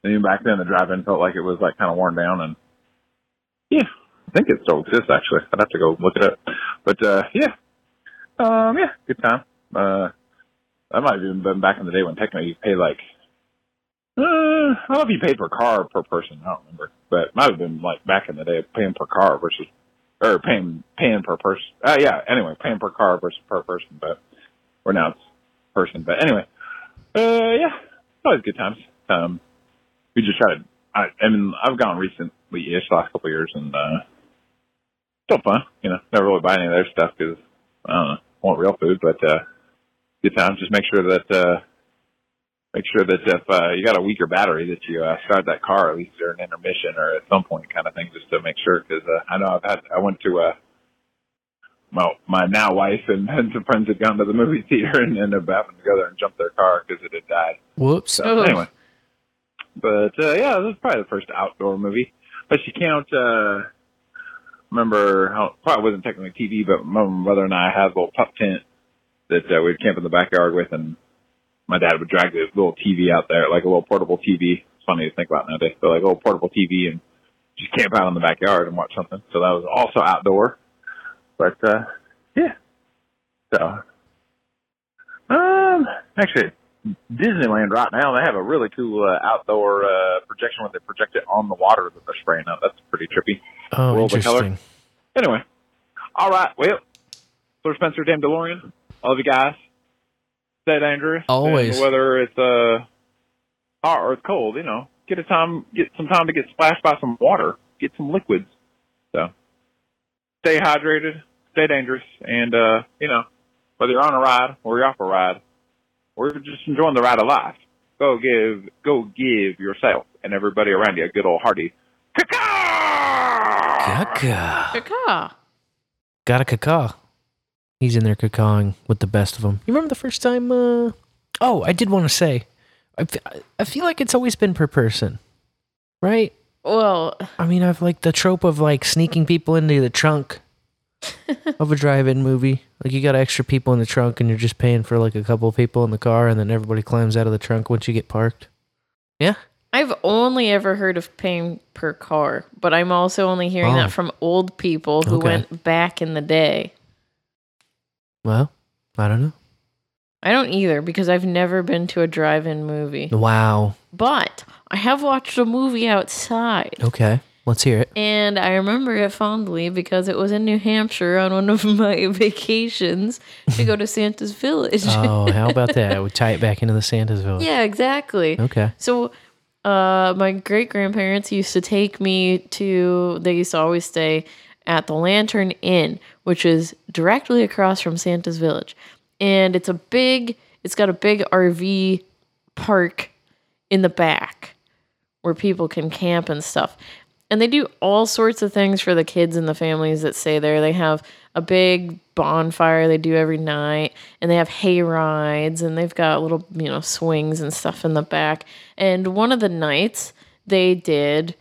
And 0.03 0.13
even 0.13 0.23
back 0.23 0.45
then, 0.45 0.59
the 0.59 0.65
drive-in 0.65 1.05
felt 1.05 1.19
like 1.19 1.35
it 1.35 1.41
was 1.41 1.59
like 1.61 1.79
kind 1.79 1.91
of 1.91 1.97
worn 1.97 2.15
down, 2.15 2.41
and 2.43 2.57
yeah, 3.71 3.89
I 4.29 4.31
think 4.33 4.49
it 4.51 4.61
still 4.63 4.81
exists 4.81 5.09
actually. 5.11 5.49
I'd 5.51 5.61
have 5.61 5.69
to 5.71 5.79
go 5.79 5.97
look 5.99 6.17
it 6.17 6.25
up, 6.25 6.39
but 6.85 7.03
uh, 7.03 7.23
yeah, 7.33 7.55
um, 8.39 8.77
yeah, 8.77 8.93
good 9.07 9.23
time. 9.23 9.45
Uh, 9.75 10.09
that 10.91 11.01
might 11.01 11.15
have 11.15 11.25
even 11.25 11.43
been 11.43 11.61
back 11.61 11.79
in 11.81 11.87
the 11.87 11.93
day 11.93 12.03
when 12.03 12.17
technically 12.17 12.49
you 12.49 12.55
pay 12.63 12.75
like, 12.77 12.99
uh, 14.19 14.23
I 14.23 14.85
don't 14.89 14.99
know 14.99 15.03
if 15.03 15.09
you 15.09 15.21
paid 15.21 15.39
per 15.39 15.49
car 15.49 15.89
per 15.89 16.03
person. 16.03 16.41
I 16.43 16.51
don't 16.51 16.65
remember, 16.67 16.93
but 17.09 17.29
it 17.29 17.35
might 17.35 17.51
have 17.51 17.59
been 17.59 17.81
like 17.81 18.05
back 18.05 18.29
in 18.29 18.37
the 18.37 18.45
day 18.45 18.63
paying 18.77 18.93
per 18.95 19.07
car 19.07 19.39
versus 19.39 19.67
or 20.21 20.39
paying 20.39 20.83
paying 20.99 21.23
per 21.23 21.37
person. 21.37 21.65
Uh, 21.83 21.97
yeah, 21.99 22.21
anyway, 22.29 22.55
paying 22.61 22.79
per 22.79 22.91
car 22.91 23.19
versus 23.21 23.39
per 23.49 23.63
person, 23.63 23.99
but 24.01 24.21
or 24.85 24.93
now 24.93 25.11
it's 25.11 25.21
person. 25.75 26.03
But 26.03 26.23
anyway, 26.23 26.47
uh, 27.15 27.53
yeah, 27.59 27.71
always 28.25 28.43
good 28.43 28.57
times. 28.57 28.77
Um, 29.09 29.41
we 30.15 30.23
just 30.23 30.39
try 30.39 30.55
to. 30.55 30.65
I, 30.95 31.07
I 31.21 31.29
mean, 31.29 31.53
I've 31.61 31.77
gone 31.77 31.99
recently-ish, 31.99 32.85
last 32.91 33.13
couple 33.13 33.27
of 33.27 33.33
years, 33.33 33.51
and 33.55 33.75
uh, 33.75 34.05
still 35.25 35.43
fun. 35.43 35.63
You 35.83 35.91
know, 35.91 35.99
never 36.13 36.27
really 36.27 36.41
buy 36.41 36.55
any 36.55 36.67
of 36.67 36.71
their 36.71 36.87
stuff 36.93 37.11
because 37.19 37.37
I 37.85 37.93
don't 37.93 38.09
know, 38.09 38.17
want 38.43 38.59
real 38.61 38.77
food, 38.81 39.01
but 39.03 39.17
uh, 39.29 39.41
good 40.23 40.37
time. 40.37 40.57
Just 40.59 40.71
make 40.71 40.85
sure 40.93 41.03
that 41.03 41.31
uh, 41.31 41.61
make 42.75 42.85
sure 42.93 43.07
that 43.07 43.21
if 43.25 43.43
uh, 43.49 43.71
you 43.73 43.85
got 43.85 43.97
a 43.97 44.03
weaker 44.03 44.27
battery, 44.27 44.69
that 44.71 44.81
you 44.89 45.03
uh, 45.03 45.17
start 45.27 45.47
that 45.47 45.63
car 45.63 45.91
at 45.91 45.97
least 45.97 46.11
during 46.19 46.41
intermission 46.41 46.99
or 46.99 47.17
at 47.17 47.23
some 47.31 47.45
point, 47.45 47.73
kind 47.73 47.87
of 47.87 47.95
thing, 47.95 48.11
just 48.13 48.29
to 48.31 48.43
make 48.43 48.57
sure. 48.65 48.85
Because 48.87 49.05
uh, 49.07 49.33
I 49.33 49.39
know 49.39 49.57
I've 49.57 49.71
had. 49.71 49.81
I 49.95 50.01
went 50.01 50.19
to 50.21 50.41
uh, 50.41 50.53
well, 51.95 52.17
my 52.27 52.47
now 52.47 52.75
wife 52.75 53.07
and, 53.09 53.29
and 53.31 53.51
some 53.55 53.65
friends 53.65 53.87
had 53.89 53.99
gone 54.01 54.19
to 54.19 54.25
the 54.25 54.35
movie 54.35 54.65
theater 54.69 55.03
and 55.03 55.17
ended 55.17 55.43
up 55.43 55.49
having 55.49 55.79
to 55.79 55.85
go 55.85 55.97
there 55.97 56.09
and 56.09 56.19
jump 56.19 56.37
their 56.37 56.51
car 56.51 56.83
because 56.87 57.03
it 57.05 57.15
had 57.15 57.29
died. 57.29 57.55
Whoops. 57.77 58.15
So 58.15 58.43
anyway, 58.43 58.69
but 59.77 60.13
uh, 60.19 60.35
yeah, 60.35 60.59
this 60.59 60.75
is 60.75 60.79
probably 60.83 61.03
the 61.03 61.09
first 61.09 61.29
outdoor 61.35 61.79
movie. 61.79 62.13
But 62.51 62.59
you 62.67 62.73
count. 62.79 63.09
uh 63.13 63.71
Remember 64.71 65.29
how 65.29 65.55
probably 65.63 65.85
wasn't 65.85 66.03
technically 66.03 66.33
TV, 66.35 66.67
but 66.67 66.85
my 66.85 67.05
brother 67.23 67.45
and 67.45 67.55
I 67.55 67.71
had 67.71 67.85
a 67.85 67.95
little 67.95 68.11
pup 68.11 68.35
tent 68.37 68.63
that 69.29 69.47
uh, 69.47 69.63
we'd 69.63 69.79
camp 69.79 69.99
in 69.99 70.03
the 70.03 70.11
backyard 70.11 70.53
with, 70.53 70.73
and 70.73 70.97
my 71.67 71.79
dad 71.79 71.99
would 71.99 72.09
drag 72.09 72.33
this 72.33 72.51
little 72.55 72.75
TV 72.75 73.13
out 73.13 73.27
there, 73.29 73.49
like 73.51 73.65
a 73.65 73.69
little 73.69 73.83
portable 73.83 74.19
TV. 74.19 74.63
It's 74.63 74.85
funny 74.87 75.09
to 75.09 75.15
think 75.15 75.31
about 75.31 75.47
nowadays, 75.49 75.77
but 75.81 75.91
like 75.91 76.03
a 76.03 76.07
little 76.07 76.21
portable 76.21 76.51
TV, 76.51 76.91
and 76.91 77.01
just 77.59 77.73
camp 77.73 77.95
out 77.95 78.09
in 78.09 78.15
the 78.15 78.21
backyard 78.21 78.69
and 78.69 78.77
watch 78.77 78.93
something. 78.97 79.23
So 79.33 79.41
that 79.41 79.51
was 79.51 79.65
also 79.71 80.01
outdoor. 80.05 80.59
But 81.39 81.57
uh 81.63 81.85
yeah. 82.37 82.55
So 83.55 83.79
um 85.31 85.87
actually 86.17 86.53
Disneyland 87.13 87.71
right 87.71 87.89
now 87.93 88.15
they 88.15 88.23
have 88.25 88.35
a 88.35 88.43
really 88.43 88.69
cool 88.75 89.05
uh, 89.05 89.27
outdoor 89.27 89.85
uh 89.85 90.21
projection 90.27 90.63
where 90.63 90.71
they 90.73 90.85
project 90.85 91.17
it 91.17 91.25
on 91.29 91.49
the 91.49 91.55
water 91.55 91.91
that 91.95 92.07
they're 92.07 92.15
spraying 92.21 92.45
out. 92.49 92.59
That's 92.61 92.79
pretty 92.91 93.07
trippy. 93.07 93.41
Oh, 93.73 93.95
World 93.95 94.13
of 94.13 94.19
interesting. 94.19 94.59
Anyway. 95.17 95.39
All 96.17 96.31
right, 96.31 96.51
well 96.57 96.79
Sir 97.63 97.75
Spencer 97.77 98.05
Damn 98.05 98.21
DeLorean. 98.21 98.73
I 99.03 99.09
love 99.09 99.19
you 99.19 99.25
guys. 99.25 99.55
Stay 100.65 100.81
dangerous. 100.81 101.25
Always. 101.29 101.77
And 101.77 101.85
whether 101.85 102.23
it's 102.23 102.39
uh 102.39 102.85
hot 103.85 104.01
or 104.01 104.15
it's 104.15 104.23
cold, 104.27 104.57
you 104.57 104.63
know, 104.63 104.89
get 105.09 105.19
a 105.19 105.25
time 105.25 105.67
get 105.75 105.89
some 105.97 106.07
time 106.07 106.27
to 106.27 106.33
get 106.33 106.47
splashed 106.51 106.83
by 106.83 106.95
some 107.01 107.17
water. 107.21 107.57
Get 107.81 107.93
some 107.97 108.11
liquids. 108.11 108.47
So 109.15 109.29
stay 110.45 110.59
hydrated, 110.59 111.23
stay 111.53 111.67
dangerous, 111.67 112.03
and 112.21 112.55
uh, 112.55 112.83
you 113.01 113.09
know, 113.09 113.25
whether 113.77 113.93
you're 113.93 114.03
on 114.03 114.15
a 114.15 114.19
ride 114.19 114.57
or 114.63 114.79
you're 114.79 114.87
off 114.87 114.97
a 115.01 115.05
ride, 115.05 115.41
or 116.17 116.29
you're 116.29 116.41
just 116.41 116.67
enjoying 116.67 116.95
the 116.95 117.03
ride 117.03 117.21
of 117.21 117.27
life, 117.27 117.57
go 117.99 118.19
give 118.19 118.71
go 118.85 119.05
give 119.05 119.61
yourself 119.61 120.07
and 120.23 120.33
everybody 120.33 120.71
around 120.71 120.97
you 120.97 121.05
a 121.05 121.09
good 121.09 121.27
old 121.27 121.41
hearty 121.43 121.73
caca. 122.19 122.55
Caca. 123.85 124.71
Caca. 124.73 125.35
Got 126.25 126.41
a 126.41 126.45
caca. 126.45 126.95
He's 127.85 127.97
in 127.97 128.05
there 128.05 128.15
cacawing 128.15 128.77
with 128.89 129.01
the 129.01 129.07
best 129.07 129.37
of 129.37 129.43
them. 129.43 129.61
You 129.67 129.75
remember 129.75 129.91
the 129.91 129.95
first 129.95 130.23
time? 130.23 130.51
Uh... 130.51 130.93
Oh, 131.43 131.63
I 131.65 131.73
did 131.73 131.91
want 131.91 132.05
to 132.07 132.09
say, 132.09 132.45
I, 132.97 133.07
I 133.59 133.65
feel 133.65 133.85
like 133.85 134.01
it's 134.01 134.15
always 134.15 134.37
been 134.37 134.55
per 134.55 134.67
person, 134.67 135.19
right? 136.01 136.33
Well, 136.65 137.19
I 137.39 137.47
mean, 137.47 137.63
I've 137.63 137.83
like 137.83 138.01
the 138.01 138.11
trope 138.13 138.43
of 138.43 138.59
like 138.59 138.87
sneaking 138.87 139.27
people 139.27 139.55
into 139.55 139.83
the 139.83 139.91
trunk 139.91 140.41
of 141.61 141.71
a 141.71 141.77
drive-in 141.77 142.23
movie. 142.23 142.63
Like 142.83 142.95
you 142.95 143.03
got 143.03 143.15
extra 143.15 143.45
people 143.45 143.75
in 143.75 143.81
the 143.81 143.85
trunk, 143.87 144.19
and 144.21 144.31
you're 144.31 144.39
just 144.39 144.57
paying 144.57 144.83
for 144.83 144.99
like 144.99 145.15
a 145.15 145.23
couple 145.23 145.47
of 145.47 145.57
people 145.57 145.85
in 145.85 145.91
the 145.91 145.99
car, 145.99 146.27
and 146.29 146.41
then 146.41 146.51
everybody 146.51 146.81
climbs 146.81 147.19
out 147.19 147.27
of 147.27 147.33
the 147.35 147.39
trunk 147.39 147.69
once 147.69 147.87
you 147.87 147.93
get 147.93 148.09
parked. 148.09 148.49
Yeah. 149.19 149.35
I've 149.75 149.93
only 150.05 150.51
ever 150.51 150.77
heard 150.77 150.97
of 150.97 151.15
paying 151.19 151.59
per 151.75 151.93
car, 151.93 152.47
but 152.61 152.73
I'm 152.73 152.93
also 152.93 153.27
only 153.29 153.49
hearing 153.51 153.73
Oh. 153.75 153.77
that 153.77 153.93
from 153.93 154.11
old 154.21 154.57
people 154.57 155.03
who 155.03 155.17
Okay. 155.17 155.27
went 155.27 155.65
back 155.65 156.01
in 156.01 156.15
the 156.15 156.21
day. 156.23 156.73
Well, 158.25 158.51
I 158.99 159.09
don't 159.09 159.23
know. 159.23 159.33
I 160.23 160.33
don't 160.33 160.49
either 160.51 160.81
because 160.81 161.09
I've 161.09 161.27
never 161.27 161.63
been 161.63 161.87
to 161.89 162.01
a 162.01 162.07
drive-in 162.07 162.65
movie. 162.65 163.09
Wow. 163.13 163.75
But 163.93 164.45
I 164.71 164.77
have 164.77 165.03
watched 165.03 165.37
a 165.37 165.45
movie 165.45 165.87
outside. 165.87 166.77
Okay. 166.83 167.21
Let's 167.47 167.63
hear 167.63 167.81
it. 167.81 167.91
And 167.95 168.39
I 168.39 168.55
remember 168.55 168.97
it 168.97 169.13
fondly 169.13 169.69
because 169.69 170.09
it 170.09 170.17
was 170.17 170.33
in 170.33 170.47
New 170.47 170.59
Hampshire 170.59 171.19
on 171.19 171.31
one 171.35 171.51
of 171.51 171.63
my 171.79 172.07
vacations 172.07 173.21
to 173.57 173.65
go 173.67 173.77
to 173.77 173.87
Santa's 173.87 174.33
Village. 174.33 174.85
Oh, 174.87 175.31
how 175.31 175.51
about 175.51 175.75
that? 175.75 175.95
We 176.03 176.09
tie 176.09 176.31
it 176.31 176.41
back 176.41 176.63
into 176.63 176.73
the 176.73 176.81
Santa's 176.81 177.21
Village. 177.21 177.45
yeah, 177.45 177.61
exactly. 177.61 178.41
Okay. 178.41 178.73
So, 178.79 179.13
uh, 179.63 180.15
my 180.17 180.33
great 180.33 180.71
grandparents 180.71 181.31
used 181.33 181.53
to 181.53 181.61
take 181.61 182.01
me 182.01 182.39
to, 182.39 183.19
they 183.21 183.35
used 183.35 183.51
to 183.51 183.59
always 183.59 183.85
stay 183.85 184.25
at 184.67 184.87
the 184.87 184.95
Lantern 184.95 185.51
Inn, 185.63 185.99
which 186.25 186.45
is 186.45 186.75
directly 186.91 187.43
across 187.43 187.81
from 187.81 187.97
Santa's 187.97 188.39
Village. 188.39 188.77
And 189.21 189.55
it's 189.55 189.69
a 189.69 189.75
big, 189.75 190.37
it's 190.63 190.75
got 190.75 190.89
a 190.89 190.95
big 190.95 191.23
RV 191.33 192.03
park 192.55 193.11
in 193.71 193.83
the 193.83 193.89
back 193.89 194.55
where 195.23 195.35
people 195.35 195.69
can 195.69 195.91
camp 195.91 196.29
and 196.29 196.43
stuff. 196.43 196.77
And 197.31 197.41
they 197.41 197.47
do 197.47 197.67
all 197.81 198.07
sorts 198.07 198.43
of 198.43 198.53
things 198.53 198.81
for 198.81 198.95
the 198.95 199.05
kids 199.05 199.37
and 199.37 199.49
the 199.49 199.55
families 199.55 200.03
that 200.03 200.15
stay 200.15 200.39
there. 200.39 200.61
They 200.61 200.73
have 200.73 201.03
a 201.35 201.41
big 201.41 201.99
bonfire 202.15 202.87
they 202.87 202.99
do 202.99 203.15
every 203.15 203.39
night, 203.39 203.95
and 204.21 204.31
they 204.31 204.37
have 204.37 204.49
hay 204.49 204.83
rides, 204.83 205.63
and 205.63 205.77
they've 205.77 205.95
got 205.95 206.23
little, 206.23 206.47
you 206.53 206.67
know, 206.69 206.81
swings 206.81 207.41
and 207.41 207.53
stuff 207.53 207.85
in 207.85 207.95
the 207.95 208.03
back. 208.03 208.45
And 208.77 209.09
one 209.09 209.33
of 209.33 209.41
the 209.41 209.49
nights 209.49 210.13
they 210.47 210.75
did 210.75 211.35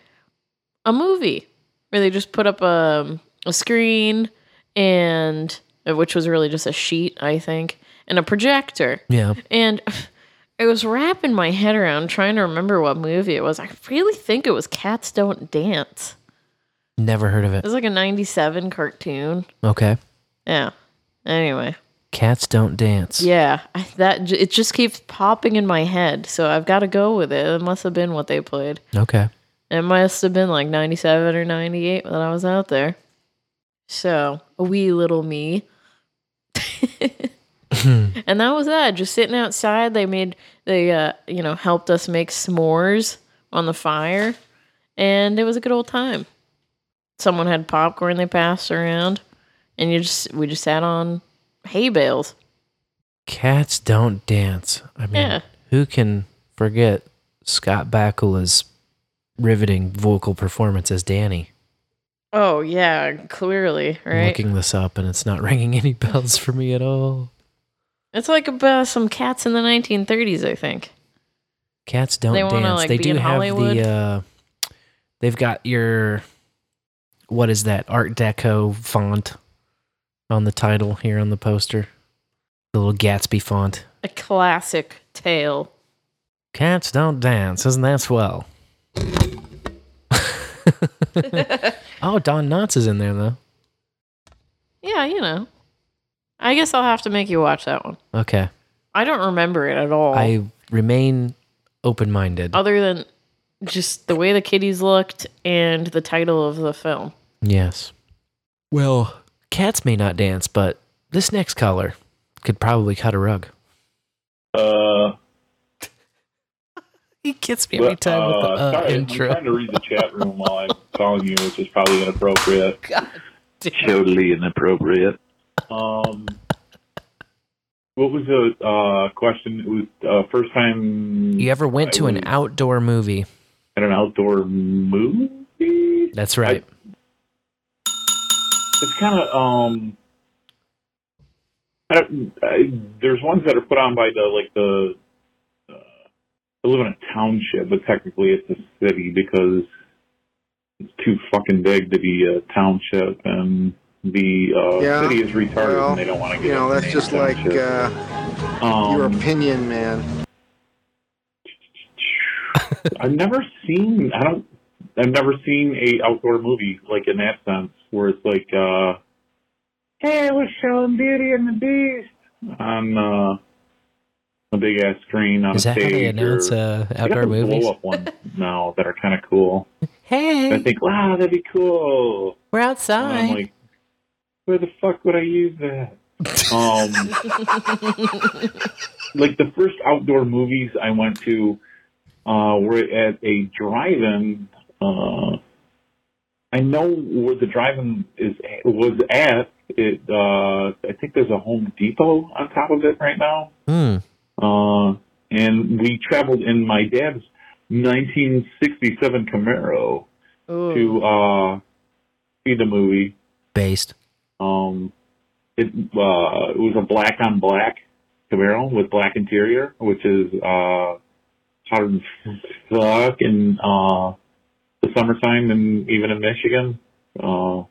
a 0.86 0.94
movie 0.94 1.48
where 1.94 2.02
they 2.02 2.10
just 2.10 2.32
put 2.32 2.48
up 2.48 2.60
a, 2.62 3.20
a 3.46 3.54
screen 3.54 4.28
and 4.76 5.60
which 5.86 6.16
was 6.16 6.28
really 6.28 6.50
just 6.50 6.66
a 6.66 6.72
sheet, 6.72 7.16
I 7.22 7.38
think, 7.38 7.80
and 8.08 8.18
a 8.18 8.24
projector. 8.24 9.00
Yeah. 9.10 9.36
And 9.52 9.80
I 10.60 10.66
was 10.66 10.84
wrapping 10.84 11.34
my 11.34 11.52
head 11.52 11.76
around 11.76 12.08
trying 12.10 12.36
to 12.36 12.42
remember 12.42 12.82
what 12.82 12.98
movie 12.98 13.36
it 13.36 13.44
was. 13.44 13.60
I 13.60 13.70
really 13.92 14.16
think 14.16 14.48
it 14.48 14.52
was 14.52 14.66
Cats 14.66 15.12
Don't 15.12 15.52
Dance. 15.52 16.16
Never 16.98 17.30
heard 17.30 17.46
of 17.46 17.54
It 17.54 17.58
it. 17.58 17.64
was 17.64 17.74
like 17.74 17.84
a 17.84 17.90
97 17.92 18.72
cartoon. 18.72 19.46
Okay. 19.64 19.98
Yeah. 20.48 20.72
Anyway. 21.28 21.76
Cats 22.12 22.48
don't 22.48 22.76
dance. 22.76 23.22
Yeah, 23.22 23.62
I, 23.76 23.86
that 23.98 24.32
it 24.32 24.50
just 24.52 24.74
keeps 24.74 25.00
popping 25.08 25.56
in 25.56 25.66
my 25.68 25.84
head, 25.84 26.26
so 26.28 26.48
I've 26.50 26.66
got 26.66 26.80
to 26.80 26.88
go 26.88 27.16
with 27.18 27.32
it. 27.34 27.46
It 27.46 27.62
must 27.62 27.84
have 27.84 27.94
been 27.94 28.14
what 28.14 28.28
they 28.28 28.42
played. 28.42 28.80
Okay. 28.96 29.30
It 29.74 29.82
must 29.82 30.22
have 30.22 30.34
been 30.34 30.50
like 30.50 30.68
97 30.68 31.36
or 31.36 31.46
98 31.46 32.04
that 32.04 32.14
I 32.14 32.32
was 32.32 32.46
out 32.46 32.68
there. 32.68 32.96
So, 33.88 34.40
a 34.60 34.64
wee 34.64 34.92
little 34.94 35.24
me. 35.24 35.64
and 37.86 38.40
that 38.40 38.52
was 38.52 38.68
that. 38.68 38.92
Just 38.92 39.14
sitting 39.14 39.36
outside. 39.36 39.94
They 39.94 40.06
made, 40.06 40.36
they, 40.66 40.92
uh, 40.92 41.14
you 41.28 41.42
know, 41.42 41.56
helped 41.56 41.90
us 41.90 42.08
make 42.08 42.30
s'mores 42.30 43.18
on 43.52 43.66
the 43.66 43.74
fire. 43.74 44.36
And 44.96 45.40
it 45.40 45.44
was 45.44 45.58
a 45.58 45.62
good 45.62 45.72
old 45.72 45.88
time. 45.88 46.26
Someone 47.20 47.48
had 47.48 47.68
popcorn 47.68 48.18
they 48.18 48.26
passed 48.28 48.70
around. 48.72 49.22
And 49.78 49.92
you 49.92 50.00
just, 50.00 50.32
we 50.34 50.46
just 50.46 50.64
sat 50.64 50.84
on 50.84 51.22
hay 51.66 51.90
bales. 51.90 52.36
Cats 53.26 53.80
don't 53.80 54.24
dance. 54.28 54.82
I 54.96 55.08
mean, 55.08 55.16
Yeah. 55.16 55.40
who 55.72 55.86
can 55.86 56.26
forget 56.56 57.02
Scott 57.44 57.90
Bakula's 57.90 58.66
riveting 59.40 59.92
vocal 59.92 60.36
performance 60.36 60.92
as 60.92 61.04
Danny? 61.04 61.52
Oh, 62.32 62.62
yeah, 62.62 63.16
clearly, 63.28 64.00
I'm 64.06 64.12
right? 64.12 64.28
looking 64.28 64.54
this 64.54 64.74
up 64.74 64.98
and 64.98 65.08
it's 65.08 65.26
not 65.26 65.42
ringing 65.44 65.76
any 65.76 65.94
bells 65.94 66.38
for 66.38 66.52
me 66.52 66.74
at 66.74 66.82
all. 66.82 67.30
It's 68.14 68.30
like 68.30 68.48
about 68.48 68.88
some 68.88 69.10
cats 69.10 69.46
in 69.46 69.54
the 69.54 69.60
1930s, 69.60 70.44
I 70.46 70.56
think. 70.56 70.92
Cats 71.86 72.18
don't 72.18 72.34
They 72.34 72.44
wanna, 72.44 72.62
dance. 72.62 72.78
like, 72.78 72.88
they 72.88 72.98
do 72.98 73.14
have 73.16 73.22
Hollywood? 73.22 73.76
the 73.78 73.88
uh 73.88 74.22
they've 75.20 75.36
got 75.36 75.66
your 75.66 76.24
what 77.28 77.50
is 77.50 77.64
that 77.64 77.86
art 77.90 78.16
deco 78.16 78.74
font 78.76 79.34
on 80.30 80.44
the 80.46 80.52
title 80.52 80.96
here 80.96 81.20
on 81.20 81.30
the 81.30 81.38
poster. 81.38 81.88
The 82.72 82.80
little 82.80 82.94
Gatsby 82.94 83.42
font. 83.42 83.86
A 84.04 84.08
classic 84.10 85.02
tale. 85.14 85.72
Cats 86.54 86.92
don't 86.92 87.20
dance, 87.20 87.66
isn't 87.66 87.82
that 87.82 88.02
swell? 88.02 88.48
oh, 92.02 92.20
Don 92.20 92.50
Knotts 92.50 92.78
is 92.78 92.88
in 92.88 92.98
there 92.98 93.14
though. 93.14 93.38
Yeah, 94.82 95.06
you 95.06 95.22
know. 95.22 95.48
I 96.40 96.56
guess 96.56 96.74
I'll 96.74 96.84
have 96.84 97.02
to 97.04 97.10
make 97.10 97.30
you 97.30 97.40
watch 97.40 97.66
that 97.66 97.86
one. 97.86 97.98
Okay. 98.14 98.50
I 98.94 99.04
don't 99.06 99.26
remember 99.28 99.68
it 99.68 99.78
at 99.78 99.92
all. 99.92 100.14
I 100.14 100.42
remain 100.72 101.36
open 101.84 102.12
minded. 102.12 102.52
other 102.54 102.80
than 102.80 103.06
just 103.64 104.08
the 104.08 104.16
way 104.16 104.34
the 104.34 104.42
kitties 104.42 104.82
looked 104.82 105.26
and 105.46 105.88
the 105.88 106.02
title 106.02 106.48
of 106.48 106.58
the 106.58 106.74
film. 106.74 107.14
Yes. 107.42 107.94
Well, 108.72 109.22
cats 109.50 109.86
may 109.86 109.96
not 109.96 110.18
dance, 110.18 110.48
but 110.48 110.80
this 111.12 111.32
next 111.32 111.54
caller 111.56 111.96
could 112.42 112.60
probably 112.60 112.96
cut 112.96 113.14
a 113.14 113.20
rug. 113.20 113.48
Uh, 114.54 115.14
he 117.24 117.34
gets 117.34 117.72
me 117.72 117.80
every 117.80 117.96
time 117.96 118.28
with 118.28 118.42
the 118.42 118.50
uh, 118.50 118.72
sorry, 118.72 118.94
intro. 118.94 119.28
I'm 119.28 119.34
trying 119.34 119.46
to 119.46 119.52
read 119.54 119.70
the 119.72 119.80
chat 119.80 120.14
room 120.14 120.38
while 120.38 120.58
I'm 120.60 120.70
calling 120.96 121.26
you, 121.28 121.36
which 121.40 121.60
is 121.60 121.68
probably 121.70 122.04
inappropriate. 122.04 122.80
Totally 123.60 124.34
inappropriate. 124.34 125.20
Um, 125.72 126.28
what 127.96 128.12
was 128.12 128.26
the 128.26 128.66
uh, 128.66 129.14
question? 129.14 129.60
It 129.62 129.68
was 129.68 129.86
uh, 130.26 130.30
first 130.30 130.54
time 130.54 131.40
You 131.40 131.50
ever 131.50 131.68
went 131.68 131.90
I 131.90 131.92
to 131.92 132.08
an 132.08 132.28
outdoor 132.28 132.82
movie? 132.82 133.26
at 133.76 133.84
an 133.84 133.92
outdoor 133.92 134.46
movie? 134.46 136.12
That's 136.14 136.38
right. 136.38 136.64
It's 137.86 139.00
kind 139.00 139.20
of 139.20 139.34
um, 139.34 139.98
I, 141.90 142.02
I, 142.42 142.72
there's 143.02 143.22
ones 143.22 143.44
that 143.46 143.56
are 143.56 143.62
put 143.62 143.78
on 143.78 143.96
by 143.96 144.10
the 144.14 144.22
like 144.22 144.54
the. 144.54 144.96
I 146.64 146.68
live 146.70 146.80
in 146.82 146.88
a 146.88 147.14
township, 147.14 147.70
but 147.70 147.80
technically 147.86 148.30
it's 148.32 148.50
a 148.50 148.56
city 148.86 149.12
because 149.14 149.64
it's 150.80 150.94
too 151.04 151.18
fucking 151.32 151.62
big 151.62 151.92
to 151.92 152.00
be 152.00 152.26
a 152.26 152.40
township, 152.54 153.20
and 153.26 153.74
the 154.04 154.54
uh, 154.56 154.80
Yeah, 154.82 155.02
city 155.02 155.22
is 155.22 155.32
retarded, 155.32 155.76
well, 155.76 155.90
and 155.90 156.00
they 156.00 156.06
don't 156.06 156.20
want 156.20 156.34
to 156.34 156.40
get. 156.40 156.48
You 156.48 156.54
know, 156.54 156.70
that's 156.70 156.92
just 156.92 157.12
like 157.12 157.38
uh, 157.38 157.90
your 158.92 159.06
Um, 159.06 159.16
opinion, 159.16 159.68
man. 159.68 160.26
I've 163.00 163.12
never 163.12 163.44
seen. 163.68 164.12
I 164.14 164.24
don't. 164.24 164.46
I've 164.98 165.10
never 165.12 165.34
seen 165.46 165.76
a 165.76 166.06
outdoor 166.06 166.40
movie 166.40 166.80
like 166.90 167.08
in 167.08 167.18
that 167.18 167.40
sense, 167.46 167.72
where 167.92 168.10
it's 168.10 168.24
like, 168.24 168.48
uh, 168.54 169.00
"Hey, 170.00 170.30
we're 170.32 170.48
showing 170.62 170.96
Beauty 170.98 171.32
and 171.32 171.48
the 171.48 171.54
Beast" 171.60 172.58
on 172.60 172.98
uh, 172.98 173.38
a 174.54 174.58
big 174.58 174.80
ass 174.82 174.96
screen 175.08 175.46
on 175.46 175.56
Is 175.56 175.66
a 175.66 175.70
that 175.70 175.82
how 175.82 175.90
they 175.90 176.06
announce, 176.06 176.52
uh, 176.52 176.88
outdoor 176.96 177.26
movies? 177.26 177.62
Blow 177.62 177.72
up 177.72 177.84
ones 177.84 178.10
now 178.38 178.74
that 178.78 178.86
are 178.86 178.94
kind 178.94 179.14
of 179.14 179.22
cool. 179.30 179.68
Hey, 180.06 180.54
I 180.54 180.62
think, 180.62 180.82
wow, 180.82 181.16
that'd 181.18 181.32
be 181.32 181.42
cool. 181.52 182.38
we're 182.52 182.60
outside. 182.60 183.30
I'm 183.30 183.36
like, 183.36 183.54
where 184.46 184.58
the 184.60 184.70
fuck 184.82 185.04
would 185.06 185.16
I 185.16 185.22
use 185.22 185.58
that? 185.60 185.94
Um, 186.54 186.92
like 189.16 189.38
the 189.38 189.52
first 189.56 189.76
outdoor 189.86 190.26
movies 190.26 190.72
I 190.82 190.92
went 190.92 191.20
to 191.22 191.58
uh, 192.26 192.58
were 192.60 192.80
at 192.80 193.18
a 193.24 193.44
drive-in. 193.58 194.50
Uh, 194.82 195.38
I 196.52 196.60
know 196.60 196.90
where 196.90 197.36
the 197.36 197.48
drive-in 197.48 198.06
is 198.18 198.36
was 198.64 199.00
at. 199.10 199.50
It 199.70 200.02
uh, 200.10 200.74
I 200.88 200.94
think 201.00 201.14
there's 201.14 201.32
a 201.32 201.40
Home 201.40 201.74
Depot 201.78 202.30
on 202.36 202.50
top 202.50 202.70
of 202.70 202.84
it 202.86 202.98
right 203.00 203.18
now. 203.18 203.52
Hmm. 203.68 203.98
Uh, 204.42 204.96
and 205.32 205.80
we 205.80 206.00
traveled 206.10 206.42
in 206.42 206.66
my 206.66 206.84
dad's 206.84 207.24
1967 207.70 209.26
Camaro 209.34 210.06
to 210.48 211.04
uh, 211.04 211.60
see 212.46 212.56
the 212.56 212.66
movie. 212.66 213.16
Based. 213.54 213.94
Um, 214.40 214.92
it 215.58 215.68
uh, 215.68 216.52
it 216.52 216.60
was 216.60 216.76
a 216.78 216.86
black 216.86 217.18
on 217.20 217.40
black 217.40 217.78
Camaro 218.32 218.72
with 218.72 218.90
black 218.90 219.14
interior, 219.16 219.76
which 219.80 220.04
is 220.06 220.34
uh, 220.42 220.98
hard 221.70 221.96
as 221.96 222.02
fuck 222.70 223.18
in 223.20 223.60
uh, 223.64 224.14
the 224.82 224.90
summertime 224.96 225.52
and 225.52 225.90
even 225.90 226.12
in 226.12 226.20
Michigan. 226.20 226.80
Uh, 227.18 227.64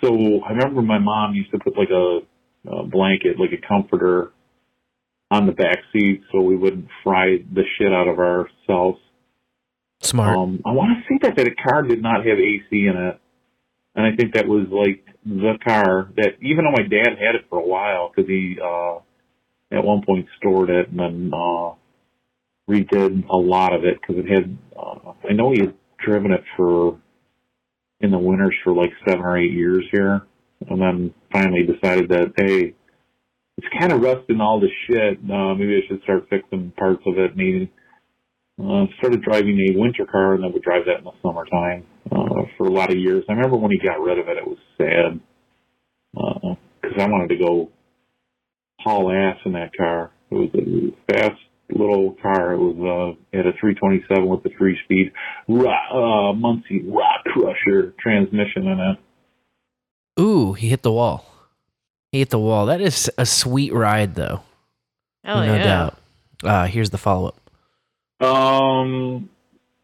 so 0.00 0.42
I 0.42 0.52
remember 0.52 0.82
my 0.82 0.98
mom 0.98 1.34
used 1.34 1.50
to 1.52 1.58
put 1.58 1.76
like 1.76 1.90
a, 1.90 2.20
a 2.68 2.84
blanket, 2.84 3.38
like 3.38 3.52
a 3.52 3.66
comforter, 3.66 4.32
on 5.32 5.46
the 5.46 5.52
back 5.52 5.78
seat 5.92 6.20
so 6.30 6.42
we 6.42 6.54
wouldn't 6.54 6.86
fry 7.02 7.38
the 7.54 7.62
shit 7.78 7.90
out 7.90 8.06
of 8.06 8.18
ourselves. 8.18 8.98
Smart. 10.00 10.36
Um, 10.36 10.60
I 10.66 10.72
want 10.72 10.90
to 10.98 11.08
say 11.08 11.18
that 11.22 11.36
that 11.36 11.56
car 11.56 11.82
did 11.82 12.02
not 12.02 12.26
have 12.26 12.38
AC 12.38 12.66
in 12.70 12.94
it, 12.94 13.18
and 13.94 14.06
I 14.06 14.14
think 14.14 14.34
that 14.34 14.46
was 14.46 14.66
like 14.70 15.06
the 15.24 15.54
car 15.66 16.10
that, 16.16 16.36
even 16.42 16.64
though 16.64 16.72
my 16.72 16.82
dad 16.82 17.16
had 17.18 17.34
it 17.34 17.46
for 17.48 17.58
a 17.58 17.66
while, 17.66 18.12
because 18.14 18.28
he 18.28 18.58
uh, 18.62 18.96
at 19.70 19.82
one 19.82 20.02
point 20.04 20.26
stored 20.36 20.68
it 20.68 20.90
and 20.90 20.98
then 20.98 21.30
uh, 21.32 21.72
redid 22.68 23.26
a 23.30 23.36
lot 23.36 23.74
of 23.74 23.84
it 23.84 24.00
because 24.00 24.22
it 24.22 24.28
had. 24.28 24.58
Uh, 24.76 25.12
I 25.30 25.32
know 25.32 25.50
he 25.52 25.60
had 25.60 25.74
driven 26.04 26.32
it 26.32 26.44
for 26.58 27.00
in 28.00 28.10
the 28.10 28.18
winters 28.18 28.54
for 28.64 28.74
like 28.74 28.90
seven 29.08 29.24
or 29.24 29.38
eight 29.38 29.52
years 29.52 29.84
here, 29.92 30.26
and 30.68 30.78
then 30.78 31.14
finally 31.32 31.62
decided 31.62 32.10
that 32.10 32.34
hey, 32.36 32.74
it's 33.58 33.68
kind 33.78 33.92
of 33.92 34.00
rusting 34.00 34.40
all 34.40 34.60
the 34.60 34.68
shit. 34.86 35.18
Uh, 35.18 35.54
maybe 35.54 35.76
I 35.76 35.86
should 35.88 36.02
start 36.02 36.28
fixing 36.30 36.72
parts 36.72 37.02
of 37.06 37.18
it. 37.18 37.32
He 37.36 37.70
uh, 38.62 38.86
started 38.98 39.22
driving 39.22 39.58
a 39.70 39.78
winter 39.78 40.06
car, 40.06 40.34
and 40.34 40.44
then 40.44 40.52
would 40.52 40.62
drive 40.62 40.86
that 40.86 40.98
in 40.98 41.04
the 41.04 41.12
summertime 41.22 41.86
uh, 42.10 42.42
for 42.56 42.66
a 42.66 42.72
lot 42.72 42.90
of 42.90 42.98
years. 42.98 43.24
I 43.28 43.32
remember 43.32 43.56
when 43.56 43.70
he 43.70 43.78
got 43.78 44.00
rid 44.00 44.18
of 44.18 44.28
it, 44.28 44.36
it 44.36 44.46
was 44.46 44.58
sad 44.76 45.20
because 46.12 46.98
I 46.98 47.06
wanted 47.06 47.28
to 47.28 47.44
go 47.44 47.70
haul 48.80 49.10
ass 49.10 49.38
in 49.44 49.52
that 49.52 49.70
car. 49.76 50.12
It 50.30 50.34
was 50.34 50.50
a 50.54 51.12
fast 51.12 51.40
little 51.70 52.16
car. 52.22 52.52
It 52.52 52.58
was 52.58 53.16
uh, 53.16 53.36
had 53.36 53.46
a 53.46 53.52
327 53.60 54.28
with 54.28 54.42
the 54.42 54.50
three 54.56 54.78
speed 54.84 55.12
uh, 55.48 56.32
Muncie 56.32 56.82
Rock 56.86 57.24
Crusher 57.26 57.94
transmission 57.98 58.66
in 58.66 58.78
it. 58.80 60.20
Ooh, 60.20 60.52
he 60.52 60.68
hit 60.68 60.82
the 60.82 60.92
wall. 60.92 61.31
He 62.12 62.18
hit 62.18 62.28
the 62.28 62.38
wall. 62.38 62.66
That 62.66 62.82
is 62.82 63.10
a 63.16 63.24
sweet 63.24 63.72
ride, 63.72 64.14
though. 64.14 64.42
Hell 65.24 65.46
no 65.46 65.54
yeah. 65.54 65.64
doubt. 65.64 65.98
Uh, 66.44 66.66
here's 66.66 66.90
the 66.90 66.98
follow 66.98 67.28
up. 68.20 68.26
Um, 68.26 69.30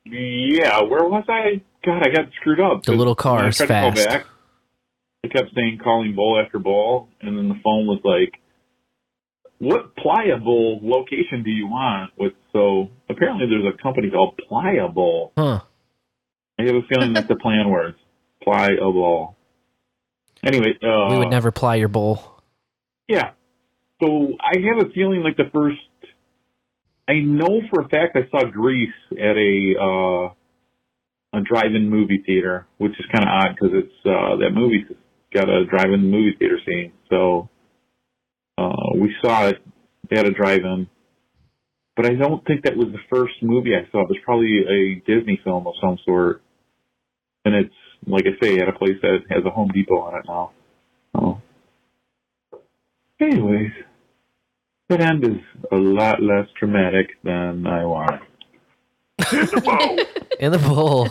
yeah, 0.04 0.82
where 0.82 1.04
was 1.04 1.24
I? 1.28 1.62
God, 1.84 2.02
I 2.06 2.10
got 2.10 2.30
screwed 2.38 2.60
up. 2.60 2.82
The 2.82 2.92
little 2.92 3.14
car 3.14 3.36
When 3.36 3.44
I 3.46 3.48
is 3.48 3.56
tried 3.56 3.66
to 3.66 3.72
call 3.72 3.92
fast. 3.92 4.08
back, 4.08 4.26
I 5.24 5.28
kept 5.28 5.54
saying 5.54 5.80
calling 5.82 6.14
bowl 6.14 6.40
after 6.44 6.58
bowl, 6.58 7.08
and 7.22 7.36
then 7.36 7.48
the 7.48 7.58
phone 7.64 7.86
was 7.86 8.00
like, 8.04 8.38
"What 9.58 9.96
pliable 9.96 10.80
location 10.82 11.42
do 11.44 11.50
you 11.50 11.66
want?" 11.66 12.12
With 12.18 12.34
so 12.52 12.90
apparently 13.08 13.46
there's 13.48 13.64
a 13.64 13.82
company 13.82 14.10
called 14.10 14.38
Pliable. 14.48 15.32
Huh. 15.36 15.60
I 16.58 16.64
have 16.64 16.74
a 16.74 16.82
feeling 16.88 17.12
that's 17.14 17.28
the 17.28 17.36
plan 17.36 17.70
words. 17.70 17.96
Pliable. 18.42 19.36
Anyway, 20.48 20.78
uh, 20.82 21.10
we 21.10 21.18
would 21.18 21.30
never 21.30 21.52
ply 21.52 21.76
your 21.76 21.88
bowl. 21.88 22.40
yeah. 23.06 23.32
So 24.00 24.32
I 24.40 24.58
have 24.58 24.86
a 24.86 24.90
feeling 24.92 25.22
like 25.22 25.36
the 25.36 25.50
first. 25.52 25.76
I 27.08 27.20
know 27.20 27.60
for 27.70 27.82
a 27.82 27.88
fact 27.88 28.16
I 28.16 28.28
saw 28.30 28.48
Grease 28.48 28.88
at 29.12 29.36
a 29.36 29.74
uh, 29.80 31.38
a 31.38 31.42
drive-in 31.42 31.90
movie 31.90 32.22
theater, 32.24 32.66
which 32.78 32.92
is 32.92 33.06
kind 33.12 33.24
of 33.24 33.28
odd 33.28 33.54
because 33.54 33.74
it's 33.74 34.06
uh, 34.06 34.36
that 34.36 34.50
movie's 34.54 34.86
got 35.34 35.48
a 35.48 35.66
drive-in 35.66 36.10
movie 36.10 36.34
theater 36.38 36.58
scene. 36.64 36.92
So 37.10 37.50
uh, 38.56 38.92
we 38.94 39.14
saw 39.20 39.48
it 39.48 39.58
at 40.10 40.26
a 40.26 40.30
drive-in, 40.30 40.88
but 41.96 42.06
I 42.06 42.14
don't 42.14 42.44
think 42.46 42.64
that 42.64 42.76
was 42.76 42.88
the 42.92 43.02
first 43.10 43.34
movie 43.42 43.74
I 43.74 43.90
saw. 43.90 44.02
It 44.02 44.08
was 44.08 44.18
probably 44.24 44.60
a 44.60 45.02
Disney 45.06 45.40
film 45.44 45.66
of 45.66 45.74
some 45.82 45.98
sort, 46.06 46.42
and 47.44 47.54
it's 47.54 47.74
like 48.06 48.24
I 48.26 48.44
say 48.44 48.58
at 48.58 48.68
a 48.68 48.72
place 48.72 48.96
that 49.02 49.20
has 49.30 49.44
a 49.44 49.50
Home 49.50 49.68
Depot 49.68 50.00
on 50.00 50.18
it 50.18 50.24
now. 50.26 50.50
Oh. 51.14 51.40
Anyways, 53.20 53.72
that 54.88 55.00
end 55.00 55.24
is 55.24 55.40
a 55.72 55.76
lot 55.76 56.22
less 56.22 56.48
dramatic 56.58 57.22
than 57.24 57.66
I 57.66 57.84
want. 57.84 58.22
In 60.40 60.52
the 60.52 60.62
bowl. 60.64 61.08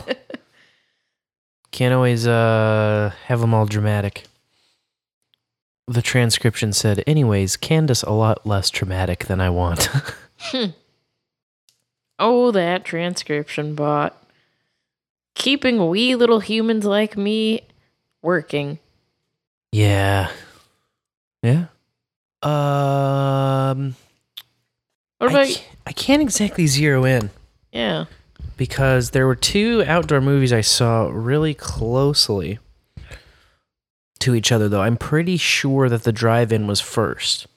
Can't 1.71 1.93
always 1.93 2.25
uh, 2.25 3.13
have 3.25 3.41
them 3.41 3.53
all 3.53 3.65
dramatic. 3.65 4.23
The 5.87 6.01
transcription 6.01 6.73
said, 6.73 7.03
anyways, 7.05 7.55
Candace 7.55 8.03
a 8.03 8.11
lot 8.11 8.45
less 8.45 8.69
dramatic 8.69 9.25
than 9.25 9.41
I 9.41 9.49
want. 9.49 9.89
Hmm. 10.39 10.65
Oh, 12.19 12.51
that 12.51 12.85
transcription 12.85 13.73
bot. 13.73 14.21
Keeping 15.37 15.89
wee 15.89 16.15
little 16.15 16.39
humans 16.39 16.83
like 16.85 17.15
me 17.17 17.61
working. 18.21 18.79
yeah. 19.71 20.31
Yeah. 21.43 21.65
Um, 22.43 23.95
What 25.19 25.29
I, 25.29 25.33
about 25.33 25.47
ca- 25.47 25.63
I 25.85 25.91
can't 25.93 26.21
exactly 26.21 26.67
zero 26.67 27.03
in 27.05 27.29
yeah? 27.71 28.05
because 28.57 29.11
there 29.11 29.25
were 29.27 29.35
two 29.35 29.83
outdoor 29.87 30.21
movies 30.21 30.51
I 30.51 30.61
saw 30.61 31.09
really 31.11 31.53
closely 31.53 32.59
to 34.19 34.33
each 34.35 34.51
other, 34.51 34.67
though. 34.67 34.81
I'm 34.81 34.97
pretty 34.97 35.37
sure 35.37 35.87
that 35.89 36.03
the 36.03 36.11
drive 36.11 36.51
in 36.51 36.65
was 36.67 36.81
first. 36.81 37.47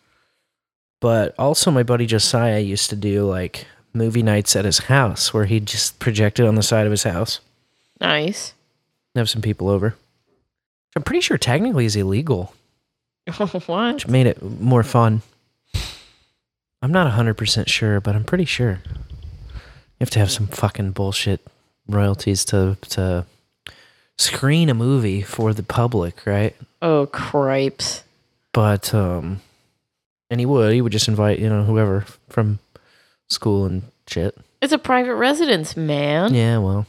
But 1.01 1.35
also, 1.39 1.71
my 1.71 1.83
buddy 1.83 2.05
Josiah 2.07 2.61
used 2.61 2.91
to 2.91 2.97
do 2.97 3.25
like 3.27 3.67
movie 3.95 4.23
nights 4.23 4.55
at 4.55 4.65
his 4.67 4.79
house 4.79 5.33
where 5.35 5.47
he 5.47 5.59
just 5.61 5.99
projected 5.99 6.47
on 6.47 6.55
the 6.55 6.63
side 6.63 6.85
of 6.87 6.91
his 6.91 7.03
house, 7.05 7.41
Nice. 8.01 8.55
have 9.15 9.29
some 9.31 9.43
people 9.43 9.69
over. 9.69 9.95
I'm 10.97 11.03
pretty 11.03 11.21
sure 11.21 11.39
technically 11.39 11.85
is 11.85 11.97
illegal, 11.97 12.55
what? 13.37 13.95
which 13.95 14.09
made 14.09 14.27
it 14.27 14.43
more 14.43 14.83
fun. 14.83 15.23
I'm 16.83 16.93
not 16.93 17.13
100% 17.13 17.69
sure, 17.69 18.01
but 18.01 18.17
I'm 18.17 18.25
pretty 18.25 18.47
sure. 18.47 18.81
You 19.55 20.01
have 20.01 20.11
to 20.11 20.19
have 20.19 20.31
some 20.31 20.47
fucking 20.47 20.93
bullshit 20.93 21.41
royalties 21.87 22.45
to 22.47 22.77
to 22.91 23.27
screen 24.17 24.69
a 24.71 24.75
movie 24.75 25.23
for 25.23 25.53
the 25.53 25.63
public, 25.63 26.25
right? 26.25 26.57
Oh, 26.81 27.07
cripes. 27.07 28.03
But 28.53 28.95
um 28.95 29.43
and 30.31 30.41
he 30.41 30.47
would 30.47 30.73
he 30.73 30.81
would 30.81 30.93
just 30.93 31.09
invite, 31.09 31.39
you 31.39 31.49
know, 31.51 31.65
whoever 31.65 32.07
from 32.31 32.61
school 33.29 33.67
and 33.67 33.83
shit. 34.09 34.37
It's 34.63 34.73
a 34.73 34.79
private 34.79 35.17
residence, 35.17 35.77
man. 35.77 36.35
Yeah, 36.35 36.59
well, 36.59 36.87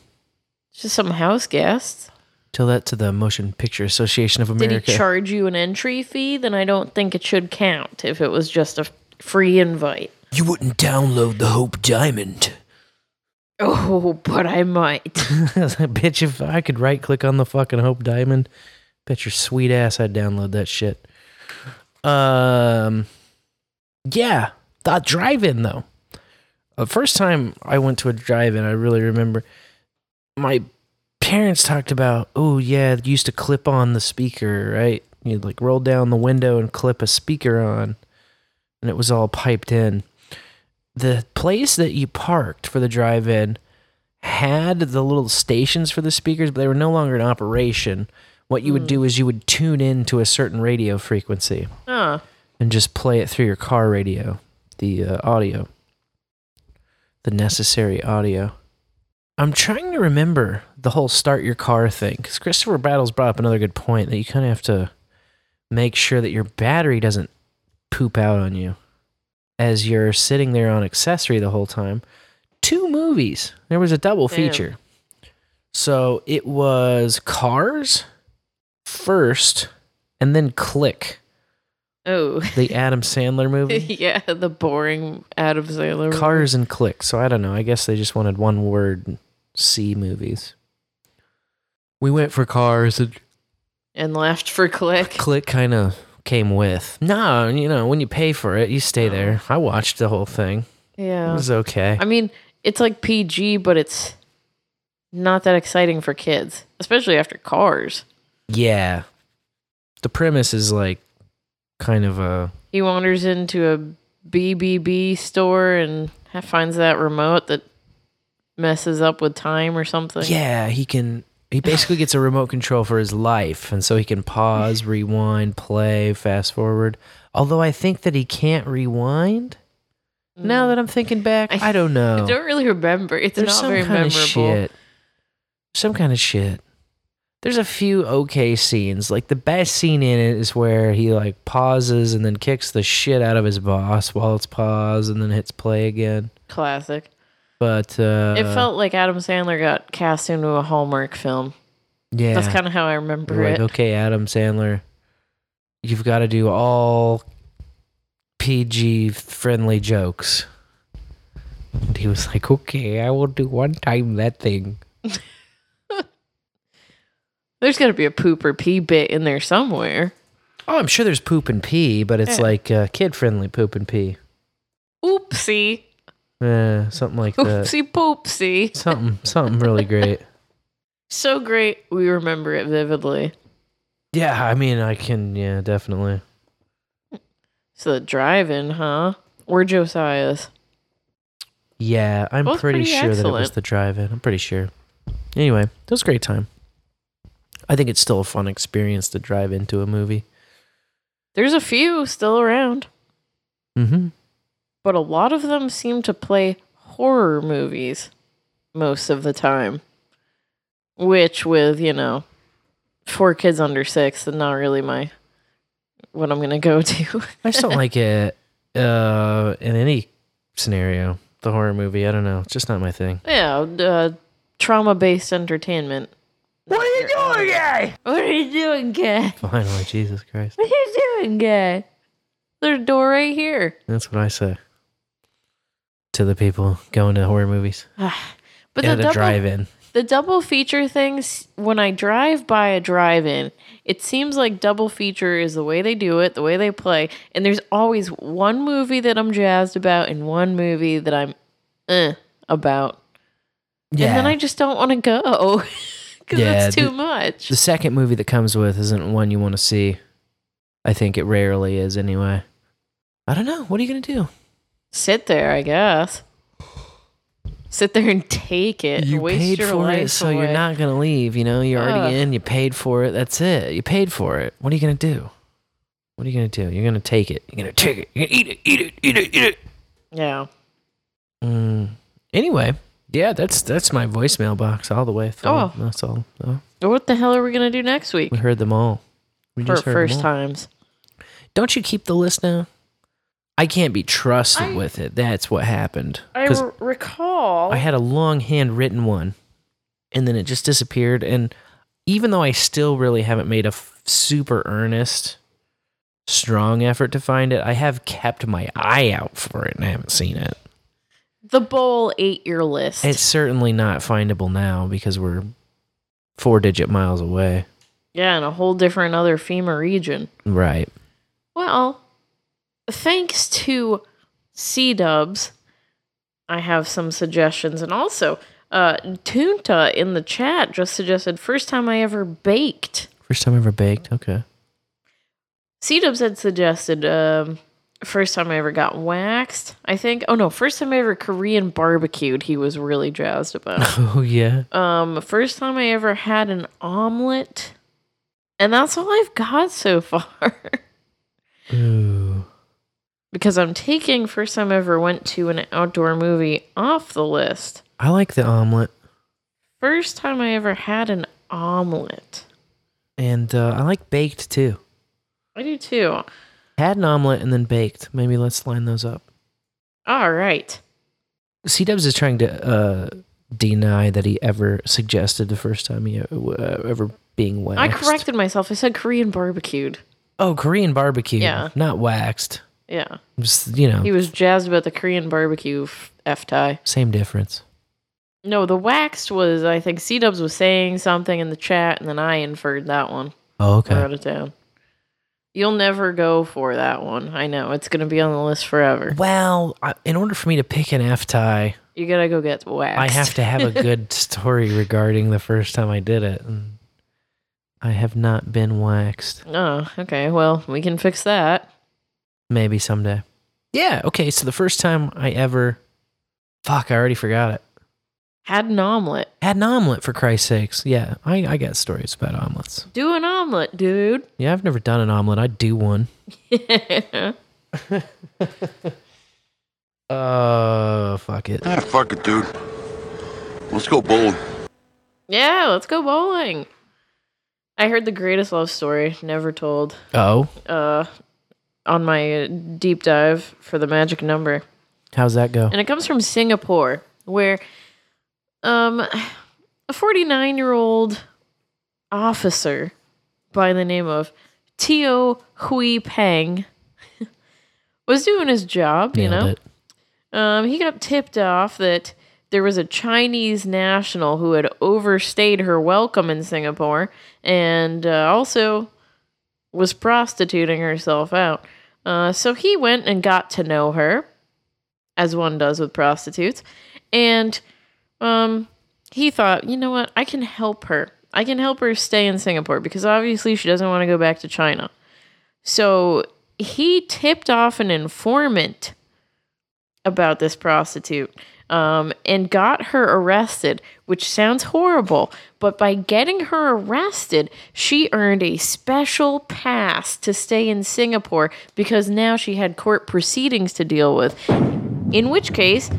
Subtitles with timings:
[0.74, 2.09] just some house guests.
[2.53, 4.85] Tell that to the Motion Picture Association of America.
[4.85, 6.35] Did he charge you an entry fee?
[6.38, 8.85] Then I don't think it should count if it was just a
[9.19, 10.11] free invite.
[10.33, 12.53] you wouldn't download the Hope Diamond.
[13.59, 15.03] Oh, but I might.
[15.14, 18.50] Bitch, if I could right click on the fucking Hope Diamond,
[19.06, 21.06] bet your sweet ass I'd download that shit.
[22.03, 23.06] Um,
[24.11, 24.50] yeah,
[24.83, 25.83] the drive-in though.
[26.75, 29.43] The first time I went to a drive-in, I really remember
[30.42, 30.61] my
[31.20, 32.30] parents talked about.
[32.36, 35.03] Oh yeah, used to clip on the speaker, right?
[35.24, 37.95] You'd like roll down the window and clip a speaker on,
[38.82, 40.03] and it was all piped in.
[40.95, 43.58] The place that you parked for the drive-in
[44.24, 48.10] had the little stations for the speakers, but they were no longer in operation.
[48.48, 52.20] What you would do is you would tune in to a certain radio frequency Huh.
[52.60, 54.40] and just play it through your car radio,
[54.80, 55.68] the uh, audio,
[57.24, 58.52] the necessary audio.
[59.38, 63.40] I'm trying to remember the whole start your car thing because Christopher Battles brought up
[63.40, 64.92] another good point that you kind of have to
[65.69, 67.30] make sure that your battery doesn't
[67.90, 68.76] poop out on you
[69.58, 72.01] as you're sitting there on accessory the whole time.
[72.61, 73.53] Two movies.
[73.69, 74.35] There was a double Damn.
[74.35, 74.77] feature.
[75.74, 78.03] So it was Cars
[78.85, 79.69] first
[80.19, 81.19] and then Click,
[82.06, 82.40] Oh.
[82.56, 83.78] the Adam Sandler movie.
[84.00, 86.06] yeah, the boring Adam Sandler.
[86.10, 86.18] movie.
[86.18, 87.04] Cars and Click.
[87.04, 87.54] So I don't know.
[87.54, 89.18] I guess they just wanted one word
[89.56, 90.56] C movies.
[92.00, 93.20] We went for Cars and
[93.94, 95.10] and left for click.
[95.18, 96.98] Click kind of came with.
[97.02, 99.12] No, you know, when you pay for it, you stay oh.
[99.12, 99.42] there.
[99.50, 100.66] I watched the whole thing.
[100.98, 101.32] Yeah.
[101.32, 101.98] It was okay.
[102.00, 102.32] I mean,
[102.64, 104.16] it's like PG, but it's
[105.12, 108.06] not that exciting for kids, especially after Cars.
[108.48, 109.04] Yeah.
[110.02, 111.00] The premise is like
[111.82, 116.10] kind of a He wanders into a BBB store and
[116.43, 117.64] finds that remote that
[118.58, 120.24] messes up with time or something.
[120.26, 124.06] Yeah, he can he basically gets a remote control for his life and so he
[124.06, 126.98] can pause, rewind, play, fast forward.
[127.34, 129.58] Although I think that he can't rewind.
[130.38, 132.16] Now that I'm thinking back, I, don't know.
[132.24, 133.18] I don't really remember.
[133.18, 134.16] It's There's not some very kind memorable.
[134.16, 134.72] of shit.
[135.74, 136.61] Some kind of shit.
[137.42, 139.10] There's a few okay scenes.
[139.10, 142.84] Like the best scene in it is where he like pauses and then kicks the
[142.84, 146.30] shit out of his boss while it's paused and then hits play again.
[146.48, 147.10] Classic.
[147.60, 151.53] But uh it felt like Adam Sandler got cast into a Hallmark film.
[152.11, 152.36] yeah.
[152.36, 153.61] That's kind of how I remember like, it.
[153.61, 154.82] okay, Adam Sandler,
[155.82, 157.24] you've got to do all
[158.38, 160.45] PG friendly jokes.
[161.74, 164.78] And he was like, okay, I will do one time that thing.
[167.62, 170.14] There's got to be a poop or pee bit in there somewhere.
[170.68, 172.44] Oh, I'm sure there's poop and pee, but it's Yeah.
[172.44, 174.18] like uh, kid friendly poop and pee.
[175.04, 175.84] Oopsie.
[176.40, 177.46] Uh, something like that.
[177.66, 178.76] Oopsie poopsie.
[178.76, 180.20] Something, something really great.
[181.14, 181.80] So great.
[181.92, 183.34] We remember it vividly.
[184.14, 186.22] Yeah, I mean, I can, yeah, definitely.
[187.74, 189.16] So the drive-in, huh?
[189.46, 190.48] Or Josiah's.
[191.80, 194.10] Yeah, I'm Both pretty, pretty sure that it was the drive-in.
[194.10, 194.70] I'm pretty sure.
[195.36, 196.48] Anyway, it was a great time.
[197.70, 200.24] I think it's still a fun experience to drive into a movie.
[201.34, 202.88] There's a few still around,
[203.78, 204.08] Mm-hmm.
[204.84, 208.10] but a lot of them seem to play horror movies
[208.74, 209.82] most of the time.
[210.98, 212.26] Which, with, you know,
[213.06, 215.10] four kids under six, is not really my
[216.12, 217.22] what I'm going to go to.
[217.46, 218.38] I just don't like it
[218.76, 220.10] uh, in any
[220.56, 221.18] scenario.
[221.42, 222.42] The horror movie, I don't know.
[222.42, 223.22] It's just not my thing.
[223.26, 224.12] yeah, uh,
[224.60, 226.10] trauma based entertainment.
[226.66, 227.94] What are you doing, guy?
[228.04, 229.30] What are you doing, guy?
[229.32, 230.58] Finally, Jesus Christ.
[230.58, 231.86] What are you doing, guy?
[232.62, 233.78] There's a door right here.
[233.88, 234.58] That's what I say
[236.14, 237.86] to the people going to horror movies.
[238.74, 239.68] But the double, drive-in.
[239.92, 243.52] the double feature things, when I drive by a drive in,
[243.84, 247.10] it seems like double feature is the way they do it, the way they play.
[247.34, 251.34] And there's always one movie that I'm jazzed about and one movie that I'm
[251.90, 252.14] eh
[252.48, 253.02] about.
[253.92, 254.08] Yeah.
[254.08, 255.64] And then I just don't want to go
[256.25, 257.50] because Yeah, it's too the- much.
[257.50, 259.98] The second movie that comes with isn't one you want to see.
[260.85, 262.43] I think it rarely is anyway.
[263.27, 263.66] I don't know.
[263.66, 264.27] What are you going to do?
[264.91, 266.24] Sit there, I guess.
[267.69, 269.06] Sit there and take it.
[269.06, 271.38] You waste paid your for life it, so you're not going to leave.
[271.38, 272.22] You know, you're already Ugh.
[272.22, 272.33] in.
[272.33, 273.11] You paid for it.
[273.11, 273.74] That's it.
[273.74, 274.53] You paid for it.
[274.59, 275.30] What are you going to do?
[276.17, 276.74] What are you going to do?
[276.74, 277.43] You're going to take it.
[277.50, 278.09] You're going to take it.
[278.14, 279.59] You're going to eat it, eat it, eat it, eat it.
[280.11, 280.48] Yeah.
[281.43, 281.91] Mm.
[282.33, 282.74] Anyway,
[283.12, 285.52] yeah, that's that's my voicemail box all the way through.
[285.52, 285.74] Oh.
[285.78, 286.26] That's all.
[286.44, 288.32] Oh, What the hell are we gonna do next week?
[288.32, 289.02] we heard them all.
[289.56, 290.22] We For just heard them first all.
[290.22, 290.68] times.
[291.54, 292.68] Don't you keep the list now?
[293.58, 295.14] I can't be trusted with it.
[295.14, 296.22] That's what happened.
[296.34, 297.72] I r- recall.
[297.72, 299.36] I had a long handwritten one,
[300.14, 301.22] and then it just disappeared.
[301.24, 301.54] And
[302.06, 305.38] even though I still really haven't made a f- super earnest,
[306.28, 309.90] strong effort to find it, I have kept my eye out for it and I
[309.90, 310.58] haven't seen it.
[311.52, 313.04] The bowl ate your list.
[313.06, 315.44] It's certainly not findable now because we're
[316.38, 317.66] four digit miles away.
[318.14, 320.30] yeah, in a whole different other FEMA region.
[320.46, 320.90] Right.
[321.56, 322.02] Well,
[322.90, 324.02] thanks to
[324.54, 325.52] C Dubs,
[326.50, 327.82] I have some suggestions.
[327.82, 328.40] And also,
[328.72, 333.08] uh, Tunta in the chat just suggested first time I ever baked.
[333.24, 334.12] First time I ever baked.
[334.12, 334.44] Okay.
[335.82, 337.60] C Dubs had suggested um,
[338.04, 339.76] first time I ever got waxed.
[339.86, 340.24] I think.
[340.28, 342.44] Oh no, first time I ever Korean barbecued.
[342.44, 343.82] He was really jazzed about.
[344.16, 344.64] Oh, yeah.
[344.72, 347.74] um, first time I ever had an omelet,
[348.60, 350.54] and that's all I've got so far.
[351.74, 352.44] Ooh.
[353.32, 357.82] because I'm taking first time I ever went to an outdoor movie off the list.
[358.00, 358.92] I like the omelet.
[359.80, 362.46] First time I ever had an omelet.
[363.18, 364.78] And uh, I like baked too.
[365.56, 366.24] I do too.
[366.82, 368.10] Had an omelet and then baked.
[368.11, 369.22] Maybe let's line those up.
[370.08, 370.82] All right.
[371.68, 373.10] C Dubs is trying to uh,
[373.56, 376.26] deny that he ever suggested the first time he uh,
[376.84, 377.80] ever being waxed.
[377.82, 378.72] I corrected myself.
[378.72, 380.00] I said Korean barbecued.
[380.40, 381.38] Oh, Korean barbecue.
[381.40, 381.69] Yeah.
[381.76, 382.61] Not waxed.
[382.88, 383.18] Yeah.
[383.40, 385.84] Just, you know, He was jazzed about the Korean barbecue
[386.26, 386.80] f- tie.
[386.84, 387.61] same difference.
[388.43, 392.10] No, the waxed was, I think C Dubs was saying something in the chat, and
[392.10, 393.34] then I inferred that one.
[393.60, 393.93] Oh, okay.
[393.93, 394.51] Out of town.
[395.54, 397.30] You'll never go for that one.
[397.36, 397.72] I know.
[397.72, 399.14] It's going to be on the list forever.
[399.18, 402.42] Well, I, in order for me to pick an F tie, You got to go
[402.42, 403.00] get waxed.
[403.00, 406.42] I have to have a good story regarding the first time I did it.
[406.42, 406.78] And
[407.82, 409.44] I have not been waxed.
[409.48, 410.32] Oh, okay.
[410.32, 411.70] Well, we can fix that.
[412.50, 413.24] Maybe someday.
[413.74, 414.02] Yeah.
[414.06, 414.32] Okay.
[414.32, 415.80] So the first time I ever,
[416.64, 417.62] fuck, I already forgot it.
[418.44, 419.30] Had an omelet.
[419.42, 420.86] Had an omelet for Christ's sakes.
[420.86, 422.86] Yeah, I, I got stories about omelets.
[422.94, 424.26] Do an omelet, dude.
[424.38, 425.38] Yeah, I've never done an omelet.
[425.40, 426.08] I'd do one.
[430.10, 431.61] Uh, fuck it.
[431.66, 432.45] Ah, fuck it, dude.
[433.72, 434.36] Let's go bowling.
[435.28, 436.66] yeah, let's go bowling.
[437.78, 439.95] I heard the greatest love story never told.
[440.14, 441.06] Oh, Uh,
[441.86, 444.61] on my deep dive for the magic number.
[445.16, 445.66] how's that go?
[445.72, 447.60] and it comes from Singapore, where
[448.64, 449.02] um,
[449.90, 451.24] a 49 year old
[452.12, 452.92] officer
[453.54, 454.32] by the name of
[454.78, 456.66] Tio Hui Peng
[458.08, 459.60] was doing his job, you Nailed
[460.34, 460.40] know.
[460.40, 462.14] Um, he got tipped off that
[462.52, 467.12] there was a Chinese national who had overstayed her welcome in Singapore
[467.44, 468.90] and uh, also
[469.72, 471.66] was prostituting herself out.
[472.06, 474.26] Uh, so he went and got to know her,
[475.16, 476.64] as one does with prostitutes,
[477.14, 477.60] and
[478.22, 478.67] um,
[479.11, 481.09] he thought, you know what, I can help her.
[481.33, 484.40] I can help her stay in Singapore because obviously she doesn't want to go back
[484.40, 484.90] to China.
[485.64, 486.24] So
[486.58, 488.93] he tipped off an informant
[490.03, 491.33] about this prostitute
[491.69, 495.32] um, and got her arrested, which sounds horrible.
[495.59, 502.09] But by getting her arrested, she earned a special pass to stay in Singapore because
[502.09, 504.38] now she had court proceedings to deal with.
[505.11, 505.90] In which case,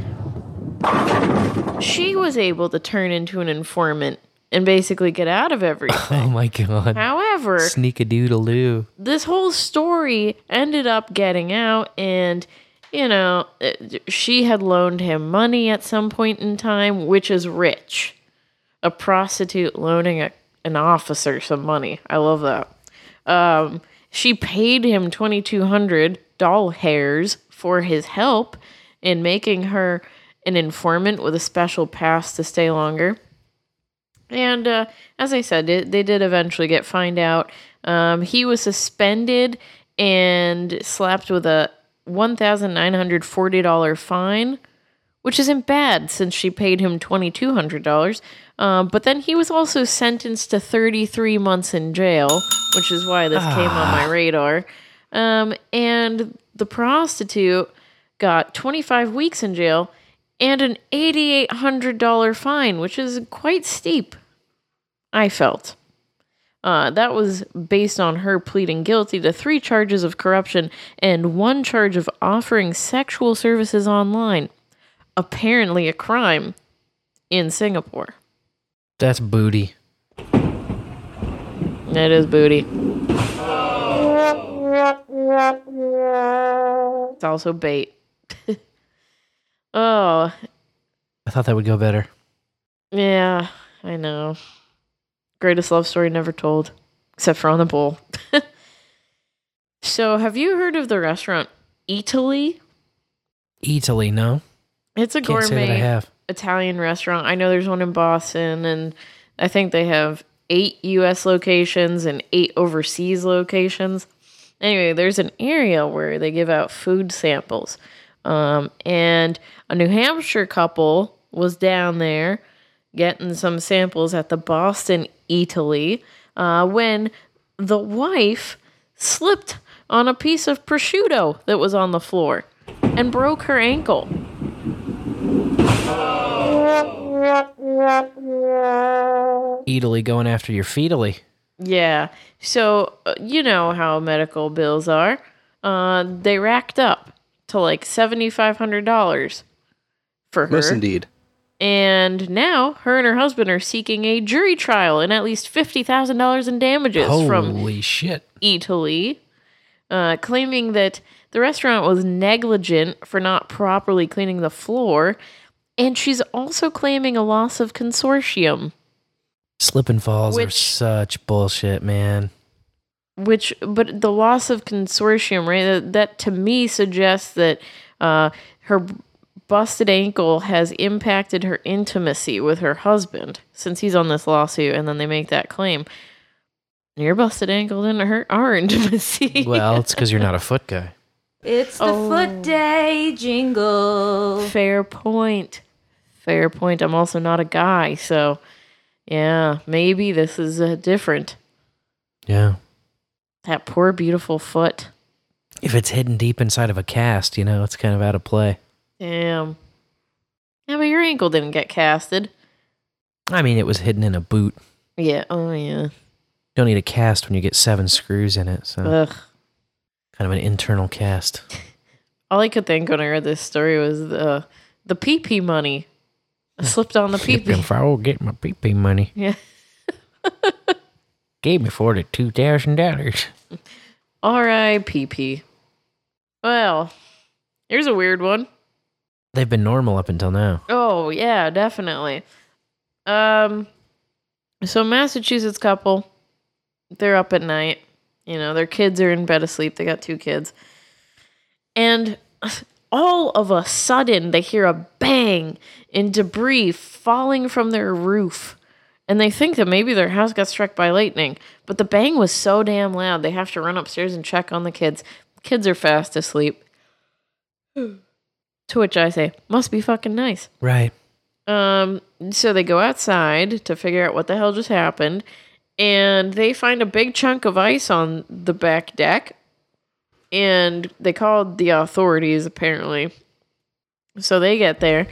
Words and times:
she 1.80 2.14
was 2.16 2.36
able 2.38 2.68
to 2.68 2.78
turn 2.78 3.10
into 3.10 3.40
an 3.40 3.48
informant 3.48 4.18
and 4.50 4.64
basically 4.66 5.10
get 5.10 5.28
out 5.28 5.52
of 5.52 5.62
everything. 5.62 5.98
Oh 6.22 6.28
my 6.28 6.46
god. 6.46 6.96
However, 6.96 7.58
Sneak 7.60 8.00
a 8.00 8.04
doodle 8.04 8.44
doo. 8.44 8.86
this 8.98 9.24
whole 9.24 9.50
story 9.52 10.36
ended 10.50 10.86
up 10.86 11.12
getting 11.12 11.52
out 11.52 11.90
and 11.98 12.46
you 12.92 13.08
know 13.08 13.46
it- 13.60 14.02
she 14.08 14.44
had 14.44 14.62
loaned 14.62 15.00
him 15.00 15.30
money 15.30 15.68
at 15.70 15.82
some 15.82 16.10
point 16.10 16.38
in 16.38 16.56
time 16.56 17.06
which 17.06 17.30
is 17.30 17.48
rich 17.48 18.14
a 18.82 18.90
prostitute 18.90 19.78
loaning 19.78 20.20
a, 20.20 20.30
an 20.64 20.76
officer 20.76 21.40
some 21.40 21.62
money 21.62 21.98
i 22.08 22.16
love 22.16 22.40
that 22.42 22.68
um, 23.26 23.80
she 24.10 24.34
paid 24.34 24.84
him 24.84 25.10
2200 25.10 26.18
doll 26.38 26.70
hairs 26.70 27.38
for 27.50 27.80
his 27.82 28.06
help 28.06 28.56
in 29.00 29.22
making 29.22 29.62
her 29.64 30.02
an 30.46 30.56
informant 30.56 31.22
with 31.22 31.34
a 31.34 31.40
special 31.40 31.86
pass 31.86 32.34
to 32.36 32.44
stay 32.44 32.70
longer 32.70 33.18
and 34.32 34.66
uh, 34.66 34.86
as 35.18 35.32
I 35.32 35.42
said, 35.42 35.68
it, 35.68 35.90
they 35.92 36.02
did 36.02 36.22
eventually 36.22 36.66
get 36.66 36.84
fined 36.84 37.18
out. 37.18 37.52
Um, 37.84 38.22
he 38.22 38.44
was 38.44 38.60
suspended 38.60 39.58
and 39.98 40.78
slapped 40.82 41.30
with 41.30 41.44
a 41.44 41.70
$1,940 42.08 43.98
fine, 43.98 44.58
which 45.20 45.38
isn't 45.38 45.66
bad 45.66 46.10
since 46.10 46.34
she 46.34 46.50
paid 46.50 46.80
him 46.80 46.98
$2,200. 46.98 48.20
Um, 48.58 48.88
but 48.88 49.02
then 49.02 49.20
he 49.20 49.34
was 49.34 49.50
also 49.50 49.84
sentenced 49.84 50.50
to 50.50 50.60
33 50.60 51.38
months 51.38 51.74
in 51.74 51.94
jail, 51.94 52.40
which 52.74 52.90
is 52.90 53.06
why 53.06 53.28
this 53.28 53.44
came 53.44 53.70
on 53.70 53.92
my 53.92 54.06
radar. 54.06 54.64
Um, 55.12 55.54
and 55.72 56.38
the 56.54 56.66
prostitute 56.66 57.70
got 58.18 58.54
25 58.54 59.14
weeks 59.14 59.42
in 59.42 59.54
jail 59.54 59.90
and 60.42 60.60
an 60.60 60.76
$8,800 60.90 62.36
fine, 62.36 62.80
which 62.80 62.98
is 62.98 63.20
quite 63.30 63.64
steep. 63.64 64.16
I 65.12 65.28
felt. 65.28 65.76
Uh, 66.64 66.90
that 66.90 67.14
was 67.14 67.44
based 67.44 68.00
on 68.00 68.16
her 68.16 68.40
pleading 68.40 68.82
guilty 68.82 69.20
to 69.20 69.32
three 69.32 69.60
charges 69.60 70.02
of 70.02 70.16
corruption 70.16 70.70
and 70.98 71.36
one 71.36 71.62
charge 71.62 71.96
of 71.96 72.10
offering 72.20 72.74
sexual 72.74 73.36
services 73.36 73.86
online. 73.86 74.48
Apparently, 75.16 75.88
a 75.88 75.92
crime 75.92 76.54
in 77.30 77.50
Singapore. 77.50 78.14
That's 78.98 79.20
booty. 79.20 79.74
It 81.94 82.10
is 82.10 82.26
booty. 82.26 82.66
It's 87.14 87.24
also 87.24 87.52
bait. 87.52 87.94
Oh, 89.74 90.32
I 91.26 91.30
thought 91.30 91.46
that 91.46 91.54
would 91.56 91.64
go 91.64 91.76
better. 91.76 92.06
yeah, 92.90 93.48
I 93.82 93.96
know. 93.96 94.36
Greatest 95.40 95.70
love 95.70 95.86
story 95.86 96.10
never 96.10 96.32
told, 96.32 96.70
except 97.14 97.38
for 97.38 97.48
on 97.50 97.58
the 97.58 97.64
bowl. 97.64 97.98
so, 99.82 100.18
have 100.18 100.36
you 100.36 100.56
heard 100.56 100.76
of 100.76 100.88
the 100.88 101.00
restaurant 101.00 101.48
Eataly? 101.88 102.60
Eataly, 103.64 104.12
no. 104.12 104.40
It's 104.96 105.14
a 105.14 105.20
Can't 105.22 105.48
gourmet. 105.48 106.02
Italian 106.28 106.78
restaurant. 106.78 107.26
I 107.26 107.34
know 107.34 107.48
there's 107.48 107.68
one 107.68 107.82
in 107.82 107.92
Boston, 107.92 108.64
and 108.64 108.94
I 109.38 109.48
think 109.48 109.72
they 109.72 109.86
have 109.86 110.22
eight 110.50 110.84
U.S. 110.84 111.24
locations 111.26 112.04
and 112.04 112.22
eight 112.32 112.52
overseas 112.56 113.24
locations. 113.24 114.06
Anyway, 114.60 114.92
there's 114.92 115.18
an 115.18 115.30
area 115.40 115.86
where 115.86 116.18
they 116.18 116.30
give 116.30 116.48
out 116.48 116.70
food 116.70 117.10
samples. 117.10 117.78
Um, 118.24 118.70
and 118.84 119.38
a 119.68 119.74
New 119.74 119.88
Hampshire 119.88 120.46
couple 120.46 121.18
was 121.30 121.56
down 121.56 121.98
there 121.98 122.40
getting 122.94 123.34
some 123.34 123.58
samples 123.58 124.14
at 124.14 124.28
the 124.28 124.36
Boston 124.36 125.06
Eataly 125.28 126.02
uh, 126.36 126.66
when 126.66 127.10
the 127.56 127.78
wife 127.78 128.58
slipped 128.94 129.58
on 129.88 130.08
a 130.08 130.14
piece 130.14 130.46
of 130.46 130.64
prosciutto 130.66 131.42
that 131.46 131.58
was 131.58 131.74
on 131.74 131.90
the 131.90 132.00
floor 132.00 132.44
and 132.82 133.10
broke 133.10 133.42
her 133.44 133.58
ankle. 133.58 134.08
Eataly 139.66 140.04
going 140.04 140.26
after 140.26 140.52
your 140.52 140.64
feetally. 140.64 141.20
Yeah. 141.58 142.08
So, 142.40 142.98
uh, 143.06 143.14
you 143.20 143.42
know 143.42 143.72
how 143.72 144.00
medical 144.00 144.50
bills 144.50 144.88
are. 144.88 145.18
Uh, 145.62 146.04
they 146.04 146.38
racked 146.38 146.78
up 146.78 147.11
to 147.52 147.60
like 147.60 147.84
$7,500 147.84 149.42
for 150.32 150.46
her. 150.46 150.56
Yes, 150.56 150.70
indeed. 150.70 151.06
And 151.60 152.28
now 152.28 152.72
her 152.80 152.98
and 152.98 153.06
her 153.06 153.14
husband 153.14 153.48
are 153.48 153.60
seeking 153.60 154.04
a 154.04 154.20
jury 154.20 154.56
trial 154.56 155.00
and 155.00 155.12
at 155.12 155.22
least 155.22 155.52
$50,000 155.52 156.48
in 156.48 156.58
damages 156.58 157.06
from 157.26 157.54
Holy 157.54 157.80
shit. 157.80 158.28
Eataly, 158.42 159.18
uh, 159.90 160.16
claiming 160.16 160.72
that 160.72 161.00
the 161.30 161.40
restaurant 161.40 161.86
was 161.86 162.04
negligent 162.04 163.06
for 163.06 163.20
not 163.20 163.48
properly 163.48 164.06
cleaning 164.06 164.40
the 164.40 164.50
floor. 164.50 165.16
And 165.78 165.96
she's 165.96 166.20
also 166.32 166.70
claiming 166.70 167.16
a 167.16 167.22
loss 167.22 167.60
of 167.60 167.74
consortium. 167.74 168.72
Slip 169.60 169.88
and 169.88 170.02
falls 170.02 170.38
are 170.38 170.50
such 170.50 171.24
bullshit, 171.26 171.82
man. 171.82 172.30
Which 173.24 173.54
but 173.60 174.00
the 174.00 174.10
loss 174.12 174.50
of 174.50 174.64
consortium 174.64 175.46
right 175.46 175.64
that, 175.64 175.92
that 175.92 176.18
to 176.18 176.30
me 176.30 176.66
suggests 176.66 177.34
that 177.34 177.60
uh, 178.00 178.30
her 178.60 178.84
busted 179.48 179.90
ankle 179.90 180.40
has 180.40 180.72
impacted 180.72 181.44
her 181.44 181.60
intimacy 181.64 182.40
with 182.40 182.60
her 182.60 182.74
husband 182.74 183.40
since 183.52 183.80
he's 183.80 183.94
on 183.94 184.08
this 184.08 184.26
lawsuit 184.26 184.74
and 184.74 184.88
then 184.88 184.98
they 184.98 185.06
make 185.06 185.28
that 185.28 185.48
claim 185.48 185.84
your 186.96 187.14
busted 187.14 187.50
ankle 187.50 187.82
didn't 187.82 188.06
hurt 188.06 188.26
our 188.30 188.54
intimacy 188.62 189.44
Well, 189.46 189.76
it's 189.80 189.94
because 189.94 190.10
you're 190.12 190.20
not 190.20 190.34
a 190.34 190.38
foot 190.38 190.66
guy. 190.66 190.92
It's 191.42 191.78
the 191.78 191.86
foot 191.86 192.42
day 192.42 193.14
jingle. 193.16 194.40
fair 194.48 194.84
point 194.84 195.60
fair 196.14 196.48
point 196.48 196.80
i'm 196.82 196.94
also 196.94 197.18
not 197.18 197.40
a 197.40 197.44
guy 197.44 197.94
so 197.96 198.38
yeah 199.06 199.58
maybe 199.66 200.12
this 200.12 200.38
is 200.38 200.60
uh, 200.60 200.76
different 200.76 201.34
Yeah. 202.26 202.54
That 203.44 203.64
poor 203.66 203.92
beautiful 203.92 204.38
foot 204.38 204.88
If 205.60 205.74
it's 205.74 205.90
hidden 205.90 206.16
deep 206.16 206.40
inside 206.40 206.70
of 206.70 206.78
a 206.78 206.82
cast, 206.82 207.36
you 207.38 207.44
know, 207.44 207.62
it's 207.64 207.76
kind 207.76 207.94
of 207.94 208.02
out 208.02 208.14
of 208.14 208.24
play. 208.24 208.58
damn 209.00 209.56
yeah 210.68 210.76
but 210.76 210.82
your 210.84 211.00
ankle 211.02 211.28
didn't 211.30 211.50
get 211.52 211.68
casted 211.68 212.30
I 213.30 213.40
mean, 213.42 213.56
it 213.56 213.66
was 213.66 213.78
hidden 213.78 214.02
in 214.02 214.16
a 214.16 214.20
boot. 214.20 214.54
Yeah. 214.96 215.24
Oh, 215.30 215.52
yeah. 215.52 215.82
You 215.84 215.90
don't 216.56 216.66
need 216.66 216.76
a 216.76 216.82
cast 216.82 217.26
when 217.28 217.34
you 217.34 217.40
get 217.40 217.54
seven 217.54 217.86
screws 217.86 218.36
in 218.36 218.48
it. 218.48 218.66
So, 218.66 218.82
Ugh. 218.82 219.14
kind 220.12 220.26
of 220.26 220.32
an 220.32 220.38
internal 220.44 220.88
cast. 220.88 221.40
All 222.30 222.40
I 222.40 222.48
could 222.48 222.66
think 222.66 222.88
when 222.88 223.00
I 223.00 223.08
read 223.08 223.22
this 223.22 223.40
story 223.40 223.78
was 223.78 224.00
the 224.08 224.20
uh, 224.28 224.42
the 224.84 224.96
pee 224.96 225.20
pee 225.20 225.40
money. 225.40 225.86
I 226.58 226.64
slipped 226.64 226.96
on 226.96 227.12
the 227.12 227.18
pee 227.24 227.38
pee. 227.38 227.52
If 227.52 227.70
I 227.70 227.82
will 227.84 227.96
get 227.96 228.20
my 228.20 228.32
pee 228.32 228.54
pee 228.54 228.74
money, 228.74 229.12
Yeah. 229.14 229.34
gave 231.42 231.60
me 231.60 231.68
forty 231.68 232.04
two 232.04 232.30
thousand 232.30 232.76
dollars. 232.76 233.26
R.I.P.P. 234.22 235.42
Well, 236.44 236.92
here's 237.68 237.88
a 237.88 237.94
weird 237.94 238.22
one. 238.22 238.46
They've 239.34 239.48
been 239.48 239.64
normal 239.64 239.98
up 239.98 240.08
until 240.08 240.30
now. 240.30 240.62
Oh 240.68 241.10
yeah, 241.10 241.50
definitely. 241.50 242.22
Um, 243.06 243.66
so 244.64 244.84
Massachusetts 244.84 245.58
couple, 245.58 246.08
they're 246.98 247.16
up 247.16 247.32
at 247.32 247.42
night. 247.42 247.80
You 248.26 248.38
know, 248.38 248.54
their 248.54 248.66
kids 248.66 249.00
are 249.00 249.10
in 249.10 249.26
bed 249.26 249.42
asleep. 249.42 249.74
They 249.76 249.84
got 249.84 250.02
two 250.02 250.18
kids, 250.18 250.52
and 251.74 252.16
all 252.92 253.30
of 253.30 253.50
a 253.50 253.64
sudden 253.64 254.30
they 254.30 254.40
hear 254.40 254.64
a 254.66 254.86
bang 254.98 255.58
and 255.92 256.12
debris 256.12 256.72
falling 256.72 257.48
from 257.48 257.70
their 257.70 257.94
roof. 257.94 258.56
And 259.08 259.20
they 259.20 259.30
think 259.30 259.56
that 259.56 259.68
maybe 259.68 259.94
their 259.94 260.10
house 260.10 260.32
got 260.32 260.48
struck 260.48 260.74
by 260.74 260.90
lightning, 260.90 261.36
but 261.66 261.76
the 261.76 261.84
bang 261.84 262.16
was 262.16 262.32
so 262.32 262.62
damn 262.62 262.94
loud 262.94 263.22
they 263.22 263.32
have 263.32 263.50
to 263.52 263.60
run 263.60 263.76
upstairs 263.76 264.14
and 264.14 264.24
check 264.24 264.52
on 264.52 264.62
the 264.62 264.70
kids. 264.70 265.02
Kids 265.42 265.66
are 265.66 265.74
fast 265.74 266.16
asleep. 266.16 266.62
to 267.74 268.78
which 268.78 268.96
I 268.96 269.10
say, 269.10 269.32
must 269.48 269.70
be 269.70 269.80
fucking 269.80 270.14
nice. 270.14 270.48
Right. 270.60 270.92
Um, 271.46 272.00
so 272.30 272.52
they 272.52 272.62
go 272.62 272.78
outside 272.78 273.64
to 273.64 273.76
figure 273.76 274.06
out 274.06 274.14
what 274.14 274.28
the 274.28 274.36
hell 274.36 274.52
just 274.52 274.68
happened, 274.68 275.24
and 275.78 276.34
they 276.34 276.52
find 276.52 276.80
a 276.80 276.86
big 276.86 277.14
chunk 277.14 277.44
of 277.44 277.58
ice 277.58 277.90
on 277.90 278.24
the 278.30 278.54
back 278.54 278.94
deck, 278.94 279.36
and 280.30 280.92
they 281.00 281.12
called 281.12 281.58
the 281.58 281.70
authorities 281.70 282.46
apparently. 282.46 283.12
So 284.18 284.38
they 284.38 284.58
get 284.58 284.80
there, 284.80 285.08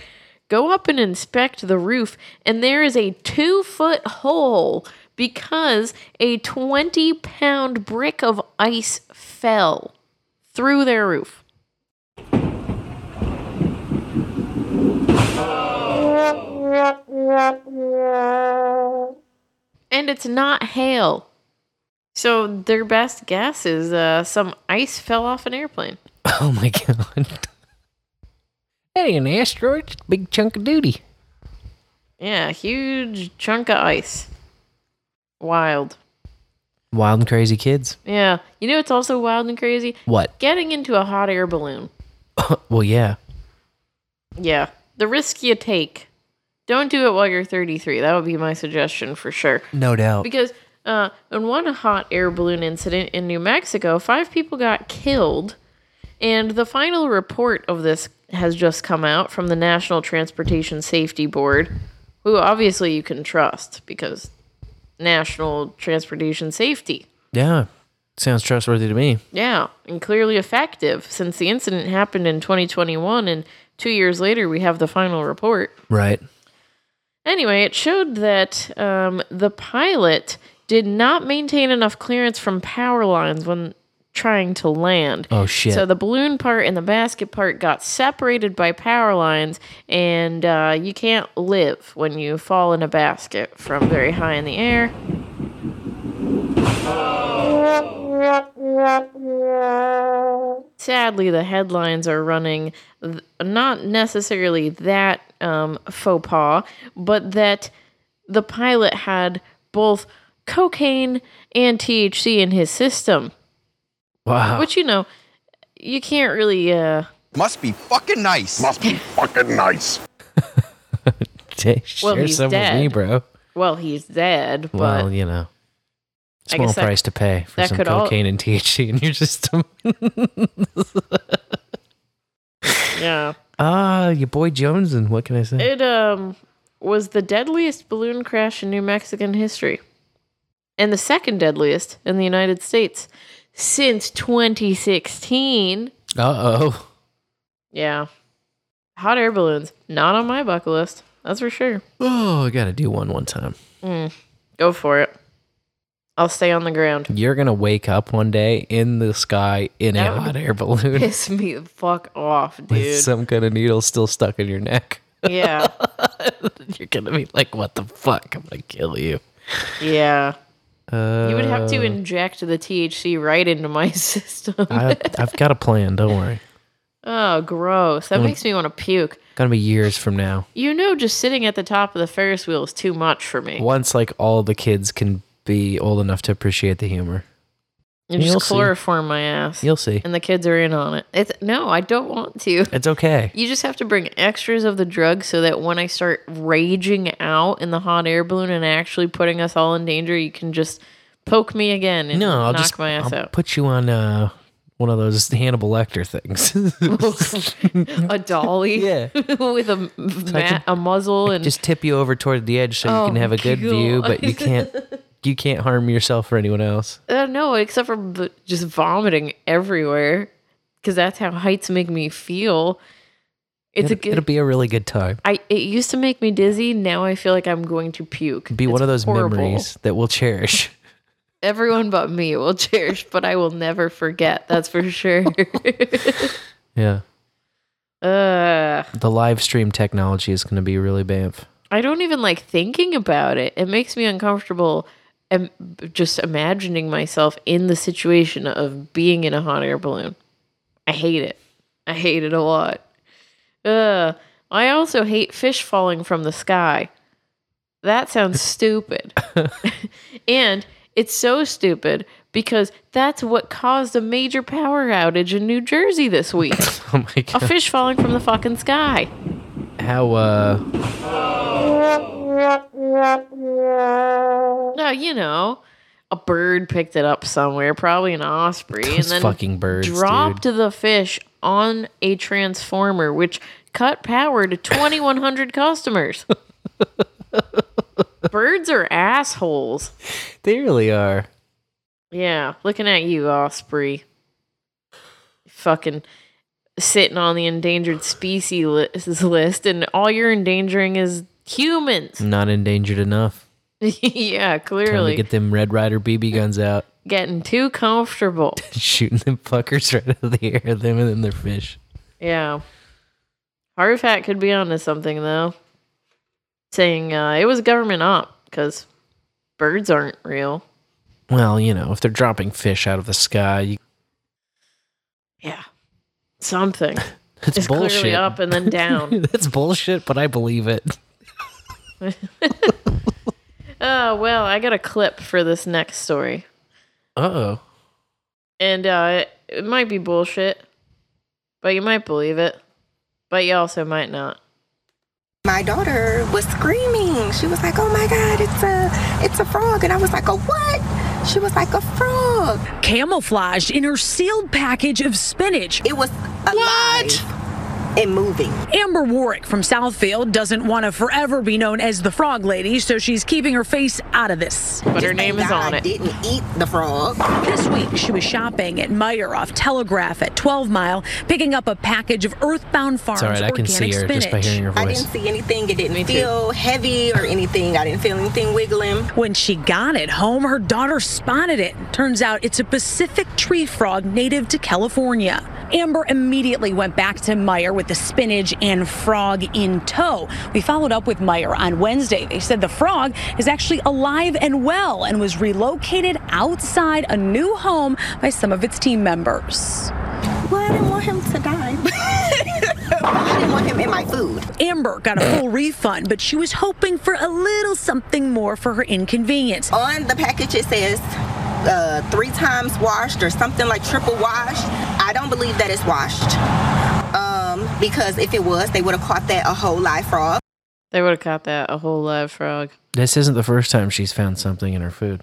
go 0.50 0.70
up 0.72 0.88
and 0.88 1.00
inspect 1.00 1.66
the 1.66 1.78
roof, 1.78 2.18
and 2.44 2.62
there 2.62 2.82
is 2.82 2.96
a 2.96 3.12
two 3.22 3.62
foot 3.62 4.06
hole 4.06 4.86
because 5.16 5.94
a 6.18 6.36
20 6.38 7.14
pound 7.14 7.86
brick 7.86 8.22
of 8.22 8.42
ice 8.58 9.00
fell 9.14 9.94
through 10.52 10.84
their 10.84 11.08
roof. 11.08 11.44
And 19.92 20.08
it's 20.08 20.26
not 20.26 20.62
hail. 20.62 21.26
So 22.14 22.46
their 22.46 22.84
best 22.84 23.26
guess 23.26 23.64
is 23.64 23.92
uh, 23.92 24.24
some 24.24 24.54
ice 24.68 24.98
fell 24.98 25.24
off 25.24 25.46
an 25.46 25.54
airplane. 25.54 25.96
Oh 26.42 26.52
my 26.52 26.70
god. 26.70 27.48
That 28.94 29.06
ain't 29.06 29.26
an 29.26 29.32
asteroid, 29.32 29.92
it's 29.92 30.02
a 30.02 30.04
big 30.08 30.30
chunk 30.30 30.56
of 30.56 30.64
duty. 30.64 31.02
Yeah, 32.18 32.50
huge 32.50 33.36
chunk 33.38 33.70
of 33.70 33.78
ice. 33.78 34.28
Wild. 35.40 35.96
Wild 36.92 37.20
and 37.20 37.28
crazy 37.28 37.56
kids. 37.56 37.96
Yeah. 38.04 38.38
You 38.60 38.68
know 38.68 38.78
it's 38.78 38.90
also 38.90 39.18
wild 39.18 39.46
and 39.46 39.56
crazy? 39.56 39.94
What? 40.04 40.38
Getting 40.38 40.72
into 40.72 41.00
a 41.00 41.04
hot 41.04 41.30
air 41.30 41.46
balloon. 41.46 41.88
well, 42.68 42.82
yeah. 42.82 43.14
Yeah. 44.36 44.70
The 44.96 45.06
risk 45.06 45.42
you 45.42 45.54
take. 45.54 46.08
Don't 46.66 46.90
do 46.90 47.06
it 47.06 47.12
while 47.12 47.26
you're 47.26 47.44
33. 47.44 48.00
That 48.00 48.14
would 48.14 48.24
be 48.24 48.36
my 48.36 48.52
suggestion 48.52 49.14
for 49.14 49.30
sure. 49.30 49.62
No 49.72 49.96
doubt. 49.96 50.24
Because 50.24 50.52
uh, 50.84 51.10
in 51.30 51.46
one 51.46 51.66
hot 51.66 52.06
air 52.10 52.30
balloon 52.30 52.62
incident 52.62 53.10
in 53.10 53.26
New 53.26 53.40
Mexico, 53.40 53.98
five 53.98 54.30
people 54.30 54.58
got 54.58 54.88
killed. 54.88 55.56
And 56.20 56.50
the 56.50 56.66
final 56.66 57.08
report 57.08 57.64
of 57.66 57.82
this 57.82 58.08
has 58.32 58.54
just 58.56 58.82
come 58.82 59.04
out 59.04 59.30
from 59.30 59.48
the 59.48 59.56
National 59.56 60.02
Transportation 60.02 60.82
Safety 60.82 61.26
Board, 61.26 61.70
who 62.24 62.36
obviously 62.36 62.94
you 62.94 63.02
can 63.02 63.24
trust 63.24 63.84
because 63.86 64.30
National 64.98 65.68
Transportation 65.78 66.52
Safety. 66.52 67.06
Yeah. 67.32 67.66
Sounds 68.16 68.42
trustworthy 68.42 68.86
to 68.86 68.94
me. 68.94 69.18
Yeah, 69.32 69.68
and 69.86 70.00
clearly 70.00 70.36
effective 70.36 71.10
since 71.10 71.38
the 71.38 71.48
incident 71.48 71.88
happened 71.88 72.26
in 72.26 72.40
2021 72.40 73.28
and 73.28 73.44
two 73.78 73.88
years 73.88 74.20
later 74.20 74.48
we 74.48 74.60
have 74.60 74.78
the 74.78 74.86
final 74.88 75.24
report. 75.24 75.76
Right. 75.88 76.20
Anyway, 77.24 77.62
it 77.62 77.74
showed 77.74 78.16
that 78.16 78.76
um, 78.78 79.22
the 79.30 79.50
pilot 79.50 80.36
did 80.66 80.86
not 80.86 81.26
maintain 81.26 81.70
enough 81.70 81.98
clearance 81.98 82.38
from 82.38 82.60
power 82.60 83.04
lines 83.04 83.46
when 83.46 83.74
trying 84.20 84.52
to 84.52 84.68
land. 84.68 85.26
Oh, 85.30 85.46
shit. 85.46 85.72
So 85.72 85.86
the 85.86 85.94
balloon 85.94 86.36
part 86.36 86.66
and 86.66 86.76
the 86.76 86.82
basket 86.82 87.30
part 87.30 87.58
got 87.58 87.82
separated 87.82 88.54
by 88.54 88.72
power 88.72 89.14
lines, 89.14 89.58
and 89.88 90.44
uh, 90.44 90.76
you 90.78 90.92
can't 90.92 91.26
live 91.38 91.92
when 91.94 92.18
you 92.18 92.36
fall 92.36 92.74
in 92.74 92.82
a 92.82 92.88
basket 92.88 93.58
from 93.58 93.88
very 93.88 94.12
high 94.12 94.34
in 94.34 94.44
the 94.44 94.56
air. 94.58 94.92
Sadly, 100.76 101.30
the 101.30 101.44
headlines 101.44 102.06
are 102.06 102.22
running 102.22 102.72
th- 103.02 103.24
not 103.42 103.84
necessarily 103.84 104.68
that 104.68 105.22
um, 105.40 105.78
faux 105.88 106.28
pas, 106.28 106.64
but 106.94 107.32
that 107.32 107.70
the 108.28 108.42
pilot 108.42 108.92
had 108.92 109.40
both 109.72 110.06
cocaine 110.44 111.22
and 111.54 111.78
THC 111.78 112.38
in 112.38 112.50
his 112.50 112.70
system. 112.70 113.32
Wow. 114.26 114.58
Which 114.60 114.76
you 114.76 114.84
know, 114.84 115.06
you 115.78 116.00
can't 116.00 116.32
really 116.34 116.72
uh 116.72 117.04
Must 117.36 117.60
be 117.62 117.72
fucking 117.72 118.22
nice. 118.22 118.60
Must 118.60 118.80
be 118.82 118.94
fucking 118.94 119.54
nice. 119.56 119.98
Jay, 121.56 121.82
Well, 122.02 122.14
share 122.14 122.22
he's 122.26 122.36
some 122.36 122.50
with 122.50 122.74
me, 122.74 122.88
dead. 122.88 122.92
bro. 122.92 123.22
well, 123.54 123.76
he's 123.76 124.04
dead, 124.06 124.70
but 124.72 124.80
Well, 124.80 125.12
you 125.12 125.24
know, 125.24 125.46
small 126.46 126.66
guess 126.68 126.76
that- 126.76 126.84
price 126.84 127.02
to 127.02 127.10
pay 127.10 127.44
for 127.48 127.56
that 127.56 127.68
some 127.68 127.76
could 127.76 127.88
all- 127.88 128.04
cocaine 128.04 128.26
and 128.26 128.38
THC 128.38 128.88
in 128.88 128.98
your 128.98 129.14
system. 129.14 129.64
yeah. 133.00 133.32
Ah, 133.58 134.08
your 134.10 134.26
boy 134.26 134.50
Jones, 134.50 134.94
and 134.94 135.08
what 135.10 135.24
can 135.24 135.36
I 135.36 135.42
say? 135.42 135.72
It 135.72 135.82
um 135.82 136.36
was 136.80 137.08
the 137.08 137.22
deadliest 137.22 137.88
balloon 137.88 138.24
crash 138.24 138.62
in 138.62 138.70
New 138.70 138.82
Mexican 138.82 139.34
history. 139.34 139.80
And 140.78 140.90
the 140.90 140.96
second 140.98 141.38
deadliest 141.38 141.98
in 142.06 142.16
the 142.16 142.24
United 142.24 142.62
States 142.62 143.06
since 143.52 144.10
2016. 144.10 145.90
Uh 146.16 146.20
oh. 146.60 146.86
Yeah. 147.72 148.06
Hot 148.98 149.16
air 149.18 149.32
balloons, 149.32 149.72
not 149.88 150.14
on 150.14 150.26
my 150.26 150.42
bucket 150.42 150.68
list. 150.68 151.02
That's 151.24 151.40
for 151.40 151.50
sure. 151.50 151.82
Oh, 152.00 152.46
I 152.46 152.50
gotta 152.50 152.72
do 152.72 152.90
one 152.90 153.08
one 153.08 153.26
time. 153.26 153.54
Mm, 153.82 154.12
go 154.58 154.72
for 154.72 155.00
it. 155.00 155.14
I'll 156.16 156.28
stay 156.28 156.50
on 156.52 156.64
the 156.64 156.70
ground. 156.70 157.06
You're 157.14 157.34
gonna 157.34 157.54
wake 157.54 157.88
up 157.88 158.12
one 158.12 158.30
day 158.30 158.66
in 158.68 158.98
the 158.98 159.14
sky 159.14 159.70
in 159.78 159.94
That 159.94 160.16
a 160.16 160.20
hot 160.20 160.36
air 160.36 160.52
balloon 160.52 160.98
Piss 161.00 161.30
me 161.30 161.54
the 161.54 161.68
fuck 161.68 162.10
off, 162.14 162.58
with 162.58 162.68
dude. 162.68 163.00
some 163.02 163.24
kind 163.26 163.44
of 163.44 163.52
needle 163.52 163.80
still 163.80 164.06
stuck 164.06 164.38
in 164.38 164.48
your 164.48 164.60
neck. 164.60 165.00
yeah. 165.26 165.68
You're 166.78 166.88
gonna 166.90 167.10
be 167.10 167.26
like, 167.34 167.54
"What 167.54 167.74
the 167.74 167.84
fuck? 167.84 168.34
I'm 168.34 168.42
gonna 168.42 168.62
kill 168.62 168.98
you." 168.98 169.20
Yeah. 169.80 170.34
Uh, 170.92 171.28
You 171.30 171.36
would 171.36 171.44
have 171.44 171.68
to 171.70 171.82
inject 171.82 172.40
the 172.40 172.58
THC 172.58 173.20
right 173.22 173.46
into 173.46 173.68
my 173.68 173.90
system. 173.92 174.54
I, 174.70 174.96
I've 175.18 175.32
got 175.36 175.50
a 175.50 175.54
plan. 175.54 175.96
Don't 175.96 176.16
worry. 176.16 176.40
oh, 177.04 177.40
gross. 177.42 178.08
That 178.08 178.20
Mm. 178.20 178.24
makes 178.24 178.44
me 178.44 178.52
want 178.54 178.64
to 178.64 178.70
puke. 178.70 179.18
Gonna 179.36 179.50
be 179.50 179.58
years 179.58 179.96
from 179.96 180.16
now. 180.16 180.46
You 180.54 180.74
know, 180.74 180.94
just 180.94 181.18
sitting 181.18 181.46
at 181.46 181.54
the 181.54 181.62
top 181.62 181.94
of 181.94 182.00
the 182.00 182.06
Ferris 182.06 182.46
wheel 182.46 182.62
is 182.64 182.72
too 182.72 182.92
much 182.92 183.24
for 183.26 183.40
me. 183.40 183.58
Once 183.60 183.94
like 183.94 184.12
all 184.18 184.42
the 184.42 184.54
kids 184.54 184.92
can 184.92 185.22
be 185.46 185.78
old 185.78 186.00
enough 186.00 186.20
to 186.22 186.32
appreciate 186.32 186.78
the 186.78 186.88
humor. 186.88 187.24
You 188.10 188.18
just 188.18 188.30
You'll 188.32 188.40
see. 188.40 188.54
chloroform 188.54 189.06
my 189.08 189.20
ass. 189.20 189.62
You'll 189.62 189.76
see. 189.76 190.02
And 190.04 190.12
the 190.12 190.18
kids 190.20 190.46
are 190.46 190.60
in 190.60 190.72
on 190.72 190.94
it. 190.94 191.06
It's 191.14 191.30
no, 191.40 191.68
I 191.68 191.80
don't 191.80 192.08
want 192.08 192.40
to. 192.42 192.64
It's 192.72 192.86
okay. 192.88 193.30
You 193.34 193.46
just 193.46 193.62
have 193.62 193.76
to 193.76 193.84
bring 193.84 194.10
extras 194.18 194.64
of 194.64 194.76
the 194.76 194.84
drug 194.84 195.22
so 195.22 195.40
that 195.42 195.60
when 195.60 195.78
I 195.78 195.86
start 195.86 196.22
raging 196.26 197.18
out 197.20 197.62
in 197.62 197.70
the 197.70 197.78
hot 197.80 198.06
air 198.08 198.24
balloon 198.24 198.50
and 198.50 198.64
actually 198.64 199.06
putting 199.06 199.40
us 199.40 199.54
all 199.56 199.76
in 199.76 199.84
danger, 199.84 200.16
you 200.18 200.32
can 200.32 200.52
just 200.52 200.82
poke 201.24 201.54
me 201.54 201.70
again 201.70 202.10
and 202.10 202.18
No, 202.18 202.40
I'll 202.42 202.52
knock 202.52 202.62
just 202.62 202.78
my 202.80 202.90
ass 202.90 203.12
I'll 203.12 203.20
out. 203.20 203.32
put 203.32 203.56
you 203.56 203.66
on 203.66 203.88
uh, 203.88 204.30
one 204.78 204.90
of 204.90 204.98
those 204.98 205.28
Hannibal 205.28 205.70
Lecter 205.70 206.04
things. 206.04 206.56
a 208.10 208.18
dolly, 208.18 208.80
Yeah. 208.84 209.08
with 209.38 209.70
a 209.70 209.90
ma- 210.32 210.60
a 210.66 210.74
muzzle 210.74 211.30
and 211.30 211.44
just 211.44 211.62
tip 211.62 211.84
you 211.84 211.96
over 211.96 212.16
toward 212.16 212.46
the 212.46 212.58
edge 212.58 212.80
so 212.80 212.88
you 212.88 212.94
Oh, 212.94 213.06
can 213.06 213.16
have 213.16 213.32
a 213.32 213.36
good 213.36 213.58
view, 213.60 214.02
but 214.02 214.24
you 214.24 214.34
can't 214.34 214.68
you 215.22 215.36
can't 215.36 215.60
harm 215.60 215.88
yourself 215.88 216.30
or 216.32 216.36
anyone 216.36 216.60
else. 216.60 217.00
Uh, 217.08 217.26
no, 217.26 217.54
except 217.54 217.86
for 217.86 217.96
b- 217.96 218.30
just 218.46 218.64
vomiting 218.66 219.32
everywhere, 219.46 220.28
because 220.80 220.94
that's 220.94 221.18
how 221.18 221.30
heights 221.30 221.68
make 221.70 221.88
me 221.90 222.08
feel. 222.08 222.80
It's 223.72 223.90
it'll, 223.90 223.92
a 223.92 224.00
good. 224.02 224.12
it'll 224.12 224.24
be 224.24 224.38
a 224.38 224.44
really 224.44 224.66
good 224.66 224.86
time. 224.86 225.18
I 225.24 225.38
it 225.48 225.60
used 225.62 225.90
to 225.90 225.96
make 225.96 226.20
me 226.20 226.30
dizzy. 226.32 226.74
Now 226.74 227.04
I 227.04 227.14
feel 227.14 227.32
like 227.32 227.46
I'm 227.46 227.62
going 227.62 227.92
to 227.92 228.04
puke. 228.04 228.54
Be 228.56 228.66
one 228.66 228.82
of 228.82 228.88
those 228.88 229.04
horrible. 229.04 229.36
memories 229.36 229.78
that 229.82 229.94
we'll 229.94 230.08
cherish. 230.08 230.70
Everyone 231.42 231.88
but 231.90 232.10
me 232.10 232.36
will 232.36 232.54
cherish, 232.54 233.06
but 233.10 233.24
I 233.24 233.36
will 233.36 233.50
never 233.50 233.88
forget. 233.88 234.46
That's 234.48 234.68
for 234.68 234.88
sure. 234.90 235.24
Yeah. 236.76 237.00
uh, 238.02 238.84
The 238.98 239.10
live 239.10 239.42
stream 239.42 239.70
technology 239.72 240.32
is 240.32 240.44
going 240.44 240.56
to 240.56 240.62
be 240.62 240.78
really 240.78 241.04
bamf. 241.04 241.44
I 241.70 241.80
don't 241.80 242.00
even 242.02 242.22
like 242.22 242.40
thinking 242.44 242.94
about 242.94 243.36
it. 243.38 243.52
It 243.56 243.66
makes 243.66 243.96
me 243.96 244.04
uncomfortable. 244.04 244.86
Im- 245.30 245.50
just 245.92 246.18
imagining 246.18 246.90
myself 246.90 247.38
in 247.46 247.66
the 247.68 247.76
situation 247.76 248.46
of 248.46 248.92
being 248.92 249.24
in 249.24 249.32
a 249.34 249.40
hot 249.42 249.62
air 249.62 249.78
balloon. 249.78 250.16
I 250.86 250.92
hate 250.92 251.22
it. 251.22 251.38
I 251.86 251.92
hate 251.94 252.24
it 252.24 252.32
a 252.32 252.42
lot. 252.42 252.80
Uh, 253.64 254.14
I 254.50 254.70
also 254.70 255.04
hate 255.04 255.32
fish 255.32 255.62
falling 255.62 256.02
from 256.02 256.24
the 256.24 256.32
sky. 256.32 256.88
That 257.82 258.08
sounds 258.08 258.40
stupid. 258.54 259.14
and 260.28 260.66
it's 260.96 261.14
so 261.14 261.44
stupid 261.44 262.04
because 262.32 262.72
that's 262.92 263.22
what 263.22 263.50
caused 263.50 263.94
a 263.96 264.00
major 264.00 264.42
power 264.42 264.88
outage 264.88 265.32
in 265.34 265.46
New 265.46 265.60
Jersey 265.60 266.08
this 266.08 266.34
week. 266.34 266.54
Oh 266.92 266.98
my 267.16 267.22
god. 267.22 267.40
a 267.42 267.46
fish 267.46 267.68
falling 267.70 267.96
from 267.96 268.12
the 268.12 268.18
fucking 268.20 268.56
sky. 268.56 269.08
How 269.78 270.10
uh 270.12 270.56
No, 274.76 274.90
you 274.90 275.14
know, 275.14 275.62
a 276.10 276.16
bird 276.16 276.68
picked 276.68 276.96
it 276.96 277.04
up 277.04 277.24
somewhere, 277.24 277.74
probably 277.74 278.14
an 278.14 278.22
osprey, 278.22 278.96
and 278.96 279.04
then 279.04 279.22
fucking 279.22 279.58
birds, 279.58 279.88
dropped 279.88 280.42
the 280.42 280.70
fish 280.70 281.20
on 281.42 281.88
a 282.02 282.16
transformer, 282.16 283.12
which 283.12 283.40
cut 283.72 284.02
power 284.02 284.46
to 284.46 284.56
2,100 284.56 285.52
customers. 285.52 286.26
Birds 288.30 288.68
are 288.68 288.86
assholes. 288.90 289.92
they 290.42 290.58
really 290.58 290.90
are. 290.90 291.26
Yeah, 292.10 292.54
looking 292.64 292.88
at 292.88 293.04
you, 293.04 293.28
osprey. 293.28 294.04
Fucking 295.48 296.02
sitting 296.78 297.16
on 297.18 297.36
the 297.36 297.46
endangered 297.46 298.02
species 298.02 299.22
list, 299.22 299.66
and 299.66 299.86
all 299.94 300.10
you're 300.10 300.32
endangering 300.32 300.96
is 300.96 301.24
humans. 301.50 302.20
Not 302.20 302.48
endangered 302.48 302.98
enough. 302.98 303.46
yeah, 303.80 304.58
Time 304.58 304.66
clearly. 304.66 305.12
to 305.12 305.16
get 305.22 305.30
them 305.30 305.52
Red 305.52 305.72
Ryder 305.72 306.00
BB 306.00 306.34
guns 306.34 306.58
out. 306.58 306.84
Getting 307.08 307.42
too 307.42 307.70
comfortable. 307.70 308.54
Shooting 308.72 309.18
them 309.18 309.38
fuckers 309.38 309.92
right 309.94 310.08
out 310.08 310.22
of 310.22 310.38
the 310.38 310.52
air, 310.54 310.60
them 310.74 310.98
and 310.98 311.08
then 311.08 311.20
their 311.22 311.32
fish. 311.32 311.78
Yeah. 312.20 312.60
Harv 313.78 314.02
Hat 314.02 314.24
could 314.24 314.38
be 314.38 314.52
onto 314.52 314.76
something 314.76 315.16
though. 315.16 315.54
Saying 316.72 317.14
uh, 317.14 317.32
it 317.32 317.46
was 317.46 317.62
government 317.62 318.02
op 318.02 318.44
because 318.44 318.86
birds 319.58 319.88
aren't 319.90 320.16
real. 320.22 320.62
Well, 321.30 321.58
you 321.58 321.72
know, 321.72 321.92
if 321.92 322.00
they're 322.00 322.10
dropping 322.10 322.50
fish 322.50 322.86
out 322.86 322.98
of 322.98 323.06
the 323.06 323.14
sky, 323.14 323.60
you, 323.60 323.76
Yeah. 325.40 325.62
Something. 326.40 326.96
That's 327.40 327.56
it's 327.56 327.66
clearly 327.66 328.14
up 328.14 328.38
and 328.38 328.52
then 328.52 328.68
down. 328.68 329.22
that's 329.22 329.46
bullshit, 329.46 330.04
but 330.04 330.18
I 330.18 330.26
believe 330.26 330.68
it. 330.68 330.98
oh, 333.80 334.16
well, 334.16 334.44
I 334.44 334.58
got 334.58 334.72
a 334.72 334.78
clip 334.78 335.20
for 335.20 335.44
this 335.44 335.66
next 335.66 335.98
story. 335.98 336.46
Uh 337.16 337.20
oh. 337.20 337.60
And 338.58 338.86
uh, 338.86 339.22
it, 339.22 339.30
it 339.48 339.64
might 339.64 339.88
be 339.88 339.98
bullshit, 339.98 340.62
but 341.62 341.74
you 341.74 341.82
might 341.82 342.06
believe 342.06 342.38
it. 342.38 342.58
But 343.30 343.44
you 343.44 343.54
also 343.54 343.84
might 343.84 344.10
not. 344.10 344.40
My 345.46 345.62
daughter 345.62 346.28
was 346.32 346.44
screaming. 346.46 347.32
She 347.32 347.46
was 347.46 347.62
like, 347.62 347.78
"Oh 347.78 347.88
my 347.88 348.06
God, 348.06 348.40
it's 348.40 348.62
a, 348.62 348.90
it's 349.24 349.40
a 349.40 349.44
frog!" 349.44 349.84
And 349.84 349.92
I 349.92 349.96
was 349.96 350.12
like, 350.12 350.28
"A 350.28 350.36
what?" 350.36 351.26
She 351.26 351.38
was 351.38 351.54
like, 351.56 351.72
"A 351.72 351.80
frog." 351.80 352.60
Camouflaged 352.82 353.70
in 353.70 353.84
her 353.84 353.96
sealed 353.96 354.52
package 354.52 355.00
of 355.00 355.16
spinach. 355.16 355.80
It 355.84 355.96
was 355.96 356.10
alive 356.46 357.39
and 357.98 358.14
moving. 358.14 358.50
Amber 358.74 359.02
Warwick 359.02 359.44
from 359.46 359.60
Southfield 359.62 360.32
doesn't 360.32 360.64
want 360.66 360.84
to 360.84 360.92
forever 360.92 361.42
be 361.42 361.58
known 361.58 361.80
as 361.80 362.02
the 362.02 362.10
Frog 362.10 362.44
Lady, 362.44 362.78
so 362.80 362.98
she's 362.98 363.24
keeping 363.24 363.54
her 363.54 363.64
face 363.64 364.00
out 364.12 364.30
of 364.30 364.38
this. 364.38 364.80
But 364.84 365.02
her 365.02 365.14
name 365.14 365.38
is 365.38 365.50
on 365.50 365.74
I 365.74 365.78
it. 365.78 365.84
didn't 365.84 366.14
eat 366.24 366.42
the 366.56 366.66
frog. 366.66 367.16
This 367.44 367.66
week, 367.68 367.96
she 367.98 368.12
was 368.12 368.22
shopping 368.24 368.80
at 368.80 368.90
Meijer 368.90 369.36
off 369.36 369.52
Telegraph 369.54 370.22
at 370.22 370.36
12 370.36 370.70
Mile, 370.70 371.02
picking 371.28 371.54
up 371.54 371.66
a 371.66 371.76
package 371.76 372.24
of 372.24 372.34
Earthbound 372.42 373.00
Farms 373.00 373.22
It's 373.22 373.26
all 373.26 373.30
right. 373.32 373.42
I 373.42 373.50
can 373.50 373.66
organic 373.66 373.92
see 373.92 373.92
her 373.98 374.04
spinach. 374.04 374.22
just 374.24 374.30
by 374.30 374.40
hearing 374.40 374.64
her 374.64 374.72
I 374.78 374.84
didn't 374.86 374.98
see 375.08 375.28
anything. 375.28 375.68
It 375.70 375.76
didn't 375.76 375.94
Me 375.94 376.04
too. 376.04 376.12
feel 376.12 376.50
heavy 376.52 377.12
or 377.12 377.24
anything. 377.24 377.76
I 377.76 377.84
didn't 377.84 378.00
feel 378.02 378.18
anything 378.18 378.54
wiggling. 378.54 379.04
When 379.16 379.34
she 379.34 379.56
got 379.56 379.96
it 379.96 380.10
home, 380.10 380.44
her 380.44 380.58
daughter 380.58 381.00
spotted 381.00 381.60
it. 381.60 381.74
Turns 381.92 382.22
out 382.22 382.44
it's 382.44 382.60
a 382.60 382.64
Pacific 382.64 383.26
tree 383.36 383.66
frog 383.66 384.04
native 384.04 384.48
to 384.48 384.58
California. 384.58 385.46
Amber 385.72 386.04
immediately 386.08 386.72
went 386.72 386.96
back 386.96 387.20
to 387.20 387.32
Meijer 387.32 387.72
with 387.80 387.88
the 387.88 387.94
spinach 387.94 388.52
and 388.60 388.86
frog 388.86 389.42
in 389.56 389.80
tow. 389.86 390.28
We 390.52 390.60
followed 390.60 390.92
up 390.92 391.06
with 391.06 391.16
Meijer 391.16 391.56
on 391.58 391.78
Wednesday. 391.78 392.26
They 392.26 392.38
said 392.38 392.60
the 392.60 392.68
frog 392.68 393.14
is 393.38 393.48
actually 393.48 393.80
alive 393.86 394.36
and 394.38 394.66
well 394.66 395.06
and 395.06 395.18
was 395.18 395.40
relocated 395.40 396.18
outside 396.28 397.06
a 397.08 397.16
new 397.16 397.54
home 397.56 397.96
by 398.20 398.28
some 398.28 398.52
of 398.52 398.64
its 398.64 398.78
team 398.78 399.02
members. 399.02 399.88
Well, 400.50 400.56
I 400.56 400.68
didn't 400.72 400.90
want 400.90 401.04
him 401.04 401.22
to 401.22 401.38
die. 401.38 401.78
I 403.02 403.36
didn't 403.38 403.52
want 403.52 403.66
him 403.66 403.80
in 403.80 403.88
my 403.88 404.04
food. 404.04 404.44
Amber 404.60 404.98
got 404.98 405.16
a 405.16 405.38
full 405.38 405.48
refund, 405.60 406.10
but 406.10 406.20
she 406.20 406.36
was 406.36 406.52
hoping 406.52 406.98
for 406.98 407.14
a 407.18 407.28
little 407.28 407.76
something 407.76 408.30
more 408.30 408.56
for 408.56 408.74
her 408.74 408.82
inconvenience. 408.82 409.72
On 409.72 410.06
the 410.06 410.16
package, 410.16 410.54
it 410.54 410.66
says 410.66 411.00
uh, 411.00 412.06
three 412.10 412.30
times 412.32 412.78
washed 412.78 413.22
or 413.22 413.30
something 413.30 413.66
like 413.66 413.82
triple 413.84 414.16
washed. 414.16 414.66
I 415.00 415.14
don't 415.14 415.30
believe 415.30 415.56
that 415.56 415.70
it's 415.70 415.84
washed. 415.86 416.99
Um, 417.60 417.80
because 417.80 418.18
if 418.18 418.32
it 418.34 418.44
was, 418.44 418.70
they 418.70 418.82
would 418.82 418.94
have 418.94 419.06
caught 419.06 419.26
that 419.28 419.46
a 419.46 419.54
whole 419.54 419.78
live 419.78 420.06
frog. 420.06 420.40
They 420.92 421.02
would 421.02 421.10
have 421.10 421.20
caught 421.20 421.44
that 421.44 421.70
a 421.70 421.78
whole 421.78 422.02
live 422.02 422.32
frog. 422.32 422.70
This 422.92 423.16
isn't 423.16 423.34
the 423.34 423.42
first 423.42 423.70
time 423.70 423.90
she's 423.90 424.12
found 424.12 424.38
something 424.38 424.74
in 424.74 424.82
her 424.82 424.90
food. 424.90 425.22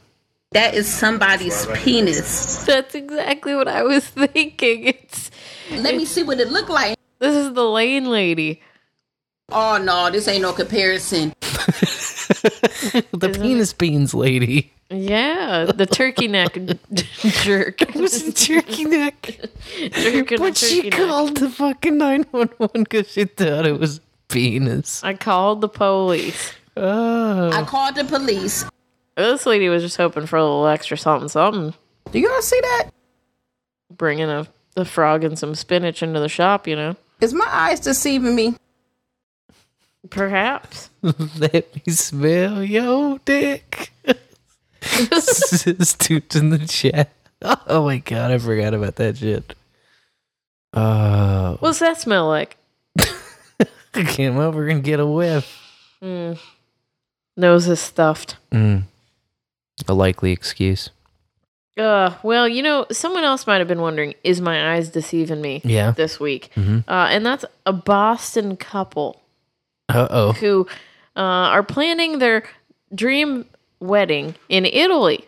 That 0.52 0.74
is 0.74 0.88
somebody's 0.88 1.66
penis. 1.74 2.64
That's 2.66 2.96
exactly 2.96 3.54
what 3.56 3.68
I 3.68 3.84
was 3.84 4.08
thinking. 4.08 4.86
It's 4.86 5.30
Let 5.72 5.96
me 5.96 6.06
see 6.06 6.24
what 6.24 6.40
it 6.40 6.50
look 6.50 6.70
like. 6.70 6.98
this 7.20 7.36
is 7.36 7.54
the 7.54 7.66
lane 7.66 8.10
lady. 8.10 8.62
Oh 9.50 9.78
no, 9.78 10.10
this 10.10 10.28
ain't 10.28 10.42
no 10.42 10.54
comparison. 10.54 11.34
the 13.12 13.30
penis 13.30 13.74
beans 13.74 14.14
lady. 14.14 14.74
Yeah, 14.90 15.66
the 15.66 15.86
turkey 15.86 16.28
neck 16.28 16.54
jerk. 16.94 17.82
It 17.82 17.96
was 17.96 18.26
a 18.26 18.32
turkey 18.32 18.86
neck. 18.86 19.40
Jerking 19.92 20.38
But 20.40 20.56
she 20.56 20.90
called 20.90 21.38
the 21.38 21.50
fucking 21.50 21.98
911 21.98 22.84
because 22.84 23.12
she 23.12 23.26
thought 23.26 23.66
it 23.66 23.80
was 23.80 24.00
penis. 24.30 25.04
I 25.04 25.14
called 25.14 25.62
the 25.62 25.68
police. 25.68 26.54
Oh. 26.78 27.52
I 27.52 27.64
called 27.64 27.96
the 27.96 28.06
police. 28.06 28.64
This 29.18 29.46
lady 29.46 29.68
was 29.68 29.84
just 29.84 29.98
hoping 29.98 30.26
for 30.26 30.38
a 30.38 30.44
little 30.44 30.68
extra 30.68 30.98
something, 30.98 31.28
something. 31.28 31.74
Do 32.12 32.20
you 32.20 32.30
guys 32.30 32.48
see 32.48 32.62
that? 32.62 32.90
Bringing 33.92 34.30
a, 34.30 34.48
a 34.78 34.86
frog 34.86 35.24
and 35.24 35.38
some 35.38 35.56
spinach 35.56 36.02
into 36.04 36.20
the 36.20 36.30
shop, 36.30 36.68
you 36.68 36.76
know. 36.76 36.96
Is 37.20 37.34
my 37.34 37.48
eyes 37.50 37.80
deceiving 37.80 38.36
me? 38.36 38.56
Perhaps. 40.10 40.90
Let 41.02 41.76
me 41.76 41.92
smell 41.94 42.64
your 42.64 43.20
dick. 43.26 43.92
Students 44.82 46.36
in 46.36 46.50
the 46.50 46.66
chat. 46.68 47.12
Oh 47.42 47.86
my 47.86 47.98
god, 47.98 48.32
I 48.32 48.38
forgot 48.38 48.74
about 48.74 48.96
that 48.98 49.18
shit. 49.18 49.54
Oh, 50.74 51.58
What's 51.60 51.80
that 51.80 52.00
smell 52.00 52.28
like? 52.28 52.58
I 53.00 54.04
came 54.06 54.38
over 54.38 54.68
and 54.68 54.84
get 54.84 55.00
a 55.00 55.06
whiff. 55.08 55.52
Mm. 56.04 56.38
Nose 57.36 57.68
is 57.68 57.80
stuffed. 57.80 58.38
Mm. 58.52 58.84
A 59.88 59.94
likely 59.94 60.32
excuse. 60.32 60.90
Uh, 61.78 62.14
well, 62.24 62.48
you 62.48 62.62
know, 62.64 62.86
someone 62.92 63.24
else 63.24 63.46
might 63.48 63.58
have 63.60 63.68
been 63.68 63.82
wondering, 63.82 64.14
is 64.24 64.42
my 64.42 64.74
eyes 64.76 64.90
deceiving 64.90 65.42
me 65.42 65.62
Yeah. 65.64 65.92
this 65.92 66.20
week? 66.20 66.52
Mhm. 66.56 66.84
Uh, 66.88 67.08
and 67.10 67.26
that's 67.26 67.46
a 67.66 67.74
Boston 67.74 68.56
couple 68.58 69.22
Uh 69.90 70.08
oh. 70.10 70.32
who 70.34 70.68
uh, 71.16 71.20
are 71.20 71.64
planning 71.64 72.20
their 72.20 72.44
dream 72.94 73.46
wedding 73.80 74.36
in 74.50 74.66
Italy, 74.66 75.28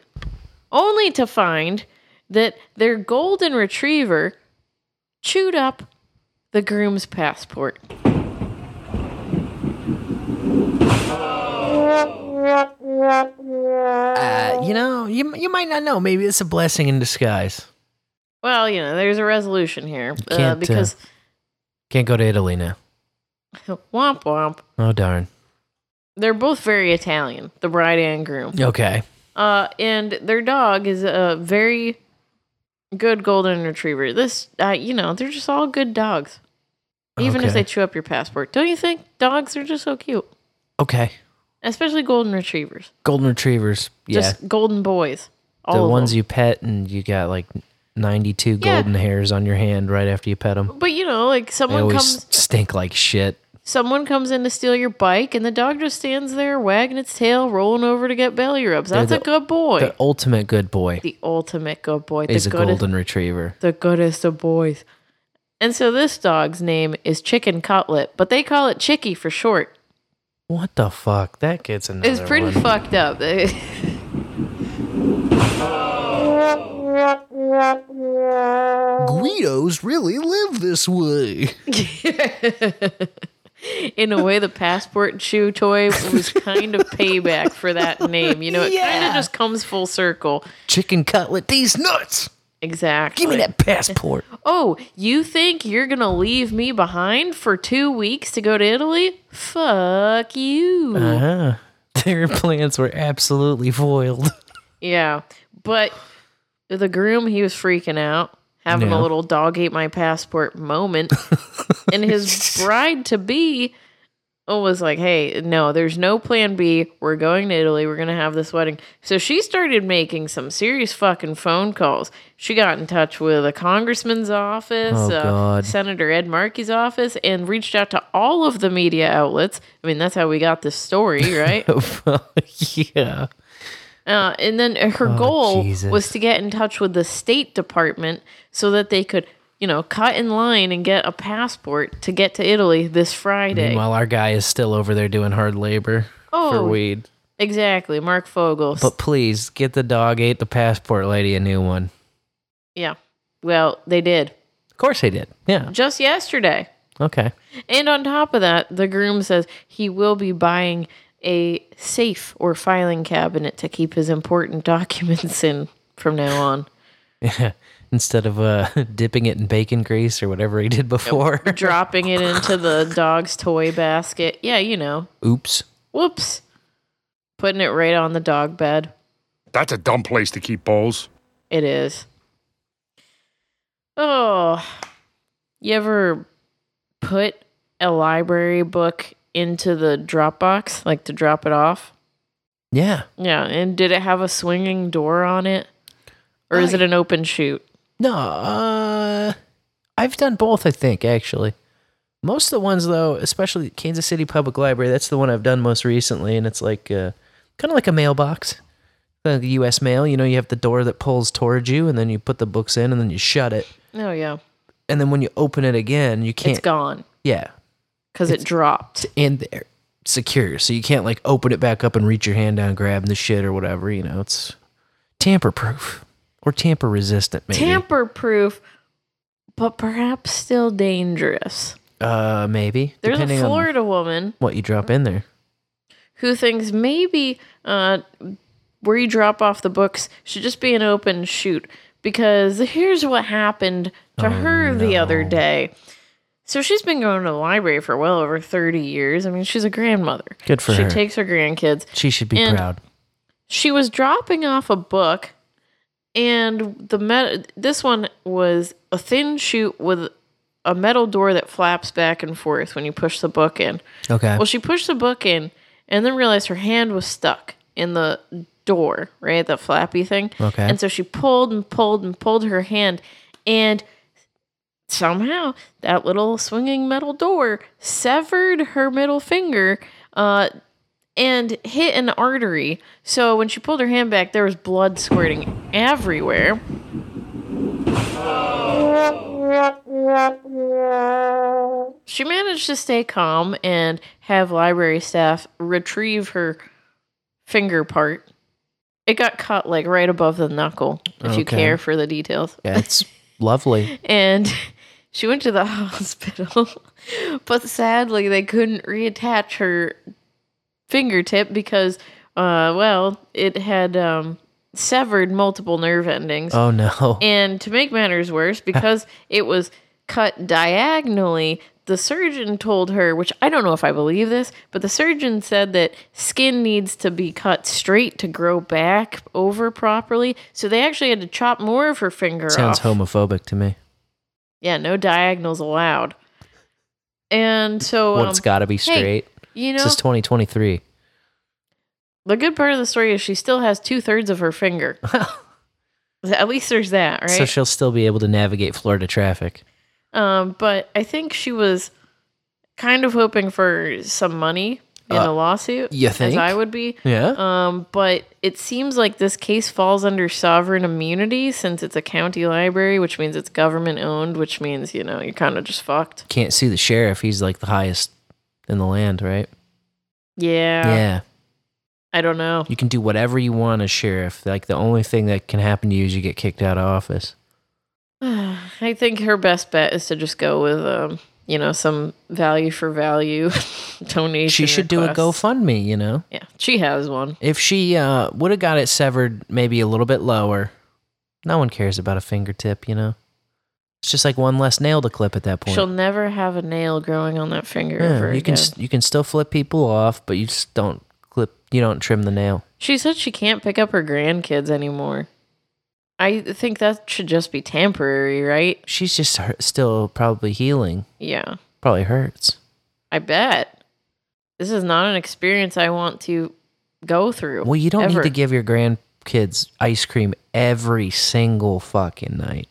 only 0.72 1.12
to 1.12 1.26
find 1.26 1.86
that 2.30 2.56
their 2.76 2.98
golden 2.98 3.54
retriever 3.54 4.34
chewed 5.22 5.56
up 5.56 5.84
the 6.52 6.62
groom's 6.62 7.06
passport. 7.06 7.80
Uh, 13.70 14.62
you 14.64 14.74
know, 14.74 15.06
you 15.06 15.36
you 15.36 15.50
might 15.50 15.70
not 15.70 15.84
know. 15.84 16.00
Maybe 16.00 16.26
it's 16.26 16.42
a 16.42 16.46
blessing 16.46 16.88
in 16.88 17.00
disguise. 17.00 17.68
Well, 18.42 18.70
you 18.70 18.82
know, 18.82 18.96
there's 18.96 19.18
a 19.18 19.26
resolution 19.26 19.88
here 19.88 20.16
uh, 20.30 20.38
Can't 20.38 20.58
uh, 20.58 20.60
because 20.60 20.96
can't 21.90 22.08
go 22.08 22.18
to 22.18 22.24
Italy 22.24 22.56
now. 22.56 22.76
womp 23.68 24.24
womp. 24.24 24.60
Oh 24.78 24.92
darn. 24.92 25.28
They're 26.16 26.34
both 26.34 26.60
very 26.62 26.94
Italian, 26.94 27.52
the 27.62 27.70
bride 27.70 28.00
and 28.00 28.26
groom. 28.26 28.54
Okay. 28.60 29.04
Uh, 29.36 29.70
and 29.80 30.20
their 30.22 30.42
dog 30.42 30.86
is 30.86 31.04
a 31.04 31.38
very 31.40 31.98
good 32.98 33.24
golden 33.24 33.64
retriever. 33.64 34.12
This, 34.12 34.50
uh, 34.60 34.72
you 34.72 34.94
know, 34.94 35.14
they're 35.14 35.30
just 35.30 35.48
all 35.48 35.68
good 35.68 35.94
dogs. 35.94 36.40
Even 37.20 37.44
if 37.44 37.54
they 37.54 37.66
chew 37.66 37.82
up 37.82 37.94
your 37.94 38.04
passport. 38.04 38.54
Don't 38.54 38.68
you 38.68 38.78
think 38.78 39.02
dogs 39.18 39.58
are 39.58 39.64
just 39.64 39.84
so 39.84 39.98
cute? 39.98 40.26
Okay. 40.80 41.12
Especially 41.62 42.02
golden 42.02 42.32
retrievers. 42.32 42.92
Golden 43.04 43.28
retrievers. 43.28 43.90
Yeah. 44.08 44.22
Just 44.22 44.48
golden 44.48 44.84
boys. 44.84 45.30
All 45.66 45.86
the 45.86 45.92
ones 45.92 46.12
them. 46.12 46.18
you 46.18 46.24
pet 46.24 46.62
and 46.62 46.90
you 46.90 47.04
got 47.04 47.28
like 47.28 47.46
92 48.00 48.52
Yeah. 48.62 48.76
golden 48.82 48.96
hairs 48.96 49.32
on 49.32 49.46
your 49.46 49.56
hand 49.56 49.92
right 49.92 50.08
after 50.08 50.30
you 50.30 50.36
pet 50.36 50.56
them. 50.56 50.72
But 50.80 50.92
you 50.94 51.06
know, 51.06 51.28
like 51.28 51.52
someone 51.52 51.90
comes 51.90 52.26
stink 52.30 52.74
like 52.74 52.94
shit. 52.94 53.38
someone 53.64 54.06
comes 54.06 54.32
in 54.32 54.44
to 54.44 54.50
steal 54.50 54.76
your 54.76 54.90
bike 54.90 55.36
and 55.36 55.46
the 55.46 55.52
dog 55.52 55.80
just 55.80 55.98
stands 55.98 56.34
there 56.34 56.60
wagging 56.60 56.98
its 56.98 57.16
tail, 57.18 57.50
rolling 57.52 57.84
over 57.84 58.08
to 58.08 58.16
get 58.16 58.36
belly 58.36 58.66
rubs. 58.66 58.90
That's 58.90 59.12
a 59.12 59.20
good 59.20 59.48
boy. 59.48 59.80
The 59.82 59.96
ultimate 60.00 60.48
good 60.48 60.72
boy 60.72 61.00
The 61.04 61.18
ultimate 61.22 61.82
good 61.84 62.06
boy. 62.08 62.26
is 62.30 62.46
the 62.46 62.50
a 62.50 62.52
goodest, 62.52 62.80
golden 62.80 62.96
retriever. 62.96 63.56
the 63.60 63.72
goodest 63.72 64.26
of 64.26 64.38
boys. 64.40 64.84
And 65.62 65.76
so 65.76 65.92
this 65.92 66.18
dog's 66.18 66.62
name 66.62 66.96
is 67.04 67.22
Chicken 67.22 67.62
Cutlet, 67.62 68.14
but 68.18 68.30
they 68.30 68.44
call 68.44 68.70
it 68.70 68.80
Chicky 68.80 69.14
for 69.14 69.30
short. 69.30 69.78
What 70.48 70.74
the 70.76 70.90
fuck? 70.90 71.40
That 71.40 71.62
gets 71.64 71.90
another 71.90 72.10
It's 72.10 72.22
pretty 72.22 72.46
one. 72.46 72.64
fucked 72.64 72.94
up. 72.96 73.20
Guidos 79.08 79.84
really 79.84 80.18
live 80.18 80.60
this 80.60 80.88
way. 80.88 81.50
In 83.98 84.14
a 84.14 84.24
way, 84.24 84.40
the 84.40 84.48
passport 84.48 85.20
chew 85.20 85.52
toy 85.52 85.88
was 86.14 86.32
kind 86.32 86.76
of 86.76 86.90
payback 86.92 87.52
for 87.52 87.74
that 87.74 88.00
name. 88.10 88.42
You 88.42 88.52
know, 88.52 88.64
it 88.64 88.74
kind 88.80 89.06
of 89.06 89.14
just 89.14 89.34
comes 89.34 89.66
full 89.66 89.86
circle. 89.86 90.46
Chicken 90.68 91.04
cutlet, 91.04 91.50
these 91.50 91.78
nuts. 91.78 92.30
Exactly. 92.62 93.24
Give 93.24 93.32
me 93.32 93.38
that 93.38 93.58
passport. 93.58 94.26
Oh, 94.46 94.78
you 94.96 95.24
think 95.24 95.64
you're 95.66 95.86
going 95.86 96.00
to 96.00 96.10
leave 96.10 96.52
me 96.52 96.72
behind 96.72 97.36
for 97.36 97.56
two 97.56 97.92
weeks 97.92 98.32
to 98.32 98.42
go 98.42 98.58
to 98.58 98.66
Italy? 98.66 99.22
Fuck 99.30 100.36
you. 100.36 100.96
Uh-huh. 100.96 101.56
Their 102.06 102.28
plans 102.28 102.80
were 102.80 102.90
absolutely 102.92 103.70
foiled. 103.70 104.30
Yeah. 104.82 105.22
But 105.62 105.94
the 106.70 106.90
groom, 106.90 107.28
he 107.28 107.42
was 107.42 107.54
freaking 107.54 107.98
out, 107.98 108.38
having 108.66 108.90
Yeah. 108.90 109.00
a 109.00 109.02
little 109.02 109.24
dog 109.24 109.58
ate 109.58 109.72
my 109.72 109.88
passport 109.88 110.56
moment. 110.58 111.12
and 111.94 112.04
his 112.04 112.58
bride 112.64 113.06
to 113.08 113.18
be 113.18 113.74
was 114.48 114.82
like, 114.82 114.98
hey, 114.98 115.42
no, 115.46 115.72
there's 115.74 115.96
no 116.00 116.18
plan 116.18 116.56
B. 116.56 116.92
We're 117.00 117.18
going 117.18 117.50
to 117.50 117.56
Italy. 117.56 117.86
We're 117.86 117.98
going 117.98 118.08
to 118.08 118.16
have 118.16 118.34
this 118.34 118.52
wedding. 118.52 118.80
So 119.02 119.20
she 119.20 119.44
started 119.44 119.84
making 119.84 120.28
some 120.30 120.50
serious 120.50 120.92
fucking 120.92 121.36
phone 121.36 121.72
calls. 121.72 122.10
She 122.36 122.56
got 122.56 122.80
in 122.80 122.88
touch 122.88 123.20
with 123.20 123.46
a 123.46 123.52
congressman's 123.54 124.32
office, 124.32 124.98
Oh, 124.98 125.12
uh, 125.16 125.62
Senator 125.62 126.10
Ed 126.10 126.26
Markey's 126.28 126.72
office, 126.72 127.16
and 127.24 127.48
reached 127.48 127.76
out 127.76 127.92
to 127.92 128.04
all 128.12 128.44
of 128.44 128.60
the 128.60 128.72
media 128.72 129.12
outlets. 129.12 129.62
I 129.84 129.88
mean, 129.88 130.00
that's 130.00 130.16
how 130.16 130.28
we 130.28 130.40
got 130.40 130.64
this 130.64 130.76
story, 130.76 131.32
right? 131.38 131.68
yeah. 132.96 133.28
Uh, 134.08 134.34
and 134.40 134.60
then 134.60 134.76
her 134.76 135.08
Oh, 135.10 135.18
goal 135.18 135.64
Jesus. 135.64 135.92
was 135.92 136.10
to 136.10 136.20
get 136.20 136.42
in 136.42 136.50
touch 136.50 136.80
with 136.80 136.94
the 136.94 137.04
State 137.04 137.54
Department 137.54 138.22
so 138.52 138.72
that 138.72 138.90
they 138.90 139.04
could, 139.04 139.28
you 139.60 139.68
know, 139.68 139.84
cut 139.84 140.16
in 140.16 140.30
line 140.30 140.72
and 140.72 140.84
get 140.84 141.06
a 141.06 141.12
passport 141.12 142.02
to 142.04 142.12
get 142.12 142.34
to 142.36 142.44
Italy 142.48 142.88
this 142.88 143.14
Friday. 143.14 143.70
Meanwhile, 143.70 143.94
our 143.94 144.06
guy 144.08 144.32
is 144.32 144.46
still 144.46 144.74
over 144.74 144.96
there 144.96 145.08
doing 145.10 145.32
hard 145.32 145.54
labor 145.56 146.06
Oh. 146.34 146.52
for 146.52 146.64
weed. 146.64 147.08
Exactly, 147.38 148.00
Marc 148.00 148.28
Fogel. 148.28 148.78
But 148.82 148.98
please 148.98 149.50
get 149.50 149.74
the 149.74 149.84
dog 149.84 150.20
ate 150.20 150.40
the 150.40 150.46
passport 150.46 151.06
lady 151.08 151.36
a 151.36 151.40
new 151.40 151.62
one. 151.62 151.90
yeah. 152.76 152.96
Well, 153.42 153.80
they 153.88 154.02
did. 154.02 154.34
Of 154.72 154.78
course 154.78 155.00
they 155.02 155.10
did. 155.10 155.28
Yeah. 155.48 155.70
Just 155.72 156.00
yesterday. 156.02 156.68
Okay. 157.00 157.32
And 157.70 157.88
on 157.88 158.04
top 158.04 158.34
of 158.34 158.42
that, 158.42 158.68
the 158.70 158.88
groom 158.88 159.22
says 159.24 159.48
he 159.66 159.88
will 159.88 160.18
be 160.18 160.34
buying 160.34 160.88
a 161.24 161.66
safe 161.78 162.36
or 162.40 162.56
filing 162.56 163.04
cabinet 163.04 163.58
to 163.58 163.70
keep 163.70 163.94
his 163.94 164.10
important 164.10 164.64
documents 164.76 165.44
in 165.44 165.68
from 165.96 166.16
now 166.16 166.42
on. 166.42 166.68
Yeah. 167.22 167.52
Instead 167.92 168.28
of 168.28 168.40
uh, 168.40 168.70
dipping 168.96 169.26
it 169.26 169.38
in 169.38 169.48
bacon 169.48 169.82
grease 169.82 170.22
or 170.22 170.30
whatever 170.30 170.62
he 170.62 170.70
did 170.70 170.88
before. 170.88 171.38
Dropping 171.56 172.08
it 172.08 172.22
into 172.22 172.56
the 172.56 172.92
dog's 172.96 173.36
toy 173.36 173.72
basket. 173.72 174.38
Yeah, 174.44 174.60
you 174.60 174.78
know. 174.78 175.08
Oops. 175.26 175.64
Whoops. 175.92 176.44
Putting 177.40 177.62
it 177.62 177.70
right 177.70 177.96
on 177.96 178.14
the 178.14 178.20
dog 178.20 178.58
bed. 178.58 178.94
That's 179.54 179.72
a 179.72 179.78
dumb 179.78 180.04
place 180.04 180.30
to 180.32 180.40
keep 180.40 180.64
bowls. 180.64 181.10
It 181.50 181.64
is. 181.64 182.06
Oh, 183.98 184.64
you 185.60 185.74
ever 185.74 186.28
put 187.02 187.36
a 187.80 187.90
library 187.90 188.62
book 188.62 189.14
into 189.34 189.76
the 189.76 189.98
Dropbox, 189.98 190.86
like 190.86 191.04
to 191.06 191.14
drop 191.14 191.46
it 191.46 191.52
off? 191.52 191.94
Yeah. 192.72 193.04
Yeah, 193.18 193.46
and 193.46 193.76
did 193.78 193.92
it 193.92 194.02
have 194.02 194.22
a 194.22 194.28
swinging 194.28 194.90
door 194.90 195.24
on 195.24 195.46
it? 195.48 195.68
Or 196.52 196.60
is 196.60 196.74
it 196.74 196.82
an 196.82 196.94
open 196.94 197.24
chute? 197.24 197.64
No, 198.00 198.14
uh, 198.16 199.34
I've 199.98 200.18
done 200.18 200.36
both, 200.36 200.66
I 200.66 200.72
think, 200.72 201.04
actually. 201.06 201.54
Most 202.24 202.48
of 202.48 202.52
the 202.52 202.60
ones 202.60 202.88
though, 202.88 203.16
especially 203.16 203.70
Kansas 203.72 204.06
City 204.06 204.26
Public 204.26 204.58
Library, 204.58 204.90
that's 204.92 205.08
the 205.10 205.18
one 205.18 205.30
I've 205.30 205.44
done 205.44 205.62
most 205.62 205.86
recently, 205.86 206.36
and 206.36 206.48
it's 206.48 206.62
like 206.62 206.90
uh, 206.92 207.12
kind 207.58 207.72
of 207.72 207.76
like 207.76 207.88
a 207.88 207.92
mailbox, 207.92 208.56
like 209.24 209.44
U.S. 209.44 209.82
mail. 209.82 210.06
You 210.08 210.18
know, 210.18 210.24
you 210.26 210.36
have 210.36 210.48
the 210.50 210.56
door 210.56 210.84
that 210.84 211.00
pulls 211.00 211.30
towards 211.32 211.70
you, 211.70 211.88
and 211.88 211.98
then 211.98 212.10
you 212.10 212.20
put 212.20 212.40
the 212.40 212.46
books 212.46 212.78
in, 212.78 212.92
and 212.92 213.00
then 213.00 213.10
you 213.10 213.18
shut 213.18 213.54
it, 213.54 213.68
Oh 213.94 214.12
yeah, 214.12 214.38
and 214.90 215.00
then 215.00 215.12
when 215.12 215.22
you 215.22 215.30
open 215.38 215.64
it 215.64 215.76
again, 215.76 216.24
you 216.24 216.34
can't. 216.34 216.58
it's 216.58 216.64
gone 216.64 217.04
Yeah, 217.24 217.52
because 218.14 218.32
it 218.32 218.44
dropped. 218.44 219.06
in 219.16 219.38
there, 219.38 219.64
secure, 220.06 220.60
so 220.60 220.74
you 220.74 220.82
can't 220.82 221.06
like 221.06 221.22
open 221.26 221.52
it 221.52 221.60
back 221.60 221.84
up 221.84 221.96
and 221.96 222.06
reach 222.08 222.26
your 222.26 222.36
hand 222.36 222.58
down, 222.58 222.76
grab 222.76 223.06
the 223.06 223.16
shit 223.16 223.46
or 223.46 223.54
whatever. 223.54 223.92
You 223.92 224.04
know, 224.04 224.20
it's 224.22 224.56
tamper 225.20 225.52
proof 225.52 226.06
or 226.42 226.52
tamper 226.52 226.90
resistant, 226.90 227.44
maybe. 227.48 227.60
Tamper 227.60 228.06
proof, 228.06 228.62
but 229.56 229.78
perhaps 229.78 230.32
still 230.32 230.72
dangerous. 230.72 231.76
uh, 232.02 232.48
maybe. 232.50 232.96
There's 233.02 233.20
a 233.20 233.28
Florida 233.40 233.84
woman 233.84 234.34
what 234.40 234.56
you 234.56 234.62
drop 234.62 234.90
in 234.90 235.04
there. 235.04 235.26
who 236.16 236.36
thinks 236.36 236.72
maybe 236.72 237.40
uh, 237.66 238.00
where 238.82 238.96
you 238.98 239.08
drop 239.08 239.42
off 239.42 239.62
the 239.62 239.70
books 239.70 240.08
should 240.24 240.42
just 240.42 240.62
be 240.62 240.74
an 240.74 240.82
open 240.82 241.26
shoot 241.26 241.70
because 242.02 242.58
here's 242.60 243.06
what 243.06 243.26
happened 243.26 243.92
to 244.18 244.26
Oh, 244.28 244.30
her 244.30 244.74
the 244.74 244.96
other 244.98 245.24
day. 245.26 245.74
So 246.50 246.64
she's 246.64 246.82
been 246.82 247.00
going 247.00 247.24
to 247.24 247.30
the 247.30 247.38
library 247.38 247.80
for 247.80 247.96
well 247.96 248.18
over 248.18 248.40
30 248.40 248.80
years. 248.80 249.28
I 249.28 249.30
mean, 249.30 249.44
she's 249.44 249.64
a 249.64 249.70
grandmother. 249.70 250.26
Good 250.48 250.64
for 250.64 250.74
she 250.74 250.82
her. 250.82 250.90
She 250.90 250.94
takes 250.96 251.14
her 251.14 251.24
grandkids. 251.24 251.86
She 251.94 252.10
should 252.10 252.28
be 252.28 252.44
proud. 252.44 252.82
She 253.46 253.70
was 253.70 253.92
dropping 253.92 254.46
off 254.46 254.72
a 254.72 254.76
book 254.76 255.30
and 256.16 256.88
the 256.90 256.98
met- 256.98 257.52
this 257.56 257.84
one 257.84 258.10
was 258.24 258.74
a 258.92 258.98
thin 258.98 259.38
chute 259.38 259.80
with 259.80 260.10
a 260.66 260.74
metal 260.74 261.06
door 261.06 261.36
that 261.36 261.52
flaps 261.52 261.92
back 261.92 262.24
and 262.24 262.36
forth 262.36 262.74
when 262.74 262.84
you 262.84 262.92
push 262.92 263.20
the 263.20 263.30
book 263.30 263.60
in. 263.60 263.80
Okay. 264.10 264.36
Well, 264.36 264.46
she 264.46 264.58
pushed 264.58 264.88
the 264.88 264.96
book 264.96 265.28
in 265.28 265.52
and 265.88 266.04
then 266.04 266.16
realized 266.16 266.48
her 266.48 266.56
hand 266.56 266.94
was 266.94 267.06
stuck 267.06 267.54
in 267.76 267.94
the 267.94 268.20
door, 268.66 269.12
right? 269.20 269.46
The 269.46 269.56
flappy 269.56 270.04
thing. 270.04 270.32
Okay. 270.42 270.64
And 270.64 270.80
so 270.80 270.88
she 270.88 271.04
pulled 271.04 271.54
and 271.54 271.70
pulled 271.70 272.04
and 272.04 272.20
pulled 272.20 272.44
her 272.46 272.64
hand 272.64 273.04
and 273.46 273.84
somehow 274.92 275.54
that 275.82 276.06
little 276.06 276.38
swinging 276.38 276.88
metal 276.88 277.14
door 277.14 277.60
severed 277.80 278.62
her 278.62 278.90
middle 278.92 279.20
finger 279.20 279.80
uh 280.14 280.50
and 281.18 281.58
hit 281.66 281.96
an 281.96 282.10
artery. 282.12 282.80
So 283.04 283.36
when 283.36 283.50
she 283.50 283.60
pulled 283.60 283.82
her 283.82 283.88
hand 283.88 284.10
back, 284.10 284.32
there 284.32 284.46
was 284.46 284.56
blood 284.56 284.98
squirting 285.00 285.70
everywhere. 285.74 286.62
She 292.06 292.24
managed 292.24 292.66
to 292.68 292.76
stay 292.76 293.04
calm 293.04 293.56
and 293.64 294.00
have 294.22 294.52
library 294.52 295.00
staff 295.00 295.46
retrieve 295.58 296.30
her 296.30 296.58
finger 297.46 297.84
part. 297.84 298.28
It 299.06 299.16
got 299.16 299.38
cut 299.38 299.68
like 299.68 299.88
right 299.88 300.10
above 300.10 300.38
the 300.38 300.50
knuckle, 300.50 301.02
if 301.22 301.38
you 301.38 301.46
care 301.46 301.78
for 301.78 301.96
the 301.96 302.08
details. 302.08 302.56
Yeah, 302.64 302.78
it's 302.78 303.04
lovely. 303.40 304.00
And 304.06 304.52
she 305.12 305.28
went 305.28 305.42
to 305.44 305.52
the 305.52 305.66
hospital, 305.66 306.68
but 307.46 307.64
sadly, 307.64 308.28
they 308.28 308.44
couldn't 308.44 308.84
reattach 308.84 309.58
her 309.58 309.96
fingertip 310.88 311.54
because, 311.54 311.98
uh, 312.36 312.74
well, 312.76 313.20
it 313.34 313.58
had 313.58 313.96
um, 313.98 314.38
severed 314.74 315.32
multiple 315.32 315.78
nerve 315.78 316.08
endings. 316.08 316.54
Oh 316.54 316.72
no. 316.72 317.18
And 317.22 317.60
to 317.62 317.72
make 317.72 317.92
matters 317.92 318.32
worse, 318.32 318.62
because 318.62 319.06
it 319.30 319.46
was 319.46 319.72
cut 320.08 320.48
diagonally, 320.48 321.62
the 321.86 321.98
surgeon 321.98 322.58
told 322.60 322.92
her, 322.92 323.16
which 323.16 323.34
I 323.42 323.50
don't 323.50 323.64
know 323.64 323.74
if 323.74 323.84
I 323.84 323.92
believe 323.92 324.30
this, 324.30 324.52
but 324.72 324.84
the 324.84 324.90
surgeon 324.90 325.42
said 325.42 325.74
that 325.74 325.94
skin 326.14 326.62
needs 326.62 326.96
to 326.98 327.10
be 327.10 327.32
cut 327.32 327.66
straight 327.66 328.20
to 328.20 328.28
grow 328.28 328.60
back 328.62 329.24
over 329.34 329.72
properly. 329.72 330.36
So 330.54 330.70
they 330.70 330.84
actually 330.86 331.10
had 331.10 331.22
to 331.22 331.28
chop 331.28 331.60
more 331.60 331.90
of 331.90 331.98
her 332.00 332.12
finger 332.12 332.46
off. 332.46 332.52
Sounds 332.52 332.80
off. 332.80 332.86
homophobic 332.86 333.42
to 333.46 333.56
me. 333.56 333.76
Yeah, 334.62 334.78
no 334.78 334.98
diagonals 334.98 335.60
allowed. 335.60 336.16
And 337.32 337.82
so 337.82 338.16
well, 338.16 338.24
um, 338.24 338.30
it's 338.30 338.40
got 338.40 338.60
to 338.60 338.68
be 338.68 338.76
hey, 338.76 338.80
straight. 338.98 339.28
you 339.54 339.74
know, 339.74 339.80
this 339.80 339.94
is 339.94 339.96
2023. 339.98 340.82
the 342.26 342.38
good 342.38 342.56
part 342.56 342.72
of 342.72 342.80
the 342.80 342.86
story 342.86 343.14
is 343.14 343.22
she 343.22 343.36
still 343.36 343.60
has 343.60 343.80
two 343.80 344.02
thirds 344.02 344.30
of 344.30 344.40
her 344.40 344.52
finger. 344.52 345.00
At 346.26 346.50
least 346.50 346.70
there's 346.70 346.90
that, 346.90 347.22
right? 347.22 347.30
So 347.30 347.46
she'll 347.46 347.66
still 347.66 347.92
be 347.92 348.06
able 348.06 348.20
to 348.20 348.28
navigate 348.28 348.76
Florida 348.76 349.08
traffic. 349.08 349.64
Um, 350.12 350.56
but 350.58 350.90
I 350.96 351.04
think 351.04 351.34
she 351.34 351.52
was 351.52 351.92
kind 352.78 353.06
of 353.06 353.14
hoping 353.14 353.52
for 353.52 353.98
some 354.02 354.38
money 354.38 354.82
in 355.10 355.16
Uh, 355.16 355.30
a 355.30 355.34
lawsuit. 355.34 355.92
you 355.92 356.08
As 356.10 356.18
think? 356.18 356.38
I 356.38 356.54
would 356.54 356.72
be. 356.72 356.96
Yeah. 357.04 357.34
Um, 357.38 357.88
but 357.92 358.26
it 358.42 358.58
seems 358.58 358.96
like 358.98 359.18
this 359.18 359.36
case 359.36 359.70
falls 359.70 360.06
under 360.06 360.30
sovereign 360.30 360.86
immunity 360.86 361.52
since 361.52 361.82
it's 361.84 361.96
a 361.96 362.02
county 362.02 362.46
library, 362.46 363.00
which 363.00 363.18
means 363.20 363.36
it's 363.36 363.50
government 363.50 364.00
owned, 364.00 364.38
which 364.38 364.62
means, 364.62 364.94
you 364.94 365.04
know, 365.04 365.20
you're 365.22 365.34
kind 365.34 365.58
of 365.58 365.64
just 365.64 365.82
fucked. 365.82 366.28
Can't 366.30 366.54
sue 366.54 366.70
the 366.70 366.78
sheriff. 366.78 367.22
He's 367.22 367.42
like 367.42 367.60
the 367.60 367.66
highest 367.68 368.12
in 368.68 368.78
the 368.78 368.86
land, 368.86 369.22
right? 369.22 369.50
Yeah. 370.38 370.88
yeah. 370.96 371.20
I 372.14 372.22
don't 372.22 372.38
know. 372.38 372.66
You 372.68 372.76
can 372.76 372.88
do 372.88 373.02
whatever 373.02 373.38
you 373.38 373.52
want 373.54 373.82
as 373.82 373.92
sheriff. 373.92 374.46
Like 374.46 374.66
the 374.68 374.74
only 374.76 375.04
thing 375.04 375.26
that 375.28 375.48
can 375.48 375.60
happen 375.60 375.90
to 375.90 375.96
you 375.96 376.06
is 376.06 376.16
you 376.16 376.22
get 376.22 376.36
kicked 376.38 376.62
out 376.62 376.78
of 376.78 376.86
office. 376.86 377.36
I 378.22 378.96
think 378.98 379.20
her 379.22 379.38
best 379.38 379.72
bet 379.72 379.94
is 379.94 380.06
to 380.08 380.16
just 380.16 380.38
go 380.38 380.62
with, 380.64 380.80
um, 380.86 381.20
you 381.50 381.58
know, 381.58 381.72
some 381.72 382.14
value 382.30 382.70
for 382.70 382.92
value 382.92 383.50
donation. 384.08 384.50
She 384.50 384.68
should 384.68 384.88
do 384.88 385.04
a. 385.04 385.10
GoFundMe, 385.10 385.84
you 385.84 385.98
know? 385.98 386.24
Yeah, 386.30 386.44
she 386.60 386.78
has 386.78 387.10
one. 387.10 387.38
If 387.42 387.58
she 387.58 387.96
uh, 387.98 388.30
would 388.34 388.52
have 388.52 388.60
got 388.60 388.78
it 388.78 388.88
severed 388.88 389.50
maybe 389.50 389.80
a 389.80 389.88
little 389.88 390.06
bit 390.06 390.22
lower, 390.22 390.72
no 391.44 391.58
one 391.58 391.72
cares 391.72 391.98
about 391.98 392.18
a 392.18 392.22
fingertip, 392.22 392.88
you 392.88 392.94
know? 392.94 393.16
It's 394.02 394.12
just 394.12 394.24
like 394.24 394.38
one 394.38 394.60
less 394.60 394.80
nail 394.80 395.02
to 395.02 395.10
clip 395.10 395.36
at 395.36 395.44
that 395.44 395.60
point. 395.60 395.74
She'll 395.74 395.88
never 395.88 396.30
have 396.30 396.56
a 396.56 396.62
nail 396.62 397.02
growing 397.02 397.40
on 397.40 397.50
that 397.50 397.66
finger 397.66 397.98
Yeah, 397.98 398.16
ever 398.16 398.34
you 398.34 398.42
can 398.42 398.54
again. 398.54 398.74
you 398.78 398.88
can 398.88 399.02
still 399.02 399.24
flip 399.24 399.50
people 399.50 399.84
off, 399.86 400.24
but 400.28 400.38
you 400.38 400.46
just 400.46 400.74
don't 400.74 401.04
clip. 401.32 401.54
You 401.72 401.82
don't 401.82 402.00
trim 402.00 402.24
the 402.24 402.32
nail. 402.32 402.64
She 402.78 402.98
said 402.98 403.18
she 403.18 403.32
can't 403.32 403.62
pick 403.62 403.78
up 403.78 403.92
her 403.92 404.04
grandkids 404.04 404.70
anymore. 404.70 405.28
I 406.20 406.42
think 406.42 406.80
that 406.80 407.10
should 407.10 407.28
just 407.28 407.52
be 407.52 407.62
temporary, 407.62 408.42
right? 408.42 408.84
She's 408.86 409.16
just 409.16 409.38
hurt, 409.38 409.64
still 409.64 410.10
probably 410.10 410.52
healing. 410.52 411.06
Yeah, 411.18 411.56
Probably 411.82 412.04
hurts. 412.04 412.58
I 413.12 413.20
bet. 413.20 413.84
This 414.58 414.70
is 414.70 414.84
not 414.84 415.06
an 415.06 415.16
experience 415.16 415.78
I 415.78 415.90
want 415.90 416.20
to 416.22 416.54
go 417.06 417.32
through. 417.32 417.64
Well, 417.64 417.78
you 417.78 417.90
don't 417.90 418.04
ever. 418.04 418.16
need 418.16 418.24
to 418.24 418.30
give 418.30 418.52
your 418.52 418.64
grandkids 418.64 419.70
ice 419.80 420.06
cream 420.06 420.34
every 420.54 421.10
single 421.10 421.80
fucking 421.80 422.38
night. 422.38 422.68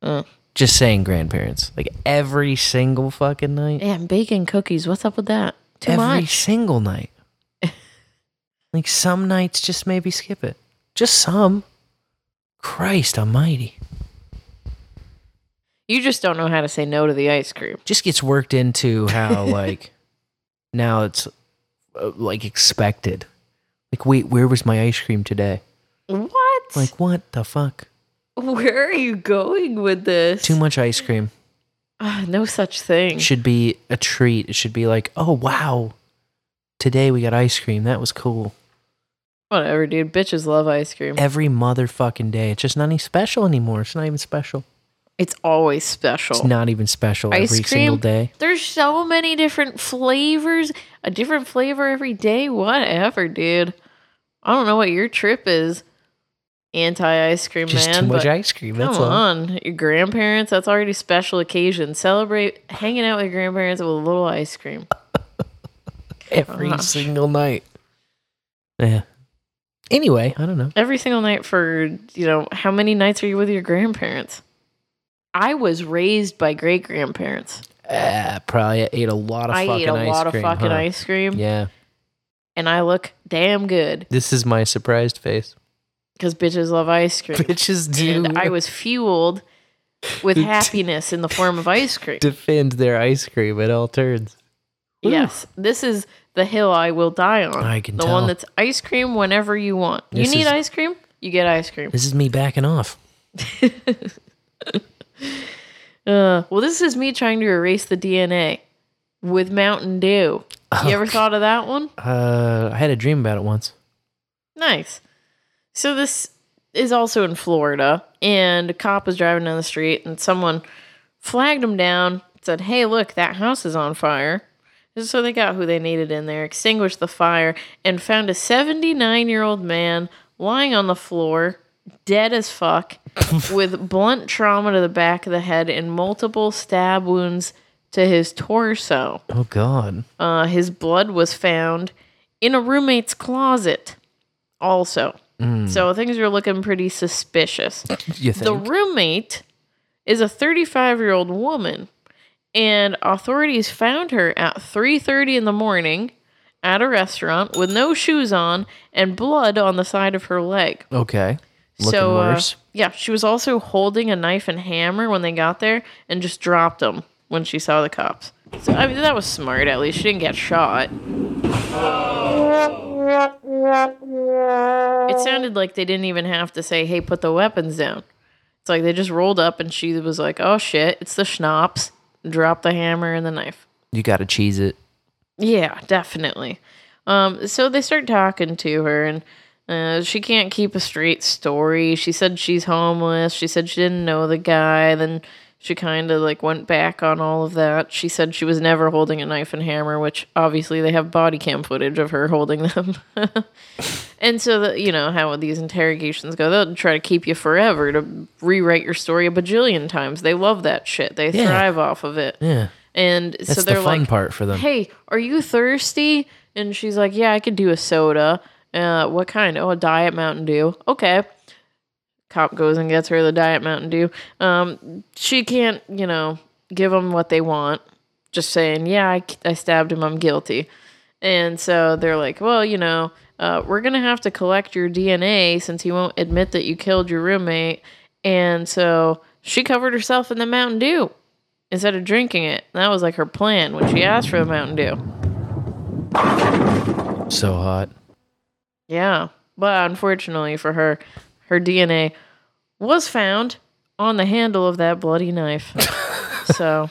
Uh. 0.00 0.22
Just 0.54 0.76
saying, 0.76 1.04
grandparents, 1.04 1.70
like 1.76 1.88
every 2.04 2.56
single 2.56 3.10
fucking 3.10 3.54
night. 3.54 3.80
Yeah, 3.82 3.94
and 3.94 4.08
baking 4.08 4.46
cookies. 4.46 4.88
What's 4.88 5.04
up 5.04 5.16
with 5.16 5.26
that? 5.26 5.54
Too 5.78 5.92
every 5.92 6.04
much. 6.04 6.36
single 6.36 6.80
night. 6.80 7.10
like 8.72 8.88
some 8.88 9.28
nights, 9.28 9.60
just 9.60 9.86
maybe 9.86 10.10
skip 10.10 10.42
it. 10.42 10.56
Just 10.96 11.14
some. 11.14 11.62
Christ 12.58 13.18
Almighty. 13.18 13.76
You 15.86 16.02
just 16.02 16.20
don't 16.22 16.36
know 16.36 16.48
how 16.48 16.60
to 16.60 16.68
say 16.68 16.84
no 16.84 17.06
to 17.06 17.14
the 17.14 17.30
ice 17.30 17.52
cream. 17.52 17.76
just 17.84 18.04
gets 18.04 18.22
worked 18.22 18.52
into 18.52 19.08
how 19.08 19.44
like 19.46 19.90
now 20.72 21.04
it's 21.04 21.26
uh, 21.98 22.10
like 22.16 22.44
expected. 22.44 23.24
Like, 23.92 24.04
wait, 24.04 24.26
where 24.26 24.46
was 24.46 24.66
my 24.66 24.82
ice 24.82 25.00
cream 25.00 25.24
today? 25.24 25.62
What? 26.08 26.62
Like, 26.76 27.00
what 27.00 27.32
the 27.32 27.42
fuck? 27.44 27.88
Where 28.34 28.86
are 28.88 28.92
you 28.92 29.16
going 29.16 29.80
with 29.82 30.04
this? 30.04 30.42
Too 30.42 30.56
much 30.56 30.78
ice 30.78 31.00
cream 31.00 31.30
Ah, 32.00 32.24
no 32.28 32.44
such 32.44 32.80
thing. 32.80 33.18
should 33.18 33.42
be 33.42 33.76
a 33.90 33.96
treat. 33.96 34.48
It 34.48 34.54
should 34.54 34.72
be 34.72 34.86
like, 34.86 35.10
oh 35.16 35.32
wow, 35.32 35.94
today 36.78 37.10
we 37.10 37.22
got 37.22 37.34
ice 37.34 37.58
cream. 37.58 37.82
That 37.84 37.98
was 37.98 38.12
cool. 38.12 38.54
Whatever, 39.48 39.86
dude. 39.86 40.12
Bitches 40.12 40.46
love 40.46 40.66
ice 40.68 40.92
cream. 40.94 41.14
Every 41.16 41.48
motherfucking 41.48 42.30
day. 42.30 42.50
It's 42.50 42.62
just 42.62 42.76
not 42.76 42.84
any 42.84 42.98
special 42.98 43.46
anymore. 43.46 43.80
It's 43.82 43.94
not 43.94 44.04
even 44.04 44.18
special. 44.18 44.64
It's 45.16 45.34
always 45.42 45.82
special. 45.84 46.36
It's 46.36 46.44
not 46.44 46.68
even 46.68 46.86
special 46.86 47.34
Ice 47.34 47.50
every 47.50 47.64
cream? 47.64 47.68
single 47.68 47.96
day. 47.96 48.32
There's 48.38 48.62
so 48.62 49.04
many 49.04 49.34
different 49.34 49.80
flavors, 49.80 50.70
a 51.02 51.10
different 51.10 51.48
flavor 51.48 51.88
every 51.88 52.14
day. 52.14 52.48
Whatever, 52.48 53.26
dude. 53.26 53.74
I 54.44 54.52
don't 54.54 54.66
know 54.66 54.76
what 54.76 54.90
your 54.90 55.08
trip 55.08 55.42
is. 55.46 55.82
Anti 56.74 57.28
ice 57.30 57.48
cream 57.48 57.66
Just 57.66 57.88
man. 57.88 58.02
too 58.04 58.06
much 58.08 58.26
ice 58.26 58.52
cream, 58.52 58.76
that's 58.76 58.96
come 58.98 59.04
all. 59.06 59.10
on, 59.10 59.58
your 59.64 59.74
grandparents. 59.74 60.50
That's 60.50 60.68
already 60.68 60.92
special 60.92 61.38
occasion. 61.40 61.94
Celebrate 61.94 62.60
hanging 62.70 63.04
out 63.04 63.16
with 63.16 63.24
your 63.24 63.32
grandparents 63.32 63.80
with 63.80 63.88
a 63.88 63.92
little 63.92 64.26
ice 64.26 64.56
cream. 64.56 64.86
Every 66.30 66.68
Gosh. 66.68 66.84
single 66.84 67.26
night. 67.26 67.64
Yeah. 68.78 69.02
Anyway, 69.90 70.34
I 70.36 70.46
don't 70.46 70.58
know. 70.58 70.70
Every 70.76 70.98
single 70.98 71.20
night 71.20 71.44
for 71.44 71.84
you 72.14 72.26
know 72.26 72.46
how 72.52 72.70
many 72.70 72.94
nights 72.94 73.22
are 73.22 73.26
you 73.26 73.36
with 73.36 73.48
your 73.48 73.62
grandparents? 73.62 74.42
I 75.34 75.54
was 75.54 75.84
raised 75.84 76.38
by 76.38 76.54
great 76.54 76.82
grandparents. 76.82 77.62
Uh, 77.88 78.38
probably 78.46 78.88
ate 78.92 79.08
a 79.08 79.14
lot 79.14 79.50
of 79.50 79.56
I 79.56 79.66
fucking 79.66 79.82
eat 79.82 79.88
a 79.88 79.94
ice 79.94 80.08
lot 80.08 80.26
of 80.26 80.32
fucking 80.34 80.70
huh? 80.70 80.74
ice 80.74 81.04
cream. 81.04 81.34
Yeah. 81.34 81.68
And 82.54 82.68
I 82.68 82.82
look 82.82 83.12
damn 83.26 83.66
good 83.66 84.06
This 84.10 84.32
is 84.32 84.44
my 84.44 84.64
surprised 84.64 85.18
face. 85.18 85.54
because 86.14 86.34
bitches 86.34 86.70
love 86.70 86.88
ice 86.88 87.22
cream. 87.22 87.38
Bitches 87.38 87.94
do. 87.94 88.24
And 88.24 88.36
I 88.36 88.48
was 88.48 88.68
fueled 88.68 89.42
with 90.22 90.36
happiness 90.54 91.12
in 91.12 91.22
the 91.22 91.28
form 91.28 91.58
of 91.58 91.68
ice 91.68 91.96
cream. 91.96 92.18
Defend 92.18 92.72
their 92.72 93.00
ice 93.00 93.28
cream 93.28 93.60
at 93.60 93.70
all 93.70 93.88
turns. 93.88 94.36
Yes, 95.02 95.46
this 95.56 95.84
is 95.84 96.06
the 96.38 96.44
hill 96.46 96.72
I 96.72 96.92
will 96.92 97.10
die 97.10 97.44
on. 97.44 97.62
I 97.64 97.80
can 97.82 97.96
the 97.98 98.04
tell. 98.04 98.12
one 98.14 98.26
that's 98.26 98.44
ice 98.56 98.80
cream 98.80 99.14
whenever 99.14 99.56
you 99.56 99.76
want. 99.76 100.04
This 100.10 100.30
you 100.30 100.36
need 100.36 100.46
is- 100.46 100.52
ice 100.52 100.68
cream, 100.70 100.94
you 101.20 101.30
get 101.30 101.46
ice 101.46 101.70
cream. 101.70 101.90
This 101.90 102.06
is 102.06 102.14
me 102.14 102.28
backing 102.30 102.64
off. 102.64 102.96
Uh, 106.06 106.44
well, 106.48 106.62
this 106.62 106.80
is 106.80 106.96
me 106.96 107.12
trying 107.12 107.38
to 107.38 107.44
erase 107.46 107.84
the 107.84 107.96
DNA 107.96 108.60
with 109.20 109.50
Mountain 109.52 110.00
Dew. 110.00 110.42
You 110.84 110.90
ever 110.90 111.06
thought 111.14 111.34
of 111.34 111.42
that 111.42 111.66
one? 111.66 111.90
Uh, 111.98 112.70
I 112.72 112.76
had 112.78 112.88
a 112.88 112.96
dream 112.96 113.20
about 113.20 113.36
it 113.36 113.42
once. 113.44 113.74
Nice. 114.56 115.02
So 115.74 115.94
this 115.94 116.30
is 116.72 116.92
also 116.92 117.24
in 117.24 117.34
Florida, 117.34 118.02
and 118.22 118.70
a 118.70 118.72
cop 118.72 119.06
was 119.06 119.18
driving 119.18 119.44
down 119.44 119.58
the 119.58 119.62
street, 119.62 120.06
and 120.06 120.18
someone 120.18 120.62
flagged 121.18 121.62
him 121.62 121.76
down, 121.76 122.22
said, 122.40 122.62
"Hey, 122.62 122.86
look, 122.86 123.12
that 123.12 123.36
house 123.36 123.66
is 123.66 123.76
on 123.76 123.92
fire." 123.92 124.42
So 125.04 125.22
they 125.22 125.32
got 125.32 125.54
who 125.54 125.66
they 125.66 125.78
needed 125.78 126.10
in 126.10 126.26
there, 126.26 126.44
extinguished 126.44 127.00
the 127.00 127.08
fire, 127.08 127.54
and 127.84 128.00
found 128.00 128.30
a 128.30 128.34
79 128.34 129.28
year 129.28 129.42
old 129.42 129.62
man 129.62 130.08
lying 130.38 130.74
on 130.74 130.86
the 130.86 130.96
floor, 130.96 131.60
dead 132.04 132.32
as 132.32 132.50
fuck, 132.50 132.98
with 133.52 133.88
blunt 133.88 134.28
trauma 134.28 134.72
to 134.72 134.80
the 134.80 134.88
back 134.88 135.26
of 135.26 135.32
the 135.32 135.40
head 135.40 135.68
and 135.68 135.92
multiple 135.92 136.50
stab 136.50 137.04
wounds 137.04 137.52
to 137.92 138.06
his 138.06 138.32
torso. 138.32 139.22
Oh 139.30 139.44
God. 139.44 140.04
Uh, 140.18 140.46
his 140.46 140.70
blood 140.70 141.10
was 141.10 141.34
found 141.34 141.92
in 142.40 142.54
a 142.54 142.60
roommate's 142.60 143.14
closet, 143.14 143.96
also. 144.60 145.18
Mm. 145.40 145.68
So 145.68 145.94
things 145.94 146.18
are 146.18 146.28
looking 146.28 146.62
pretty 146.62 146.88
suspicious. 146.88 147.84
You 148.16 148.32
The 148.32 148.54
roommate 148.54 149.42
is 150.04 150.20
a 150.20 150.28
35 150.28 150.98
year 150.98 151.12
old 151.12 151.30
woman, 151.30 151.88
and 152.54 152.96
authorities 153.02 153.70
found 153.70 154.10
her 154.10 154.36
at 154.38 154.56
3:30 154.56 155.36
in 155.36 155.44
the 155.44 155.52
morning 155.52 156.12
at 156.62 156.82
a 156.82 156.88
restaurant 156.88 157.56
with 157.56 157.72
no 157.72 157.94
shoes 157.94 158.32
on 158.32 158.66
and 158.92 159.16
blood 159.16 159.58
on 159.58 159.76
the 159.76 159.84
side 159.84 160.14
of 160.14 160.24
her 160.24 160.42
leg. 160.42 160.84
Okay. 160.92 161.38
Looking 161.78 161.90
so, 161.92 162.18
uh, 162.18 162.32
worse. 162.32 162.56
yeah, 162.72 162.90
she 162.90 163.12
was 163.12 163.22
also 163.22 163.60
holding 163.60 164.10
a 164.10 164.16
knife 164.16 164.48
and 164.48 164.58
hammer 164.58 165.08
when 165.08 165.22
they 165.22 165.30
got 165.30 165.60
there 165.60 165.84
and 166.08 166.20
just 166.20 166.40
dropped 166.40 166.80
them 166.80 167.04
when 167.28 167.44
she 167.44 167.60
saw 167.60 167.82
the 167.82 167.88
cops. 167.88 168.32
So, 168.60 168.72
I 168.72 168.86
mean, 168.88 168.96
that 168.96 169.14
was 169.14 169.26
smart, 169.26 169.68
at 169.68 169.78
least. 169.78 169.98
She 169.98 170.04
didn't 170.04 170.20
get 170.20 170.34
shot. 170.34 170.90
It 175.10 175.20
sounded 175.20 175.54
like 175.54 175.74
they 175.74 175.84
didn't 175.84 176.06
even 176.06 176.24
have 176.24 176.52
to 176.54 176.62
say, 176.62 176.84
hey, 176.84 177.00
put 177.00 177.20
the 177.20 177.32
weapons 177.32 177.76
down. 177.76 178.02
It's 178.60 178.68
like 178.68 178.82
they 178.82 178.92
just 178.92 179.10
rolled 179.10 179.38
up 179.38 179.60
and 179.60 179.72
she 179.72 179.92
was 179.94 180.18
like, 180.18 180.40
oh 180.40 180.58
shit, 180.58 180.98
it's 181.00 181.14
the 181.14 181.24
schnapps. 181.24 181.92
Drop 182.28 182.62
the 182.62 182.72
hammer 182.72 183.14
and 183.14 183.24
the 183.24 183.30
knife. 183.30 183.66
You 183.92 184.02
got 184.02 184.18
to 184.18 184.26
cheese 184.26 184.58
it. 184.58 184.76
Yeah, 185.38 185.80
definitely. 185.86 186.60
Um, 187.06 187.46
so 187.46 187.68
they 187.68 187.80
start 187.80 188.06
talking 188.06 188.56
to 188.56 188.84
her, 188.84 189.06
and 189.06 189.22
uh, 189.68 190.02
she 190.02 190.20
can't 190.20 190.50
keep 190.50 190.74
a 190.74 190.80
straight 190.80 191.22
story. 191.22 191.94
She 191.94 192.12
said 192.12 192.38
she's 192.38 192.64
homeless. 192.64 193.32
She 193.32 193.46
said 193.46 193.68
she 193.68 193.80
didn't 193.80 194.04
know 194.04 194.26
the 194.26 194.38
guy. 194.38 194.94
Then 194.94 195.22
she 195.60 195.74
kind 195.74 196.10
of 196.10 196.22
like 196.22 196.42
went 196.42 196.66
back 196.68 197.02
on 197.02 197.20
all 197.20 197.44
of 197.44 197.54
that. 197.54 197.92
She 197.92 198.08
said 198.08 198.34
she 198.34 198.44
was 198.44 198.60
never 198.60 198.90
holding 198.90 199.20
a 199.20 199.26
knife 199.26 199.52
and 199.52 199.62
hammer, 199.62 199.98
which 199.98 200.28
obviously 200.36 200.80
they 200.80 200.92
have 200.92 201.10
body 201.10 201.36
cam 201.38 201.62
footage 201.64 201.98
of 201.98 202.12
her 202.12 202.28
holding 202.28 202.62
them. 202.62 202.94
and 204.20 204.40
so 204.40 204.60
that 204.60 204.80
you 204.80 204.92
know 204.92 205.10
how 205.10 205.34
these 205.36 205.58
interrogations 205.58 206.34
go, 206.34 206.50
they'll 206.50 206.74
try 206.74 206.92
to 206.92 207.00
keep 207.00 207.26
you 207.26 207.34
forever 207.34 207.92
to 207.92 208.26
rewrite 208.40 208.82
your 208.84 208.94
story 208.94 209.26
a 209.26 209.30
bajillion 209.30 209.88
times. 209.88 210.22
They 210.22 210.34
love 210.34 210.62
that 210.62 210.86
shit. 210.86 211.16
They 211.16 211.30
Yeah. 211.30 211.46
thrive 211.46 211.78
off 211.78 212.04
of 212.04 212.18
it. 212.18 212.36
Yeah. 212.40 212.68
And 212.94 213.34
so 213.40 213.44
That's 213.46 213.64
the 213.64 213.72
they're 213.72 213.82
fun 213.82 214.00
like, 214.00 214.08
part 214.08 214.32
for 214.34 214.46
them. 214.46 214.58
Hey, 214.58 214.90
are 215.08 215.18
you 215.18 215.40
thirsty? 215.42 216.26
And 216.56 216.74
she's 216.74 216.96
like, 216.96 217.14
Yeah, 217.14 217.32
I 217.32 217.40
could 217.40 217.56
do 217.56 217.68
a 217.70 217.76
soda. 217.76 218.40
Uh, 218.74 219.08
what 219.08 219.28
kind? 219.28 219.56
Oh, 219.56 219.70
a 219.70 219.76
Diet 219.76 220.14
Mountain 220.14 220.44
Dew. 220.44 220.74
Okay. 220.86 221.22
Cop 222.30 222.54
goes 222.54 222.76
and 222.76 222.88
gets 222.88 223.08
her 223.08 223.22
the 223.22 223.32
Diet 223.32 223.62
Mountain 223.62 223.90
Dew. 223.90 224.10
Um, 224.40 225.04
she 225.16 225.44
can't, 225.44 225.82
you 225.88 226.06
know, 226.06 226.38
give 226.74 226.90
them 226.90 227.12
what 227.12 227.28
they 227.28 227.40
want. 227.40 227.80
Just 228.32 228.50
saying, 228.50 228.86
Yeah, 228.86 229.08
I, 229.08 229.22
I 229.44 229.54
stabbed 229.54 229.92
him. 229.92 230.02
I'm 230.04 230.18
guilty. 230.18 230.68
And 231.22 231.58
so 231.58 231.96
they're 231.96 232.16
like, 232.16 232.40
Well, 232.40 232.64
you 232.64 232.78
know, 232.78 233.12
uh, 233.38 233.62
we're 233.66 233.80
going 233.80 233.94
to 233.94 234.00
have 234.00 234.20
to 234.22 234.30
collect 234.30 234.74
your 234.74 234.90
DNA 234.90 235.62
since 235.62 235.82
he 235.82 235.92
won't 235.92 236.18
admit 236.18 236.52
that 236.52 236.64
you 236.64 236.76
killed 236.76 237.08
your 237.08 237.22
roommate. 237.22 237.82
And 238.24 238.68
so 238.68 239.22
she 239.40 239.64
covered 239.64 239.92
herself 239.92 240.30
in 240.30 240.38
the 240.38 240.46
Mountain 240.46 240.80
Dew 240.80 241.10
instead 241.70 241.94
of 241.94 242.04
drinking 242.04 242.44
it. 242.44 242.64
That 242.72 242.88
was 242.88 243.02
like 243.02 243.14
her 243.14 243.26
plan 243.26 243.74
when 243.74 243.88
she 243.94 244.02
asked 244.02 244.28
for 244.28 244.38
the 244.38 244.44
Mountain 244.44 244.76
Dew. 244.76 244.96
So 247.30 247.54
hot. 247.54 247.90
Yeah. 248.88 249.28
But 249.56 249.90
unfortunately 249.90 250.56
for 250.56 250.72
her, 250.72 250.98
her 251.48 251.60
DNA 251.60 252.12
was 252.78 253.08
found 253.08 253.56
on 253.98 254.16
the 254.16 254.24
handle 254.26 254.66
of 254.66 254.76
that 254.76 255.00
bloody 255.00 255.32
knife. 255.32 255.74
so, 256.54 256.88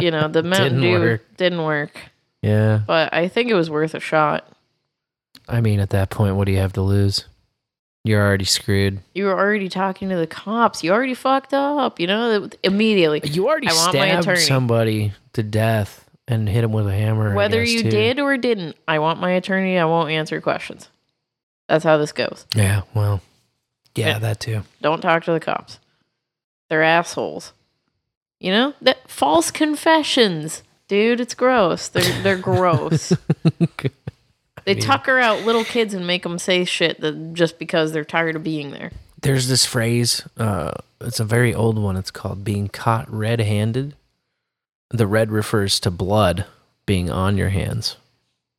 you 0.00 0.10
know, 0.10 0.28
the 0.28 0.42
Mountain 0.44 0.80
Didn't 0.80 0.82
Dew 0.82 1.00
work. 1.00 1.36
didn't 1.36 1.62
work. 1.64 1.90
Yeah. 2.42 2.80
But 2.86 3.12
I 3.12 3.28
think 3.28 3.50
it 3.50 3.54
was 3.54 3.68
worth 3.70 3.94
a 3.94 4.00
shot. 4.00 4.46
I 5.48 5.60
mean, 5.60 5.80
at 5.80 5.90
that 5.90 6.10
point, 6.10 6.36
what 6.36 6.46
do 6.46 6.52
you 6.52 6.58
have 6.58 6.72
to 6.74 6.82
lose? 6.82 7.26
You're 8.04 8.24
already 8.26 8.46
screwed. 8.46 9.00
You 9.14 9.26
were 9.26 9.38
already 9.38 9.68
talking 9.68 10.08
to 10.08 10.16
the 10.16 10.26
cops. 10.26 10.82
You 10.82 10.92
already 10.92 11.12
fucked 11.12 11.52
up, 11.52 12.00
you 12.00 12.06
know, 12.06 12.48
immediately. 12.62 13.20
You 13.24 13.48
already 13.48 13.66
I 13.66 13.72
stabbed 13.72 14.38
somebody 14.38 15.12
to 15.34 15.42
death 15.42 16.08
and 16.26 16.48
hit 16.48 16.64
him 16.64 16.72
with 16.72 16.86
a 16.86 16.94
hammer. 16.94 17.34
Whether 17.34 17.62
guess, 17.62 17.72
you 17.74 17.82
too. 17.82 17.90
did 17.90 18.18
or 18.18 18.38
didn't, 18.38 18.76
I 18.88 19.00
want 19.00 19.20
my 19.20 19.32
attorney. 19.32 19.78
I 19.78 19.84
won't 19.84 20.10
answer 20.10 20.40
questions. 20.40 20.88
That's 21.68 21.84
how 21.84 21.98
this 21.98 22.12
goes. 22.12 22.46
Yeah, 22.54 22.82
well, 22.94 23.20
yeah, 23.94 24.18
that 24.18 24.40
too. 24.40 24.62
Don't 24.82 25.00
talk 25.00 25.24
to 25.24 25.32
the 25.32 25.40
cops. 25.40 25.78
They're 26.68 26.82
assholes. 26.82 27.52
You 28.38 28.52
know 28.52 28.74
that 28.80 29.10
false 29.10 29.50
confessions, 29.50 30.62
dude. 30.88 31.20
It's 31.20 31.34
gross. 31.34 31.88
They're 31.88 32.22
they're 32.22 32.36
gross. 32.50 33.08
they 34.64 34.74
mean- 34.74 34.80
tucker 34.80 35.18
out 35.18 35.44
little 35.44 35.64
kids 35.64 35.94
and 35.94 36.06
make 36.06 36.22
them 36.22 36.38
say 36.38 36.64
shit 36.64 37.00
that 37.00 37.34
just 37.34 37.58
because 37.58 37.92
they're 37.92 38.04
tired 38.04 38.36
of 38.36 38.42
being 38.44 38.70
there. 38.70 38.92
There's 39.22 39.48
this 39.48 39.66
phrase. 39.66 40.26
Uh, 40.38 40.72
it's 41.00 41.20
a 41.20 41.24
very 41.24 41.54
old 41.54 41.78
one. 41.78 41.96
It's 41.96 42.10
called 42.10 42.42
being 42.42 42.68
caught 42.68 43.10
red-handed. 43.12 43.94
The 44.90 45.06
red 45.06 45.30
refers 45.30 45.78
to 45.80 45.90
blood 45.90 46.46
being 46.86 47.10
on 47.10 47.36
your 47.36 47.50
hands 47.50 47.96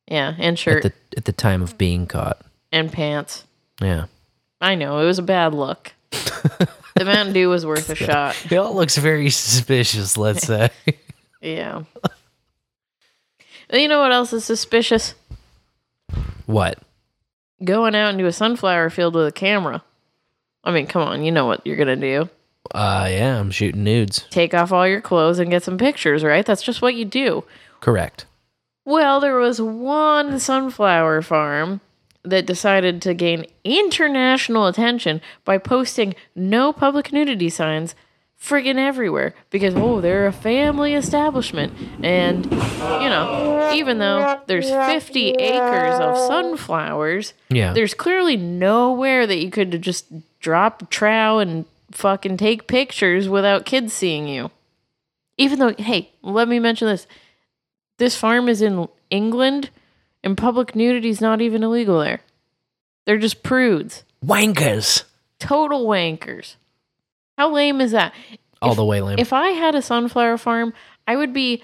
Yeah, 0.08 0.34
and 0.38 0.56
shirt 0.58 0.84
at 0.84 0.92
the 1.10 1.16
at 1.18 1.24
the 1.24 1.32
time 1.32 1.62
of 1.62 1.76
being 1.76 2.06
caught. 2.06 2.38
and 2.70 2.92
pants. 2.92 3.44
Yeah, 3.80 4.04
I 4.62 4.76
know 4.76 5.00
it 5.00 5.04
was 5.04 5.18
a 5.18 5.22
bad 5.22 5.52
look. 5.54 5.92
the 6.12 7.04
Mountain 7.04 7.34
Dew 7.34 7.48
was 7.48 7.66
worth 7.66 7.90
a 7.90 7.96
shot. 7.96 8.36
it 8.50 8.56
all 8.56 8.74
looks 8.74 8.96
very 8.96 9.28
suspicious. 9.28 10.16
Let's 10.16 10.46
say. 10.46 10.70
Yeah. 11.44 11.82
you 13.72 13.88
know 13.88 13.98
what 14.00 14.12
else 14.12 14.32
is 14.32 14.44
suspicious? 14.44 15.16
what? 16.46 16.78
Going 17.64 17.96
out 17.96 18.10
into 18.14 18.26
a 18.26 18.32
sunflower 18.32 18.90
field 18.90 19.16
with 19.16 19.26
a 19.26 19.32
camera. 19.32 19.82
I 20.62 20.70
mean, 20.70 20.86
come 20.86 21.02
on, 21.02 21.24
you 21.24 21.32
know 21.32 21.46
what 21.46 21.66
you're 21.66 21.74
gonna 21.76 21.96
do. 21.96 22.28
Uh, 22.72 23.08
yeah, 23.10 23.40
I'm 23.40 23.50
shooting 23.50 23.82
nudes. 23.82 24.24
Take 24.30 24.54
off 24.54 24.70
all 24.70 24.86
your 24.86 25.00
clothes 25.00 25.40
and 25.40 25.50
get 25.50 25.64
some 25.64 25.78
pictures, 25.78 26.22
right? 26.22 26.46
That's 26.46 26.62
just 26.62 26.80
what 26.80 26.94
you 26.94 27.04
do. 27.04 27.42
Correct. 27.80 28.24
Well, 28.84 29.18
there 29.18 29.36
was 29.36 29.60
one 29.60 30.38
sunflower 30.38 31.22
farm 31.22 31.80
that 32.24 32.46
decided 32.46 33.02
to 33.02 33.14
gain 33.14 33.44
international 33.64 34.66
attention 34.66 35.20
by 35.44 35.58
posting 35.58 36.14
no 36.34 36.72
public 36.72 37.12
nudity 37.12 37.48
signs 37.50 37.94
friggin' 38.40 38.76
everywhere 38.76 39.34
because, 39.50 39.74
oh, 39.76 40.00
they're 40.00 40.26
a 40.26 40.32
family 40.32 40.94
establishment. 40.94 41.72
And, 42.02 42.44
you 42.46 43.08
know, 43.08 43.70
even 43.74 43.98
though 43.98 44.40
there's 44.46 44.68
50 44.68 45.30
acres 45.30 45.98
of 46.00 46.16
sunflowers, 46.16 47.34
Yeah. 47.50 47.72
there's 47.72 47.94
clearly 47.94 48.36
nowhere 48.36 49.26
that 49.26 49.36
you 49.38 49.50
could 49.50 49.80
just 49.82 50.06
drop 50.40 50.82
a 50.82 50.86
trow 50.86 51.38
and 51.38 51.64
fucking 51.92 52.36
take 52.36 52.66
pictures 52.66 53.28
without 53.28 53.64
kids 53.64 53.92
seeing 53.92 54.26
you. 54.26 54.50
Even 55.38 55.58
though, 55.58 55.74
hey, 55.78 56.10
let 56.22 56.48
me 56.48 56.58
mention 56.58 56.88
this. 56.88 57.06
This 57.98 58.16
farm 58.16 58.48
is 58.48 58.60
in 58.60 58.88
England 59.10 59.70
and 60.24 60.36
public 60.36 60.74
nudity 60.76 61.08
is 61.08 61.20
not 61.20 61.40
even 61.40 61.62
illegal 61.62 62.00
there. 62.00 62.20
They're 63.06 63.18
just 63.18 63.42
prudes. 63.42 64.04
Wankers. 64.24 65.04
Total 65.38 65.84
wankers. 65.86 66.54
How 67.36 67.50
lame 67.52 67.80
is 67.80 67.90
that? 67.92 68.12
All 68.60 68.70
If- 68.72 68.76
the 68.76 68.84
way 68.84 69.00
lame. 69.00 69.18
If 69.18 69.32
I 69.32 69.48
had 69.48 69.74
a 69.74 69.82
sunflower 69.82 70.38
farm, 70.38 70.72
I 71.08 71.16
would 71.16 71.32
be 71.32 71.62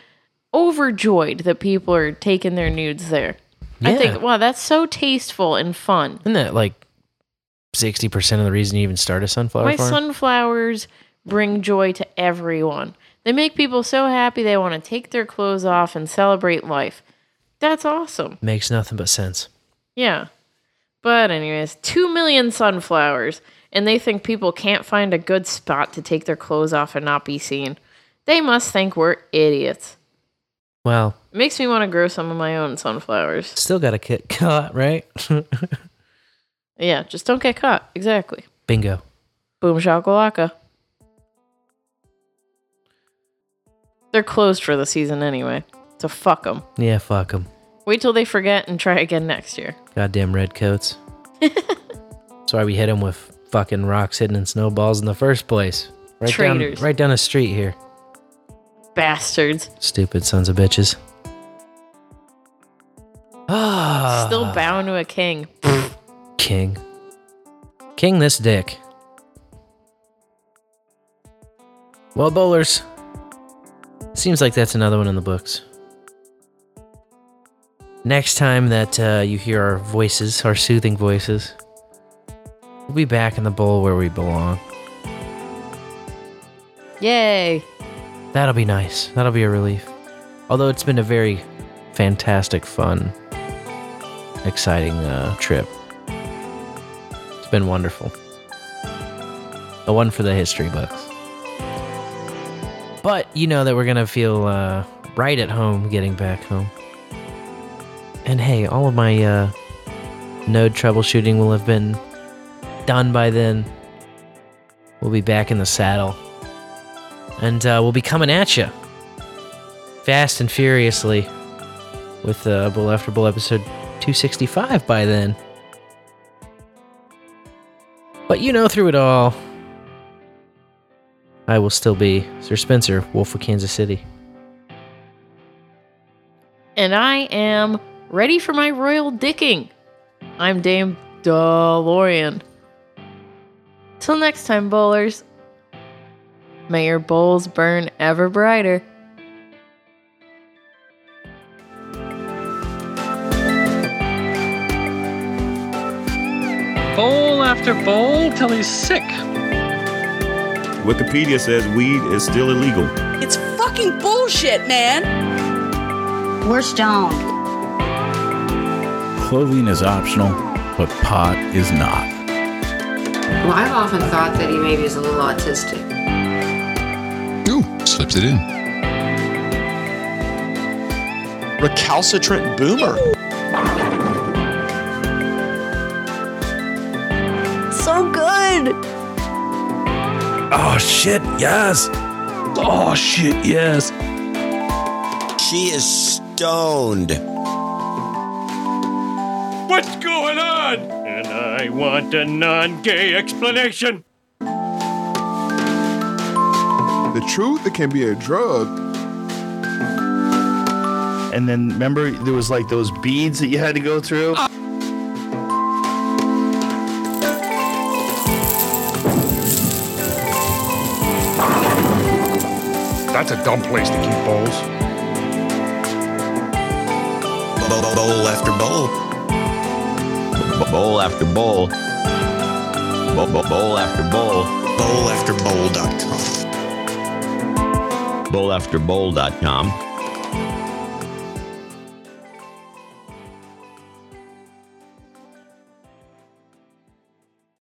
overjoyed 0.53 1.41
that 1.41 1.61
people 1.61 1.95
are 1.95 2.11
taking 2.13 2.55
their 2.55 2.71
nudes 2.71 3.11
there. 3.11 3.37
I 3.83 3.95
think, 3.97 4.21
wow, 4.21 4.39
that's 4.39 4.61
so 4.61 4.87
tasteful 4.87 5.55
and 5.55 5.77
fun. 5.77 6.19
Isn't 6.23 6.33
that 6.33 6.55
like 6.55 6.75
60% 7.77 8.39
of 8.39 8.45
the 8.45 8.51
reason 8.51 8.77
you 8.79 8.83
even 8.83 8.97
start 8.97 9.23
a 9.23 9.29
sunflower 9.29 9.65
My 9.67 9.77
farm? 9.77 9.89
sunflowers 9.91 10.89
bring 11.25 11.63
joy 11.63 11.93
to 11.93 12.07
everyone. 12.19 12.97
They 13.25 13.33
make 13.33 13.55
people 13.55 13.83
so 13.85 14.07
happy 14.07 14.43
they 14.43 14.57
want 14.57 14.83
to 14.83 14.89
take 14.89 15.11
their 15.11 15.27
clothes 15.27 15.65
off 15.65 15.95
and 15.95 16.09
celebrate 16.11 16.65
life. 16.65 17.03
That's 17.61 17.85
awesome. 17.85 18.39
Makes 18.41 18.71
nothing 18.71 18.97
but 18.97 19.09
sense. 19.09 19.49
Yeah. 19.97 20.29
But, 21.03 21.31
anyways, 21.31 21.77
2 21.83 22.13
million 22.13 22.51
sunflowers, 22.51 23.41
and 23.73 23.87
they 23.87 23.99
think 23.99 24.23
people 24.25 24.53
can't 24.53 24.85
find 24.85 25.13
a 25.15 25.19
good 25.19 25.47
spot 25.47 25.93
to 25.95 26.03
take 26.03 26.25
their 26.25 26.37
clothes 26.37 26.73
off 26.73 26.95
and 26.95 27.05
not 27.05 27.25
be 27.25 27.39
seen. 27.39 27.79
They 28.27 28.41
must 28.41 28.73
think 28.73 28.97
we're 28.97 29.17
idiots. 29.33 29.97
Well, 30.85 31.15
It 31.33 31.37
makes 31.39 31.59
me 31.59 31.67
want 31.67 31.83
to 31.83 31.87
grow 31.89 32.09
some 32.09 32.31
of 32.31 32.37
my 32.37 32.57
own 32.57 32.77
sunflowers. 32.77 33.47
still 33.47 33.79
got 33.79 33.91
to 33.93 33.99
get 33.99 34.29
caught, 34.29 34.75
right? 34.75 35.05
Yeah, 36.81 37.03
just 37.03 37.27
don't 37.27 37.43
get 37.43 37.57
caught. 37.57 37.91
Exactly. 37.97 38.45
Bingo. 38.69 39.03
Boom 39.59 39.79
shakalaka. 39.79 40.53
They're 44.13 44.23
closed 44.23 44.63
for 44.63 44.77
the 44.77 44.87
season 44.87 45.23
anyway, 45.23 45.65
so 45.99 46.09
fuck 46.09 46.45
them. 46.45 46.63
Yeah, 46.77 46.99
fuck 46.99 47.33
them. 47.33 47.47
Wait 47.87 48.01
till 48.01 48.13
they 48.13 48.25
forget 48.25 48.69
and 48.69 48.79
try 48.79 48.99
again 49.01 49.27
next 49.27 49.57
year. 49.59 49.75
Goddamn 49.95 50.35
redcoats. 50.35 50.97
That's 51.41 52.53
why 52.53 52.65
we 52.65 52.77
hit 52.77 52.87
them 52.87 53.01
with 53.01 53.37
fucking 53.51 53.87
rocks 53.87 54.19
hidden 54.19 54.37
in 54.37 54.47
snowballs 54.47 55.01
in 55.01 55.07
the 55.07 55.15
first 55.15 55.47
place. 55.47 55.91
Right 56.21 56.31
Traitors. 56.31 56.77
down, 56.79 56.85
right 56.85 56.97
down 56.97 57.11
the 57.11 57.17
street 57.19 57.49
here. 57.55 57.75
Bastards. 58.95 59.71
Stupid 59.79 60.25
sons 60.25 60.49
of 60.49 60.57
bitches. 60.57 60.97
Ah, 63.49 64.25
Still 64.29 64.53
bound 64.53 64.89
to 64.89 64.97
a 64.97 65.05
king. 65.05 65.47
king. 66.37 66.77
King 67.97 68.19
this 68.19 68.39
dick. 68.39 68.79
Well, 72.15 72.31
bowlers. 72.31 72.83
Seems 74.15 74.41
like 74.41 74.55
that's 74.55 74.75
another 74.75 74.99
one 74.99 75.07
in 75.07 75.15
the 75.15 75.21
books. 75.21 75.63
Next 78.05 78.37
time 78.37 78.69
that 78.69 78.99
uh, 79.01 79.23
you 79.27 79.39
hear 79.39 79.61
our 79.61 79.79
voices, 79.79 80.45
our 80.45 80.55
soothing 80.55 80.97
voices, 80.97 81.53
we'll 82.87 82.95
be 82.95 83.05
back 83.05 83.37
in 83.37 83.45
the 83.45 83.51
bowl 83.51 83.83
where 83.83 83.97
we 83.97 84.09
belong. 84.09 84.59
Yay. 87.01 87.63
That'll 88.33 88.55
be 88.55 88.65
nice. 88.65 89.09
That'll 89.09 89.33
be 89.33 89.43
a 89.43 89.51
relief. 89.51 89.89
Although 90.49 90.69
it's 90.69 90.85
been 90.85 90.99
a 90.99 91.03
very 91.03 91.41
fantastic, 91.93 92.65
fun, 92.65 93.13
exciting 94.45 94.95
uh, 94.95 95.35
trip. 95.37 95.69
It's 96.07 97.49
been 97.49 97.67
wonderful. 97.67 98.13
A 99.87 99.93
one 99.93 100.11
for 100.11 100.23
the 100.23 100.35
history 100.35 100.69
books. 100.71 101.09
But 103.03 103.27
you 103.37 103.47
know 103.47 103.65
that 103.65 103.75
we're 103.75 103.85
going 103.85 103.97
to 103.97 104.07
feel 104.07 104.47
uh, 104.47 104.85
right 105.17 105.39
at 105.39 105.51
home 105.51 105.89
getting 105.89 106.15
back 106.15 106.43
home. 106.45 106.71
And 108.29 108.39
hey, 108.43 108.67
all 108.67 108.87
of 108.87 108.95
my 108.95 109.25
uh, 109.25 109.51
node 110.47 110.75
troubleshooting 110.75 111.39
will 111.39 111.51
have 111.51 111.65
been 111.65 111.99
done 112.85 113.11
by 113.11 113.31
then. 113.31 113.65
We'll 115.01 115.11
be 115.11 115.23
back 115.23 115.51
in 115.51 115.57
the 115.57 115.65
saddle. 115.65 116.15
And 117.41 117.65
uh, 117.65 117.81
we'll 117.81 117.93
be 117.93 118.03
coming 118.03 118.31
at 118.31 118.55
you 118.55 118.69
fast 120.03 120.43
and 120.43 120.53
furiously 120.53 121.27
with 122.23 122.47
uh, 122.47 122.69
Bowl 122.69 122.91
After 122.91 123.11
Bowl 123.11 123.27
episode 123.27 123.63
265 124.01 124.87
by 124.87 125.07
then. 125.07 125.35
But 128.29 128.41
you 128.41 128.53
know, 128.53 128.69
through 128.69 128.89
it 128.89 128.95
all, 128.95 129.35
I 131.47 131.59
will 131.59 131.71
still 131.71 131.95
be 131.95 132.27
Sir 132.43 132.57
Spencer, 132.57 133.07
Wolf 133.15 133.35
of 133.35 133.41
Kansas 133.41 133.73
City. 133.73 134.05
And 136.77 136.95
I 136.95 137.21
am 137.31 137.81
ready 138.11 138.39
for 138.39 138.53
my 138.53 138.71
royal 138.71 139.13
dicking. 139.13 139.69
I'm 140.39 140.61
Dame 140.61 140.97
DeLorean. 141.23 142.41
Till 144.01 144.17
next 144.17 144.47
time, 144.47 144.71
bowlers. 144.71 145.25
May 146.69 146.87
your 146.87 146.99
bowls 146.99 147.47
burn 147.49 147.91
ever 147.99 148.29
brighter. 148.29 148.83
Bowl 156.95 157.43
after 157.43 157.75
bowl 157.85 158.33
till 158.33 158.49
he's 158.49 158.67
sick. 158.67 159.03
Wikipedia 160.85 161.39
says 161.39 161.67
weed 161.77 162.03
is 162.15 162.25
still 162.25 162.51
illegal. 162.51 162.89
It's 163.23 163.37
fucking 163.57 163.99
bullshit, 163.99 164.67
man. 164.67 166.49
We're 166.49 166.63
stoned. 166.63 167.38
Clothing 169.29 169.69
is 169.69 169.83
optional, 169.83 170.31
but 170.79 170.89
pot 171.03 171.37
is 171.55 171.71
not. 171.71 172.09
Well, 173.45 173.53
I've 173.53 173.73
often 173.73 174.01
thought 174.09 174.33
that 174.39 174.49
he 174.49 174.57
maybe 174.57 174.85
is 174.85 174.97
a 174.97 175.03
little 175.03 175.21
autistic. 175.21 175.77
Ooh, 177.47 177.63
slips 177.87 178.17
it 178.17 178.25
in. 178.25 178.39
Recalcitrant 181.61 182.57
boomer. 182.57 182.97
So 187.71 188.11
good. 188.11 188.75
Oh 190.51 190.79
shit, 190.81 191.21
yes. 191.39 191.91
Oh 191.93 192.95
shit, 192.97 193.45
yes. 193.45 193.91
She 195.51 195.67
is 195.67 195.85
stoned. 195.85 197.38
What's 199.69 199.97
going 199.97 200.39
on? 200.39 200.79
And 201.07 201.27
I 201.27 201.69
want 201.69 202.15
a 202.15 202.25
non 202.25 202.81
gay 202.81 203.15
explanation. 203.15 204.03
The 207.19 207.25
truth, 207.29 207.67
it 207.67 207.75
can 207.75 207.91
be 207.91 208.05
a 208.05 208.15
drug. 208.15 208.67
And 211.35 211.47
then 211.47 211.69
remember 211.69 212.11
there 212.11 212.33
was 212.33 212.49
like 212.51 212.67
those 212.69 212.91
beads 213.03 213.41
that 213.41 213.49
you 213.49 213.59
had 213.59 213.75
to 213.75 213.81
go 213.83 214.01
through? 214.01 214.37
Ah! 214.39 214.49
That's 223.13 223.33
a 223.33 223.45
dumb 223.45 223.61
place 223.61 223.91
to 223.91 223.97
keep 223.97 224.25
bowls. 224.25 224.63
Bowl 227.95 228.29
after 228.29 228.53
bowl. 228.53 229.08
Bowl 230.71 231.01
after 231.01 231.25
bowl. 231.25 231.69
Bowl, 233.15 233.27
bowl, 233.27 233.43
bowl 233.49 233.79
after 233.79 234.03
Bowl 234.11 234.45
after 235.11 235.33
bowl.com. 235.33 235.99
bowl. 238.29 238.29
Bowlafterbowl.com. 238.29 238.33
Bowlafterbowl.com. 238.33 239.88